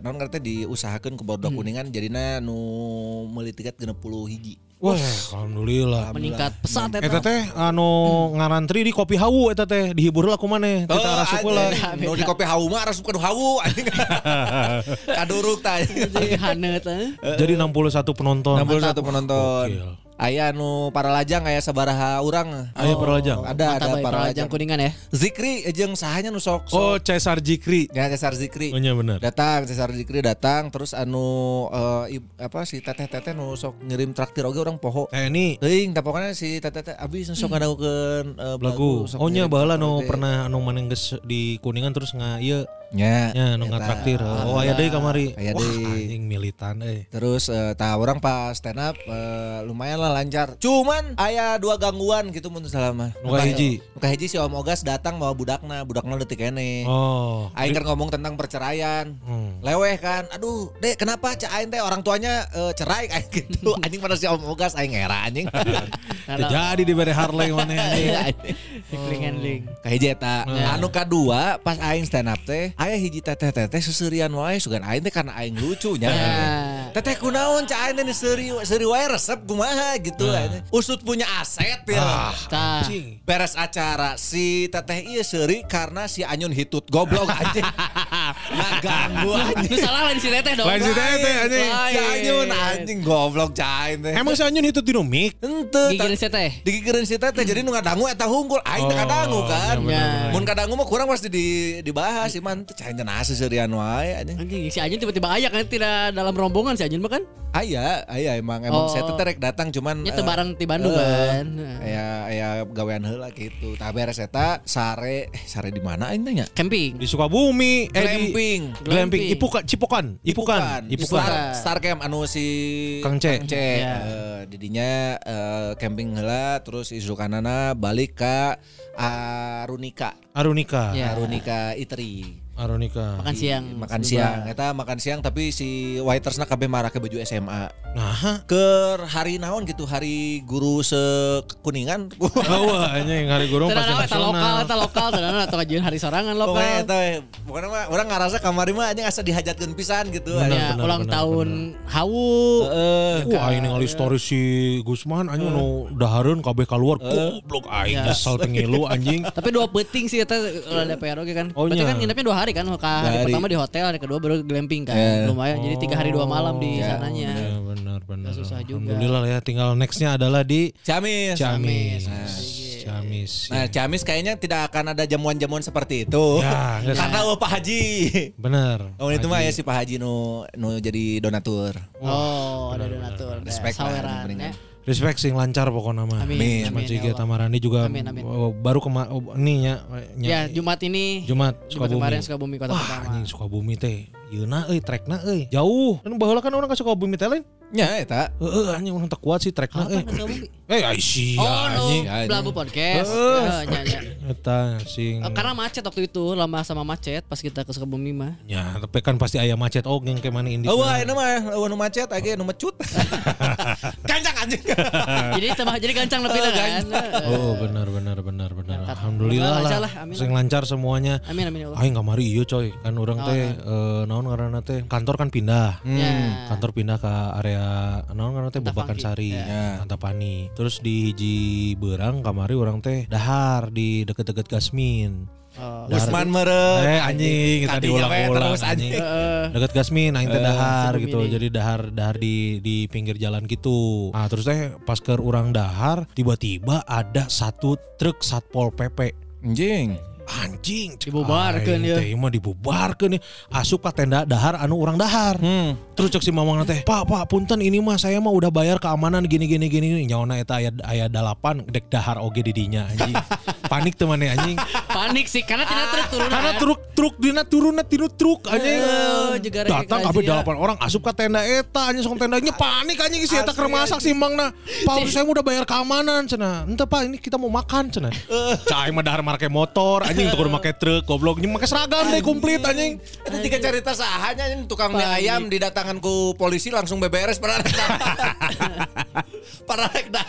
non 0.00 0.16
ngerti 0.16 0.40
diusahakeun 0.40 1.14
ku 1.14 1.22
bodoh 1.22 1.46
Hmm. 1.46 1.60
kuningan 1.60 1.92
jadina 2.36 2.44
nu 2.44 2.56
meuli 3.32 3.52
tiket 3.52 3.76
60 3.80 3.96
hiji. 4.28 4.54
Wah, 4.76 4.92
alhamdulillah. 5.32 6.12
Meningkat 6.12 6.52
pesat 6.60 6.92
eta. 6.92 7.00
Eta 7.00 7.18
teh 7.24 7.40
anu 7.56 7.88
ngarantri 8.36 8.84
di 8.84 8.92
kopi 8.92 9.16
hawu 9.16 9.48
eta 9.48 9.64
teh 9.64 9.96
dihibur 9.96 10.28
lah 10.28 10.36
kumaneh. 10.36 10.84
Kita 10.84 11.00
Oh, 11.00 11.16
rasup 11.16 11.48
lah. 11.48 11.72
anjing. 11.72 12.04
Nu 12.04 12.12
di 12.12 12.20
kopi 12.28 12.44
hawu 12.44 12.68
mah 12.68 12.84
rasup 12.84 13.08
kudu 13.08 13.16
hawu 13.16 13.64
anjing. 13.64 13.88
Kaduruk 15.16 15.64
tah. 15.64 15.80
anjing. 15.80 16.12
Jadi 16.12 16.28
haneut 16.36 16.84
eh. 16.92 17.08
Jadi 17.40 17.52
61 17.56 18.04
penonton. 18.12 18.56
61 18.60 19.00
penonton. 19.00 19.64
Gokil. 19.64 20.05
Aya 20.16 20.48
nu 20.48 20.88
para 20.96 21.12
lajang 21.12 21.44
aya 21.44 21.60
sabaraha 21.60 22.24
urang. 22.24 22.72
Aya 22.72 22.96
para 22.96 23.20
lajang? 23.20 23.44
Ada 23.44 23.76
ada 23.76 23.84
Mantap, 23.92 24.00
para 24.00 24.18
lajang. 24.24 24.48
kuningan 24.48 24.80
ya. 24.80 24.90
Zikri 25.12 25.60
jeung 25.76 25.92
sahanya 25.92 26.32
nu 26.32 26.40
sok 26.40 26.72
Oh, 26.72 26.96
sok. 26.96 27.04
Cesar 27.04 27.36
Jikri. 27.44 27.92
Ya 27.92 28.08
Cesar 28.08 28.32
Zikri. 28.32 28.72
Oh, 28.72 28.80
nya 28.80 28.96
bener. 28.96 29.20
Datang 29.20 29.68
Cesar 29.68 29.92
Zikri 29.92 30.24
datang 30.24 30.72
terus 30.72 30.96
anu 30.96 31.68
eh, 31.68 32.16
ib- 32.16 32.32
apa 32.40 32.64
si 32.64 32.80
teteh-teteh 32.80 33.36
nu 33.36 33.52
sok 33.60 33.76
ngirim 33.84 34.16
traktir 34.16 34.48
oge 34.48 34.56
orang 34.56 34.80
poho. 34.80 35.04
Eh 35.12 35.28
ini 35.28 35.60
Teuing 35.60 35.92
pokoknya 35.92 36.32
si 36.32 36.64
teteh-teteh 36.64 36.96
abis 36.96 37.28
nu 37.28 37.36
sok 37.36 37.52
ngadaukeun 37.52 38.26
uh, 38.40 38.56
lagu. 38.56 39.04
sok 39.04 39.20
Oh 39.20 39.28
nya 39.28 39.52
baheula 39.52 39.76
traktir 39.76 39.84
nu 39.84 40.00
pernah 40.08 40.48
anu 40.48 40.64
maneh 40.64 40.88
geus 40.88 41.12
di 41.28 41.60
Kuningan 41.60 41.92
terus 41.92 42.16
nga 42.16 42.40
ieu 42.40 42.64
nya. 42.96 43.30
nya 43.36 43.46
nu 43.60 43.68
Eta. 43.68 43.76
ngatraktir. 43.76 44.18
Oh 44.24 44.56
aya 44.56 44.72
deui 44.72 44.88
kamari. 44.88 45.26
Aya 45.36 45.52
Wah, 45.52 45.60
deui. 45.60 45.84
anjing 45.84 46.24
militan 46.24 46.80
euy. 46.80 47.04
Terus 47.12 47.52
eh, 47.52 47.76
tah 47.76 47.94
orang 48.00 48.18
pas 48.18 48.56
stand 48.56 48.80
up 48.80 48.96
eh, 48.96 49.58
lumayan 49.68 50.00
lah 50.00 50.16
lancar. 50.16 50.56
Cuman 50.56 51.14
aya 51.20 51.60
dua 51.60 51.76
gangguan 51.76 52.32
gitu 52.32 52.48
mun 52.48 52.64
selama. 52.64 53.12
Nu 53.20 53.36
kahiji. 53.36 53.84
Nu 53.92 53.98
kahiji 54.00 54.26
si 54.32 54.36
Om 54.40 54.56
Ogas 54.56 54.80
datang 54.80 55.20
bawa 55.20 55.36
budakna, 55.36 55.84
budakna 55.84 56.16
leutik 56.16 56.40
kene. 56.40 56.88
Oh. 56.88 57.52
Aing 57.52 57.76
kan 57.76 57.84
ngomong 57.84 58.08
tentang 58.08 58.34
perceraian. 58.40 59.12
Hmm. 59.22 59.60
Leweh 59.60 60.00
kan. 60.00 60.24
Aduh, 60.32 60.72
Dek, 60.80 60.96
kenapa 60.96 61.36
Cak 61.36 61.52
Aing 61.52 61.68
teh 61.68 61.82
orang 61.84 62.00
tuanya 62.00 62.48
eh, 62.54 62.72
cerai 62.72 63.06
kayak 63.10 63.28
gitu. 63.28 63.76
Anjing 63.84 64.00
pada 64.00 64.16
si 64.16 64.24
Om 64.24 64.42
Ogas 64.48 64.72
aing 64.72 64.96
ngera 64.96 65.28
anjing. 65.28 65.46
Ya 66.26 66.50
Jadi 66.50 66.82
diberi 66.82 67.14
Harley 67.14 67.54
maneh 67.54 67.78
anjing. 67.78 68.10
Link 69.10 69.22
and 69.22 69.38
link. 69.42 69.60
Kahiji 69.82 70.10
eta. 70.10 70.42
Anu 70.46 70.90
kadua 70.90 71.58
pas 71.62 71.78
aing 71.78 72.02
stand 72.02 72.26
up 72.26 72.40
teh, 72.42 72.74
aya 72.86 72.96
hiji 73.02 73.18
teteh-teteh 73.18 73.82
seuseurean 73.82 74.30
wae 74.30 74.62
sugan 74.62 74.86
aing 74.86 75.02
teh 75.02 75.10
karena 75.10 75.34
aing 75.34 75.58
lucunya. 75.58 76.14
Teteh 76.96 77.20
kunaon 77.20 77.68
Cak 77.68 77.92
Aing 77.92 78.00
teh 78.00 78.16
seuri 78.16 78.48
seuri 78.64 78.88
wae 78.88 79.04
resep 79.04 79.44
kumaha 79.44 80.00
gitu 80.00 80.32
anjing. 80.32 80.64
Usut 80.72 81.04
punya 81.04 81.28
aset 81.36 81.84
ya. 81.84 82.32
Tah. 82.48 82.88
Beres 83.20 83.52
acara 83.52 84.16
si 84.16 84.64
teteh 84.72 85.04
iya 85.04 85.20
seuri 85.20 85.60
karena 85.68 86.08
si 86.08 86.24
Anyun 86.24 86.56
hitut 86.56 86.88
goblok 86.88 87.28
anjing. 87.28 87.60
Nah 88.46 88.80
ganggu 88.80 89.28
anjing. 89.28 89.68
Itu 89.68 89.76
salah 89.76 90.08
lain 90.08 90.16
si 90.16 90.32
teteh 90.32 90.56
dong. 90.56 90.64
Lain 90.64 90.80
si 90.80 90.88
teteh, 90.88 91.34
anjing. 91.36 91.68
Si 91.68 91.98
Anyun 92.00 92.48
anjing 92.48 92.98
goblok 93.04 93.52
cain 93.52 94.00
teh. 94.00 94.16
Emang 94.16 94.32
si 94.32 94.40
Anyun 94.40 94.64
itu 94.64 94.80
dinamik? 94.80 95.36
Ente 95.36 95.84
Gigireun 95.92 96.16
si 96.16 96.24
teteh. 96.24 96.50
digigireun 96.64 97.04
si 97.04 97.20
teteh 97.20 97.44
jadi 97.44 97.60
nu 97.60 97.76
ngadangu 97.76 98.08
eta 98.08 98.24
hunggul 98.24 98.64
aing 98.64 98.88
teh 98.88 98.96
Oh, 98.96 99.00
kadangu 99.04 99.40
kan. 99.44 99.76
iya. 99.84 100.32
Mun 100.32 100.48
kadangu 100.48 100.72
mah 100.72 100.88
kurang 100.88 101.12
pasti 101.12 101.28
di 101.28 101.46
dibahas 101.84 102.32
sih 102.32 102.40
man 102.40 102.64
teh 102.64 102.72
cain 102.72 102.96
teh 102.96 103.04
nasi 103.04 103.36
serian 103.36 103.68
wae 103.68 104.16
anjing. 104.16 104.40
Anjing 104.40 104.62
si 104.72 104.80
Ajun 104.80 104.96
tiba-tiba 104.96 105.28
ayak 105.28 105.52
kan 105.52 105.68
tidak 105.68 106.16
dalam 106.16 106.32
rombongan 106.32 106.72
si 106.72 106.85
Ajun 106.86 107.02
mah 107.02 107.10
kan. 107.10 107.22
Aya, 107.50 108.04
aya 108.06 108.36
emang 108.36 108.62
emang 108.62 108.84
Oh. 108.84 108.92
saya 108.92 109.02
teteh 109.02 109.24
rek 109.26 109.40
datang 109.40 109.72
cuman 109.72 110.04
teu 110.04 110.12
eh, 110.12 110.22
bareng 110.22 110.54
ti 110.54 110.64
Bandung 110.64 110.92
eh, 110.92 111.02
kan. 111.02 111.46
Aya 111.80 112.04
aya 112.24 112.46
gawean 112.62 113.02
heula 113.02 113.32
gitu. 113.32 113.74
Tah 113.74 113.90
beres 113.90 114.16
eta 114.16 114.60
sare 114.62 115.28
eh 115.28 115.42
sare 115.42 115.72
di 115.72 115.80
mana 115.80 116.12
aing 116.12 116.22
teh 116.22 116.32
nya? 116.32 116.46
Camping. 116.46 116.94
Di 116.94 117.08
Sukabumi. 117.08 117.88
Eh, 117.88 117.90
di- 117.90 117.96
Glamping. 117.96 118.60
Glamping. 118.76 118.84
Glamping. 118.86 119.22
Ipukan. 119.34 119.62
Cipokan. 119.64 120.06
Ipukan. 120.22 120.86
Ipukan. 120.86 121.26
Star, 121.26 121.34
Star 121.56 121.78
Camp 121.80 122.00
anu 122.00 122.28
si 122.28 122.46
Kang 123.00 123.16
C. 123.18 123.40
C. 123.42 123.54
Ya. 123.80 123.94
Eh, 123.98 124.40
didinya 124.46 125.16
eh, 125.16 125.70
camping 125.76 126.14
heula 126.14 126.60
terus 126.60 126.92
isukanana 126.92 127.72
balik 127.72 128.20
ka 128.20 128.60
Arunika. 128.94 130.14
Arunika. 130.32 130.92
Ya. 130.92 131.12
Arunika 131.12 131.72
Itri. 131.74 132.45
Arunika. 132.56 133.20
Makan 133.20 133.34
siang. 133.36 133.64
Makan 133.76 134.00
siang. 134.00 134.48
Eta 134.48 134.72
makan 134.72 134.96
siang 134.96 135.20
tapi 135.20 135.52
si 135.52 135.68
waitersna 136.00 136.48
kabeh 136.48 136.64
marah 136.64 136.88
ke 136.88 136.96
baju 136.96 137.20
SMA. 137.20 137.68
Nah, 137.92 138.44
Ker 138.44 139.04
hari 139.04 139.36
naon 139.36 139.64
gitu 139.64 139.84
hari 139.84 140.40
guru 140.40 140.80
sekuningan. 140.80 142.12
Wah, 142.20 142.96
anjing 142.96 143.28
hari 143.28 143.48
guru 143.48 143.68
pasti 143.68 143.92
naon 143.92 144.04
eta 144.04 144.16
lokal, 144.16 144.32
nasional. 144.32 144.64
eta 144.64 144.76
lokal, 144.76 145.06
teu 145.08 145.20
naon 145.20 145.40
atau 145.44 145.56
kajian 145.60 145.84
hari 145.84 145.98
sorangan 146.00 146.32
Pokoknya 146.32 146.48
lokal. 146.48 146.84
eta 146.84 146.96
we. 146.96 147.12
pokoknya 147.46 147.68
mah 147.68 147.84
orang 147.92 148.06
ngerasa 148.08 148.36
kamari 148.40 148.72
mah 148.72 148.86
anjing 148.88 149.04
asa 149.04 149.20
dihajatkeun 149.20 149.72
pisan 149.72 150.04
gitu. 150.08 150.32
Bener, 150.32 150.48
anjing. 150.48 150.60
Ya, 150.60 150.68
bener, 150.72 150.84
ulang 150.84 151.02
tahun 151.06 151.48
hawu. 151.88 152.28
Heeh. 152.68 153.16
Wah, 153.36 153.48
ini 153.52 153.66
ngali 153.68 153.88
story 153.88 154.16
si 154.16 154.40
Gusman 154.80 155.28
anjing 155.28 155.52
nu 155.52 155.92
dahareun 155.92 156.40
kabeh 156.40 156.64
keluar 156.64 156.96
goblok 156.96 157.68
aing 157.68 158.00
nyesel 158.00 158.40
tengilu 158.40 158.88
anjing. 158.88 159.28
Tapi 159.36 159.48
dua 159.52 159.68
penting 159.68 160.08
sih 160.08 160.24
eta 160.24 160.40
ada 160.72 160.96
PR 160.96 161.20
oke 161.20 161.32
kan. 161.32 161.52
Oh, 161.52 161.68
Berarti 161.68 161.84
kan 161.84 161.96
nginepnya 161.96 162.24
dua 162.24 162.36
hari 162.36 162.45
kan. 162.52 162.64
Ka 162.76 162.92
hari 163.08 163.16
hari. 163.22 163.24
pertama 163.30 163.46
di 163.48 163.56
hotel, 163.56 163.84
hari 163.88 163.98
kedua 164.02 164.18
baru 164.20 164.42
glamping 164.42 164.84
kan. 164.84 164.94
Ya. 164.94 165.26
Lumayan. 165.26 165.62
Jadi 165.62 165.76
tiga 165.80 165.96
hari 165.98 166.10
dua 166.12 166.26
malam 166.28 166.60
di 166.60 166.82
sananya. 166.82 167.32
Ya 167.32 167.56
benar 167.62 168.00
benar. 168.04 168.30
susah 168.36 168.60
juga. 168.66 168.92
Alhamdulillah 168.92 169.20
lah 169.24 169.30
ya 169.30 169.38
tinggal 169.40 169.68
nextnya 169.74 170.18
adalah 170.20 170.44
di 170.44 170.74
Ciamis. 170.84 171.38
Ciamis. 171.40 172.04
Nah. 172.06 172.28
Ciamis. 172.86 173.32
Nah, 173.50 173.66
Ciamis 173.66 174.02
kayaknya 174.06 174.38
tidak 174.38 174.70
akan 174.70 174.94
ada 174.94 175.02
jamuan-jamuan 175.02 175.58
seperti 175.58 176.06
itu. 176.06 176.38
Ya, 176.38 176.78
Karena 177.02 177.26
oh, 177.26 177.34
Pak 177.34 177.58
Haji. 177.58 177.82
Bener. 178.38 178.94
Oh, 179.02 179.10
itu 179.10 179.26
mah 179.26 179.42
ya 179.42 179.50
si 179.50 179.66
Pak 179.66 179.74
Haji 179.82 179.98
nu 179.98 180.46
nu 180.54 180.78
jadi 180.78 181.18
donatur. 181.18 181.74
Oh, 181.98 182.70
ada 182.70 182.86
donatur. 182.86 183.42
ada 183.42 183.46
Respect 183.46 183.74
lah, 183.82 183.90
saweran 183.90 184.38
ya. 184.38 184.54
Respect 184.86 185.18
sing 185.18 185.34
lancar 185.34 185.66
pokoknya 185.66 186.06
mah. 186.06 186.22
Amin. 186.22 186.38
Amin. 186.38 186.70
Sama 186.70 186.80
ya. 186.86 187.10
Tamarani 187.18 187.58
juga 187.58 187.90
Amin, 187.90 188.06
amin. 188.06 188.22
oh, 188.22 188.54
baru 188.54 188.78
kema 188.78 189.10
oh, 189.10 189.34
nih 189.34 189.58
ya, 189.66 189.74
Ya, 190.14 190.40
Jumat 190.46 190.78
ini 190.86 191.26
Jumat 191.26 191.58
Jumat 191.66 191.90
Sukabumi. 191.90 191.98
kemarin 191.98 192.18
Sukabumi 192.22 192.54
kota 192.62 192.70
Wah, 192.70 192.78
pertama. 192.78 193.02
anjing 193.10 193.26
Sukabumi 193.26 193.74
teh. 193.74 194.06
Yeuna 194.26 194.66
euy 194.66 194.82
trekna 194.82 195.22
euy. 195.22 195.46
Jauh. 195.54 196.02
Kan 196.02 196.18
baheula 196.18 196.42
kan 196.42 196.50
orang 196.50 196.66
ke 196.66 196.74
Sukabumi 196.74 197.14
teh 197.14 197.30
lain. 197.30 197.46
Ya, 197.74 197.98
eta. 197.98 198.30
Heeh 198.38 198.78
anjing 198.78 198.94
urang 198.94 199.10
teu 199.10 199.18
kuat 199.18 199.42
sih 199.42 199.50
trekna 199.54 199.86
euy. 199.86 200.50
Eh 200.66 200.82
ai 200.82 200.98
sia 200.98 201.38
Oh, 201.38 201.66
anjing. 201.70 202.02
Belabu 202.26 202.50
podcast. 202.50 203.06
Heeh. 203.06 203.42
Ya, 203.70 203.80
ya, 203.86 203.98
ya. 203.98 204.00
Eta 204.26 204.82
sing 204.82 205.22
Eh, 205.22 205.30
Karena 205.30 205.54
macet 205.54 205.86
waktu 205.86 206.10
itu, 206.10 206.34
lama 206.34 206.58
sama 206.66 206.82
macet 206.82 207.22
pas 207.22 207.38
kita 207.38 207.62
ke 207.62 207.70
Sukabumi 207.70 208.10
mah. 208.10 208.34
Ya, 208.50 208.74
tapi 208.82 208.98
kan 208.98 209.14
pasti 209.14 209.38
aya 209.38 209.54
macet 209.54 209.86
oh 209.86 210.02
yang 210.02 210.18
kayak 210.18 210.34
mana 210.34 210.50
indi. 210.50 210.66
Oh, 210.66 210.82
wah, 210.82 210.98
ini 210.98 211.14
mah 211.14 211.54
oh, 211.54 211.70
nu 211.70 211.78
macet 211.78 212.10
age 212.10 212.34
nu 212.34 212.42
mecut. 212.42 212.74
Kancang 214.10 214.36
anjing. 214.42 214.62
jadi 215.38 215.46
tambah 215.54 215.74
jadi 215.78 215.92
gancang 216.02 216.20
lebih 216.26 216.40
Oh, 216.42 216.50
kan. 216.50 216.82
Oh, 217.30 217.50
benar 217.62 217.86
benar 217.90 218.18
benar 218.26 218.50
benar. 218.50 218.78
Alhamdulillah 218.90 219.62
Lancar 219.62 219.80
lah. 219.86 219.92
Sing 220.18 220.30
lancar 220.34 220.62
semuanya. 220.66 221.22
Amin 221.30 221.46
amin 221.46 221.62
ya 221.62 221.66
Allah. 221.70 221.78
Aing 221.82 221.94
kamari 221.94 222.26
ieu 222.26 222.42
coy. 222.42 222.74
Kan 222.82 222.94
orang 222.98 223.18
teh 223.22 223.38
eh, 223.54 224.02
naon 224.16 224.32
ngaranna 224.32 224.64
teh 224.64 224.80
kantor 224.88 225.20
kan 225.20 225.28
pindah. 225.28 225.84
Ya. 225.84 226.48
Kantor 226.48 226.72
pindah 226.72 226.96
ke 226.96 227.12
area 227.36 227.64
naon 228.16 228.32
ngaranna 228.32 228.48
teh 228.48 228.64
babakan 228.64 228.96
Antapani. 228.96 229.04
sari 229.04 229.30
Ya. 229.36 229.76
Antapani 229.84 230.34
terus 230.56 230.80
di 230.80 231.12
hiji 231.12 231.36
berang 231.76 232.24
kamari 232.24 232.56
orang 232.56 232.80
teh 232.80 233.04
dahar 233.06 233.68
di 233.68 234.08
deket-deket 234.08 234.48
Gasmin 234.48 235.28
Oh. 235.56 235.88
Usman 235.88 236.28
meren. 236.28 236.84
eh 236.84 237.00
anjing 237.00 237.64
kita 237.64 237.80
diulang-ulang 237.80 238.52
terus 238.52 238.60
anjing 238.60 238.92
Heeh. 238.92 239.56
deket 239.56 239.72
Gasmin 239.72 240.12
aing 240.12 240.28
teh 240.28 240.42
dahar 240.44 240.92
gitu 241.00 241.24
ini. 241.24 241.32
jadi 241.32 241.46
dahar 241.48 241.80
dahar 241.88 242.20
di 242.20 242.60
di 242.60 242.84
pinggir 242.92 243.16
jalan 243.16 243.40
gitu 243.48 244.12
nah 244.12 244.28
terus 244.28 244.44
teh 244.44 244.76
pas 244.84 245.00
ke 245.00 245.16
urang 245.16 245.56
dahar 245.56 246.04
tiba-tiba 246.12 246.84
ada 246.84 247.24
satu 247.32 247.80
truk 247.96 248.20
satpol 248.20 248.68
pp 248.68 249.16
Anjing. 249.40 249.96
Anjing 250.26 250.98
aing 250.98 252.18
ya. 252.18 252.28
dibubarkeun 252.34 253.16
ya 253.16 253.20
asup 253.54 253.86
tenda 253.94 254.26
dahar 254.26 254.58
anu 254.58 254.74
urang 254.78 254.98
dahar 254.98 255.38
Hmm. 255.38 255.78
Terus 255.96 256.12
cek 256.12 256.22
si 256.22 256.30
mamang 256.30 256.60
teh 256.68 256.84
pak 256.84 257.08
pak 257.08 257.24
punten 257.26 257.58
ini 257.64 257.80
mah 257.80 257.96
saya 257.96 258.20
mah 258.20 258.28
udah 258.28 258.52
bayar 258.52 258.76
keamanan 258.76 259.24
gini 259.24 259.48
gini 259.48 259.66
gini. 259.66 260.04
Nyawana 260.04 260.36
eta 260.36 260.60
aya 260.60 260.70
aya 260.84 261.08
dalapan 261.08 261.64
dek 261.64 261.88
dahar 261.88 262.20
oge 262.20 262.44
di 262.44 262.52
dinya 262.52 262.84
anjing. 262.86 263.16
Panik 263.72 263.96
temannya 263.96 264.36
anjing. 264.36 264.56
Panik 264.92 265.26
sih 265.26 265.42
karena 265.42 265.64
tidak 265.64 265.88
truk 265.88 266.06
turun. 266.12 266.28
karena 266.28 266.52
truk 266.60 266.80
truk 266.92 267.14
dina 267.16 267.42
turunna 267.48 267.82
tinu 267.82 268.06
truk 268.12 268.44
anjing. 268.46 268.78
Eh, 268.78 269.64
datang 269.64 270.04
kabeh 270.04 270.22
delapan 270.22 270.54
orang 270.60 270.76
asup 270.84 271.00
ke 271.00 271.12
tenda 271.16 271.40
eta 271.42 271.88
anjing 271.88 272.04
sok 272.04 272.20
tendanya 272.20 272.52
panik 272.52 273.00
anjing 273.00 273.24
si 273.24 273.34
eta 273.34 273.56
keur 273.56 273.72
masak 273.72 273.98
si 274.04 274.12
mangna 274.12 274.52
pak 274.84 274.96
saya 275.08 275.24
udah 275.24 275.40
bayar 275.40 275.64
keamanan 275.64 276.28
cenah. 276.28 276.68
Ente 276.68 276.84
pak 276.84 277.08
ini 277.08 277.16
kita 277.16 277.40
mau 277.40 277.48
makan 277.48 277.88
cenah. 277.88 278.12
Cai 278.68 278.92
mah 278.92 279.00
dahar 279.00 279.24
make 279.24 279.48
motor 279.48 280.04
anjing 280.04 280.28
tuh 280.28 280.44
kudu 280.44 280.52
make 280.52 280.70
truk 280.76 281.08
goblok. 281.08 281.40
Anjing 281.40 281.56
make 281.56 281.64
seragam 281.64 282.12
deh 282.12 282.20
komplit 282.20 282.60
anjing. 282.60 283.00
Itu 283.00 283.36
jika 283.40 283.56
cerita 283.58 283.96
sahanya 283.96 284.52
yang 284.52 284.68
tukang 284.68 284.92
mie 284.92 285.06
ayam 285.06 285.48
didatangkan 285.48 285.85
ku 285.96 286.14
polisi 286.34 286.68
langsung 286.68 286.98
beberes 286.98 287.38
pada 287.38 287.58
rek 287.58 287.70
Para 289.66 289.86
rek 289.88 290.10
dah. 290.10 290.22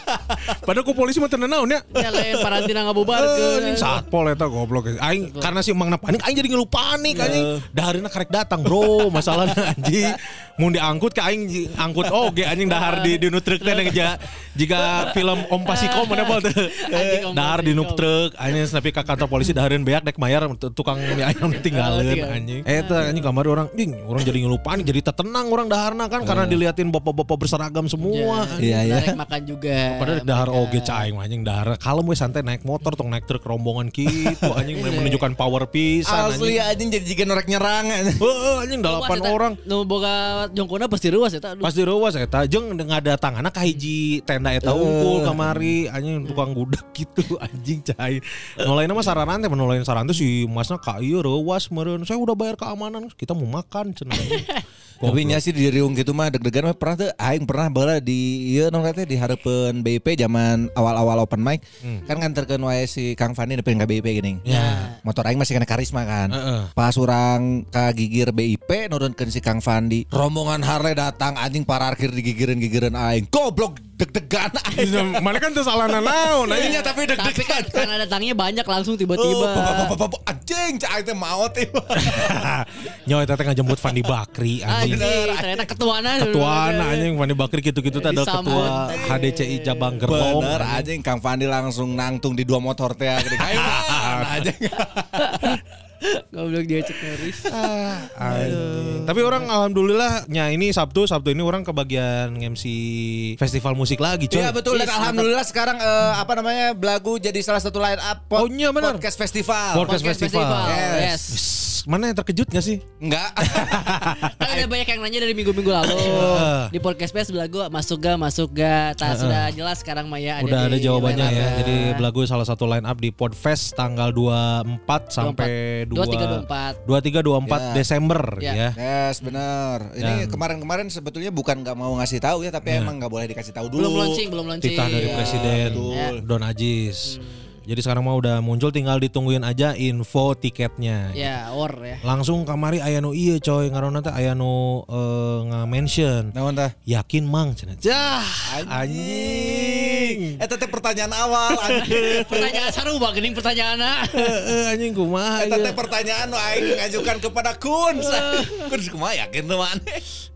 padahal 0.62 0.82
ku 0.82 0.94
polisi 0.94 1.18
mah 1.18 1.30
tenan 1.30 1.46
naon 1.48 1.70
ya. 1.70 1.82
Ya 1.92 2.10
lain 2.10 2.38
parantina 2.38 2.82
Eh, 2.82 2.86
ngabubarkeun. 2.86 3.62
ini 3.64 3.78
satpol 3.78 4.30
eta 4.30 4.46
goblok. 4.46 4.98
Aing 4.98 5.30
karena 5.32 5.62
si 5.62 5.70
emangna 5.70 5.98
panik 5.98 6.22
aing 6.22 6.34
jadi 6.36 6.50
ngeluh 6.50 6.66
panik 6.66 7.18
anjing. 7.18 7.62
Daharina 7.70 8.10
karek 8.10 8.30
datang 8.30 8.62
bro. 8.62 9.10
Masalahnya 9.10 9.74
anjing 9.74 10.10
mau 10.58 10.68
diangkut 10.68 11.14
ke 11.14 11.22
aing 11.22 11.46
angkut 11.76 12.10
oge 12.10 12.42
anjing 12.42 12.66
dahar 12.66 13.00
di 13.00 13.16
di 13.16 13.30
nu 13.30 13.38
truk 13.38 13.62
teh 13.62 13.74
jika 13.88 14.18
jika 14.54 14.80
film 15.14 15.46
Om 15.48 15.62
Pasiko 15.64 16.02
mana 16.04 16.26
Anjing 16.26 17.24
Om 17.24 17.34
dahar 17.34 17.62
di 17.62 17.72
nu 17.72 17.86
Pasiko. 17.86 17.94
truk 17.96 18.30
anjing 18.36 18.66
tapi 18.68 18.90
ke 18.90 19.02
kantor 19.02 19.28
polisi 19.28 19.54
dahareun 19.54 19.86
beak 19.86 20.02
dek 20.04 20.18
mayar 20.18 20.50
tu- 20.58 20.74
tukang 20.74 20.98
mie 20.98 21.22
ayam 21.22 21.54
tinggalin 21.66 22.10
tinggal. 22.10 22.34
anjing 22.34 22.62
eta 22.66 22.98
anjing 23.06 23.22
kamar 23.22 23.46
orang 23.46 23.68
ding 23.72 23.94
orang 24.02 24.22
jadi 24.22 24.38
ngeluh 24.40 24.58
panik 24.58 24.84
jadi 24.84 25.00
tetenang 25.04 25.46
orang 25.48 25.70
daharna 25.70 26.06
kan 26.08 26.26
karena 26.26 26.50
diliatin 26.50 26.90
bapak-bapak 26.90 27.38
berseragam 27.38 27.86
semua 27.86 28.50
anjing. 28.50 28.66
Iya, 28.68 28.80
iya. 28.84 28.96
Darek 28.98 29.16
makan 29.16 29.42
juga. 29.46 29.78
Padahal 30.02 30.20
dahar 30.26 30.50
oge 30.50 30.80
caing 30.82 31.16
anjing 31.16 31.42
dahar 31.46 31.78
kalem 31.78 32.04
we 32.04 32.18
santai 32.18 32.42
naik 32.42 32.66
motor 32.66 32.98
tong 32.98 33.14
naik 33.14 33.30
truk 33.30 33.46
rombongan 33.46 33.94
gitu 33.94 34.50
anjing 34.58 34.82
menunjukkan 34.82 35.38
power 35.38 35.70
pisan 35.70 36.34
Asli 36.34 36.58
anjing. 36.58 36.66
anjing 36.66 36.88
jadi 36.98 37.06
jika 37.06 37.24
norek 37.24 37.46
nyerang. 37.46 37.86
Anjing 38.58 38.82
delapan 38.82 39.18
orang 39.24 39.54
Nu 39.64 39.84
boga 39.84 40.47
jongkona 40.52 40.88
pasti 40.88 41.12
ruas 41.12 41.34
eta. 41.36 41.54
Aduh. 41.54 41.64
pas 41.64 41.74
di 41.76 41.84
ruas 41.84 42.14
eta 42.16 42.48
jeung 42.48 42.76
ngadatangana 42.76 43.52
ka 43.52 43.62
hiji 43.64 44.24
tenda 44.24 44.56
eta 44.56 44.72
unggul 44.72 45.28
kamari. 45.28 45.92
Anjing 45.92 46.28
tukang 46.28 46.56
gudak 46.56 46.88
gitu 46.98 47.24
anjing 47.38 47.84
cai. 47.84 48.24
Nolain 48.62 48.92
mah 48.92 49.06
saranan 49.06 49.44
teh 49.44 49.50
nolain 49.52 49.84
saran 49.84 50.08
teh 50.08 50.16
si 50.16 50.48
masna 50.48 50.80
ka 50.80 51.04
ieu 51.04 51.20
ruas 51.20 51.68
meureun. 51.68 52.04
Saya 52.08 52.22
udah 52.22 52.36
bayar 52.36 52.56
keamanan 52.56 53.12
kita 53.14 53.36
mau 53.36 53.60
makan 53.60 53.92
cenah 53.92 54.16
Tapi 54.98 55.30
nya 55.30 55.38
sih 55.38 55.54
di 55.54 55.70
riung 55.70 55.94
gitu 55.94 56.12
mah 56.12 56.34
deg-degan 56.34 56.70
mah 56.70 56.78
pernah 56.78 56.96
tuh 57.06 57.10
aing 57.16 57.46
pernah 57.46 57.68
bala 57.70 57.96
di 58.02 58.52
ieu 58.54 58.68
naon 58.74 58.90
teh 58.92 59.06
di 59.06 59.16
hareupeun 59.16 59.86
BIP 59.86 60.18
zaman 60.18 60.74
awal-awal 60.74 61.24
open 61.24 61.42
mic. 61.42 61.62
Kan 62.10 62.18
nganterkeun 62.20 62.62
wae 62.66 62.84
si 62.90 63.14
Kang 63.14 63.38
Fani 63.38 63.56
nepi 63.56 63.78
ka 63.78 63.86
BIP 63.86 64.08
gini. 64.20 64.42
Ya. 64.44 64.98
Motor 65.06 65.30
aing 65.30 65.38
masih 65.38 65.56
kena 65.56 65.70
karisma 65.70 66.04
kan. 66.04 66.34
Heeh. 66.34 66.62
Pas 66.74 66.94
urang 66.98 67.64
ka 67.70 67.94
gigir 67.94 68.34
BIP 68.34 68.90
nurunkeun 68.90 69.30
si 69.30 69.40
Kang 69.40 69.62
Fandi. 69.62 70.10
Rombongan 70.10 70.66
Harley 70.66 70.98
datang 70.98 71.38
anjing 71.38 71.64
parkir 71.64 72.10
digigireun-gigireun 72.12 72.98
aing. 72.98 73.30
Goblok 73.30 73.87
deg-degan 73.98 74.54
aing. 74.70 74.94
mana 75.26 75.38
kan 75.38 75.50
naon 75.52 76.48
anjing 76.48 76.70
Iya 76.70 76.82
tapi 76.82 77.04
Tapi 77.04 77.18
kan 77.18 77.26
deg-degan. 77.26 77.64
karena 77.68 77.96
datangnya 78.00 78.34
banyak 78.34 78.62
langsung 78.64 78.94
Oh, 78.94 79.00
tiba-tiba. 79.00 79.46
bapak, 79.90 80.22
anjing 80.24 80.78
cak 80.78 80.92
aing 80.92 81.06
teh 81.06 81.18
maot 81.18 81.50
tiba. 81.50 81.82
nyawa 83.04 83.22
eta 83.22 83.34
teh 83.34 83.46
ngajemput 83.46 83.78
Fandi 83.78 84.02
Bakri 84.02 84.62
anjing 84.62 84.96
Anjing, 84.96 85.34
ternyata 85.34 85.66
ketuana. 85.66 86.12
ketuaan 86.20 86.74
anjing 86.78 87.14
Fandi 87.16 87.34
Bakri 87.34 87.60
gitu-gitu 87.64 87.98
teh 87.98 88.10
adalah 88.12 88.28
ketua 88.38 88.66
HDCI 89.10 89.56
Jabang 89.62 89.98
Gerbong 89.98 90.40
Bener 90.40 90.62
anjing 90.64 91.02
Kang 91.02 91.18
Fandi 91.18 91.46
langsung 91.46 91.92
nangtung 91.92 92.34
di 92.34 92.46
dua 92.46 92.58
motor 92.58 92.94
teh 92.94 93.10
anjing. 93.18 94.54
Goblok 96.30 96.66
dia 96.66 96.80
cek 96.82 96.96
ngeris. 96.96 97.40
Anjing. 98.14 99.04
Tapi 99.04 99.22
orang 99.22 99.44
alhamdulillah 99.46 100.28
nya 100.28 100.48
ini 100.48 100.70
Sabtu 100.70 101.04
Sabtu 101.04 101.32
ini 101.32 101.42
orang 101.42 101.64
kebagian 101.64 102.36
MC 102.36 102.64
festival 103.36 103.74
musik 103.74 103.98
lagi 103.98 104.28
coy. 104.28 104.40
Iya 104.40 104.52
betul 104.52 104.78
dan 104.78 104.88
alhamdulillah 104.88 105.42
sekarang 105.42 105.78
eh, 105.78 106.14
apa 106.16 106.32
namanya 106.34 106.74
Belagu 106.74 107.18
jadi 107.18 107.40
salah 107.42 107.60
satu 107.60 107.78
line 107.78 107.98
up 107.98 108.26
pod- 108.26 108.40
Oh, 108.40 108.48
iya, 108.48 108.70
benar. 108.70 108.94
podcast 108.94 109.18
festival. 109.18 109.74
Podcast 109.76 110.04
festival. 110.06 110.46
Yes. 110.70 110.94
Yes. 111.02 111.24
Mana 111.88 112.12
yang 112.12 112.20
terkejut 112.20 112.52
gak 112.52 112.60
sih? 112.60 112.84
Enggak. 113.00 113.32
Kan 114.40 114.50
ada 114.52 114.68
banyak 114.68 114.88
yang 114.88 115.00
nanya 115.00 115.20
dari 115.24 115.32
minggu-minggu 115.32 115.72
lalu. 115.72 115.96
di 116.68 116.84
podcast 116.84 117.16
Pes 117.16 117.32
belagu 117.32 117.64
masuk 117.72 118.04
ga 118.04 118.20
masuk 118.20 118.52
ga. 118.52 118.92
Tak 118.92 119.16
sudah 119.18 119.48
jelas 119.56 119.80
sekarang 119.80 120.12
Maya 120.12 120.38
ada 120.38 120.44
Udah 120.44 120.60
ada 120.68 120.76
jawabannya 120.76 121.24
ya. 121.24 121.48
up. 121.48 121.52
Jadi 121.58 121.76
Belagu 121.96 122.28
salah 122.28 122.44
satu 122.44 122.68
line 122.68 122.84
up 122.84 123.00
di 123.00 123.08
Podfest 123.10 123.72
tanggal 123.74 124.12
24 124.12 124.84
sampai 125.08 125.88
23 125.88 126.44
24. 126.44 126.84
23 126.84 127.24
24 127.24 127.48
Ya. 127.48 127.72
Desember 127.72 128.22
Ya. 128.38 128.54
ya. 128.54 128.70
Yes 128.76 129.24
benar. 129.24 129.96
Ini 129.96 130.28
kemarin-kemarin 130.28 130.92
sebetulnya 130.92 131.32
bukan 131.32 131.64
nggak 131.64 131.74
mau 131.74 131.96
ngasih 131.96 132.20
tahu 132.20 132.44
ya, 132.44 132.52
tapi 132.52 132.76
emang 132.76 133.00
nggak 133.00 133.08
boleh 133.08 133.32
dikasih 133.32 133.56
tahu 133.56 133.72
dulu. 133.72 133.88
Belum 133.88 133.96
launching, 134.04 134.28
belum 134.28 134.46
launching. 134.46 134.76
Titah 134.76 134.92
dari 134.92 135.08
Iya, 135.08 135.16
Presiden 135.16 135.70
betul. 135.72 136.16
Don 136.22 136.44
Ajis. 136.44 137.00
Jadi 137.68 137.84
sekarang 137.84 138.08
mah 138.08 138.16
udah 138.16 138.40
muncul 138.40 138.72
tinggal 138.72 138.96
ditungguin 138.96 139.44
aja 139.44 139.76
info 139.76 140.32
tiketnya. 140.40 141.12
Ya, 141.12 141.52
or 141.52 141.76
ya. 141.84 142.00
Langsung 142.00 142.48
kamari 142.48 142.80
aya 142.80 143.04
nu 143.04 143.12
ieu 143.12 143.44
coy 143.44 143.68
ngaranna 143.68 144.00
teh 144.00 144.16
aya 144.16 144.32
nu 144.32 144.88
eh, 144.88 145.40
nga-mention. 145.52 146.32
Naon 146.32 146.56
tah? 146.56 146.72
Yakin 146.88 147.28
mang 147.28 147.52
cenah. 147.60 147.76
Jah, 147.76 148.24
Anjing. 148.72 150.40
Eh 150.40 150.48
teh 150.48 150.70
pertanyaan 150.72 151.12
awal 151.12 151.60
anjing. 151.60 152.24
Pertanyaan 152.32 152.72
seru 152.72 152.96
bang, 153.04 153.14
gini 153.20 153.36
pertanyaannya. 153.36 153.94
Heeh 154.16 154.64
anjing 154.72 154.96
kumaha 154.96 155.44
Eta 155.44 155.60
teh 155.60 155.68
ieu. 155.68 155.76
pertanyaan 155.76 156.28
nu 156.32 156.40
aing 156.40 156.80
ngajukan 156.80 157.18
kepada 157.20 157.52
Kun. 157.60 158.00
Kun 158.72 158.80
kumaha 158.96 159.28
yakin 159.28 159.44
tuh 159.44 159.60
mana? 159.60 159.84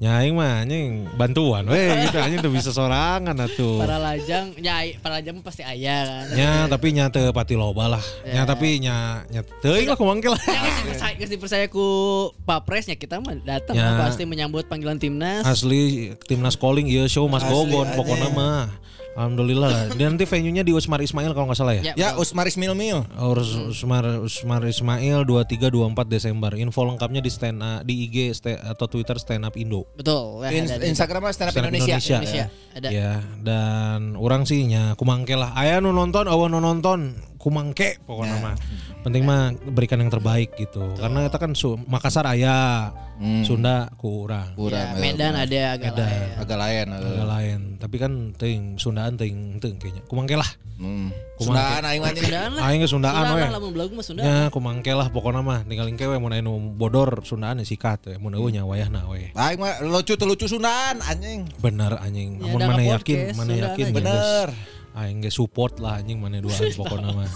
Nya 0.04 0.10
aing 0.20 0.36
mah 0.36 0.68
anjing 0.68 1.08
bantuan 1.16 1.64
we 1.72 1.80
gitu 2.04 2.18
anjing 2.20 2.44
tuh 2.44 2.52
bisa 2.52 2.76
sorangan 2.76 3.40
atuh. 3.40 3.80
Para 3.80 3.96
lajang, 3.96 4.52
ya 4.60 4.84
para 5.00 5.24
lajang 5.24 5.40
pasti 5.40 5.64
ayah 5.64 6.04
kan. 6.04 6.26
Nya 6.36 6.52
tapi 6.68 6.92
nya 6.92 7.08
teu 7.22 7.30
pati 7.30 7.54
loba 7.54 7.86
lah. 7.86 8.04
Nya 8.26 8.50
tapi 8.50 8.82
nya 8.82 9.22
nya 9.30 9.46
teuing 9.62 9.86
lah 9.86 9.94
kumangke 9.94 10.26
lah. 10.34 10.42
Yang 10.42 11.22
geus 11.22 11.32
dipercaya, 11.38 11.66
ku 11.70 11.86
Papresnya 12.50 12.98
kita 12.98 13.22
mah 13.22 13.38
datang 13.46 13.78
Ya. 13.78 13.94
pasti 14.02 14.26
menyambut 14.26 14.66
panggilan 14.66 14.98
timnas. 14.98 15.46
Asli 15.46 16.18
timnas 16.26 16.58
calling 16.58 16.90
ieu 16.90 17.06
show 17.06 17.30
Mas 17.30 17.46
Gogon 17.46 17.86
pokoknya 17.94 18.34
mah. 18.34 18.74
Alhamdulillah 19.12 19.68
lah. 19.68 19.84
Dan 19.92 20.16
nanti 20.16 20.24
venue-nya 20.24 20.62
di 20.62 20.72
Usmar 20.72 20.98
Ismail 20.98 21.32
kalau 21.32 21.46
nggak 21.46 21.58
salah 21.58 21.74
ya. 21.74 21.84
Ya, 21.84 21.94
Ya 21.94 22.08
betul. 22.12 22.24
Usmaris 22.24 22.56
Mil 22.56 22.72
Mil. 22.74 23.04
Urus 23.14 23.52
Usmar 23.70 24.04
Usmar 24.18 24.64
Ismail 24.64 25.24
23 25.24 25.68
24 25.68 26.08
Desember. 26.08 26.52
Info 26.54 26.82
lengkapnya 26.82 27.20
di 27.20 27.28
stand 27.28 27.60
up, 27.60 27.82
di 27.82 28.06
IG 28.06 28.32
sta- 28.32 28.62
atau 28.66 28.88
Twitter 28.88 29.18
stand 29.18 29.44
up 29.44 29.54
Indo. 29.54 29.84
betul. 29.94 30.42
Ya, 30.42 30.50
In- 30.52 30.66
ada 30.66 30.78
di- 30.78 30.88
Instagram 30.88 31.22
stand 31.30 31.50
up 31.50 31.54
Stand 31.54 31.66
Up 31.66 31.74
Indonesia. 31.74 32.18
Indonesia. 32.18 32.46
Ada. 32.72 32.88
Ya, 32.88 33.12
dan 33.38 34.16
orang 34.16 34.44
sih 34.44 34.64
nya 34.64 34.96
kumangke 34.96 35.36
lah. 35.36 35.52
Aya 35.54 35.80
nu 35.80 35.92
nonton, 35.92 36.24
awan 36.26 36.48
nu 36.50 36.60
nonton, 36.60 37.20
kumangke 37.42 37.98
pokoknya 38.06 38.38
mah. 38.38 38.56
Penting 39.02 39.26
mah 39.26 39.50
berikan 39.74 39.98
yang 39.98 40.14
terbaik 40.14 40.54
gitu. 40.54 40.94
Karena 40.94 41.26
kita 41.26 41.38
kan 41.42 41.52
Su- 41.58 41.82
Makassar 41.90 42.30
aya, 42.30 42.94
Sunda 43.42 43.90
kurang. 43.98 44.54
Kurang. 44.54 44.94
Ya, 44.94 45.02
Medan 45.02 45.34
ada 45.34 45.62
agak 45.74 45.98
Medan. 45.98 46.06
lain. 46.06 46.30
Agak 46.38 46.58
lain. 46.62 46.86
Agak 46.94 47.28
lain. 47.28 47.60
Tapi 47.82 47.96
kan 47.98 48.12
ting 48.38 48.78
Sundaan 48.78 49.18
ting 49.18 49.58
ting 49.58 49.82
kayaknya. 49.82 50.06
Kumangke 50.06 50.38
lah. 50.38 50.46
Hmm. 50.82 51.14
Kumaha 51.38 51.78
Sundaan 51.78 51.84
aing 51.86 52.02
mah. 52.02 52.12
Sundaan 52.14 52.50
lah. 52.58 52.62
Aing 52.66 52.80
ge 52.82 52.90
Sundaan 52.90 53.24
we. 53.34 53.42
lamun 53.54 53.72
belagu 53.74 53.94
mah 53.94 54.06
Sundaan. 54.06 54.26
Ya 54.26 54.38
kumangke 54.50 54.92
lah 54.94 55.08
pokoknya 55.10 55.42
mah 55.42 55.60
tinggal 55.66 55.86
kewe 55.94 56.18
mun 56.18 56.34
aya 56.34 56.42
nu 56.42 56.58
bodor 56.74 57.22
Sundaan 57.22 57.62
ya 57.62 57.66
sikat 57.66 58.06
we. 58.10 58.18
Mun 58.18 58.34
eueuh 58.34 58.50
nya 58.50 58.66
wayahna 58.66 59.06
we. 59.10 59.30
Aing 59.34 59.62
mah 59.62 59.82
lucu 59.82 60.18
teu 60.18 60.26
lucu 60.26 60.46
Sundaan 60.50 61.02
anjing. 61.06 61.46
Bener 61.62 61.98
anjing. 62.02 62.42
Ya, 62.42 62.50
Amun 62.50 62.62
ada 62.62 62.70
mana 62.74 62.84
yakin, 62.98 63.18
mana 63.38 63.54
yakin 63.54 63.86
ya, 63.86 63.94
Bener. 63.94 64.48
Aing 64.92 65.24
ge 65.24 65.32
support 65.32 65.80
lah 65.80 66.04
anjing 66.04 66.20
mana 66.20 66.44
duaan 66.44 66.72
pokoknya 66.80 67.10
mah. 67.16 67.32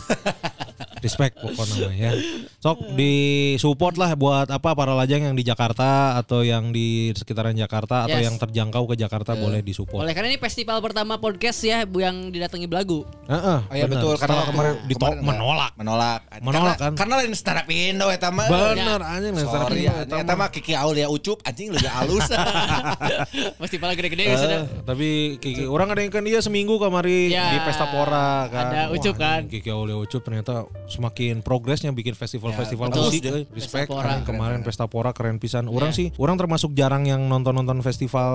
Respect 1.06 1.38
pokoknya 1.38 1.93
ya. 1.93 2.12
Sok 2.58 2.97
di 2.97 3.14
support 3.56 3.93
lah 3.93 4.12
buat 4.14 4.49
apa 4.49 4.74
para 4.74 4.91
lajang 4.91 5.22
yang 5.24 5.36
di 5.36 5.45
Jakarta 5.45 6.18
atau 6.18 6.41
yang 6.41 6.74
di 6.74 7.14
sekitaran 7.14 7.53
Jakarta 7.53 8.03
atau 8.03 8.18
Yes. 8.18 8.26
yang 8.26 8.36
terjangkau 8.36 8.84
ke 8.88 8.95
Jakarta 8.97 9.36
boleh 9.36 9.62
disupport. 9.62 10.01
Boleh 10.01 10.12
karena 10.12 10.28
ini 10.28 10.39
festival 10.39 10.80
pertama 10.80 11.16
podcast 11.16 11.62
ya 11.62 11.86
Bu, 11.86 12.01
yang 12.01 12.28
didatangi 12.28 12.66
belagu. 12.66 13.06
Heeh, 13.26 13.60
Oh 13.62 13.72
iya 13.72 13.86
bener. 13.86 14.01
betul 14.01 14.14
karena 14.18 14.41
Setelah 14.41 14.45
kemarin 14.49 14.74
kemarin 14.82 15.14
enggak. 15.14 15.22
menolak. 15.22 15.72
Menolak. 15.76 16.20
Menolak, 16.41 16.74
karena, 16.74 16.82
kan? 16.82 16.91
Karena 16.97 17.14
lain 17.20 17.34
stand 17.34 17.60
up 17.60 17.68
Indo 17.70 18.08
eta 18.10 18.30
mah. 18.30 18.47
Bener 18.47 18.99
anjing 18.99 19.34
secara 19.36 19.64
Sorry 19.64 19.86
pribadi, 19.86 20.10
ya, 20.26 20.34
mah 20.34 20.49
Kiki 20.49 20.74
Aulia 20.74 21.08
Ucup 21.08 21.38
anjing 21.43 21.70
lebih 21.70 21.91
halus. 21.91 22.26
festival 23.62 23.93
gede-gede 23.93 24.24
ya 24.26 24.36
sudah. 24.36 24.60
Tapi 24.84 25.10
Kiki 25.38 25.64
orang 25.66 25.91
ada 25.91 26.01
yang 26.01 26.10
kan 26.10 26.24
dia 26.24 26.39
seminggu 26.39 26.78
kemari 26.78 27.28
Ya, 27.28 27.51
di 27.51 27.58
Pesta 27.62 27.86
Pora 27.86 28.47
kan. 28.47 28.66
ada 28.70 28.82
Ucup 28.89 29.16
kan. 29.16 29.45
Kiki 29.45 29.70
Aulia 29.70 29.95
Ucup 29.95 30.22
ternyata 30.22 30.66
semakin 30.96 31.39
progresnya 31.39 31.91
bikin 31.91 32.14
festival-festival 32.14 32.88
betul. 32.88 33.04
musik. 33.06 33.22
Betul. 33.22 33.36
eh. 33.38 33.43
Respect 33.52 33.86
Pesta 33.86 33.93
Pora. 33.93 34.08
anjing, 34.10 34.26
kemarin 34.26 34.60
Pesta 34.62 34.86
Pora 34.86 35.12
keren 35.12 35.38
pisan. 35.38 35.68
Orang 35.68 35.91
Ya. 35.91 35.98
sih, 35.98 36.08
orang 36.16 36.36
termasuk 36.36 36.72
jarang 36.72 37.04
yang 37.04 37.22
nonton-nonton 37.22 37.80
festival 37.82 38.32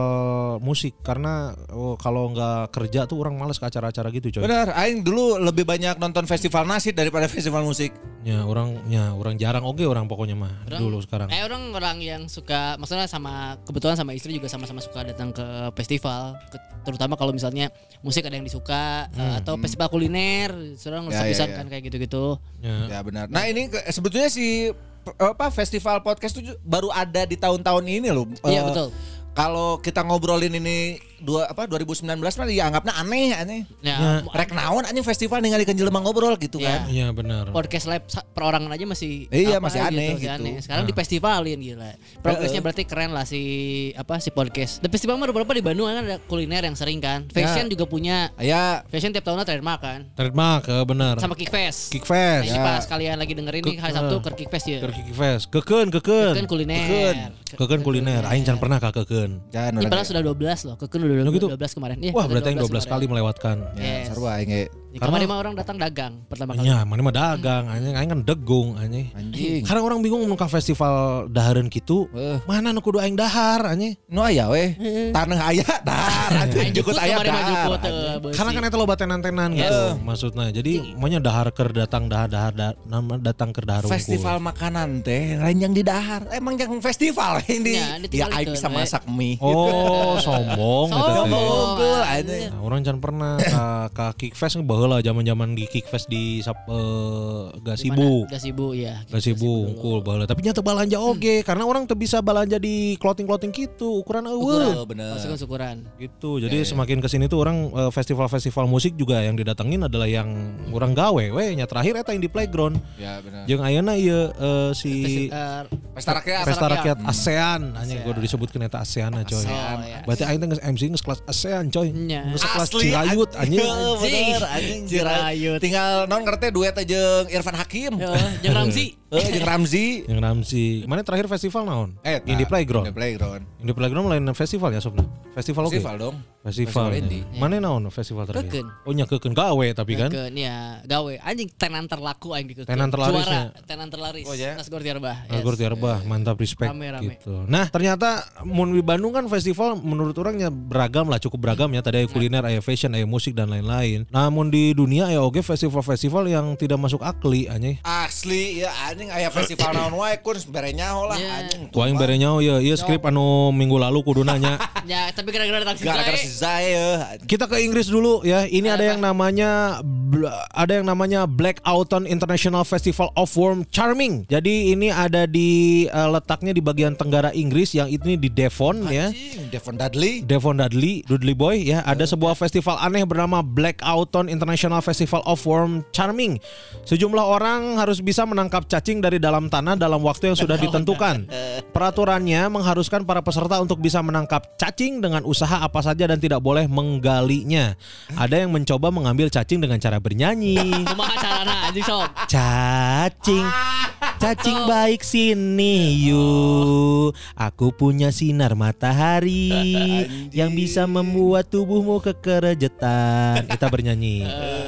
musik 0.58 0.94
karena 1.00 1.52
oh, 1.68 1.96
kalau 1.96 2.28
nggak 2.28 2.70
kerja 2.70 3.04
tuh 3.04 3.18
orang 3.18 3.34
males 3.34 3.56
ke 3.56 3.64
acara-acara 3.64 4.08
gitu 4.10 4.28
coy. 4.32 4.42
Bener, 4.44 4.70
aing 4.72 5.00
dulu 5.00 5.38
lebih 5.38 5.64
banyak 5.64 5.96
nonton 5.96 6.24
festival 6.24 6.64
nasid 6.64 6.92
daripada 6.92 7.24
festival 7.32 7.62
musik. 7.62 7.90
Ya 8.20 8.44
orang, 8.44 8.76
ya 8.86 9.10
orang 9.10 9.34
jarang 9.34 9.64
oke 9.64 9.80
orang 9.80 10.04
pokoknya 10.04 10.36
mah 10.36 10.52
Orang- 10.66 10.80
dulu 10.80 11.00
sekarang. 11.00 11.28
Eh 11.28 11.40
orang 11.40 11.72
orang 11.72 11.96
yang 11.98 12.22
suka 12.26 12.76
maksudnya 12.76 13.06
sama 13.06 13.56
kebetulan 13.64 13.94
sama 13.94 14.12
istri 14.12 14.32
juga 14.32 14.44
sama-sama 14.44 14.78
suka 14.78 15.00
datang 15.02 15.30
ke 15.30 15.44
festival 15.72 16.36
Ke- 16.48 16.60
terutama 16.80 17.12
kalau 17.12 17.30
misalnya 17.30 17.68
musik 18.00 18.24
ada 18.24 18.32
yang 18.32 18.44
disuka 18.44 19.08
eh, 19.10 19.34
atau 19.36 19.56
festival 19.56 19.88
kuliner 19.88 20.48
seorang 20.74 21.02
Hmm, 21.02 21.12
Ya, 21.12 21.24
bisa 21.26 21.44
ya, 21.44 21.48
ya. 21.48 21.56
kan 21.60 21.66
kayak 21.66 21.82
gitu-gitu. 21.86 22.39
Ya. 22.58 22.76
Ya 22.88 22.98
benar. 23.00 23.24
Nah 23.26 23.44
ini 23.44 23.66
ke- 23.66 23.84
sebetulnya 23.88 24.28
si 24.28 24.68
p- 25.00 25.16
apa 25.16 25.48
festival 25.48 26.00
podcast 26.00 26.36
itu 26.36 26.52
baru 26.60 26.88
ada 26.90 27.24
di 27.24 27.34
tahun-tahun 27.34 27.82
ini 27.82 28.08
loh. 28.08 28.28
Iya 28.42 28.60
Eh, 28.60 28.64
betul. 28.66 28.88
Kalau 29.30 29.78
kita 29.78 30.02
ngobrolin 30.02 30.52
ini 30.52 30.98
dua 31.16 31.44
apa 31.46 31.68
2019 31.68 32.08
mah 32.16 32.48
dianggapnya 32.48 32.94
aneh 32.96 33.28
aneh. 33.30 33.60
Ya, 33.80 34.24
Rek 34.24 34.50
naon 34.50 34.82
anjing 34.82 35.04
festival 35.04 35.38
ningali 35.38 35.62
jelema 35.64 36.00
ngobrol 36.00 36.32
gitu 36.34 36.56
Iya. 36.56 36.66
kan. 36.66 36.80
Iya 36.88 37.06
benar. 37.12 37.44
podcast 37.50 37.84
live 37.86 38.04
sa- 38.06 38.24
perorangan 38.24 38.66
aja 38.68 38.84
masih 38.84 39.28
Iya, 39.28 39.60
apa 39.60 39.68
masih 39.68 39.80
aneh 39.82 40.16
gitu. 40.16 40.32
aneh. 40.32 40.54
Sekarang 40.58 40.82
di 40.82 40.92
festivalin 40.92 41.60
gila. 41.60 41.92
Progresnya 42.18 42.58
berarti 42.58 42.82
keren 42.82 43.12
lah 43.12 43.22
si 43.22 43.42
apa 43.94 44.16
si 44.16 44.32
podcast. 44.32 44.80
The 44.80 44.88
festival 44.88 45.14
mah 45.14 45.28
beberapa 45.28 45.52
di 45.52 45.60
Bandung 45.60 45.86
kan 45.86 46.00
ada 46.00 46.16
kuliner 46.20 46.64
yang 46.64 46.74
sering 46.74 46.98
kan. 46.98 47.28
Fashion 47.28 47.68
juga 47.68 47.84
punya. 47.84 48.32
Ya 48.36 48.80
Fashion 48.88 49.12
tiap 49.12 49.22
tahunnya 49.22 49.44
trademark 49.44 49.80
kan. 49.80 50.00
Trademark, 50.10 50.64
eh, 50.66 50.84
benar. 50.84 51.14
Sama 51.18 51.36
Kickfest. 51.36 51.92
Kickfest. 51.92 52.42
Nah, 52.42 52.48
ini 52.48 52.56
Ya. 52.56 52.64
pas 52.66 52.82
kalian 52.82 53.16
lagi 53.16 53.32
dengerin 53.34 53.62
nih 53.62 53.76
hari 53.78 53.92
Sabtu 53.92 54.16
ke 54.20 54.30
Kickfest 54.38 54.66
ya. 54.66 54.78
Ke 54.80 54.88
Kickfest. 54.90 55.44
Keken, 55.52 55.86
keken. 55.92 56.32
Kan 56.34 56.46
kuliner. 56.48 56.80
Keken. 56.80 57.16
Keken 57.52 57.80
kuliner. 57.84 58.22
Aing 58.24 58.42
can 58.42 58.56
pernah 58.56 58.80
ka 58.80 58.88
keken. 58.90 59.19
Jangan 59.48 59.70
Ini 59.72 59.78
orang 59.78 59.90
padahal 59.90 60.06
sudah 60.06 60.22
12 60.22 60.60
loh. 60.66 60.76
Keken 60.76 61.00
udah 61.00 61.16
Oh, 61.26 61.34
gitu? 61.34 61.46
12 61.50 61.72
kemarin. 61.72 61.96
Iya, 61.98 62.12
Wah 62.12 62.26
berarti 62.26 62.48
yang 62.50 62.60
12 62.60 62.84
kali 62.84 63.04
kemarin. 63.04 63.08
melewatkan. 63.10 63.56
Ya, 63.74 63.82
Yes. 63.82 64.04
seru 64.08 64.24
aing 64.24 64.50
Karena- 64.92 65.22
mah 65.22 65.38
orang 65.38 65.54
datang 65.54 65.76
dagang 65.76 66.12
pertama 66.24 66.50
kali. 66.52 66.66
Ya, 66.66 66.82
mana 66.82 67.00
mah 67.00 67.12
dagang, 67.12 67.64
anjing 67.66 67.94
aing 67.94 68.10
kan 68.10 68.20
degung 68.20 68.74
anjing. 68.74 69.06
Anjing. 69.12 69.62
Karena 69.62 69.80
orang 69.80 70.00
bingung 70.00 70.18
mun 70.20 70.34
ka 70.34 70.46
festival 70.46 70.92
dahareun 71.28 71.66
kitu, 71.66 72.10
Eh. 72.10 72.42
mana 72.44 72.70
nu 72.70 72.80
kudu 72.80 72.98
aing 72.98 73.14
dahar 73.14 73.62
anjing. 73.66 73.94
Nu 74.04 74.20
aya 74.20 74.48
we. 74.48 74.74
Tanah 75.10 75.38
aya 75.44 75.62
dar 75.80 76.30
anjing 76.40 76.72
jukut 76.72 76.96
aya 76.96 77.18
dar. 77.18 77.78
eh. 77.78 78.32
Karena 78.32 78.50
kan 78.50 78.62
eta 78.64 78.76
loba 78.76 78.94
tenan-tenan 78.94 79.52
gitu 79.52 79.80
maksudnya. 80.00 80.50
Jadi 80.50 80.96
maunya 80.96 81.18
dahar 81.18 81.50
keur 81.50 81.70
datang 81.70 82.06
dahar 82.06 82.26
dahar 82.26 82.52
da- 82.52 82.78
nama 82.82 83.14
datang 83.16 83.50
keur 83.50 83.64
dahar 83.64 83.82
unggul. 83.82 83.94
Festival 83.94 84.36
makanan 84.40 85.00
teh 85.00 85.36
lain 85.36 85.58
yang 85.60 85.72
di 85.72 85.82
dahar. 85.82 86.26
Emang 86.30 86.56
yang 86.56 86.72
festival 86.80 87.38
ini. 87.48 87.76
Ya, 87.76 87.94
Ya, 88.10 88.26
aing 88.32 88.52
bisa 88.52 88.66
we. 88.66 88.74
masak 88.76 89.02
mie. 89.06 89.38
Oh, 89.38 90.18
sombong 90.18 90.88
gitu. 90.92 91.10
Sombong. 91.16 92.02
Anjing. 92.02 92.48
Nah, 92.48 92.60
orang 92.60 92.80
can 92.80 92.98
pernah 92.98 93.32
ka 93.96 94.12
Kickfest 94.12 94.58
baheula 94.80 95.04
zaman-zaman 95.04 95.52
di 95.52 95.68
Kickfest 95.68 96.08
di 96.08 96.40
sap, 96.40 96.56
Gasibu. 97.60 98.24
Gak 98.24 98.40
sibuk 98.40 98.72
ya. 98.72 99.04
Gasibu 99.12 99.68
unggul 99.68 100.00
baheula. 100.00 100.24
Tapi 100.24 100.40
nyata 100.40 100.64
balanja 100.64 100.96
oge 100.96 101.44
karena 101.44 101.68
orang 101.68 101.84
tuh 101.84 102.00
bisa 102.00 102.24
balanja 102.24 102.56
di 102.56 102.96
clothing-clothing 102.96 103.52
gitu, 103.52 104.00
ukuran 104.00 104.24
eueuh. 104.24 104.80
Oh, 104.80 104.88
bener. 104.88 105.20
Masukan 105.20 105.36
syukuran. 105.36 105.76
Gitu. 106.00 106.40
Jadi 106.40 106.64
semakin 106.64 107.04
ke 107.04 107.08
sini 107.12 107.28
tuh 107.28 107.44
orang 107.44 107.68
eh, 107.76 107.92
festival-festival 107.92 108.64
musik 108.64 108.96
juga 108.96 109.20
yang 109.20 109.36
didatengin 109.36 109.84
adalah 109.84 110.08
yang 110.08 110.32
orang 110.72 110.96
gawe 110.96 111.24
we 111.36 111.52
nya 111.52 111.68
terakhir 111.68 112.00
eta 112.00 112.16
yang 112.16 112.24
di 112.24 112.32
playground. 112.32 112.80
Ya 112.96 113.20
benar. 113.20 113.44
Jeung 113.44 113.60
ayeuna 113.60 114.00
ieu 114.00 114.32
eh, 114.32 114.72
si 114.72 115.28
Eh, 115.28 115.62
Pesta 115.90 116.16
rakyat. 116.16 116.44
Pesta 116.48 116.66
Rakyat 116.70 116.98
ASEAN 117.04 117.76
anjing 117.76 118.00
kudu 118.06 118.24
disebutkeun 118.24 118.64
eta 118.64 118.80
ASEAN 118.80 119.12
coy. 119.26 119.44
Oh, 119.44 119.82
ya. 119.84 120.00
Berarti 120.06 120.24
aing 120.24 120.38
teh 120.40 120.48
MC 120.64 120.82
geus 120.88 121.02
kelas 121.04 121.20
ASEAN 121.26 121.68
coy. 121.68 121.92
Nya. 121.92 122.30
Geus 122.30 122.46
kelas 122.46 122.70
Cirayut 122.70 123.30
anjing. 123.36 123.60
Iya, 123.60 123.74
bener 123.98 124.40
anjing 124.70 124.86
Cirayut. 124.86 125.58
Tinggal 125.58 126.06
non 126.06 126.22
ngerti 126.22 126.46
duet 126.54 126.74
aja 126.78 126.86
jeung 126.86 127.26
Irfan 127.28 127.56
Hakim. 127.58 127.92
Yo, 127.98 128.10
Jeung 128.46 128.54
Ramzi. 128.54 128.86
Jeung 129.10 129.42
Ramzi. 129.42 130.06
Yang 130.06 130.20
Ramsi. 130.22 130.66
Mana 130.86 131.02
terakhir 131.02 131.26
festival 131.26 131.66
naon? 131.66 131.98
Eh, 132.06 132.22
Indie 132.30 132.46
Playground. 132.46 132.86
Indie 132.86 132.94
Playground. 132.94 133.42
Indie 133.58 133.74
Playground 133.74 134.06
lain 134.06 134.22
festival 134.38 134.70
ya 134.70 134.78
Sobna. 134.78 135.02
Festival 135.34 135.66
oke. 135.66 135.74
Festival 135.74 135.96
dong. 135.98 136.16
Festival. 136.46 136.86
Indie. 136.94 137.26
Mana 137.34 137.58
naon 137.58 137.90
festival 137.90 138.30
terakhir? 138.30 138.62
Keken. 138.62 138.66
Oh 138.86 138.94
nya 138.94 139.10
keken 139.10 139.34
gawe 139.34 139.66
tapi 139.74 139.98
kan. 139.98 140.14
Ke 140.14 140.30
ya 140.30 140.78
gawe 140.86 141.12
anjing 141.26 141.50
tenan 141.58 141.90
terlaku 141.90 142.38
aing 142.38 142.46
di 142.46 142.54
Tenan 142.62 142.86
terlarisnya. 142.86 143.50
Juara 143.50 143.66
tenan 143.66 143.88
terlaris. 143.90 144.26
Oh, 144.30 144.36
ya? 144.38 144.54
Nasgor 144.54 144.78
Tiarbah. 144.78 145.26
Nah, 145.26 145.40
Gur 145.42 145.56
Tiarbah, 145.58 145.96
mantap 146.06 146.38
respect 146.38 146.70
Rame, 146.70 146.86
rame. 146.92 147.18
gitu. 147.18 147.34
Nah, 147.50 147.66
ternyata 147.66 148.22
mun 148.46 148.70
di 148.70 148.82
Bandung 148.84 149.10
kan 149.10 149.26
festival 149.26 149.74
menurut 149.80 150.14
orangnya 150.20 150.52
beragam 150.52 151.10
lah, 151.10 151.18
cukup 151.18 151.50
beragam 151.50 151.72
ya. 151.74 151.82
Tadi 151.82 152.04
aya 152.04 152.08
kuliner, 152.08 152.44
aya 152.46 152.60
fashion, 152.62 152.94
aya 152.94 153.08
musik 153.08 153.34
dan 153.34 153.50
lain-lain. 153.50 154.06
Namun 154.12 154.52
di 154.52 154.59
dunia 154.72 155.08
aya 155.08 155.20
oge 155.20 155.40
festival-festival 155.40 156.24
yang 156.26 156.54
tidak 156.54 156.76
masuk 156.76 157.00
akli 157.00 157.46
anjing. 157.46 157.76
Asli 157.82 158.60
ya 158.60 158.70
anjing 158.86 159.08
aya 159.08 159.28
festival 159.28 159.72
naon 159.72 159.96
wae 159.96 160.20
kun 160.20 160.36
bere 160.48 160.70
nyaho 160.70 161.08
lah 161.08 161.16
Ya. 161.16 161.30
anjing. 161.42 161.68
Ku 161.68 161.80
aing 161.80 161.96
bere 161.96 162.14
nyaho 162.14 162.38
ya, 162.38 162.56
ieu 162.58 162.74
skrip 162.74 163.02
anu 163.02 163.50
minggu 163.50 163.76
lalu 163.76 164.00
kudu 164.00 164.22
nanya. 164.22 164.56
Ya, 164.90 165.06
tapi 165.12 165.30
gara-gara 165.30 165.62
datang 165.62 165.76
Gara-gara 165.78 166.18
si 166.18 166.26
Zae 166.26 166.74
ya. 166.74 167.14
Kita 167.22 167.46
ke 167.46 167.62
Inggris 167.62 167.86
dulu 167.86 168.24
ya. 168.24 168.42
Ini 168.42 168.74
ada 168.74 168.82
yang 168.82 168.98
namanya 168.98 169.78
ada 170.50 170.72
yang 170.74 170.88
namanya 170.88 171.28
Black 171.30 171.62
Autumn 171.62 172.08
International 172.08 172.66
Festival 172.66 173.12
of 173.14 173.30
Warm 173.36 173.68
Charming. 173.70 174.26
Jadi 174.26 174.74
ini 174.74 174.90
ada 174.90 175.28
di 175.30 175.84
eh, 175.86 176.08
letaknya 176.10 176.50
di 176.50 176.58
bagian 176.58 176.98
tenggara 176.98 177.30
Inggris 177.30 177.70
yang 177.70 177.86
ini 177.86 178.18
di 178.18 178.26
Devon 178.26 178.82
ya. 178.90 179.14
Devon 179.52 179.78
Dudley. 179.78 180.24
Devon 180.26 180.58
Dudley, 180.58 181.06
Dudley 181.06 181.36
Boy 181.36 181.70
ya, 181.70 181.86
ada 181.86 182.02
sebuah 182.02 182.34
festival 182.34 182.74
aneh 182.80 183.06
bernama 183.06 183.44
Black 183.44 183.78
Autumn 183.86 184.26
International 184.26 184.49
Festival 184.56 185.20
of 185.28 185.42
Warm 185.44 185.84
Charming. 185.92 186.40
Sejumlah 186.88 187.22
orang 187.22 187.76
harus 187.76 188.00
bisa 188.00 188.24
menangkap 188.24 188.66
cacing 188.66 189.04
dari 189.04 189.20
dalam 189.20 189.52
tanah 189.52 189.76
dalam 189.76 190.00
waktu 190.00 190.32
yang 190.32 190.38
sudah 190.38 190.56
ditentukan. 190.64 191.28
Peraturannya 191.74 192.50
mengharuskan 192.50 193.06
para 193.06 193.22
peserta 193.22 193.62
untuk 193.62 193.78
bisa 193.78 194.02
menangkap 194.02 194.58
cacing 194.58 194.98
dengan 194.98 195.22
usaha 195.22 195.62
apa 195.62 195.80
saja 195.84 196.08
dan 196.10 196.18
tidak 196.18 196.42
boleh 196.42 196.66
menggalinya. 196.66 197.78
Ada 198.18 198.42
yang 198.42 198.50
mencoba 198.50 198.90
mengambil 198.90 199.30
cacing 199.30 199.62
dengan 199.62 199.78
cara 199.78 200.02
bernyanyi. 200.02 200.58
Cacing, 202.30 203.46
cacing 204.18 204.58
baik 204.66 205.02
sini 205.02 206.06
yuk. 206.10 207.14
Aku 207.34 207.70
punya 207.70 208.10
sinar 208.10 208.54
matahari 208.54 209.50
yang 210.34 210.54
bisa 210.54 210.86
membuat 210.86 211.50
tubuhmu 211.50 212.02
kekerejetan. 212.02 213.46
Kita 213.46 213.66
bernyanyi. 213.70 214.26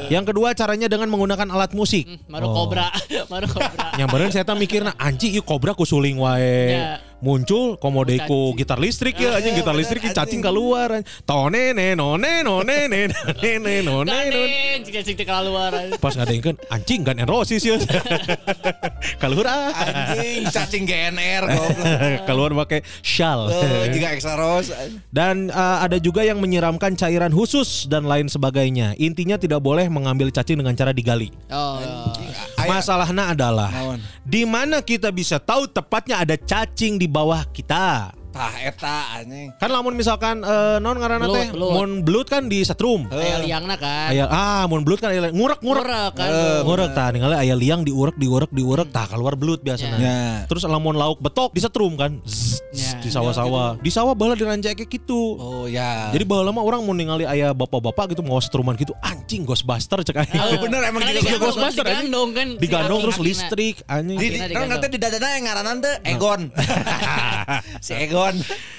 Yang 0.08 0.24
kedua 0.32 0.52
caranya 0.52 0.86
dengan 0.86 1.08
menggunakan 1.08 1.48
alat 1.48 1.72
musik. 1.72 2.04
Maru 2.26 2.48
Oh. 2.48 2.54
kobra. 2.64 2.88
Maru 3.28 3.46
kobra. 3.54 3.96
Yang 3.96 4.08
bener 4.10 4.28
saya 4.30 4.44
tak 4.44 4.56
mikirna 4.56 4.92
anjing 4.96 5.32
ieu 5.32 5.42
kobra 5.42 5.72
kusuling 5.72 6.18
wae. 6.18 6.76
Ya. 6.76 7.00
Muncul 7.22 7.78
komodeko 7.78 8.50
Cacing. 8.50 8.58
gitar 8.58 8.78
listrik 8.82 9.14
ya 9.14 9.38
anjing 9.38 9.54
gitar 9.54 9.78
listrik 9.78 10.02
anjing. 10.02 10.18
cacing 10.18 10.42
keluar. 10.42 11.06
Tone 11.22 11.70
ne 11.70 11.94
none 11.94 12.18
ne 12.18 12.42
none 12.42 12.76
ne 12.90 13.00
none 13.62 13.74
none. 13.86 14.10
Ganen, 14.10 14.82
jika 14.82 15.06
cing 15.06 15.14
teh 15.14 15.22
keluar. 15.22 15.70
Pas 16.02 16.14
ngadengkeun 16.18 16.58
anjing 16.66 17.06
Gun 17.06 17.22
N' 17.22 17.30
Roses 17.30 17.62
ya. 17.62 17.78
Keluar 19.22 19.46
ah. 19.46 19.70
Anjing 19.70 20.50
cacing 20.50 20.82
GNR 20.82 21.42
goblok. 21.46 21.86
Keluar 22.26 22.50
pakai 22.66 22.80
shawl. 23.06 23.54
Eh, 23.54 23.94
Jika 23.94 24.18
Extra 24.18 24.34
Rose. 24.34 24.74
Dan 25.14 25.46
uh, 25.54 25.78
ada 25.78 26.02
juga 26.02 26.26
yang 26.26 26.42
menyiramkan 26.42 26.98
cairan 26.98 27.30
khusus 27.30 27.86
dan 27.86 28.02
lain 28.02 28.26
sebagainya. 28.26 28.98
Intinya 28.98 29.38
tidak 29.38 29.62
boleh 29.62 29.86
mengambil 29.86 30.34
cacing 30.34 30.58
dengan 30.58 30.74
cara 30.74 30.90
digali. 30.90 31.30
Oh. 31.54 31.78
Masalahnya 32.68 33.34
adalah 33.34 33.70
di 34.22 34.42
mana 34.46 34.80
kita 34.82 35.10
bisa 35.10 35.38
tahu 35.42 35.66
tepatnya 35.70 36.22
ada 36.22 36.36
cacing 36.38 36.98
di 37.00 37.10
bawah 37.10 37.42
kita. 37.50 38.21
Tah 38.32 38.54
eta 38.64 39.20
anjing. 39.20 39.52
Kan 39.60 39.68
lamun 39.68 39.92
misalkan 39.92 40.40
eh, 40.40 40.80
non 40.80 40.96
ngaranna 40.96 41.28
teh 41.28 41.52
mun 41.52 42.00
blood 42.00 42.32
kan 42.32 42.48
di 42.48 42.64
setrum. 42.64 43.04
Aya 43.12 43.44
liangna 43.44 43.76
kan. 43.76 44.08
Aya 44.08 44.24
ah 44.26 44.64
mun 44.64 44.82
blood 44.82 45.04
kan 45.04 45.12
aya 45.12 45.28
ngurek 45.28 45.60
ngurek. 45.60 45.84
Ngurek 45.84 46.12
kan. 46.16 46.30
Ngurek 46.64 46.90
tah 46.96 47.08
ningali 47.12 47.36
aya 47.36 47.52
liang 47.52 47.84
diurek 47.84 48.16
diurek 48.16 48.48
diurek 48.48 48.88
tah 48.88 49.04
keluar 49.04 49.36
blood 49.36 49.60
biasanya. 49.60 49.98
Ya. 50.00 50.20
Terus 50.48 50.64
lamun 50.64 50.96
lauk 50.96 51.20
betok 51.20 51.52
di 51.52 51.60
setrum 51.60 51.92
kan. 52.00 52.24
Zzz, 52.24 52.62
Ya. 52.72 52.96
Di 53.04 53.12
sawah-sawah. 53.12 53.76
Di 53.84 53.92
sawah 53.92 54.16
baheula 54.16 54.32
diranjak 54.32 54.72
kayak 54.80 54.88
gitu. 54.88 55.36
Oh 55.36 55.68
ya. 55.68 56.08
Jadi 56.08 56.24
baheula 56.24 56.56
mah 56.56 56.64
orang 56.64 56.80
mau 56.80 56.96
ningali 56.96 57.28
aya 57.28 57.52
bapak-bapak 57.52 58.16
gitu 58.16 58.24
mau 58.24 58.40
setruman 58.40 58.72
gitu 58.80 58.96
anjing 59.04 59.44
Ghostbuster 59.44 60.00
cek 60.00 60.16
aja. 60.16 60.32
Oh, 60.40 60.56
bener 60.56 60.80
emang 60.88 61.04
gitu. 61.04 61.20
digandong, 61.20 61.52
Ghostbuster, 61.52 61.84
digandong 61.84 62.28
kan. 62.32 62.48
Digandong 62.56 63.00
terus 63.04 63.18
listrik 63.20 63.76
anjing. 63.84 64.16
di, 64.16 64.24
di, 64.24 64.38
Akhirnya 64.40 64.56
kan 64.56 64.68
nanti 64.72 64.86
di 64.88 64.98
dadana 64.98 65.28
yang 65.36 65.44
ngaranan 65.52 65.76
teh 65.84 65.94
Egon. 66.08 66.40
si 67.84 67.92
Egon. 67.92 68.21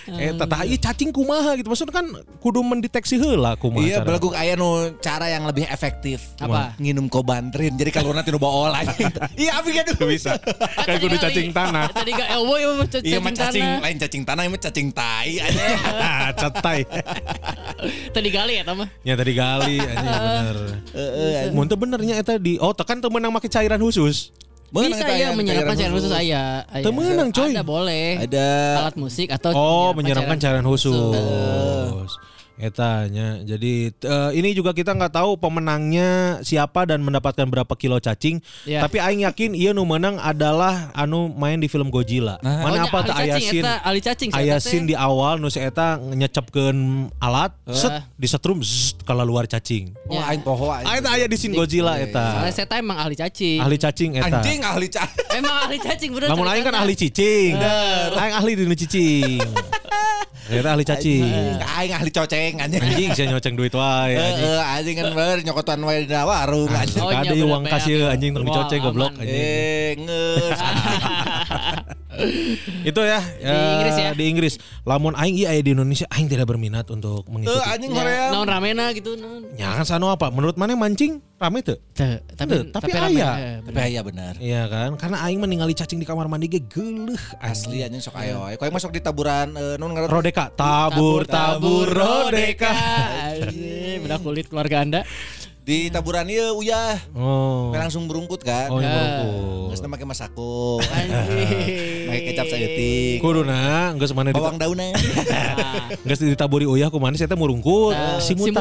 Eh 0.03 0.35
tah 0.35 0.67
ieu 0.67 0.75
cacing 0.75 1.15
kumaha 1.15 1.55
gitu. 1.55 1.71
Maksudnya 1.71 1.95
kan 1.95 2.07
kudu 2.43 2.59
mendeteksi 2.59 3.15
heula 3.15 3.55
kumaha. 3.55 3.87
Iya, 3.87 3.97
belaguk 4.03 4.35
aya 4.35 4.59
nu 4.59 4.91
cara 4.99 5.31
yang 5.31 5.47
lebih 5.47 5.63
efektif. 5.71 6.35
Apa? 6.43 6.75
Nginum 6.75 7.07
kobantrin. 7.07 7.75
Jadi 7.79 7.91
kalau 7.91 8.11
nanti 8.11 8.31
nu 8.31 8.39
bawa 8.39 8.75
anjing. 8.75 9.07
Iya, 9.33 9.59
abi 9.59 9.71
kan 9.75 9.85
bisa. 10.03 10.35
Kayak 10.83 10.99
kudu 10.99 11.15
cacing 11.19 11.49
tanah. 11.55 11.87
Tadi 11.91 12.11
gak 12.11 12.29
elbow 12.35 12.57
ya 12.59 12.69
cacing 12.85 13.03
Iya 13.07 13.17
mah 13.23 13.31
cacing 13.31 13.67
lain 13.79 13.97
cacing 13.97 14.23
tanah, 14.27 14.41
mah 14.51 14.61
cacing 14.61 14.87
tai. 14.91 15.31
Cetai. 16.41 16.79
Tadi 18.11 18.29
gali 18.29 18.53
ya 18.59 18.63
mah. 18.75 18.87
Ya 19.07 19.13
tadi 19.15 19.31
gali 19.33 19.77
anjing 19.79 20.11
bener. 20.11 20.57
Mun 21.55 21.65
teu 21.71 21.77
benernya 21.79 22.19
eta 22.19 22.35
di 22.35 22.59
oh 22.59 22.75
tekan 22.75 22.99
teu 22.99 23.07
meunang 23.07 23.31
make 23.31 23.47
cairan 23.47 23.79
khusus. 23.79 24.35
Beunang 24.73 24.97
Bisa 24.97 25.05
ya 25.13 25.29
menyiramkan 25.37 25.77
cairan 25.77 25.93
khusus 25.93 26.09
aya. 26.09 26.65
aya. 26.65 26.81
Teu 26.81 26.89
meunang, 26.89 27.29
coy. 27.29 27.53
Ada 27.53 27.61
boleh. 27.61 28.25
Ada 28.25 28.47
Alat 28.81 28.95
musik 28.97 29.29
atau 29.29 29.53
Oh, 29.53 29.93
menyiramkan 29.93 30.41
cairan 30.41 30.65
khusus. 30.65 30.89
khusus. 30.89 32.17
Etanya. 32.53 33.41
Jadi 33.41 33.89
eh, 33.89 34.31
ini 34.37 34.53
juga 34.53 34.77
kita 34.77 34.93
nggak 34.93 35.17
tahu 35.17 35.41
pemenangnya 35.41 36.37
siapa 36.45 36.85
dan 36.85 37.01
mendapatkan 37.01 37.49
berapa 37.49 37.73
kilo 37.73 37.97
cacing. 37.97 38.37
Ya. 38.69 38.85
Tapi 38.85 39.01
aing 39.01 39.25
yakin 39.25 39.57
ieu 39.57 39.73
nu 39.73 39.81
menang 39.89 40.21
adalah 40.21 40.93
anu 40.93 41.33
main 41.33 41.57
di 41.57 41.65
film 41.65 41.89
Godzilla. 41.89 42.37
Mana 42.45 42.83
Oh, 42.83 42.89
apa 42.89 42.97
nya 42.99 43.05
teu 43.05 43.13
ahli 43.13 43.29
aya 43.29 43.35
cacing, 43.37 43.49
scene 43.49 43.63
eta, 43.63 43.73
ahli 43.85 44.01
cacing 44.01 44.29
si 44.29 44.37
aya 44.37 44.45
eta 44.45 44.57
teh. 44.57 44.69
scene 44.69 44.85
di 44.89 44.95
awal 44.97 45.35
nu 45.37 45.47
si 45.49 45.59
eta 45.61 45.87
nyecepkeun 45.97 46.77
alat, 47.21 47.53
set 47.69 48.05
disetrum 48.17 48.59
zzz, 48.61 49.01
kalau 49.05 49.23
luar 49.25 49.45
cacing. 49.49 49.93
Oh, 50.09 50.21
aing 50.21 50.41
poho 50.45 50.69
anjing. 50.69 50.93
eta 50.99 51.09
aya 51.09 51.25
di 51.25 51.37
scene 51.37 51.57
Godzilla 51.57 51.97
eta. 51.97 52.37
Soalnya 52.37 52.53
saya 52.53 52.77
emang 52.77 52.97
ahli 53.01 53.15
cacing. 53.17 53.59
Ahli 53.61 53.77
cacing 53.81 54.11
eta. 54.21 54.29
Anjing 54.29 54.59
ahli 54.61 54.87
cacing. 54.89 55.25
Emang 55.37 55.55
ahli 55.65 55.77
cacing 55.81 56.09
bener. 56.13 56.27
Lamun 56.29 56.47
aing 56.49 56.65
kan 56.65 56.75
ahli 56.77 56.93
cicing. 56.93 57.57
Aing 58.13 58.33
ahli 58.37 58.51
di 58.53 58.65
cicing. 58.77 59.41
Eta 60.43 60.75
ahli 60.75 60.83
cacing. 60.83 61.23
Aing 61.63 61.93
ahli 61.95 62.11
coceng 62.11 62.53
anjing. 62.59 62.83
Anjing 62.83 63.09
saya 63.15 63.27
nyoceng 63.31 63.55
duit 63.55 63.71
wae 63.71 64.11
anjing. 64.19 64.43
Heeh, 64.43 64.63
anjing 64.75 64.95
kan 64.99 65.05
bener 65.15 65.37
nyokotan 65.39 65.79
wae 65.87 66.03
di 66.03 66.11
warung 66.11 66.67
anjing. 66.67 66.99
Oh, 66.99 67.11
Kada 67.15 67.31
iya, 67.31 67.45
uang 67.47 67.63
kasih 67.63 68.11
anjing 68.11 68.35
tong 68.35 68.43
Wah, 68.43 68.51
dicoceng 68.51 68.81
goblok 68.83 69.13
anjing. 69.15 69.39
Eh, 69.39 69.91
ngeus. 70.03 70.59
Itu 72.89 73.01
ya 73.01 73.19
Di 73.19 73.47
Inggris 73.73 73.95
ya? 73.95 74.09
Di 74.11 74.25
Inggris. 74.25 74.53
Lamun 74.83 75.13
aing 75.13 75.35
iya 75.35 75.47
aya 75.49 75.59
di 75.59 75.71
Indonesia 75.71 76.07
aing 76.09 76.27
tidak 76.27 76.45
berminat 76.45 76.87
untuk 76.87 77.23
Eh, 77.23 77.31
mengikuti. 77.31 77.63
anjing 77.65 77.89
Ya, 77.89 77.97
Korea. 77.97 78.25
naon 78.29 78.47
ramena 78.47 78.85
gitu 78.91 79.15
naon. 79.15 79.47
Ya 79.53 79.73
kan 79.73 79.83
sano 79.83 80.07
apa? 80.07 80.27
Menurut 80.27 80.53
mana 80.53 80.73
mancing 80.73 81.19
rame 81.35 81.59
tuh? 81.59 81.75
Teu, 81.91 82.19
tapi 82.33 82.51
Teu, 82.53 82.63
tapi 82.69 82.89
rame, 82.89 83.19
aya. 83.19 83.31
eh, 83.33 83.55
Tapi 83.61 83.79
iya 83.89 84.01
benar. 84.01 84.33
Iya 84.37 84.61
kan? 84.65 84.89
Karena 84.95 85.17
aing 85.21 85.39
meninggali 85.39 85.73
cacing 85.73 85.97
di 85.97 86.05
kamar 86.05 86.25
mandi 86.25 86.47
ge 86.47 86.61
geuleuh 86.61 87.19
Asli 87.37 87.81
anjing 87.81 87.99
sok 87.99 88.15
ayo. 88.17 88.47
Kau 88.53 88.63
yang 88.63 88.73
masuk 88.73 88.89
di 88.89 88.99
taburan 88.99 89.51
eh, 89.51 89.75
non 89.75 89.91
ngaran 89.91 90.07
Rodeka 90.07 90.49
tabur 90.49 91.23
tabur 91.23 91.87
rodeka. 91.87 92.71
Anjing, 93.29 94.01
bedak 94.01 94.19
kulit 94.19 94.45
keluarga 94.45 94.79
Anda. 94.79 95.01
Di 95.63 95.87
taburan 95.87 96.27
ieu 96.27 96.59
uyah. 96.59 96.99
Oh. 97.15 97.71
Langsung 97.71 98.03
berungkut 98.03 98.43
kan. 98.43 98.67
Oh, 98.67 98.77
Ya. 98.77 98.91
berungkut. 98.91 99.71
Geus 99.71 99.81
make 99.81 100.03
masako. 100.03 100.83
Anjing. 100.83 102.05
Make 102.05 102.23
kecap 102.29 102.45
saeutik. 102.45 103.17
Kuduna 103.17 103.95
geus 103.95 104.11
mana 104.11 104.29
di 104.29 104.35
Bawang 104.35 104.59
daunnya. 104.59 104.91
geus 106.03 106.19
ditaburi 106.19 106.67
uyah 106.67 106.91
ku 106.91 106.99
manis 106.99 107.23
eta 107.23 107.33
murungkut. 107.33 107.95
Nah, 107.95 108.19
Simutan. 108.19 108.59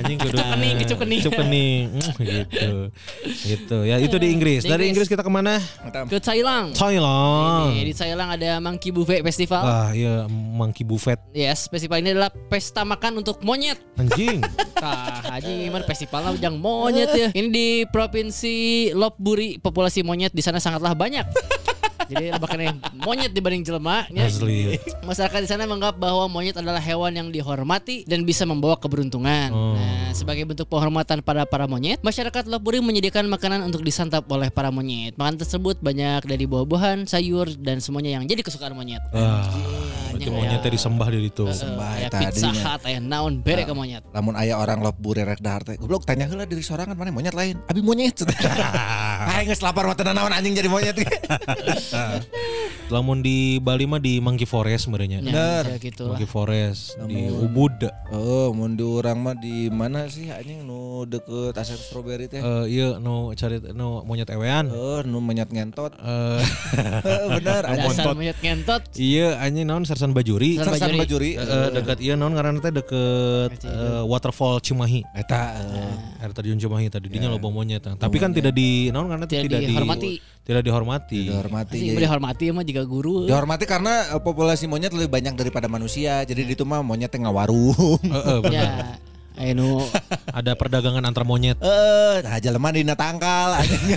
Anjing 0.00 0.16
kudu. 0.16 0.38
Kecup 0.38 0.46
kening, 0.48 0.74
kecup 0.78 0.98
kening. 0.98 1.20
Kecup 1.20 1.32
kening. 1.36 1.84
Hmm, 1.90 2.12
gitu. 2.22 2.70
Gitu. 3.42 3.78
Ya 3.82 3.96
itu 3.98 4.16
di 4.16 4.28
Inggris. 4.30 4.62
Dari 4.62 4.86
Inggris. 4.86 5.06
Kita 5.06 5.20
ke 5.20 5.30
mana? 5.30 5.58
Ke 6.06 6.22
Thailand. 6.22 6.72
Thailand. 6.72 7.74
Di 7.74 7.92
Thailand 7.92 8.30
ada 8.32 8.62
Monkey 8.62 8.94
Buffet 8.94 9.20
Festival. 9.20 9.62
Ah 9.62 9.90
iya 9.90 10.24
monkey 10.30 10.82
buffet 10.82 11.18
Yes, 11.30 11.68
festival 11.68 11.98
ini 11.98 12.12
adalah 12.12 12.30
pesta 12.30 12.80
makan 12.80 13.20
untuk 13.20 13.42
monyet. 13.42 13.76
anjing. 13.96 14.40
Tah, 14.76 15.24
aja 15.26 15.44
gimana 15.44 15.84
festivalnya 15.84 16.35
ujang 16.36 16.56
monyet 16.60 17.10
ya. 17.16 17.28
Ini 17.38 17.48
di 17.48 17.68
provinsi 17.88 18.54
Lopburi 18.92 19.56
populasi 19.56 20.04
monyet 20.04 20.36
di 20.36 20.44
sana 20.44 20.60
sangatlah 20.60 20.92
banyak. 20.92 21.24
Jadi 22.06 22.30
bahkan 22.38 22.78
monyet 22.94 23.34
dibanding 23.34 23.66
jelema 23.66 24.06
ya. 24.14 24.30
Asli. 24.30 24.78
Masyarakat 25.02 25.42
di 25.42 25.48
sana 25.50 25.66
menganggap 25.66 25.98
bahwa 25.98 26.30
monyet 26.30 26.54
adalah 26.54 26.78
hewan 26.78 27.10
yang 27.10 27.28
dihormati 27.34 28.06
dan 28.06 28.22
bisa 28.22 28.46
membawa 28.46 28.78
keberuntungan. 28.78 29.50
Oh. 29.50 29.74
Nah, 29.74 30.14
sebagai 30.14 30.46
bentuk 30.46 30.70
penghormatan 30.70 31.18
pada 31.18 31.42
para 31.42 31.66
monyet, 31.66 31.98
masyarakat 32.06 32.46
Lopburi 32.46 32.78
menyediakan 32.78 33.26
makanan 33.26 33.66
untuk 33.66 33.82
disantap 33.82 34.22
oleh 34.30 34.54
para 34.54 34.70
monyet. 34.70 35.18
Makanan 35.18 35.42
tersebut 35.42 35.82
banyak 35.82 36.22
dari 36.30 36.46
buah-buahan, 36.46 37.10
sayur 37.10 37.50
dan 37.58 37.82
semuanya 37.82 38.22
yang 38.22 38.24
jadi 38.30 38.46
kesukaan 38.46 38.78
monyet. 38.78 39.02
Wah, 39.10 39.42
itu 40.18 40.30
monyetnya 40.32 40.60
ya. 40.64 40.72
disembah 40.72 41.06
di 41.12 41.18
itu. 41.28 41.44
Sembah 41.48 41.90
Kayak 41.96 42.08
eta 42.08 42.18
pizza 42.18 42.46
dinya. 42.48 42.62
hut 42.64 42.82
aya 42.88 42.98
naon 43.00 43.32
bere 43.44 43.62
ke 43.68 43.74
monyet. 43.76 44.02
Lamun 44.10 44.34
aya 44.34 44.54
orang 44.56 44.78
lop 44.80 44.96
bure 44.96 45.22
rek 45.22 45.40
dahar 45.40 45.62
teh. 45.62 45.76
Goblok 45.76 46.08
tanya 46.08 46.26
heula 46.26 46.48
diri 46.48 46.64
sorangan 46.64 46.96
mana 46.96 47.12
monyet 47.12 47.34
lain. 47.36 47.60
Abi 47.68 47.80
monyet. 47.84 48.24
Aing 49.36 49.46
geus 49.52 49.60
lapar 49.60 49.84
mah 49.84 49.96
tenan 49.98 50.16
naon 50.16 50.32
anjing 50.32 50.56
jadi 50.56 50.68
monyet. 50.72 50.96
Lamun 52.86 53.18
di 53.18 53.58
Bali 53.58 53.82
mah 53.82 53.98
di 53.98 54.22
Monkey 54.22 54.46
Forest 54.46 54.86
sebenarnya. 54.86 55.18
Bener. 55.18 55.66
Ya, 55.66 55.76
gitu 55.76 56.06
lah. 56.06 56.14
Monkey 56.14 56.22
Forest 56.24 56.94
di 57.02 57.26
Ubud. 57.26 57.74
Oh, 58.08 58.54
mun 58.54 58.78
di 58.78 58.86
urang 58.86 59.18
mah 59.18 59.34
di 59.34 59.66
mana 59.68 60.06
sih 60.06 60.30
anjing 60.30 60.62
nu 60.62 61.02
deket 61.02 61.50
Asep 61.52 61.74
Strawberry 61.76 62.30
teh? 62.30 62.38
Eh 62.38 62.64
iya 62.70 62.94
nu 62.96 63.34
cari 63.34 63.58
nu 63.74 64.06
monyet 64.06 64.30
ewean. 64.30 64.70
Oh, 64.70 65.02
nu 65.02 65.18
monyet 65.18 65.50
ngentot. 65.50 65.98
Eh 65.98 66.40
Bener 67.34 67.66
anjing. 67.66 67.90
Dasar 67.90 68.14
monyet 68.14 68.38
ngentot. 68.38 68.82
iya 68.94 69.34
anjing 69.36 69.66
naon 69.66 69.82
Sersan 69.82 70.14
Bajuri. 70.14 70.54
Sersan 70.54 70.78
Sersan 70.78 70.94
Bajuri. 70.94 71.34
Bajuri. 71.34 71.58
Eh, 71.58 71.68
dekat 71.74 71.98
iya 71.98 72.14
naon 72.14 72.38
ngaranna 72.38 72.62
teh 72.62 72.70
deket 72.70 73.66
eh, 73.66 74.02
waterfall 74.06 74.62
Cimahi. 74.62 75.02
Eta 75.10 75.58
eh, 75.58 76.22
Air 76.22 76.30
terjun 76.30 76.54
Cimahi 76.56 76.86
tadi 76.86 77.10
dinya 77.10 77.34
loba 77.34 77.50
monyet. 77.50 77.82
Tapi 77.82 78.16
kan 78.16 78.30
tidak 78.30 78.54
di 78.54 78.94
naon 78.94 79.10
karena 79.10 79.26
Tidak 79.26 79.42
tidak, 79.42 79.58
di- 79.58 79.74
dihormati. 79.74 80.12
tidak 80.46 80.62
dihormati. 80.62 81.22
dihormati. 81.26 81.74
Asing 81.74 81.90
Jadi- 81.90 82.02
dihormati 82.06 82.44
mah 82.54 82.62
juga 82.76 82.84
guru. 82.84 83.16
Dihormati 83.24 83.64
karena 83.64 84.12
eh, 84.12 84.20
populasi 84.20 84.68
monyet 84.68 84.92
lebih 84.92 85.08
banyak 85.08 85.32
daripada 85.32 85.64
manusia. 85.64 86.20
Jadi 86.28 86.44
di 86.44 86.52
itu 86.52 86.68
mah 86.68 86.84
monyet 86.84 87.08
teh 87.08 87.16
ngawarung. 87.16 87.96
Heeh. 88.04 88.38
Ya. 88.52 89.00
Ayo 89.36 89.52
nu 89.52 89.84
Ada 90.32 90.56
perdagangan 90.56 91.04
antar 91.04 91.24
monyet. 91.24 91.56
Eh, 91.60 92.14
nah 92.20 92.36
jelema 92.36 92.68
dina 92.72 92.92
tangkal 92.92 93.56
anjing. 93.56 93.96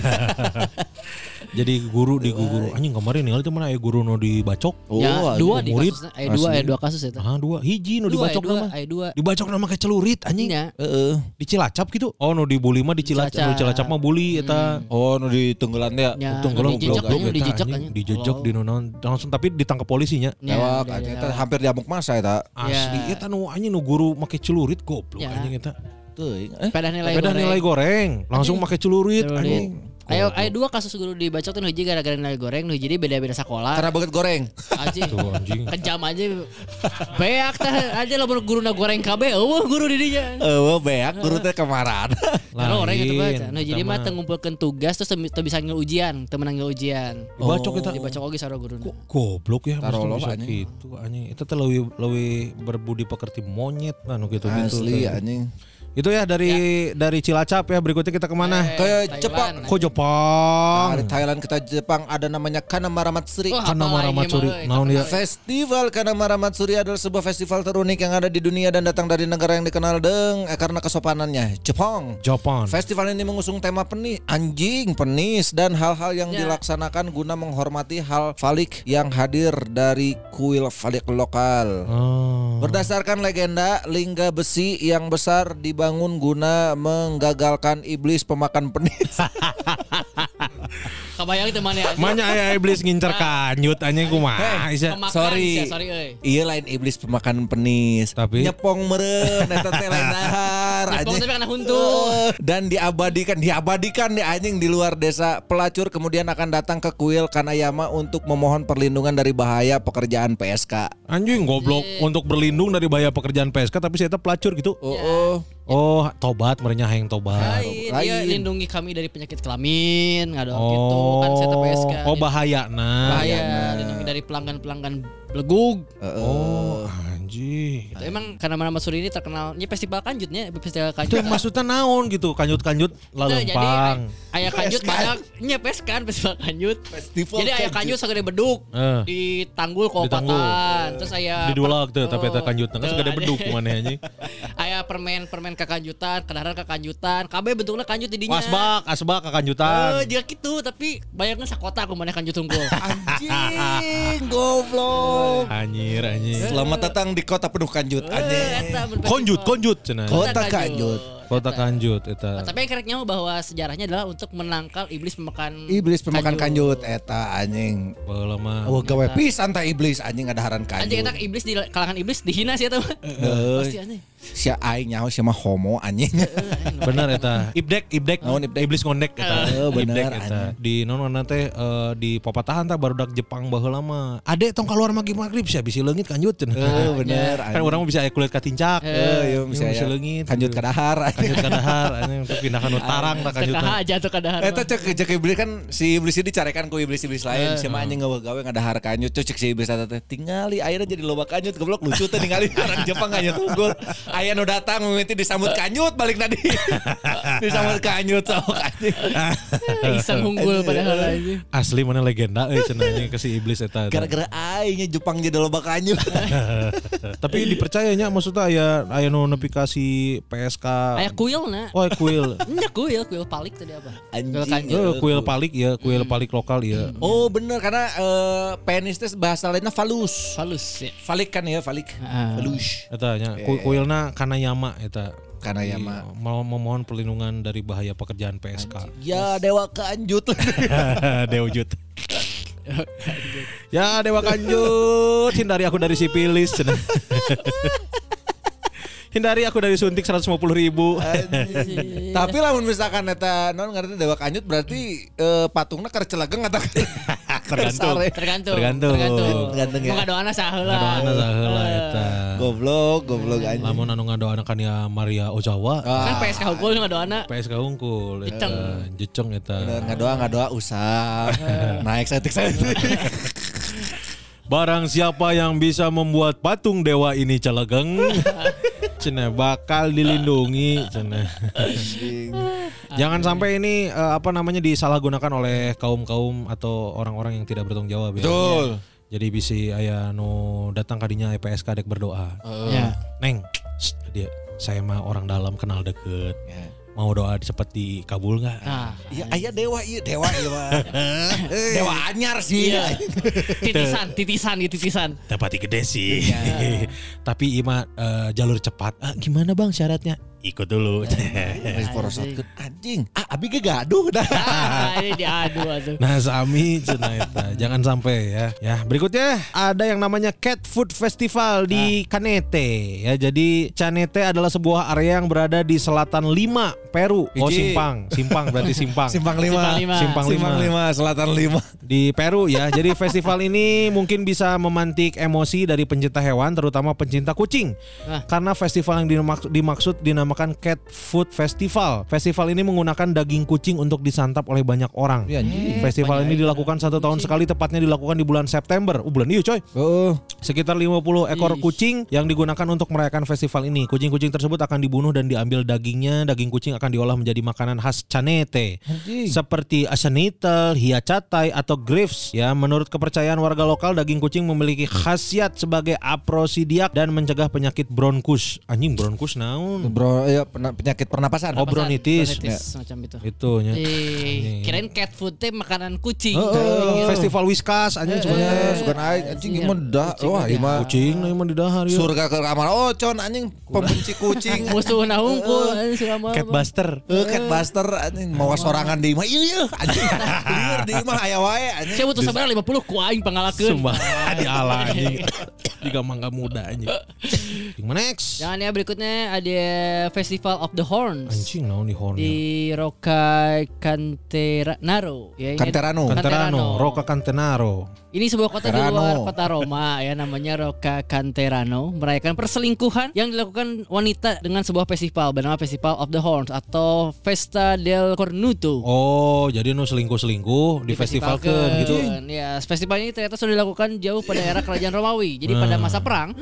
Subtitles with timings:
[1.50, 2.70] Jadi guru di guru.
[2.70, 4.70] Anjing kemarin nih itu mana aya guru nu dibacok.
[4.92, 5.42] ya anjing.
[5.42, 5.90] dua di murid.
[5.90, 6.10] kasusnya.
[6.14, 7.18] Ayo dua, ayo dua kasus itu.
[7.18, 8.66] Ah dua hiji nu Dua, dibacok nama.
[8.86, 9.06] dua.
[9.12, 10.48] Dibacok nama kayak celurit anjing.
[10.48, 10.70] Ya.
[10.78, 11.18] Heeh.
[11.34, 12.14] Di Cilacap gitu.
[12.16, 13.50] Oh nu dibuli mah di Cilacap.
[13.50, 14.78] Nu Cilacap mah bully eta.
[14.86, 16.14] Oh, nu di tenggelan ya.
[16.16, 17.34] Ya, dijejak goblok.
[17.90, 18.44] Dijejak Oh.
[18.46, 20.30] di nonon langsung tapi ditangkap polisinya.
[20.38, 21.18] Ya, Lewat ya.
[21.18, 22.46] eta hampir diamuk masa eta.
[22.54, 25.34] Asli eta nu anjing nu guru make celurit goblok Ya.
[25.34, 25.74] anjing eta.
[26.10, 26.50] Teuing.
[26.58, 27.38] Eh, Sepeda nilai Beda goreng.
[27.38, 29.40] nilai goreng, langsung make celurit Celurit.
[29.40, 29.66] anjing.
[30.10, 33.78] Ayo, ayo dua kasus guru dibacok tuh hiji gara-gara nilai goreng, nu hiji beda-beda sekolah.
[33.78, 34.42] karena banget goreng.
[34.74, 35.06] Anjing.
[35.06, 35.62] Tuh anjing.
[35.70, 36.22] Kejam aja.
[37.14, 39.38] Beak tah aja lah guru na goreng KB.
[39.38, 40.34] Eueuh guru di dinya.
[40.42, 42.10] Eh, beak guru teh kemaran.
[42.58, 43.46] Karena orang gitu Lain, baca.
[43.54, 46.74] Nah, jadi mah teu ngumpulkeun tugas terus teu teu bisa ngil ujian, teu menang ngil
[46.74, 47.14] ujian.
[47.38, 47.90] Dibacok eta.
[47.94, 48.82] Dibacok oge sarua guru.
[48.82, 50.66] Kok goblok ya lo, bisa anjing.
[50.66, 51.30] gitu anjing.
[51.30, 54.82] Itu teh leuwih leuwih berbudi pekerti monyet anu gitu-gitu.
[54.82, 55.14] Asli teh.
[55.14, 55.42] anjing.
[55.90, 56.54] Itu ya dari
[56.94, 57.82] dari Cilacap ya.
[57.82, 58.62] Berikutnya kita ke mana?
[58.62, 59.18] Eh, Ke Thailand.
[59.18, 59.52] Jepang.
[59.66, 60.86] Kok Jepang?
[60.94, 63.50] Dari Thailand kita Jepang ada namanya Kanamara Matsuri.
[63.50, 64.48] Wah, Kanamara Matsuri.
[64.48, 65.02] eh, Naon dia?
[65.02, 69.58] Festival Kanamara Matsuri adalah sebuah festival terunik yang ada di dunia dan datang dari negara
[69.58, 72.22] yang dikenal deng eh, karena kesopanannya, Jepang.
[72.22, 72.70] Jepang.
[72.70, 76.46] Festival ini mengusung tema penis, anjing, penis dan hal-hal yang Ya.
[76.46, 81.66] dilaksanakan guna menghormati hal falik yang hadir dari kuil falik lokal.
[81.90, 82.62] Oh.
[82.62, 89.16] Berdasarkan legenda, lingga besi yang besar dibangun guna menggagalkan iblis pemakan penis.
[91.16, 91.92] Kebayang itu mana ya?
[92.00, 94.96] Manya aya iblis ngincer kanyut anjing kumaha Isya.
[94.96, 95.68] Pemakan sorry.
[95.68, 96.08] sorry euy.
[96.20, 98.12] Iya lain iblis pemakan penis.
[98.16, 98.44] Tapi?
[98.44, 101.16] nyepong meren eta teh lain dahar anjing.
[101.16, 101.80] tapi karena huntu.
[102.12, 105.44] Eh, Dan diabadikan, diabadikan di anjing di luar desa.
[105.44, 110.92] Pelacur kemudian akan datang ke kuil Kanayama untuk memohon perlindungan dari bahaya pekerjaan PSK.
[111.08, 114.76] Anjing goblok untuk berlindung dari bahaya pekerjaan PSK tapi saya tetap pelacur gitu.
[114.80, 115.34] Oh, oh.
[115.70, 117.62] Oh, tobat merenya hayang tobat.
[117.62, 118.02] Lain, Lain.
[118.02, 121.92] dia lindungi kami dari penyakit kelamin, nggak dong Oh, gitu kan saya TPSK.
[122.04, 123.14] oh bahaya nah.
[123.14, 123.38] bahaya,
[123.78, 124.94] lindungi dari pelanggan-pelanggan
[125.28, 125.86] belegug.
[126.02, 127.86] Oh, anjing.
[127.88, 131.14] Itu emang karena mana Masuri ini terkenalnya festival kanjutnya, festival Itu kanjut.
[131.16, 133.46] yang maksudnya naon gitu, kanjut-kanjut Nah, ay-
[134.32, 136.82] ayah kanjut banyak nyepes kan festival kanjut.
[136.82, 139.02] Festival jadi ayah kanjut segede beduk Eh.
[139.04, 139.20] di
[139.52, 140.34] tanggul Di tanggul.
[140.34, 140.88] kopatan.
[140.98, 143.16] Terus ayah Di dulak tuh, tapi eta Oh, kanjut tengah tuh, segede ada.
[143.16, 143.98] beduk mana anjing.
[144.62, 148.40] Ayah permen-permen kekanjutan, kedaharan kekanjutan, kabeh bentuknya kanjut didinya.
[148.40, 149.88] Wasbak, asbak Eh, kekanjutan.
[150.08, 152.56] dia gitu, tapi bayangnya sakota aku mana kanjut tunggul.
[152.80, 155.44] Anjing, goblok.
[155.46, 156.48] Anjir, anjir.
[156.48, 158.02] Selamat datang di kota penuh kanjut.
[158.02, 158.72] Eh, Anjing.
[158.88, 159.04] berfestival.
[159.04, 160.08] Konjut, konjut cenah.
[160.08, 161.19] Kota kanjut.
[161.30, 162.42] Kota kanjut eta.
[162.42, 167.38] Nah, tapi yang kereknya bahwa sejarahnya adalah untuk menangkal iblis pemakan Iblis pemakan kanjut eta
[167.38, 167.94] anjing.
[168.02, 168.66] Baheula mah.
[168.66, 170.90] Oh gawe pisan tah iblis anjing ada haran kanjut.
[170.90, 172.82] Anjing eta iblis di kalangan iblis dihina sih eta.
[172.82, 172.98] mah.
[173.62, 174.02] Pasti anjing.
[174.20, 176.10] Si aing nyaho si mah homo anjing.
[176.82, 177.54] Bener eta.
[177.54, 178.20] Ibdek, ibdek.
[178.26, 178.66] Naon ibdek?
[178.66, 179.38] Iblis ngondek eta.
[179.54, 180.40] Eh, bener, eta.
[180.58, 184.18] Di non teh eh, di papatahan tah barudak Jepang baheula mah.
[184.26, 186.58] Ade tong keluar maghrib maghrib sia bisi leungit kanjut cenah.
[186.58, 188.82] Eh bener Kan orang mah bisa aya kulit katincak.
[188.82, 189.94] Eh, iya bisa bisa ya.
[189.94, 190.26] leungit.
[190.26, 190.60] Kanjut ka
[191.20, 193.54] Kanjut ka dahar anjing untuk pindahkan nu tarang tah kanjut.
[193.54, 194.40] Tekaha aja tuh kadahar.
[194.40, 197.60] Eta cek cek iblis kan si iblis ini dicarekan ku iblis-iblis lain.
[197.60, 201.04] Si mah anjing gawe gawe ngadahar kanjut cek si iblis eta teh tingali ayeuna jadi
[201.04, 203.70] loba kanjut goblok lucu teh ningali orang Jepang kanjut unggul.
[204.10, 206.40] Aya nu datang mimiti disambut kanjut balik tadi.
[207.44, 208.96] disambut kanjut sok anjing.
[210.00, 211.34] Iseng unggul padahal aja.
[211.52, 213.92] Asli mana legenda euy cenah anjing ke si iblis eta.
[213.92, 216.00] Gara-gara aingnya Jepang jadi loba kanjut.
[217.20, 220.66] Tapi dipercayanya maksudnya aya aya nu nepi ka si PSK.
[221.10, 221.66] Kayak kuil nah.
[221.74, 222.24] Oh, kuil.
[222.54, 223.90] Nya kuil, kuil palik tadi apa?
[224.14, 224.70] Anjing.
[224.70, 224.78] Kuil.
[224.78, 226.94] Eh, kuil palik ya, kuil palik lokal ya.
[227.02, 230.38] Oh bener karena eh, penis teh bahasa lainnya falus.
[230.38, 230.94] Falus ya.
[231.02, 231.90] Falik kan ya falik.
[232.00, 232.38] Ah.
[232.38, 232.86] Falus.
[232.86, 235.10] Eta nya ku- kuilna kanayama eta.
[235.40, 236.04] Kanayama.
[236.04, 238.92] Di- Mau memohon perlindungan dari bahaya pekerjaan PSK.
[239.00, 240.30] Ya dewa kanjut.
[241.32, 241.72] Dewjut.
[243.74, 246.54] ya Dewa Kanjut, hindari aku dari sipilis.
[249.10, 250.98] Hindari aku dari suntik 150 ribu.
[252.16, 256.62] Tapi lamun misalkan eta non ngerti dewa kanjut berarti eh, patungna keur celegeng atau
[257.50, 257.98] Tergantung.
[257.98, 258.54] Tergantung.
[258.54, 258.94] Tergantung.
[259.50, 259.92] Tergantung ya.
[259.98, 260.74] Ngadoana saheula.
[260.74, 262.06] Ngadoana saheula eta.
[262.38, 263.66] Goblok, goblok anjing.
[263.66, 265.82] Lamun anu ngadoana kan ya Maria Ozawa.
[265.82, 267.26] Kan PSK hukum ngadoana.
[267.26, 268.46] PSK unggul eta
[268.94, 269.82] jeceng eta.
[269.90, 271.34] Ngadoa ngadoa usah.
[271.86, 272.78] Naik setik setik.
[274.50, 278.02] Barang siapa yang bisa membuat patung dewa ini celegeng,
[279.02, 281.30] cenah bakal dilindungi, cenah.
[282.98, 288.18] Jangan sampai ini eh, apa namanya disalahgunakan oleh kaum-kaum atau orang-orang yang tidak bertanggung jawab
[288.18, 288.26] ya.
[288.26, 288.66] Betul.
[289.10, 292.34] Jadi bisa aya nu datang kadinya PSK dek berdoa.
[292.74, 292.98] Ya.
[293.22, 293.46] Neng,
[293.78, 294.26] shh, dia
[294.58, 296.34] saya mah orang dalam kenal deket.
[296.50, 296.66] Ya.
[296.98, 298.58] Mau doa cepat dikabul nggak?
[298.66, 300.82] Nah, Iya, aya dewa iya dewa iya
[301.78, 302.74] dewa anyar sih.
[302.74, 302.92] iya.
[303.64, 305.14] Titisan, titisan, gitu, titisan.
[305.30, 306.28] Dapati gede sih.
[307.28, 308.98] Tapi ima eh, jalur cepat.
[309.00, 310.18] Ah, gimana bang syaratnya?
[310.40, 311.04] Ikut dulu.
[311.06, 313.00] Geus porosotkeun anjing.
[313.16, 314.28] Ah abi ge gaduh dah.
[314.50, 315.94] Ah, ini diadu atuh.
[316.02, 317.44] Nah sami cenah eta.
[317.54, 318.46] Jangan sampai ya.
[318.58, 323.00] Ya berikutnya ada yang namanya Cat Food Festival di Canete.
[323.06, 327.30] Ya jadi Canete adalah sebuah area yang berada di selatan Lima, Peru.
[327.38, 327.70] Oh Iji.
[327.72, 329.08] Simpang, Simpang berarti Simpang.
[329.12, 329.60] Simpang Simpang lima.
[329.78, 329.96] lima.
[330.00, 330.34] Simpang lima.
[330.34, 331.60] Simpang lima, selatan lima.
[331.78, 332.70] di Peru ya.
[332.72, 337.76] Jadi festival ini mungkin bisa memantik emosi dari pencinta hewan, terutama pencinta kucing.
[338.08, 338.22] Ah.
[338.26, 342.06] Karena festival yang dimaksud, dimaksud dinamakan dinamakan Cat Food Festival.
[342.06, 345.26] Festival ini menggunakan daging kucing untuk disantap oleh banyak orang.
[345.26, 345.82] Iya anjing.
[345.82, 349.02] Festival ini dilakukan satu tahun sekali, tepatnya dilakukan di bulan September.
[349.02, 349.58] Uh, bulan iya coy.
[349.74, 351.60] Oh, Sekitar 50 ekor Ih.
[351.60, 353.90] kucing yang digunakan untuk merayakan festival ini.
[353.90, 356.22] Kucing-kucing tersebut akan dibunuh dan diambil dagingnya.
[356.30, 358.78] Daging kucing akan diolah menjadi makanan khas Canete.
[358.86, 359.26] anjing.
[359.26, 362.30] Seperti asanitel, hiacatai atau grapes.
[362.30, 368.62] Ya, menurut kepercayaan warga lokal, daging kucing memiliki khasiat sebagai aprosidiak dan mencegah penyakit bronkus.
[368.70, 369.90] Anjing bronkus naon?
[369.90, 371.52] Bro, ya pena- penyakit pernapasan.
[371.54, 372.34] Oh, bronitis.
[372.34, 373.16] Bronitis, macam itu.
[373.22, 373.72] Itunya.
[373.72, 376.34] Eh, kirain cat food teh makanan kucing.
[376.34, 378.78] Heeh, Festival Whiskas anjing Sebenarnya sebenarnya.
[378.78, 379.58] suka naik anjing Iya.
[379.62, 380.10] gimana dah.
[380.22, 381.94] Wah, ima Kucing nah emang di dahar ya.
[381.94, 384.60] surga ke kamar ocon anjing pembenci kucing.
[384.72, 387.04] Musuh hungkul anjing selama Catbuster.
[387.06, 390.06] Eh, Catbuster anjing mau sorangan di imah iya iya anjing.
[390.06, 391.96] Lieur di imah aya wae anjing.
[391.96, 393.70] Saya butuh sabar 50 ku aing pangalakeun.
[393.76, 393.94] Sumpah
[394.38, 395.22] di ala anjing.
[395.80, 396.88] Jika mangga muda anjing.
[397.78, 398.26] Yang mana next?
[398.38, 399.60] Jangan ya berikutnya ada
[400.10, 402.14] Festival of the Horns Anjing naon di horn.
[402.18, 406.06] di Roca Canterano ya ini- Canterano.
[406.10, 407.72] Canterano, Roca Cantenaro.
[408.10, 408.98] Ini sebuah kota di Canterano.
[408.98, 415.30] luar kota Roma ya namanya Roca Canterano merayakan perselingkuhan yang dilakukan wanita dengan sebuah festival
[415.30, 418.82] bernama Festival of the Horns atau Festa del Cornuto.
[418.82, 421.54] Oh, jadi nu selingkuh-selingkuh di festival ke
[421.86, 422.02] gitu.
[422.26, 425.38] Ya, festival ini ternyata sudah dilakukan jauh pada era kerajaan Romawi.
[425.38, 426.34] Jadi pada masa perang,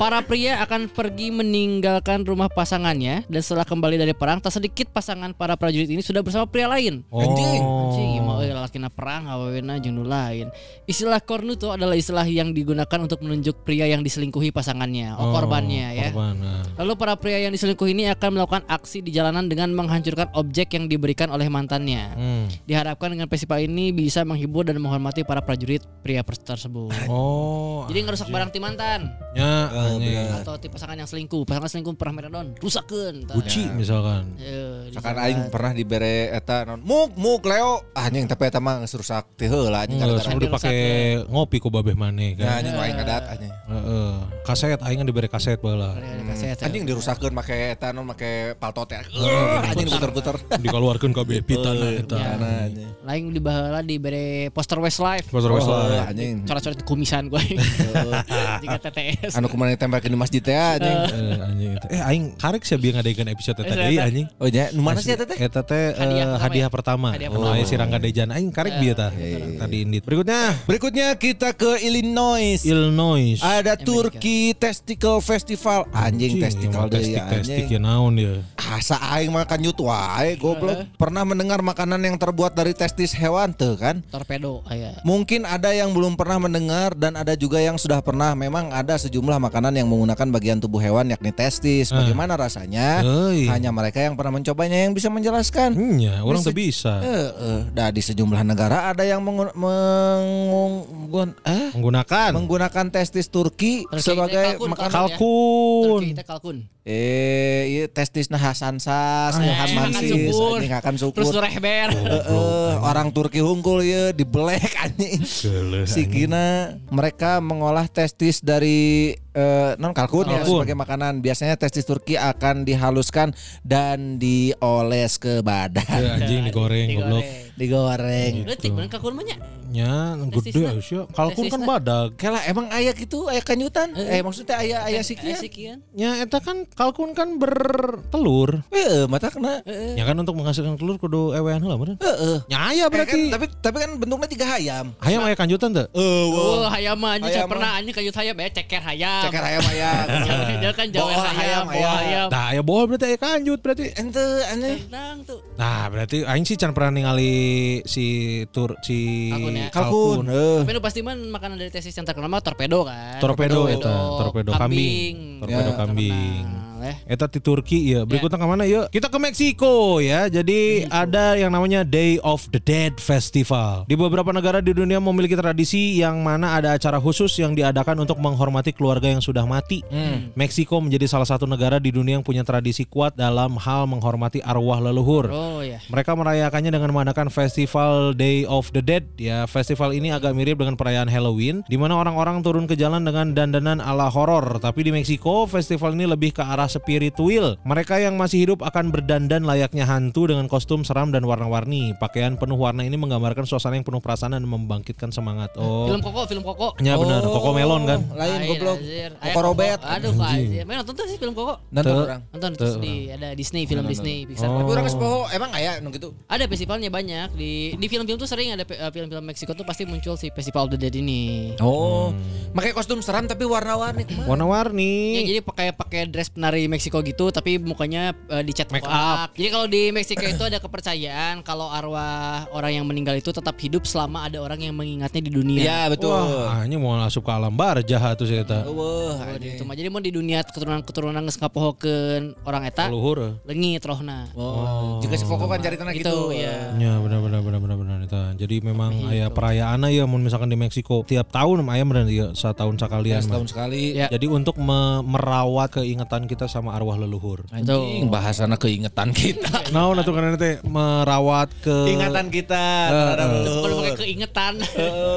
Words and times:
para 0.00 0.24
pria 0.24 0.64
akan 0.64 0.88
pergi 0.88 1.28
meninggalkan 1.28 2.24
rumah 2.24 2.48
pasangannya 2.48 3.28
dan 3.28 3.40
setelah 3.44 3.68
kembali 3.68 4.00
dari 4.00 4.16
perang, 4.16 4.40
tak 4.40 4.56
sedikit 4.56 4.88
pasangan 4.88 5.36
para 5.36 5.52
prajurit 5.60 5.92
ini 5.92 6.00
sudah 6.00 6.24
bersama 6.24 6.48
pria 6.48 6.64
lain. 6.64 7.04
Oh. 7.12 7.20
Anjing, 7.20 8.24
mau 8.24 8.40
lalakina 8.40 8.88
perang, 8.88 9.28
awena 9.28 9.76
jeung 9.76 10.00
lain. 10.00 10.48
Istilah 10.88 11.09
cornuto 11.18 11.74
adalah 11.74 11.98
istilah 11.98 12.22
yang 12.22 12.54
digunakan 12.54 12.98
untuk 13.00 13.18
menunjuk 13.18 13.66
pria 13.66 13.90
yang 13.90 14.06
diselingkuhi 14.06 14.54
pasangannya, 14.54 15.18
oh, 15.18 15.34
korbannya 15.34 15.86
ya. 15.96 16.14
Korban. 16.14 16.38
nah. 16.38 16.62
Lalu 16.78 16.92
para 16.94 17.18
pria 17.18 17.42
yang 17.42 17.50
diselingkuhi 17.50 17.90
ini 17.90 18.06
akan 18.06 18.38
melakukan 18.38 18.62
aksi 18.70 19.02
di 19.02 19.10
jalanan 19.10 19.50
dengan 19.50 19.74
menghancurkan 19.74 20.30
objek 20.36 20.78
yang 20.78 20.86
diberikan 20.86 21.26
oleh 21.26 21.50
mantannya. 21.50 22.14
Hmm. 22.14 22.46
Diharapkan 22.62 23.10
dengan 23.10 23.26
festival 23.26 23.64
ini 23.64 23.90
bisa 23.90 24.22
menghibur 24.22 24.62
dan 24.62 24.78
menghormati 24.78 25.24
para 25.24 25.42
prajurit 25.42 25.82
pria 26.04 26.22
pers- 26.22 26.38
tersebut. 26.38 26.94
Oh. 27.08 27.88
Jadi 27.88 27.98
ngerusak 28.04 28.28
barang 28.28 28.52
ti 28.52 28.60
mantan 28.60 29.10
Ya, 29.32 29.66
anjing. 29.66 30.30
atau 30.36 30.54
ti 30.60 30.68
pasangan 30.68 30.94
yang 30.94 31.08
selingkuh. 31.08 31.42
Pasangan 31.42 31.66
selingkuh 31.66 31.96
pernah 31.96 32.20
meredon, 32.20 32.52
rusakeun. 32.60 33.24
tah. 33.24 33.34
Gucci 33.34 33.64
misalkan. 33.72 34.36
Eh, 34.36 34.92
Sakan 34.92 35.16
aing 35.16 35.40
pernah 35.48 35.72
dibere 35.72 36.28
eta 36.28 36.62
non 36.62 36.82
muk 36.82 37.16
muk 37.16 37.40
Leo 37.46 37.80
anjing 37.92 38.26
tapi 38.26 38.44
eta 38.44 38.60
mah 38.60 38.82
geus 38.82 38.92
rusak 38.92 39.24
teh 39.34 39.48
heula 39.48 39.86
anjing 39.86 39.96
gara-gara 39.96 40.20
langsung 40.20 40.36
ngopi 41.26 41.56
ku 41.56 41.68
babeh 41.68 41.94
maneh 41.94 42.34
Ya 42.34 42.46
kan. 42.46 42.60
anjing 42.60 42.74
aing 42.76 42.96
ngadat 42.96 43.22
anjing. 43.28 43.52
Heeh. 43.66 44.10
Kaset 44.42 44.80
aing 44.80 44.98
kan 44.98 45.06
diberi 45.06 45.26
kaset 45.26 45.58
baheula. 45.58 45.92
Ada 45.92 46.24
kaset, 46.26 46.56
ya. 46.56 46.64
Anjing 46.64 46.82
dirusakkeun 46.84 47.30
make 47.30 47.52
eta 47.70 47.90
non 47.90 48.04
make 48.04 48.30
paltot 48.56 48.88
ya. 48.88 49.00
Uh, 49.06 49.62
Anjing 49.64 49.86
puter-puter. 49.86 50.36
Dikeluarkan 50.56 51.10
kabeh 51.12 51.40
pitana 51.40 51.88
eta. 51.92 52.16
Anjing. 52.16 52.88
Lain 53.02 53.22
di 53.28 53.40
baheula 53.40 53.80
dibere 53.80 54.24
poster 54.50 54.78
Westlife. 54.78 55.28
Poster 55.28 55.50
Oh, 55.50 55.56
Westlife. 55.56 56.08
anjing. 56.08 56.34
Coret-coret 56.44 56.80
kumisan 56.82 57.26
gue. 57.26 57.42
Jika 58.62 58.78
TTS. 58.80 59.32
Anu 59.34 59.46
kumaha 59.46 59.72
ditempelkeun 59.72 60.10
di 60.10 60.18
masjid 60.18 60.40
teh 60.40 60.54
anjing. 60.54 60.98
Eh, 61.10 61.36
anjing 61.42 61.70
eta. 61.74 61.86
Eh 61.88 62.00
aing 62.02 62.24
karek 62.34 62.62
sih 62.62 62.76
biar 62.76 62.98
ngadegan 62.98 63.28
episode 63.28 63.58
eta 63.58 63.74
deui 63.74 63.96
anjing. 63.96 64.26
Oh 64.36 64.46
nya, 64.46 64.70
nu 64.72 64.80
mana 64.80 64.98
sih 64.98 65.12
eta 65.12 65.24
teh? 65.24 65.36
Eta 65.36 65.60
teh 65.62 65.84
eh, 65.90 65.98
Hadiah 66.00 66.26
pertama 66.26 66.38
hadiah 66.40 66.60
ya? 66.60 66.68
pertama. 66.68 67.08
Hadiah 67.12 67.30
Oh, 67.30 67.56
si 67.62 67.74
Rangga 67.74 67.98
Dejan 67.98 68.30
aing 68.30 68.50
karek 68.50 68.78
bieu 68.78 68.92
tah. 68.92 69.10
Tadi 69.10 69.76
indit. 69.80 70.02
Berikutnya 70.02 70.54
Berikutnya 70.64 70.89
kita 70.90 71.54
ke 71.54 71.78
Illinois. 71.86 72.58
Illinois. 72.66 73.38
Ada 73.38 73.78
Turkey 73.78 74.50
Testicle 74.58 75.22
Festival. 75.22 75.86
Anjing 75.94 76.42
testicle 76.42 76.90
deh 76.90 77.14
testik 77.14 77.66
anjing. 77.66 77.66
ya 77.70 77.78
naon 77.78 78.18
dia. 78.18 78.42
Asa 78.58 78.98
aing 79.18 79.30
makan 79.30 79.58
nyut 79.62 79.78
wae 79.78 80.34
goblok. 80.34 80.86
Pernah 80.98 81.22
mendengar 81.22 81.62
makanan 81.62 82.02
yang 82.02 82.18
terbuat 82.18 82.54
dari 82.54 82.74
testis 82.74 83.14
hewan 83.14 83.54
tuh 83.54 83.78
kan? 83.78 84.02
Torpedo 84.10 84.66
aya. 84.66 84.98
Mungkin 85.06 85.46
ada 85.46 85.70
yang 85.70 85.94
belum 85.94 86.18
pernah 86.18 86.42
mendengar 86.42 86.94
dan 86.98 87.14
ada 87.14 87.38
juga 87.38 87.62
yang 87.62 87.78
sudah 87.78 88.02
pernah. 88.02 88.34
Memang 88.34 88.74
ada 88.74 88.98
sejumlah 88.98 89.38
makanan 89.38 89.74
yang 89.78 89.86
menggunakan 89.86 90.26
bagian 90.34 90.58
tubuh 90.58 90.82
hewan 90.82 91.10
yakni 91.10 91.30
testis. 91.30 91.94
Bagaimana 91.94 92.34
rasanya? 92.34 93.02
Euy. 93.02 93.46
Hanya 93.46 93.70
mereka 93.70 94.02
yang 94.02 94.18
pernah 94.18 94.34
mencobanya 94.34 94.86
yang 94.86 94.94
bisa 94.94 95.06
menjelaskan. 95.10 95.74
Nya, 95.74 96.22
orang 96.22 96.42
Bisa- 96.42 96.50
tuh 96.50 96.56
bisa. 96.56 96.92
Eh, 97.02 97.28
eh, 97.30 97.60
nah, 97.74 97.88
di 97.90 98.02
sejumlah 98.02 98.42
negara 98.42 98.90
ada 98.90 99.02
yang 99.06 99.22
mengun- 99.22 99.54
mengun- 100.82 101.36
eh, 101.42 101.68
Menggunakan 101.72 102.30
menggunakan 102.32 102.86
testis 102.88 103.26
Turki 103.26 103.82
Turki 103.82 104.00
sebagai 104.00 104.56
kalkun, 104.56 104.68
makanan. 104.70 104.90
kalkun. 104.90 105.10
kalkun. 105.10 106.00
Turki 106.00 106.12
teh 106.12 106.26
kalkun. 106.26 106.56
Eh, 106.80 107.62
iya 107.68 107.84
testis 107.86 108.26
nah 108.26 108.40
Hasan 108.40 108.76
Sas, 108.76 109.30
Ah, 109.30 109.38
Hasan 109.38 109.44
Eh, 109.44 109.54
akan 109.54 109.68
Mansis, 109.92 110.10
subur. 110.32 110.56
anjing 110.56 110.72
akan 110.72 110.94
Terus 110.96 111.02
syukur. 111.28 111.38
rehber. 111.38 111.88
Heeh, 111.92 112.70
orang 112.80 113.08
Turki 113.10 113.38
hungkul 113.38 113.80
ya 113.80 114.10
dibelek 114.10 114.64
anjing. 114.76 115.20
Sikina 115.84 116.44
mereka 116.88 117.38
mengolah 117.38 117.86
testis 117.86 118.40
dari 118.40 119.12
eh, 119.30 119.72
non 119.76 119.92
kalkun, 119.92 120.26
ya 120.26 120.40
Kalkun. 120.40 120.64
sebagai 120.64 120.74
makanan. 120.74 121.20
Biasanya 121.20 121.54
testis 121.54 121.84
Turki 121.84 122.14
akan 122.14 122.64
dihaluskan 122.64 123.30
dan 123.62 124.16
dioles 124.16 125.16
ke 125.16 125.38
badan, 125.40 125.86
Eh, 125.86 126.16
anjing 126.16 126.42
digoreng 126.48 126.88
goblok. 126.92 127.24
digoreng. 127.54 128.32
Letik 128.42 128.72
bener 128.72 128.88
kalkun 128.88 129.14
mah 129.14 129.22
nya. 129.70 130.18
Nya 130.18 130.26
gede 130.28 130.50
sih. 130.82 130.98
Kalkun 131.10 131.46
kan 131.46 131.62
badag. 131.62 132.08
Kela 132.18 132.42
emang 132.44 132.66
ayah 132.74 132.92
gitu, 132.92 133.30
ayah 133.30 133.40
kanyutan. 133.40 133.94
Eh, 133.94 134.20
maksudnya 134.20 134.58
ayah 134.58 134.78
ayah 134.84 135.00
Aya 135.00 135.06
sikian. 135.06 135.38
sikian. 135.38 135.78
Ya 135.94 136.18
eta 136.18 136.42
kan 136.42 136.66
kalkun 136.68 137.14
kan 137.14 137.38
bertelur. 137.38 138.66
Eh, 138.68 139.06
mata 139.06 139.30
kena. 139.30 139.62
Ya 139.94 140.02
kan 140.02 140.18
untuk 140.18 140.34
menghasilkan 140.34 140.74
telur 140.74 140.96
kudu 140.96 141.32
ewean 141.32 141.62
heula 141.62 141.78
meureun. 141.78 141.96
Heeh. 141.96 142.38
Ya 142.46 142.58
aya 142.66 142.76
Eh, 142.80 142.84
kan, 142.84 142.90
berarti. 142.92 143.20
tapi 143.30 143.46
tapi 143.60 143.76
kan 143.78 143.90
bentuknya 143.96 144.28
tiga 144.28 144.46
hayam. 144.48 144.86
Hayam 144.98 145.20
aya 145.22 145.36
kanjutan 145.36 145.70
teu? 145.70 145.86
Oh, 145.94 146.66
hayam 146.66 146.98
mah 146.98 147.14
anjing 147.14 147.30
Hayam 147.30 147.38
saya 147.40 147.48
pernah 147.48 147.70
anjing 147.72 147.94
kayut 147.94 148.14
hayam 148.14 148.34
ya 148.34 148.48
ceker 148.50 148.82
hayam. 148.82 149.22
Ceker 149.24 149.42
hayam 149.42 149.62
hayam. 149.64 150.04
Dia 150.60 150.70
kan 150.74 150.86
jawa 150.90 151.10
hayam, 151.30 151.64
hayam. 151.68 151.94
hayam. 151.94 152.26
Nah, 152.28 152.44
aya 152.50 152.60
bohol 152.60 152.84
berarti 152.86 153.06
aya 153.06 153.18
kanjut 153.18 153.58
berarti. 153.60 153.84
Ente 153.94 154.24
aneh. 154.46 154.76
Tuh. 155.22 155.40
Nah, 155.54 155.86
berarti 155.86 156.24
aing 156.24 156.42
sih 156.42 156.56
can 156.56 156.72
pernah 156.72 156.90
ningali 156.90 157.32
si 157.84 158.06
tur 158.50 158.74
si 158.80 159.30
ya? 159.60 159.68
Kalkun. 159.68 160.24
Eh. 160.24 160.58
Tapi 160.64 160.70
nu 160.72 160.80
pasti 160.80 161.00
mah 161.04 161.14
makanan 161.16 161.56
dari 161.60 161.70
tesis 161.70 161.92
yang 161.92 162.06
terkenal 162.08 162.32
mah 162.32 162.40
torpedo 162.40 162.88
kan. 162.88 163.20
Torpedo 163.20 163.68
eta, 163.68 163.94
torpedo 164.20 164.50
kambing. 164.56 165.44
Torpedo 165.44 165.70
Ya. 165.70 165.76
kambing. 165.76 166.44
Ya. 166.80 166.94
Eta 167.04 167.28
di 167.28 167.40
Turki 167.40 167.92
ya. 167.92 168.08
Berikutnya 168.08 168.40
ke 168.40 168.46
mana 168.48 168.64
yuk? 168.64 168.88
Kita 168.88 169.12
ke 169.12 169.18
Meksiko 169.20 170.00
ya. 170.00 170.26
Jadi 170.32 170.88
ada 170.88 171.36
yang 171.36 171.52
namanya 171.52 171.84
Day 171.84 172.16
of 172.24 172.48
the 172.50 172.60
Dead 172.60 172.96
Festival. 172.96 173.84
Di 173.84 173.94
beberapa 173.94 174.32
negara 174.32 174.64
di 174.64 174.72
dunia 174.72 174.96
memiliki 174.98 175.36
tradisi 175.36 176.00
yang 176.00 176.24
mana 176.24 176.56
ada 176.56 176.72
acara 176.72 176.96
khusus 176.96 177.30
yang 177.36 177.52
diadakan 177.52 178.00
untuk 178.02 178.16
menghormati 178.16 178.72
keluarga 178.72 179.12
yang 179.12 179.20
sudah 179.20 179.44
mati. 179.44 179.84
Meksiko 180.32 180.80
menjadi 180.80 181.04
salah 181.04 181.28
satu 181.28 181.44
negara 181.44 181.76
di 181.76 181.92
dunia 181.92 182.16
yang 182.16 182.24
punya 182.24 182.40
tradisi 182.40 182.88
kuat 182.88 183.12
dalam 183.12 183.60
hal 183.60 183.84
menghormati 183.84 184.40
arwah 184.40 184.80
leluhur. 184.80 185.28
Oh 185.28 185.60
ya. 185.60 185.84
Mereka 185.92 186.16
merayakannya 186.16 186.72
dengan 186.72 186.90
mengadakan 186.96 187.28
festival 187.28 188.16
Day 188.16 188.48
of 188.48 188.72
the 188.72 188.80
Dead. 188.80 189.04
Ya, 189.20 189.44
festival 189.50 189.92
ini 189.92 190.14
agak 190.14 190.32
mirip 190.32 190.62
dengan 190.62 190.78
perayaan 190.78 191.10
Halloween, 191.10 191.66
di 191.66 191.76
mana 191.76 191.98
orang-orang 191.98 192.40
turun 192.40 192.64
ke 192.64 192.78
jalan 192.78 193.04
dengan 193.04 193.36
dandanan 193.36 193.82
ala 193.82 194.08
horor. 194.08 194.62
Tapi 194.62 194.86
di 194.86 194.94
Meksiko, 194.94 195.44
festival 195.50 195.98
ini 195.98 196.06
lebih 196.06 196.32
ke 196.32 196.40
arah 196.40 196.69
spiritual. 196.70 197.58
Mereka 197.66 197.98
yang 197.98 198.14
masih 198.14 198.46
hidup 198.46 198.62
akan 198.62 198.94
berdandan 198.94 199.42
layaknya 199.42 199.84
hantu 199.84 200.30
dengan 200.30 200.46
kostum 200.46 200.86
seram 200.86 201.10
dan 201.10 201.26
warna-warni. 201.26 201.98
Pakaian 201.98 202.38
penuh 202.38 202.54
warna 202.54 202.86
ini 202.86 202.94
menggambarkan 202.94 203.42
suasana 203.44 203.74
yang 203.74 203.86
penuh 203.86 203.98
perasaan 203.98 204.38
dan 204.38 204.46
membangkitkan 204.46 205.10
semangat. 205.10 205.50
Oh. 205.58 205.90
Film 205.90 206.00
Koko, 206.00 206.20
film 206.30 206.42
Koko. 206.46 206.78
Ya 206.78 206.94
benar, 206.94 207.26
Koko 207.26 207.50
Melon 207.50 207.82
kan. 207.84 208.00
Lain 208.14 208.38
goblok. 208.46 208.78
Koko 209.18 209.40
Robet. 209.42 209.80
Aduh, 209.82 210.14
anjir. 210.14 210.62
Main 210.62 210.80
nonton 210.80 210.94
tuh 210.94 211.06
sih 211.10 211.18
film 211.18 211.34
Koko. 211.34 211.58
Nonton 211.74 211.94
orang. 212.06 212.20
Nonton 212.30 212.50
terus 212.54 212.74
di 212.78 213.10
ada 213.10 213.34
Disney, 213.34 213.66
film 213.66 213.84
Disney, 213.90 214.28
Pixar. 214.28 214.46
Oh. 214.46 214.62
Tapi 214.62 214.70
orang 214.70 214.86
sepoho 214.86 215.18
emang 215.34 215.50
aya 215.56 215.80
nu 215.80 215.90
gitu. 215.90 216.12
Ada 216.28 216.46
festivalnya 216.46 216.92
banyak 216.92 217.34
di 217.34 217.74
di 217.74 217.86
film-film 217.88 218.20
tuh 218.20 218.28
sering 218.28 218.52
ada 218.52 218.62
eh, 218.62 218.90
film-film 218.92 219.24
Meksiko 219.24 219.56
tuh 219.56 219.64
pasti 219.64 219.88
muncul 219.88 220.14
si 220.20 220.28
Festival 220.30 220.68
of 220.68 220.76
the 220.76 220.78
Dead 220.78 220.94
ini. 220.94 221.56
Oh. 221.58 222.12
Pakai 222.52 222.76
kostum 222.76 223.00
seram 223.00 223.24
tapi 223.24 223.48
warna-warni. 223.48 224.04
Warna-warni. 224.28 224.94
Ya, 225.16 225.22
jadi 225.24 225.40
pakai 225.40 225.68
pakai 225.72 226.00
dress 226.10 226.28
penari 226.28 226.59
Meksiko 226.64 227.00
gitu 227.00 227.28
tapi 227.28 227.56
mukanya 227.56 228.10
eh, 228.26 228.42
dicat 228.42 228.68
Make 228.68 228.84
up. 228.84 229.32
Jadi 229.32 229.48
kalau 229.48 229.66
di 229.66 229.82
Meksiko 229.88 230.20
itu 230.22 230.42
ada 230.42 230.58
kepercayaan 230.58 231.40
kalau 231.40 231.68
arwah 231.68 232.10
orang 232.50 232.72
yang 232.74 232.84
meninggal 232.84 233.14
itu 233.14 233.30
tetap 233.30 233.54
hidup 233.56 233.84
selama 233.84 234.24
ada 234.24 234.38
orang 234.38 234.58
yang 234.58 234.74
mengingatnya 234.74 235.20
di 235.20 235.30
dunia. 235.30 235.60
Iya 235.60 235.80
betul. 235.88 236.10
Wah, 236.10 236.62
ini 236.62 236.74
mau 236.74 236.96
masuk 236.96 237.22
ke 237.22 237.30
alam 237.30 237.52
barjah 237.52 238.12
tuh 238.14 238.24
sih 238.24 238.36
kita. 238.36 238.66
Wah, 238.66 239.16
gitu. 239.36 239.62
Mah, 239.62 239.72
Jadi 239.72 239.88
mau 239.88 239.98
di 239.98 240.10
dunia 240.10 240.42
keturunan-keturunan 240.42 241.22
geus 241.22 241.38
ngapohokeun 241.38 242.22
orang 242.42 242.62
eta 242.64 242.88
Luhur. 242.88 243.38
lengit 243.44 243.80
rohna. 243.80 244.26
Oh, 244.34 244.98
juga 244.98 245.14
si 245.14 245.24
Koko 245.24 245.46
kan 245.46 245.58
cari 245.58 245.76
tanah 245.76 245.92
Gitu, 245.92 246.02
gitu. 246.02 246.18
ya. 246.34 246.74
Ya 246.74 246.92
benar 246.98 247.20
benar 247.20 247.40
benar 247.40 247.60
benar 247.60 247.76
benar 247.76 247.98
itu. 248.02 248.18
Jadi 248.38 248.56
memang 248.60 249.06
aya 249.06 249.30
perayaan 249.30 249.86
ya 249.86 250.04
mun 250.04 250.20
misalkan 250.20 250.48
di 250.48 250.56
Meksiko 250.56 251.02
tiap 251.02 251.30
tahun 251.30 251.62
aya 251.64 251.84
benar 251.84 252.04
ya 252.04 252.32
setahun 252.32 252.74
Ya, 252.74 252.80
sekalian. 252.80 253.16
mah. 253.16 253.26
setahun 253.26 253.48
sekali. 253.48 253.82
Ya. 253.94 254.06
Jadi 254.08 254.26
untuk 254.26 254.56
me- 254.56 255.02
merawat 255.02 255.70
keingatan 255.72 256.24
kita 256.24 256.49
sama 256.50 256.74
arwah 256.74 256.98
leluhur. 256.98 257.46
Anjing, 257.54 258.10
bahasana 258.10 258.58
keingetan 258.58 259.14
kita. 259.14 259.48
Nah, 259.70 259.86
nah 259.94 260.02
tuh 260.02 260.10
kan 260.10 260.34
nanti 260.34 260.58
merawat 260.66 261.46
ke 261.62 261.94
Ingatan 261.94 262.26
kita 262.26 262.90
terhadap 262.90 263.28
leluhur. 263.30 263.62
Kalau 263.62 263.76
pakai 263.78 263.94
keingetan. 264.02 264.54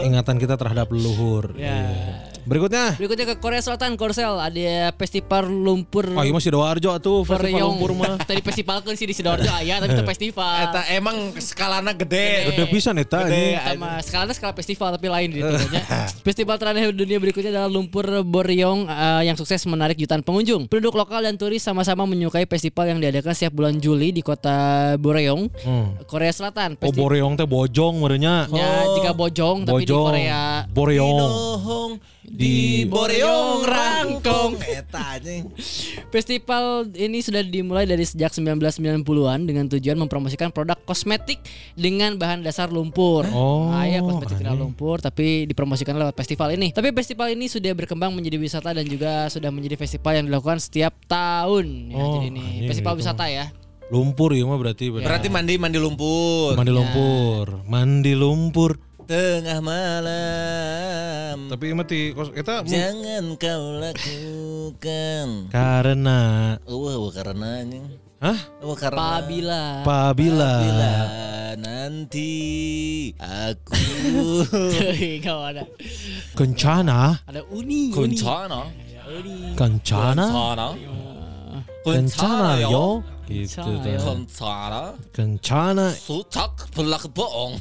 ingatan 0.06 0.36
kita 0.38 0.54
terhadap 0.62 0.88
leluhur. 0.94 1.58
Ya. 1.58 1.90
Iya. 1.90 2.33
Berikutnya, 2.44 2.96
Berikutnya 2.96 3.26
ke 3.26 3.36
Korea 3.38 3.60
Selatan, 3.60 3.96
Korsel 3.96 4.36
ada 4.36 4.52
festival 4.94 5.48
lumpur 5.48 6.06
oh 6.08 6.22
iya 6.22 6.30
masih 6.30 6.50
Sidoarjo 6.50 6.92
tuh 7.00 7.24
festival 7.24 7.64
lumpur 7.66 7.92
mah. 7.94 8.20
Tadi 8.20 8.40
festival 8.40 8.80
kan 8.80 8.94
sih 8.94 9.06
di 9.06 9.14
Sidoarjo 9.14 9.48
aya 9.50 9.80
tapi 9.80 9.92
itu 9.92 10.04
festival. 10.04 10.54
Eta 10.62 10.82
emang 10.92 11.16
skalana 11.38 11.92
gede. 11.92 12.52
Gede 12.52 12.64
pisan 12.68 12.96
eta 12.96 13.24
Gede. 13.24 13.56
ini. 13.56 13.56
sama 13.56 13.90
skalanya 14.00 14.34
skala 14.34 14.54
festival 14.54 14.90
tapi 14.92 15.08
lain 15.08 15.30
gitu 15.32 15.48
ya. 15.70 15.84
Festival 16.28 16.56
terakhir 16.56 16.92
dunia 16.92 17.18
berikutnya 17.18 17.50
adalah 17.50 17.70
Lumpur 17.70 18.04
Boryong 18.22 18.86
eh, 18.86 19.22
yang 19.26 19.36
sukses 19.36 19.64
menarik 19.64 19.96
jutaan 19.96 20.20
pengunjung. 20.20 20.68
Penduduk 20.68 20.94
lokal 20.94 21.22
dan 21.22 21.36
turis 21.36 21.60
sama-sama 21.60 22.04
menyukai 22.04 22.44
festival 22.44 22.88
yang 22.88 23.00
diadakan 23.00 23.32
setiap 23.32 23.54
bulan 23.54 23.78
Juli 23.78 24.10
di 24.10 24.22
kota 24.22 24.56
Boryong, 24.96 25.48
Hmm. 25.64 25.96
Korea 26.06 26.30
Selatan. 26.30 26.76
Oh 26.76 26.80
Festi- 26.84 27.00
Boreong 27.00 27.34
teh 27.34 27.46
bojong 27.46 27.96
merenya. 27.98 28.46
Ya, 28.50 28.84
jika 28.94 29.12
bojong 29.12 29.64
tapi 29.64 29.84
di 29.84 29.88
Bojong. 29.88 30.06
Korea 30.06 30.42
Boreong. 30.68 31.22
Di 32.24 32.88
Boreong 32.88 33.68
Rangkong. 33.68 34.56
Eta 34.64 35.20
anjing. 35.20 35.52
Festival 36.08 36.88
ini 36.94 37.20
sudah 37.20 37.42
dimulai 37.42 37.84
dari 37.84 38.02
sejak 38.02 38.32
1990-an 38.32 39.04
dengan 39.44 39.68
tujuan 39.68 39.98
mempromosikan 39.98 40.48
produk 40.48 40.80
kosmetik 40.80 41.44
dengan 41.74 42.16
bahan 42.16 42.40
dasar 42.40 42.72
lumpur. 42.72 43.28
Oh, 43.30 43.68
Ah, 43.68 43.84
iya, 43.84 44.00
kosmetik 44.00 44.40
dari 44.40 44.56
lumpur 44.56 44.98
tapi 44.98 45.44
dipromosikan 45.44 45.94
lewat 45.94 46.16
festival 46.16 46.52
ini. 46.52 46.72
Tapi 46.72 46.90
festival 46.92 47.28
ini 47.30 47.46
sudah 47.46 47.76
berkembang 47.76 48.10
menjadi 48.10 48.40
wisata 48.40 48.72
dan 48.72 48.88
juga 48.88 49.28
sudah 49.28 49.52
menjadi 49.52 49.76
festival 49.76 50.16
yang 50.16 50.26
dilakukan 50.26 50.58
setiap 50.58 50.96
tahun. 51.06 51.92
Ya, 51.92 52.00
Oh, 52.00 52.14
jadi 52.18 52.28
ini 52.30 52.46
festival 52.66 52.96
gitu. 52.96 53.04
wisata 53.04 53.28
ya. 53.28 53.52
Lumpur 53.92 54.32
ya 54.32 54.48
mah 54.48 54.56
berarti. 54.56 54.90
berarti. 54.90 55.06
Berarti 55.06 55.28
mandi 55.28 55.60
mandi 55.60 55.76
lumpur. 55.78 56.56
Mandi 56.56 56.72
lumpur, 56.72 57.46
mandi 57.68 58.14
lumpur. 58.16 58.80
Tengah 59.14 59.62
malam. 59.62 61.38
Tapi 61.46 61.70
mati 61.70 62.18
mu- 62.18 62.34
Jangan 62.66 63.38
kau 63.38 63.78
lakukan. 63.78 65.54
karena 65.54 66.20
Wah, 66.66 66.96
wah 66.98 67.12
karena 67.14 67.62
anjing. 67.62 67.86
Hah? 68.18 68.40
Wah 68.66 68.74
karena. 68.74 68.98
Apabila 68.98 69.86
Apabila 69.86 70.52
Bila 70.66 70.96
nanti 71.62 72.34
aku 73.22 73.78
Enggak 74.98 75.40
ada. 75.46 75.64
kencana, 76.34 77.22
Ada 77.30 77.46
uni. 77.54 77.94
Kuncana 77.94 78.66
kencana, 79.54 80.26
kencana 81.86 82.50
yo. 82.66 83.06
Gitu 83.24 83.64
Kencana, 83.64 85.00
Kencana 85.16 85.88
Sucak 85.96 86.68
belak 86.76 87.08
bohong 87.16 87.56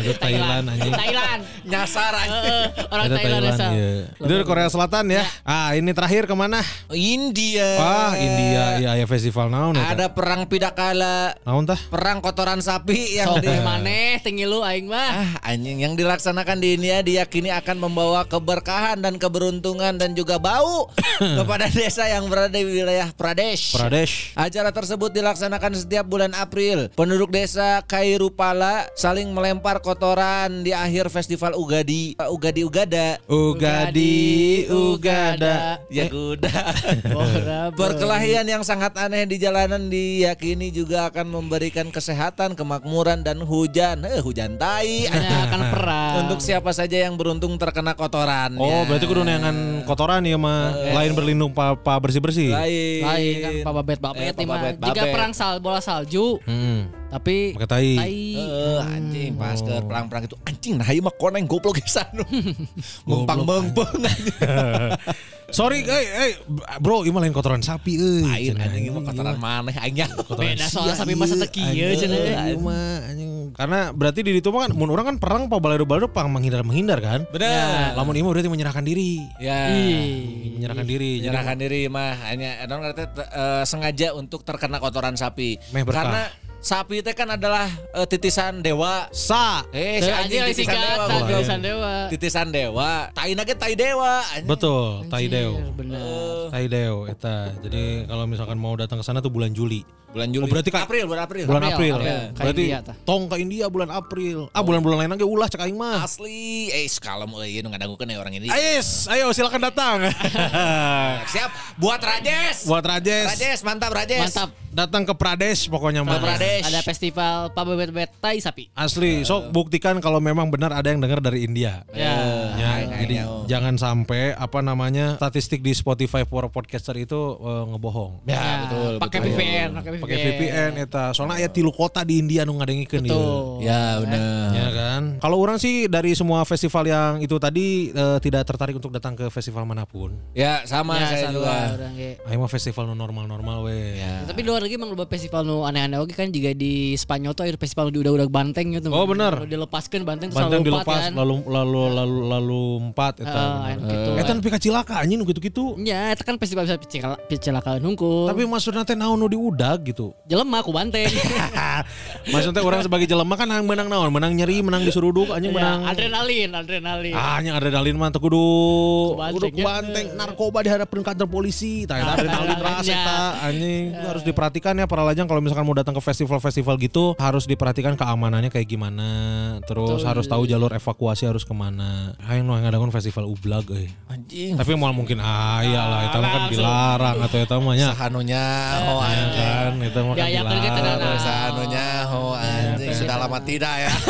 itu 0.00 0.14
Thailand 0.24 0.72
anjing. 0.72 0.92
Thailand. 0.92 1.40
Nyasar 1.68 2.12
anjing 2.16 2.32
Eh, 2.44 2.64
orang 2.88 3.06
Itu 3.06 3.14
Thailand 3.16 3.42
Thailand 3.44 3.72
iya. 3.74 3.90
Itu 4.08 4.24
dari 4.24 4.44
Korea 4.44 4.68
Selatan 4.72 5.04
ya. 5.12 5.22
Ah, 5.44 5.76
ini 5.76 5.90
terakhir 5.92 6.24
ke 6.24 6.34
mana? 6.34 6.64
India 6.90 7.68
Wah, 7.76 8.12
India 8.16 8.80
ya 8.80 8.90
ya 8.96 9.06
festival 9.06 9.52
naon 9.52 9.76
eta? 9.76 9.92
Ada 9.92 10.06
perang 10.10 10.48
pidakala 10.48 11.36
Naon 11.44 11.68
tah? 11.68 11.78
Perang 11.92 12.24
kotoran 12.24 12.64
sapi 12.64 13.20
yang 13.20 13.36
di 13.38 13.52
maneh 13.60 14.20
tinggi 14.24 14.48
lu 14.48 14.64
aing 14.64 14.88
mah. 14.88 15.10
Ah, 15.12 15.52
anjing 15.52 15.84
yang 15.84 15.94
dilaksanakan 15.94 16.56
di 16.58 16.80
India 16.80 17.04
diyakini 17.04 17.52
akan 17.52 17.84
membawa 17.84 18.24
keberkahan 18.24 19.04
dan 19.04 19.20
keberuntungan 19.20 20.00
dan 20.00 20.16
juga 20.16 20.40
bau 20.40 20.88
kepada 21.38 21.68
desa 21.68 22.08
yang 22.08 22.26
berada 22.26 22.54
di 22.54 22.64
wilayah 22.64 23.12
Pradesh. 23.12 23.76
Pradesh. 23.76 24.32
Acara 24.54 24.70
tersebut 24.70 25.10
dilaksanakan 25.10 25.74
setiap 25.74 26.06
bulan 26.06 26.30
April. 26.38 26.86
Penduduk 26.94 27.34
desa 27.34 27.82
Kairupala 27.90 28.86
saling 28.94 29.26
melempar 29.34 29.82
kotoran 29.82 30.62
di 30.62 30.70
akhir 30.70 31.10
festival 31.10 31.58
Ugadi. 31.58 32.14
Uh, 32.22 32.30
Ugadi 32.30 32.62
Ugada. 32.62 33.18
Ugadi, 33.26 34.70
Ugada. 34.70 35.82
Ya 35.90 36.06
kuda. 36.06 36.54
Bora, 37.02 37.62
Perkelahian 37.82 38.46
yang 38.46 38.62
sangat 38.62 38.94
aneh 38.94 39.26
di 39.26 39.42
jalanan 39.42 39.90
diyakini 39.90 40.70
juga 40.70 41.10
akan 41.10 41.34
memberikan 41.34 41.90
kesehatan, 41.90 42.54
kemakmuran 42.54 43.26
dan 43.26 43.42
hujan. 43.42 44.06
Eh, 44.06 44.22
hujan 44.22 44.54
tai. 44.54 45.10
Hanya 45.10 45.50
akan 45.50 45.60
perang. 45.74 46.14
Untuk 46.30 46.38
siapa 46.38 46.70
saja 46.70 47.02
yang 47.02 47.18
beruntung 47.18 47.58
terkena 47.58 47.98
kotoran. 47.98 48.54
Oh, 48.54 48.86
berarti 48.86 49.02
kudu 49.10 49.26
neangan 49.26 49.82
kotoran 49.82 50.22
ya 50.22 50.38
mah. 50.38 50.78
Lain 50.94 51.10
berlindung 51.10 51.50
pa, 51.50 51.74
pa 51.74 51.98
bersih-bersih. 51.98 52.54
lain. 52.54 53.02
lain 53.02 53.34
kan 53.42 53.52
Pak 53.66 53.72
Babet 53.82 53.98
Babet 53.98 54.43
Pak 54.44 54.56
mah. 54.56 54.72
Jika 54.88 55.02
perang 55.08 55.32
sal 55.32 55.58
bola 55.58 55.80
salju 55.80 56.38
Hmm. 56.44 56.88
tapi 57.08 57.54
Pakai 57.54 57.68
tai. 57.68 57.90
tai. 57.94 58.18
Eh, 58.34 58.78
anjing 58.80 59.32
pas 59.34 59.56
ke 59.56 59.74
perang-perang 59.82 60.24
itu 60.24 60.36
anjing 60.42 60.74
nah 60.74 60.88
ieu 60.88 61.00
mah 61.00 61.14
koneng 61.14 61.44
goblok 61.44 61.78
gesan. 61.78 62.06
Mempang-mempeng 63.08 64.00
anjing. 64.00 64.36
Sorry, 65.54 65.86
eh, 65.86 66.34
eh, 66.34 66.34
bro, 66.82 67.06
ini 67.06 67.14
lain 67.14 67.30
kotoran 67.30 67.62
sapi, 67.62 67.94
euy. 67.94 68.26
Lain 68.26 68.58
anjing 68.58 68.90
mah 68.90 69.06
kotoran 69.06 69.38
maneh. 69.38 69.74
Kotoran 70.18 70.58
Beda 70.58 70.66
sia, 70.66 70.82
soal 70.82 70.98
sapi 70.98 71.14
masa 71.14 71.38
iya, 71.38 71.46
teu 71.46 71.50
kieu 71.54 71.64
anjing. 71.70 72.10
Iya 72.10 72.82
anjing. 73.06 73.32
Karena 73.54 73.94
berarti 73.94 74.26
di 74.26 74.34
mah 74.34 74.60
kan 74.66 74.70
mun 74.74 74.90
orang 74.90 75.14
kan 75.14 75.16
perang 75.22 75.42
pa 75.46 75.62
balado-balado 75.62 76.10
pang 76.10 76.26
menghindar-menghindar 76.26 76.98
kan. 76.98 77.20
Bener. 77.30 77.94
Lamun 77.94 78.18
mah 78.18 78.30
berarti 78.34 78.50
menyerahkan 78.50 78.82
diri. 78.82 79.22
Ya. 79.38 79.70
Menyerahkan 80.58 80.86
diri. 80.90 81.22
Menyerahkan 81.22 81.56
diri 81.62 81.80
mah 81.86 82.18
hanya 82.26 82.66
non 82.66 82.82
ngerti 82.82 83.04
eh, 83.14 83.62
sengaja 83.62 84.10
untuk 84.18 84.42
terkena 84.42 84.82
kotoran 84.82 85.14
sapi. 85.14 85.62
Karena 85.70 86.26
sapi 86.64 87.04
itu 87.04 87.12
kan 87.12 87.28
adalah 87.28 87.68
eh, 87.92 88.06
titisan 88.08 88.64
dewa. 88.64 89.12
sa. 89.12 89.68
Eh, 89.68 90.00
si 90.00 90.08
Teu 90.08 90.16
anjing 90.16 90.40
titisan 90.48 90.80
dewa. 90.80 91.04
goblok. 91.04 91.28
tulisan 91.28 91.60
dewa. 91.60 91.92
Titisan 92.08 92.48
dewa. 92.48 92.90
Tai 93.12 93.30
nage 93.36 93.54
tai 93.54 93.74
dewa. 93.76 94.24
anjing. 94.32 94.48
Betul, 94.48 95.04
Taideo. 95.12 95.52
Anjir, 95.60 95.72
Bener. 95.76 96.00
Taideo 96.48 96.96
eta. 97.04 97.52
Jadi 97.60 98.08
kalau 98.08 98.24
misalkan 98.24 98.56
mau 98.56 98.72
datang 98.74 98.98
ke 98.98 99.04
sana 99.04 99.20
tuh 99.20 99.28
bulan 99.28 99.52
Juli. 99.52 99.84
Bulan 100.14 100.28
Juli. 100.30 100.44
Oh, 100.46 100.48
berarti 100.48 100.70
kan- 100.70 100.86
April, 100.86 101.04
bulan 101.10 101.22
April. 101.26 101.44
Bulan 101.44 101.64
April, 101.66 101.92
April. 101.92 102.06
April. 102.06 102.38
Berarti 102.38 102.64
India 102.64 102.78
tong 103.02 103.22
ke 103.26 103.36
India 103.36 103.66
bulan 103.66 103.90
April. 103.90 104.38
Ah 104.54 104.62
bulan-bulan 104.62 104.96
lain 105.02 105.10
lagi 105.10 105.26
ulah 105.26 105.50
cek 105.50 105.58
aing 105.60 105.74
mah. 105.74 106.06
Asli, 106.06 106.70
eh 106.70 106.86
sekalem 106.86 107.26
euy 107.34 107.58
nu 107.60 107.74
ngadangukeun 107.74 108.06
ya 108.06 108.22
orang 108.22 108.38
ini. 108.38 108.46
Ais, 108.46 109.10
ayo 109.10 109.34
silakan 109.34 109.66
datang. 109.66 110.06
Siap, 111.34 111.50
buat 111.76 111.98
Rajes. 111.98 112.62
Buat 112.64 112.84
Rajes. 112.86 113.26
Rajes, 113.34 113.58
mantap 113.60 113.90
Rajes. 113.90 114.22
Mantap. 114.22 114.50
Datang 114.74 115.06
ke 115.06 115.14
Pradesh 115.14 115.70
pokoknya 115.70 116.02
mah. 116.02 116.18
Pradesh. 116.18 116.66
Ada 116.66 116.82
festival 116.82 117.54
Babet 117.54 118.10
tai 118.18 118.42
sapi. 118.42 118.66
Asli, 118.74 119.22
sok 119.22 119.50
buktikan 119.50 120.02
kalau 120.02 120.18
memang 120.18 120.50
benar 120.50 120.74
ada 120.74 120.90
yang 120.90 120.98
dengar 120.98 121.22
dari 121.22 121.46
India. 121.46 121.86
Ya. 121.94 122.14
Ya, 122.54 122.70
Aing, 122.74 122.90
jadi 122.98 123.14
aing. 123.22 123.46
jangan 123.46 123.74
sampai 123.78 124.34
apa 124.34 124.58
namanya 124.60 125.14
statistik 125.14 125.62
di 125.62 125.70
Spotify 125.70 126.26
for 126.26 126.50
podcaster 126.50 126.94
itu 126.96 127.14
eh, 127.36 127.64
ngebohong. 127.70 128.26
Ya, 128.26 128.66
betul. 128.66 128.92
Pakai. 128.98 129.18
VPN, 129.24 129.68
pakai 129.72 129.90
VPN. 129.94 130.03
Pakai 130.04 130.16
VPN 130.20 130.72
eta. 130.78 131.04
Soalnya 131.10 131.40
aya 131.40 131.48
tilu 131.48 131.72
kota 131.72 132.04
di 132.04 132.20
India 132.20 132.44
nu 132.44 132.56
ngadengikeun 132.56 133.04
ieu. 133.04 133.58
Ya 133.60 133.98
benar. 133.98 134.52
Ya 134.52 134.68
kan. 134.70 135.02
Kalau 135.18 135.36
orang 135.40 135.56
sih 135.56 135.88
dari 135.88 136.12
semua 136.12 136.44
festival 136.44 136.84
yang 136.84 137.12
itu 137.18 137.36
tadi 137.36 137.90
eh, 137.90 138.18
tidak 138.20 138.44
tertarik 138.44 138.76
untuk 138.76 138.92
datang 138.92 139.14
ke 139.14 139.26
festival 139.28 139.64
mana 139.64 139.84
pun. 139.84 140.12
Ya 140.36 140.62
sama 140.64 140.96
Ya, 140.96 141.06
saya 141.08 141.26
juga. 141.30 141.54
Ayo 142.26 142.36
mah 142.36 142.50
festival 142.50 142.86
nu 142.86 142.94
normal-normal 142.94 143.64
we. 143.64 143.98
Ya. 143.98 144.24
Tapi 144.24 144.40
luar 144.42 144.60
lagi 144.62 144.76
emang 144.76 144.92
loba 144.92 145.06
festival 145.06 145.42
nu 145.42 145.64
aneh-aneh 145.64 145.96
oke 145.96 146.12
kan 146.12 146.28
juga 146.28 146.52
di 146.52 146.92
Spanyol 146.94 147.32
tuh 147.32 147.46
ada 147.46 147.56
festival 147.56 147.88
di 147.88 147.98
udah-udah 148.02 148.28
banteng 148.28 148.74
gitu. 148.74 148.90
Oh, 148.90 149.06
bener. 149.06 149.32
Kalau 149.32 149.48
dilepaskan 149.48 150.02
banteng 150.02 150.28
Banteng 150.34 150.66
dilepas 150.66 151.08
kan. 151.08 151.12
lalu 151.14 151.46
lalu 151.46 151.80
lalu 151.94 152.16
lalu 152.26 152.62
empat 152.90 153.22
eta. 153.22 153.30
Ah, 153.30 153.70
bener. 153.70 153.78
anu 153.78 153.82
gitu. 153.86 154.10
Eta 154.18 154.30
nepi 154.34 154.48
ka 154.50 154.58
cilaka 154.58 154.94
anjing 154.98 155.18
nu 155.22 155.24
gitu-gitu. 155.24 155.78
Ya, 155.78 156.10
itu 156.10 156.26
kan 156.26 156.34
festival 156.36 156.66
bisa 156.66 156.76
kecelakaan 157.30 157.78
hungkul. 157.86 158.26
Tapi 158.26 158.42
maksudnya 158.44 158.82
teh 158.82 158.98
naon 158.98 159.14
nu 159.14 159.30
diudag 159.30 159.78
gitu. 159.86 159.93
Jelema 160.24 160.58
aku 160.58 160.70
banteng. 160.70 161.06
Maksudnya 162.32 162.60
orang 162.60 162.80
sebagai 162.80 163.04
jelema 163.04 163.34
kan 163.34 163.46
yang 163.46 163.62
menang 163.62 163.86
naon, 163.86 164.10
menang 164.10 164.32
nyeri, 164.32 164.60
menang 164.60 164.82
disuruduk, 164.82 165.30
anjing 165.30 165.50
Ya, 165.50 165.56
menang. 165.56 165.80
adrenalin, 165.86 166.50
adrenalin. 166.50 167.12
Ah, 167.12 167.38
yang 167.38 167.54
adrenalin 167.54 167.94
mah 167.94 168.10
kudu 168.10 168.44
kudu 169.14 169.46
ya. 169.52 169.64
banteng 169.64 170.06
narkoba 170.14 170.58
dihadapkeun 170.60 171.04
kantor 171.04 171.28
polisi. 171.28 171.84
Tah 171.84 172.00
adrenalin 172.00 172.58
ras 172.64 172.82
Adrenalinnya. 172.82 172.96
eta 172.96 173.18
anjing 173.42 173.84
Itu 173.92 174.06
harus 174.08 174.22
diperhatikan 174.24 174.74
ya 174.74 174.86
para 174.86 175.02
lajang 175.02 175.26
kalau 175.26 175.38
misalkan 175.38 175.62
mau 175.62 175.76
datang 175.76 175.92
ke 175.92 176.02
festival-festival 176.02 176.74
gitu 176.78 177.14
harus 177.16 177.44
diperhatikan 177.44 177.94
keamanannya 177.94 178.48
kayak 178.48 178.66
gimana. 178.66 179.08
Terus 179.64 180.00
Betul. 180.00 180.08
harus 180.08 180.26
tahu 180.26 180.42
jalur 180.44 180.72
evakuasi 180.72 181.28
harus 181.28 181.44
ke 181.44 181.52
mana. 181.52 182.16
Hayang 182.24 182.44
nu 182.44 182.56
ngadagun 182.56 182.88
festival 182.88 183.28
ublag 183.28 183.68
euy. 183.68 183.92
Anjing. 184.14 184.52
Tapi 184.54 184.70
mau 184.74 184.94
mungkin 184.94 185.18
aya 185.18 185.82
lah 185.90 186.00
mah 186.06 186.22
kan 186.22 186.42
dilarang 186.46 187.16
atau 187.20 187.36
eta 187.36 187.54
mah 187.58 187.74
nya. 187.74 187.88
Sahanunya 187.90 188.44
ho 188.78 188.94
Ya 188.94 189.08
anjing. 189.10 189.34
kan, 189.34 189.72
itu 189.82 189.98
mah 189.98 190.14
kan 190.14 190.22
Diayakeun 190.22 190.54
ke 190.54 190.70
dilarang. 190.70 190.98
tenang. 191.02 191.18
Sahanunya 191.18 191.86
ho 192.06 192.22
anjing. 192.32 192.94
Sudah 192.94 193.16
lama 193.18 193.38
tidak 193.42 193.74
ya. 193.76 193.90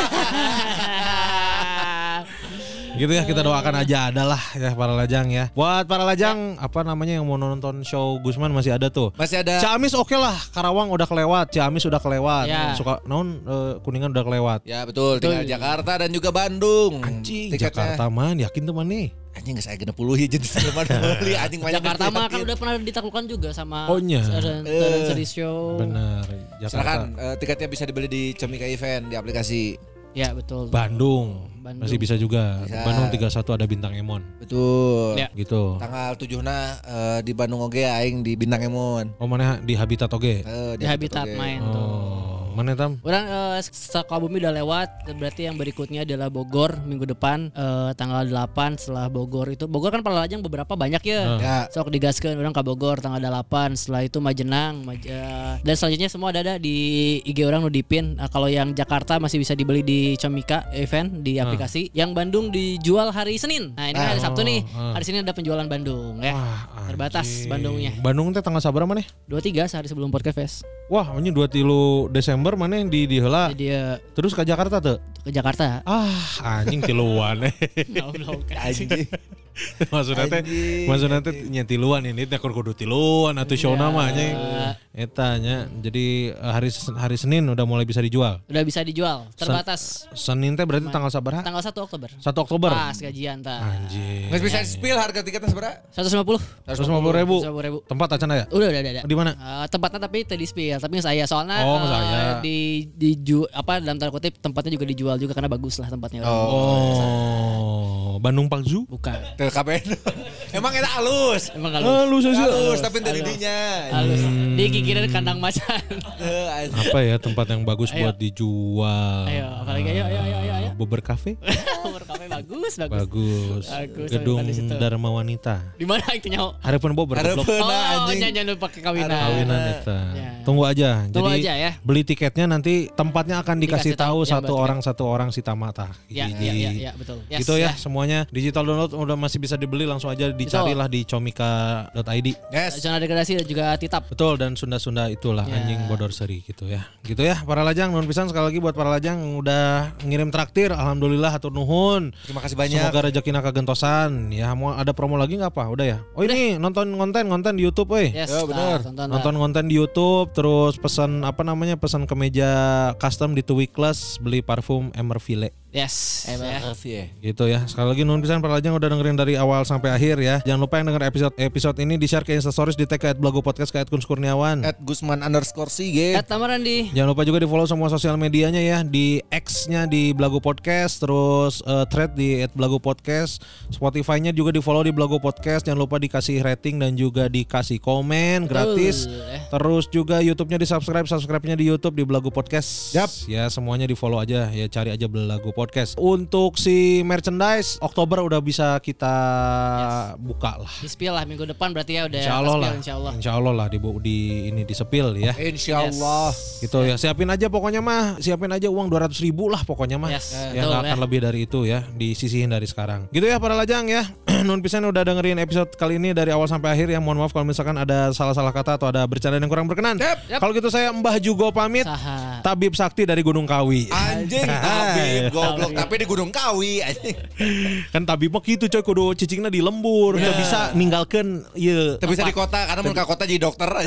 Gitu 2.94 3.10
ya 3.10 3.26
kita 3.26 3.43
doakan 3.43 3.82
aja 3.82 4.14
adalah 4.14 4.39
ya 4.55 4.70
para 4.70 4.94
lajang 4.94 5.26
ya. 5.26 5.51
Buat 5.51 5.90
para 5.90 6.06
lajang 6.06 6.55
apa 6.55 6.86
namanya 6.86 7.18
yang 7.18 7.26
mau 7.26 7.35
nonton 7.35 7.82
show 7.82 8.22
Gusman 8.22 8.55
masih 8.55 8.70
ada 8.70 8.86
tuh. 8.86 9.10
Masih 9.18 9.43
ada 9.43 9.59
Ciamis 9.59 9.98
oke 9.98 10.14
lah, 10.14 10.39
Karawang 10.55 10.94
udah 10.94 11.02
kelewat, 11.02 11.51
Ciamis 11.51 11.82
udah 11.82 11.98
kelewat, 11.98 12.47
Ya. 12.47 12.70
suka 12.78 13.02
non 13.02 13.43
eh, 13.43 13.82
kuningan 13.82 14.14
udah 14.14 14.22
kelewat. 14.22 14.59
Ya 14.62 14.86
betul, 14.86 15.18
tinggal 15.18 15.43
Jakarta 15.43 16.06
dan 16.06 16.14
juga 16.14 16.31
Bandung. 16.31 17.02
Anjing, 17.02 17.51
Tiketnya- 17.51 17.98
Jakarta 17.98 18.06
man, 18.06 18.39
yakin 18.39 18.62
teman 18.62 18.86
nih. 18.86 19.10
Anjing 19.35 19.59
geus 19.59 19.66
aya 19.66 19.77
60 19.77 19.94
hiji 20.15 20.39
jadi 20.39 20.47
teman 20.70 20.85
beli 21.19 21.35
anjing 21.35 21.59
banyak 21.59 21.82
Jakarta 21.82 22.06
mah 22.09 22.27
kan 22.27 22.39
udah 22.40 22.56
pernah 22.56 22.74
ditaklukkan 22.78 23.24
juga 23.27 23.51
sama 23.51 23.90
Oh, 23.90 23.98
nya. 23.98 24.23
Saran 24.23 24.62
Eh. 24.62 25.27
Show. 25.27 25.74
Bener, 25.77 26.23
Jakarta. 26.62 26.70
Silakan 26.70 27.01
eh, 27.19 27.35
tiketnya 27.36 27.66
bisa 27.66 27.82
dibeli 27.85 28.06
di 28.06 28.23
Comika 28.32 28.62
Event 28.62 29.11
di 29.11 29.16
aplikasi. 29.19 29.74
Ya 30.15 30.31
betul. 30.31 30.70
Bandung. 30.70 31.51
Bandung. 31.59 31.82
masih 31.82 31.98
bisa 31.98 32.15
juga. 32.15 32.62
Bisa. 32.62 32.86
Bandung 32.86 33.11
31 33.11 33.56
ada 33.56 33.66
bintang 33.66 33.93
Emon. 33.93 34.23
Betul. 34.39 35.19
Ya. 35.19 35.27
Gitu. 35.35 35.81
Tanggal 35.82 36.15
7 36.15 36.39
na 36.39 36.56
eh, 36.78 37.19
di 37.27 37.32
Bandung 37.35 37.59
oge 37.59 37.82
aing 37.82 38.23
di 38.23 38.39
Bintang 38.39 38.62
Emon. 38.62 39.11
Oh 39.19 39.27
mana 39.27 39.59
di 39.59 39.74
Habitat 39.74 40.06
oge. 40.09 40.47
Eh, 40.47 40.73
Di 40.78 40.86
Habitat 40.86 41.27
oge. 41.27 41.35
main 41.35 41.59
tuh. 41.59 42.34
Mana 42.55 42.78
tam? 42.78 43.02
Orang 43.02 43.24
eh, 43.26 43.60
Sukabumi 43.66 44.39
udah 44.39 44.55
lewat, 44.55 44.89
berarti 45.18 45.51
yang 45.51 45.59
berikutnya 45.59 46.06
adalah 46.06 46.31
Bogor 46.31 46.78
minggu 46.86 47.05
depan 47.05 47.51
eh, 47.51 47.90
tanggal 47.98 48.22
8 48.24 48.78
setelah 48.78 49.10
Bogor 49.10 49.51
itu. 49.51 49.66
Bogor 49.66 49.90
kan 49.90 50.06
para 50.06 50.22
lajang 50.22 50.39
beberapa 50.39 50.78
banyak 50.78 51.02
ya. 51.02 51.20
Ya. 51.43 51.56
Sok 51.68 51.90
digaskeun 51.90 52.39
orang 52.39 52.55
ke 52.55 52.62
Bogor 52.62 53.02
tanggal 53.02 53.18
8 53.18 53.74
setelah 53.74 54.06
itu 54.06 54.22
Majenang 54.22 54.86
Maj- 54.86 55.05
eh, 55.05 55.59
dan 55.60 55.74
selanjutnya 55.74 56.06
semua 56.06 56.31
ada 56.31 56.40
ada 56.40 56.55
di 56.56 57.18
IG 57.26 57.43
orang 57.43 57.64
nu 57.64 57.72
dipin 57.72 58.14
Nah, 58.14 58.28
kalau 58.31 58.47
yang 58.47 58.76
Jakarta 58.76 59.16
masih 59.18 59.40
bisa 59.40 59.56
dibeli 59.56 59.82
di 59.82 60.14
Comika 60.14 60.68
event 60.70 61.24
di 61.24 61.40
aplikasi 61.40 61.90
yang 61.97 62.12
Bandung 62.14 62.52
dijual 62.52 63.10
hari 63.10 63.40
Senin 63.40 63.72
nah 63.74 63.90
ini 63.90 63.97
kan 63.97 64.14
hari 64.14 64.20
Sabtu 64.22 64.44
nih 64.44 64.60
ah. 64.76 64.94
hari 64.94 65.05
Senin 65.09 65.24
ada 65.26 65.32
penjualan 65.35 65.64
Bandung 65.66 66.20
ya 66.22 66.36
Wah, 66.36 66.86
terbatas 66.86 67.26
anjing. 67.26 67.51
Bandungnya 67.51 67.93
Bandung 67.98 68.31
teh 68.31 68.44
tanggal 68.44 68.62
sabar 68.62 68.85
mana? 68.85 69.02
23 69.26 69.66
sehari 69.66 69.89
sebelum 69.90 70.12
podcast 70.12 70.36
fest 70.36 70.56
Wah, 70.93 71.16
ini 71.16 71.32
2 71.32 71.48
tilu 71.48 72.12
Desember 72.44 72.60
mana 72.60 72.76
yang 72.76 72.92
di 72.92 73.08
di 73.08 73.16
heula. 73.16 73.48
jadi 73.48 73.66
eh, 73.72 73.96
Terus 74.12 74.36
ke 74.36 74.44
Jakarta 74.44 74.76
tuh. 74.76 75.00
ke 75.24 75.32
Jakarta 75.32 75.80
Ah, 75.80 76.12
anjing 76.60 76.84
tiluan. 76.84 77.40
Anjing. 78.52 79.08
maksudnya 79.86 80.26
teh 80.26 80.42
Anjing. 80.42 80.84
maksudnya 80.84 81.18
teh 81.22 81.46
nya 81.46 81.62
tiluan 81.62 82.02
ini 82.02 82.26
teh 82.26 82.36
kudu 82.36 82.74
tiluan 82.74 83.32
atau 83.34 83.54
show 83.54 83.72
nama 83.72 84.10
anjing. 84.10 84.34
Eta 84.92 85.38
nya. 85.38 85.64
Jadi 85.72 86.28
eh, 86.28 86.52
hari 86.52 86.68
hari 86.92 87.16
Senin 87.16 87.48
udah 87.48 87.64
mulai 87.64 87.82
bisa 87.82 87.98
dijual. 87.98 88.44
udah 88.44 88.60
bisa 88.62 88.82
dijual 88.82 89.24
terbatas 89.32 90.04
Senin 90.12 90.52
teh 90.52 90.68
berarti 90.68 90.90
tanggal 90.90 91.08
sabar? 91.08 91.40
tanggal 91.40 91.62
1 91.62 91.72
Oktober 91.72 92.12
1 92.12 92.20
Oktober. 92.20 92.68
pas 92.68 92.92
gajian 92.92 93.40
ta 93.40 93.64
Anjing. 93.64 94.28
Nggak 94.28 94.42
bisa 94.42 94.58
spill 94.60 94.98
harga 94.98 95.24
tiketnya 95.24 95.48
seberapa? 95.48 95.80
150 95.88 96.68
150 96.68 97.16
ribu. 97.16 97.36
150 97.40 97.64
ribu 97.64 97.78
Tempat 97.86 98.08
acan 98.12 98.28
ya? 98.28 98.44
udah 98.52 98.68
udah 98.68 98.80
udah, 98.82 98.92
udah. 98.92 99.04
Di 99.06 99.14
mana? 99.16 99.30
Eh, 99.32 99.66
tempatnya 99.72 100.00
tapi 100.02 100.18
tadi 100.26 100.44
spill 100.44 100.76
tapi 100.76 100.92
nggak 100.94 101.06
saya 101.06 101.24
soalnya 101.24 101.64
Oh, 101.64 101.78
nggak 101.80 102.02
saya. 102.35 102.43
di 102.43 102.59
di 102.90 103.11
ju- 103.19 103.48
apa 103.48 103.78
dalam 103.78 103.97
tanda 103.97 104.11
kutip 104.11 104.35
tempatnya 104.36 104.73
juga 104.73 104.86
dijual 104.86 105.16
juga 105.16 105.32
karena 105.32 105.47
bagus 105.47 105.77
lah 105.77 105.86
tempatnya 105.86 106.23
Oh, 106.24 108.16
Bandung 108.16 108.47
Pagzu? 108.47 108.86
bukan 108.86 109.19
Ke 109.35 109.48
KPN. 109.48 109.85
Emang 110.56 110.70
enak 110.70 110.86
halus. 110.93 111.51
emang 111.51 111.74
halus 111.74 111.90
Halus 112.01 112.24
aja. 112.27 112.47
Halus 112.47 112.78
tapi 112.78 112.98
dari 112.98 113.20
dinya. 113.20 113.59
halus 113.90 114.23
Hmm. 114.24 114.55
di 114.55 114.70
gigiran 114.70 115.05
kandang 115.09 115.39
macan 115.39 115.82
Eh. 116.16 116.70
Apa 116.70 116.98
ya 117.01 117.19
tempat 117.19 117.47
yang 117.48 117.62
bagus 117.62 117.90
Ayo. 117.90 118.06
buat 118.06 118.16
dijual? 118.16 119.27
ayo 119.27 119.47
apalagi 119.59 119.89
ayo 119.90 120.05
ayo 120.05 120.20
ayo 120.20 120.36
ayo, 120.39 120.52
ayo. 120.55 120.70
Bobber 120.74 121.01
Cafe? 121.01 121.35
Umur 121.85 122.02
kafe 122.02 122.27
bagus 122.27 122.74
bagus 122.77 122.94
Bagus. 122.97 123.66
Bagus, 123.66 124.09
Gedung. 124.09 124.39
Dharma 124.73 125.11
Wanita. 125.12 125.74
di 125.74 125.82
mana 125.82 126.06
itu 126.12 126.27
nyawa 126.28 126.55
Harapan 126.61 126.90
Bobber. 126.93 127.19
goblok. 127.19 127.44
Harapan 127.44 127.61
oh 127.61 128.06
anjing. 128.06 128.19
jangan 128.20 128.35
jangan 128.36 128.56
pakai 128.56 128.81
kawinan 128.81 129.11
Kawinan 129.11 129.61
eta. 129.74 129.98
Ya. 130.15 130.31
Tunggu 130.43 130.62
aja. 130.65 130.90
Tunggu 131.09 131.28
Jadi 131.31 131.40
aja 131.40 131.52
ya. 131.59 131.70
beli 131.81 132.02
tiketnya 132.24 132.48
nanti 132.48 132.88
tempatnya 132.88 133.44
akan 133.44 133.60
dikasih, 133.60 133.92
Dikasih 133.92 134.01
tahu 134.01 134.16
tahu 134.16 134.18
yang 134.24 134.32
satu 134.32 134.48
buat 134.48 134.64
orang 134.64 134.78
satu 134.80 135.02
orang 135.05 135.28
si 135.28 135.44
Tamata. 135.44 135.92
ya 136.09 136.24
Gigi. 136.24 136.40
ya 136.40 136.52
ya 136.55 136.70
ya 136.72 136.92
betul 136.96 137.20
Yes, 137.28 137.44
gitu 137.44 137.60
ya, 137.60 137.76
semuanya 137.76 138.24
digital 138.32 138.64
download 138.64 138.96
udah 138.96 139.12
masih 139.12 139.36
bisa 139.36 139.55
dibeli 139.55 139.84
langsung 139.84 140.09
aja 140.09 140.32
dicarilah 140.32 140.88
di 140.88 141.05
comika.id. 141.05 142.28
Yes. 142.48 142.80
zona 142.80 142.96
degradasi 142.96 143.36
dan 143.36 143.46
juga 143.46 143.64
titap 143.76 144.09
Betul 144.09 144.36
dan 144.36 144.55
Sunda-Sunda 144.55 145.09
itulah 145.09 145.44
Ya. 145.44 145.60
anjing 145.60 145.84
bodor 145.84 146.09
seri 146.10 146.40
gitu 146.40 146.64
ya. 146.64 146.88
Gitu 147.02 147.20
ya 147.20 147.44
para 147.44 147.60
lajang 147.60 147.92
nuhun 147.92 148.09
pisan 148.09 148.24
sekali 148.24 148.48
lagi 148.48 148.59
buat 148.59 148.72
para 148.72 148.88
lajang 148.88 149.20
yang 149.20 149.32
udah 149.36 149.92
ngirim 150.01 150.32
traktir 150.32 150.72
alhamdulillah 150.72 151.28
hatur 151.28 151.52
nuhun. 151.52 152.16
Terima 152.24 152.40
kasih 152.40 152.56
banyak. 152.56 152.80
Semoga 152.80 153.01
rezekina 153.05 153.40
kagentosan. 153.40 154.32
Ya 154.32 154.48
mau 154.55 154.72
ada 154.72 154.96
promo 154.96 155.20
lagi 155.20 155.36
nggak 155.36 155.52
apa? 155.52 155.68
Udah 155.68 155.84
ya. 155.84 155.98
Oh 156.16 156.22
ini 156.22 156.56
nonton 156.56 156.88
konten 156.94 157.28
konten 157.28 157.52
di 157.55 157.62
YouTube 157.62 157.92
weh. 157.92 158.09
yes 158.10 158.32
Ya, 158.32 158.40
bener. 158.44 158.80
nah, 158.80 158.88
tonton 158.88 159.06
Nonton 159.10 159.34
konten 159.36 159.64
di 159.68 159.74
YouTube 159.76 160.32
terus 160.32 160.78
pesan 160.78 161.20
apa 161.20 161.42
namanya 161.42 161.76
pesan 161.76 162.06
kemeja 162.14 162.94
custom 163.02 163.34
di 163.34 163.42
Two 163.42 163.58
Weekless 163.58 164.22
beli 164.22 164.38
parfum 164.38 164.94
Emerville. 164.94 165.63
Yes 165.74 166.24
ya. 166.30 166.38
Makasih 166.38 166.92
ya. 166.94 167.05
Gitu 167.20 167.44
ya. 167.51 167.60
Sekali 167.66 167.86
lagi 167.90 168.02
nuhun 168.06 168.22
pisan 168.22 168.38
para 168.38 168.56
lajang 168.56 168.78
udah 168.78 168.88
dengerin 168.88 169.16
dari 169.18 169.34
awal 169.34 169.66
sampai 169.66 169.90
akhir 169.90 170.16
ya. 170.22 170.38
Jangan 170.46 170.60
lupa 170.62 170.78
yang 170.78 170.86
denger 170.92 171.05
episode 171.10 171.34
episode 171.36 171.76
ini 171.82 171.98
di 171.98 172.06
share 172.06 172.22
ke 172.22 172.32
Instastories 172.36 172.78
di 172.78 172.86
tag 172.86 173.02
ke 173.02 173.10
@blago 173.18 173.42
podcast 173.42 173.74
ke 173.74 173.82
@kuns 173.90 174.06
Kurniawan. 174.06 174.62
At 174.62 174.78
Gusman 174.80 175.20
underscore 175.20 175.68
Sige. 175.68 176.14
At 176.14 176.30
Tamarandi 176.30 176.94
Jangan 176.94 177.10
lupa 177.10 177.26
juga 177.26 177.42
di 177.42 177.48
follow 177.51 177.66
semua 177.66 177.90
sosial 177.90 178.14
medianya 178.14 178.62
ya 178.62 178.78
di 178.86 179.18
X-nya 179.28 179.90
di 179.90 180.14
Blago 180.14 180.38
Podcast, 180.38 181.02
terus 181.02 181.60
eh, 181.66 181.84
thread 181.90 182.14
di 182.14 182.46
@blago 182.55 182.78
podcast, 182.78 183.42
Spotify-nya 183.74 184.30
juga 184.30 184.55
di 184.55 184.62
follow 184.62 184.86
di 184.86 184.92
Blago 184.94 185.18
Podcast. 185.18 185.66
Jangan 185.66 185.80
lupa 185.82 185.98
dikasih 185.98 186.40
rating 186.44 186.78
dan 186.78 186.94
juga 186.94 187.26
dikasih 187.26 187.82
komen 187.82 188.46
gratis. 188.46 189.10
Betul, 189.10 189.34
eh. 189.34 189.40
Terus 189.51 189.84
juga 189.90 190.16
YouTube-nya 190.22 190.59
di 190.60 190.66
subscribe, 190.68 191.06
subscribe-nya 191.09 191.59
di 191.59 191.66
YouTube 191.66 191.98
di 191.98 192.05
Blago 192.06 192.30
Podcast. 192.30 192.94
Yap. 192.94 193.10
Ya 193.26 193.51
semuanya 193.51 193.90
di 193.90 193.96
follow 193.98 194.22
aja 194.22 194.48
ya 194.55 194.66
cari 194.70 194.94
aja 194.94 195.10
Blago 195.10 195.51
Podcast. 195.51 195.63
Untuk 195.94 196.56
si 196.56 197.00
merchandise 197.00 197.78
Oktober 197.80 198.20
udah 198.20 198.40
bisa 198.40 198.76
kita 198.78 199.14
buka 200.16 200.60
lah. 200.60 200.72
di 200.80 200.88
spill 200.88 201.14
lah 201.14 201.24
minggu 201.24 201.46
depan 201.46 201.70
berarti 201.70 201.96
ya 201.96 202.02
udah 202.04 202.18
Insya 202.20 202.34
Allah 202.36 202.56
lah, 202.56 202.70
insya 202.74 202.92
Allah 202.96 203.12
Insya 203.14 203.32
Allah 203.32 203.52
lah 203.54 203.66
di, 203.68 203.78
di 204.00 204.16
ini 204.50 204.62
di 204.62 204.74
sepil 204.74 205.14
ya. 205.16 205.32
Insya 205.36 205.86
Allah. 205.86 206.30
gitu 206.60 206.80
ya 206.80 206.96
siapin 206.96 207.28
aja 207.28 207.46
pokoknya 207.46 207.84
mah 207.84 208.16
siapin 208.18 208.48
aja 208.48 208.66
uang 208.66 208.88
200 208.88 209.12
ribu 209.20 209.48
lah 209.48 209.60
pokoknya 209.62 209.96
mah 209.96 210.10
Yes, 210.10 210.32
ya 210.54 210.62
nggak 210.64 210.80
akan 210.86 210.98
ya. 210.98 211.02
lebih 211.02 211.18
dari 211.20 211.38
itu 211.44 211.66
ya 211.66 211.82
disisihin 211.90 212.48
dari 212.48 212.64
sekarang 212.64 213.10
gitu 213.10 213.26
ya 213.26 213.36
para 213.36 213.52
lajang 213.52 213.84
ya 213.86 214.04
Nun 214.46 214.60
pisan 214.60 214.84
udah 214.84 215.02
dengerin 215.02 215.40
episode 215.40 215.72
kali 215.74 215.96
ini 215.96 216.12
dari 216.12 216.28
awal 216.30 216.44
sampai 216.44 216.72
akhir 216.72 216.88
ya 216.88 217.00
mohon 217.00 217.16
maaf 217.16 217.32
kalau 217.32 217.44
misalkan 217.44 217.76
ada 217.76 218.12
salah-salah 218.12 218.52
kata 218.52 218.76
atau 218.76 218.88
ada 218.88 219.04
bercanda 219.04 219.36
yang 219.36 219.48
kurang 219.48 219.66
berkenan 219.66 219.96
Yap. 219.96 220.18
Yap. 220.28 220.38
kalau 220.40 220.52
gitu 220.52 220.68
saya 220.68 220.92
Mbah 220.92 221.16
Jugo 221.18 221.48
pamit 221.50 221.84
Saha. 221.84 222.40
Tabib 222.40 222.72
Sakti 222.72 223.04
dari 223.04 223.20
Gunung 223.20 223.44
Kawi 223.44 223.88
Anjing. 223.88 224.44
Goblok. 225.34 225.53
Goblok, 225.55 225.70
tapi 225.78 225.94
di 226.02 226.06
Gunung 226.06 226.31
Kawi. 226.35 226.82
Kan 227.94 228.02
tabib 228.02 228.35
mah 228.35 228.43
gitu 228.43 228.66
coy 228.66 228.82
kudu 228.82 229.05
cicingna 229.14 229.48
di 229.48 229.62
lembur, 229.62 230.18
Iya. 230.18 230.31
teu 230.31 230.32
bisa 230.43 230.59
ninggalkeun 230.74 231.28
ieu. 231.55 231.97
Tapi 232.02 232.10
bisa 232.10 232.26
di 232.26 232.35
kota 232.35 232.66
karena 232.66 232.81
mun 232.82 232.94
ka 232.94 233.06
kota 233.06 233.22
jadi 233.24 233.39
dokter. 233.39 233.70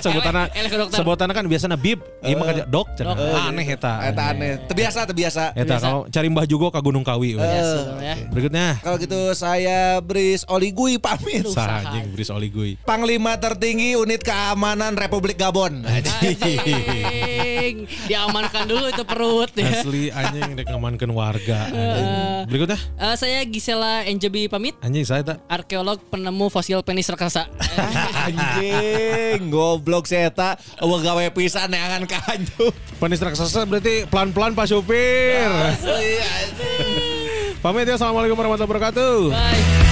ke 0.00 0.76
dokter. 0.76 0.98
sebutanna 1.02 1.32
kan 1.34 1.44
biasana 1.44 1.76
bib, 1.76 2.00
ieu 2.24 2.36
mah 2.38 2.46
kan 2.48 2.56
dok 2.68 2.86
cenah. 2.96 3.16
Aneh 3.50 3.66
eta. 3.66 3.92
Eta 4.08 4.22
aneh. 4.32 4.56
Terbiasa, 4.64 5.00
terbiasa. 5.04 5.44
Eta 5.52 5.76
kalau 5.82 6.06
cari 6.08 6.28
Mbah 6.30 6.46
Jugo 6.46 6.70
ka 6.70 6.80
Gunung 6.80 7.04
Kawi. 7.04 7.36
Ya, 7.36 7.62
ya. 8.00 8.14
Berikutnya 8.30 8.78
Kalau 8.80 8.96
gitu 9.00 9.34
saya 9.34 9.98
Bris 10.00 10.46
Oligui 10.46 10.96
pamit. 11.02 11.44
Sah 11.50 11.82
anjing 11.84 12.14
Bris 12.14 12.30
Oligui. 12.30 12.78
Panglima 12.86 13.36
tertinggi 13.36 13.98
unit 13.98 14.22
keamanan 14.22 14.94
Republik 14.94 15.36
Gabon. 15.36 15.82
Anjing. 15.84 17.74
Diamankan 18.06 18.64
dulu 18.68 18.86
itu 18.90 19.04
perut 19.06 19.50
ya. 19.56 19.82
Asli 19.82 20.10
anjing 20.12 20.59
rek 20.60 20.68
ngamankeun 20.68 21.10
warga. 21.10 21.58
anjing. 21.72 22.08
Berikutnya 22.46 22.78
Eh, 22.94 23.14
saya 23.16 23.40
Gisela 23.42 24.04
Enjebi 24.04 24.44
pamit. 24.46 24.76
anjing 24.80 25.02
saya 25.02 25.24
tak 25.24 25.40
Arkeolog 25.48 25.96
penemu 26.06 26.46
fosil 26.48 26.84
penis 26.84 27.08
raksasa. 27.08 27.48
Anjing, 28.28 29.48
goblok 29.48 30.04
si 30.04 30.14
eta 30.14 30.60
eueuh 30.76 31.00
gawe 31.00 31.24
pisan 31.32 31.72
neangan 31.72 32.04
ka 32.04 32.20
hanyu. 32.28 32.68
penis 32.96 33.18
raksasa 33.18 33.64
berarti 33.64 34.04
pelan-pelan 34.06 34.52
Pak 34.52 34.68
Supir. 34.68 35.48
Asli. 35.48 36.20
Pamit 37.60 37.84
ya 37.84 37.96
Assalamualaikum 37.96 38.36
warahmatullahi 38.36 38.68
wabarakatuh. 38.68 39.16
Bye. 39.28 39.89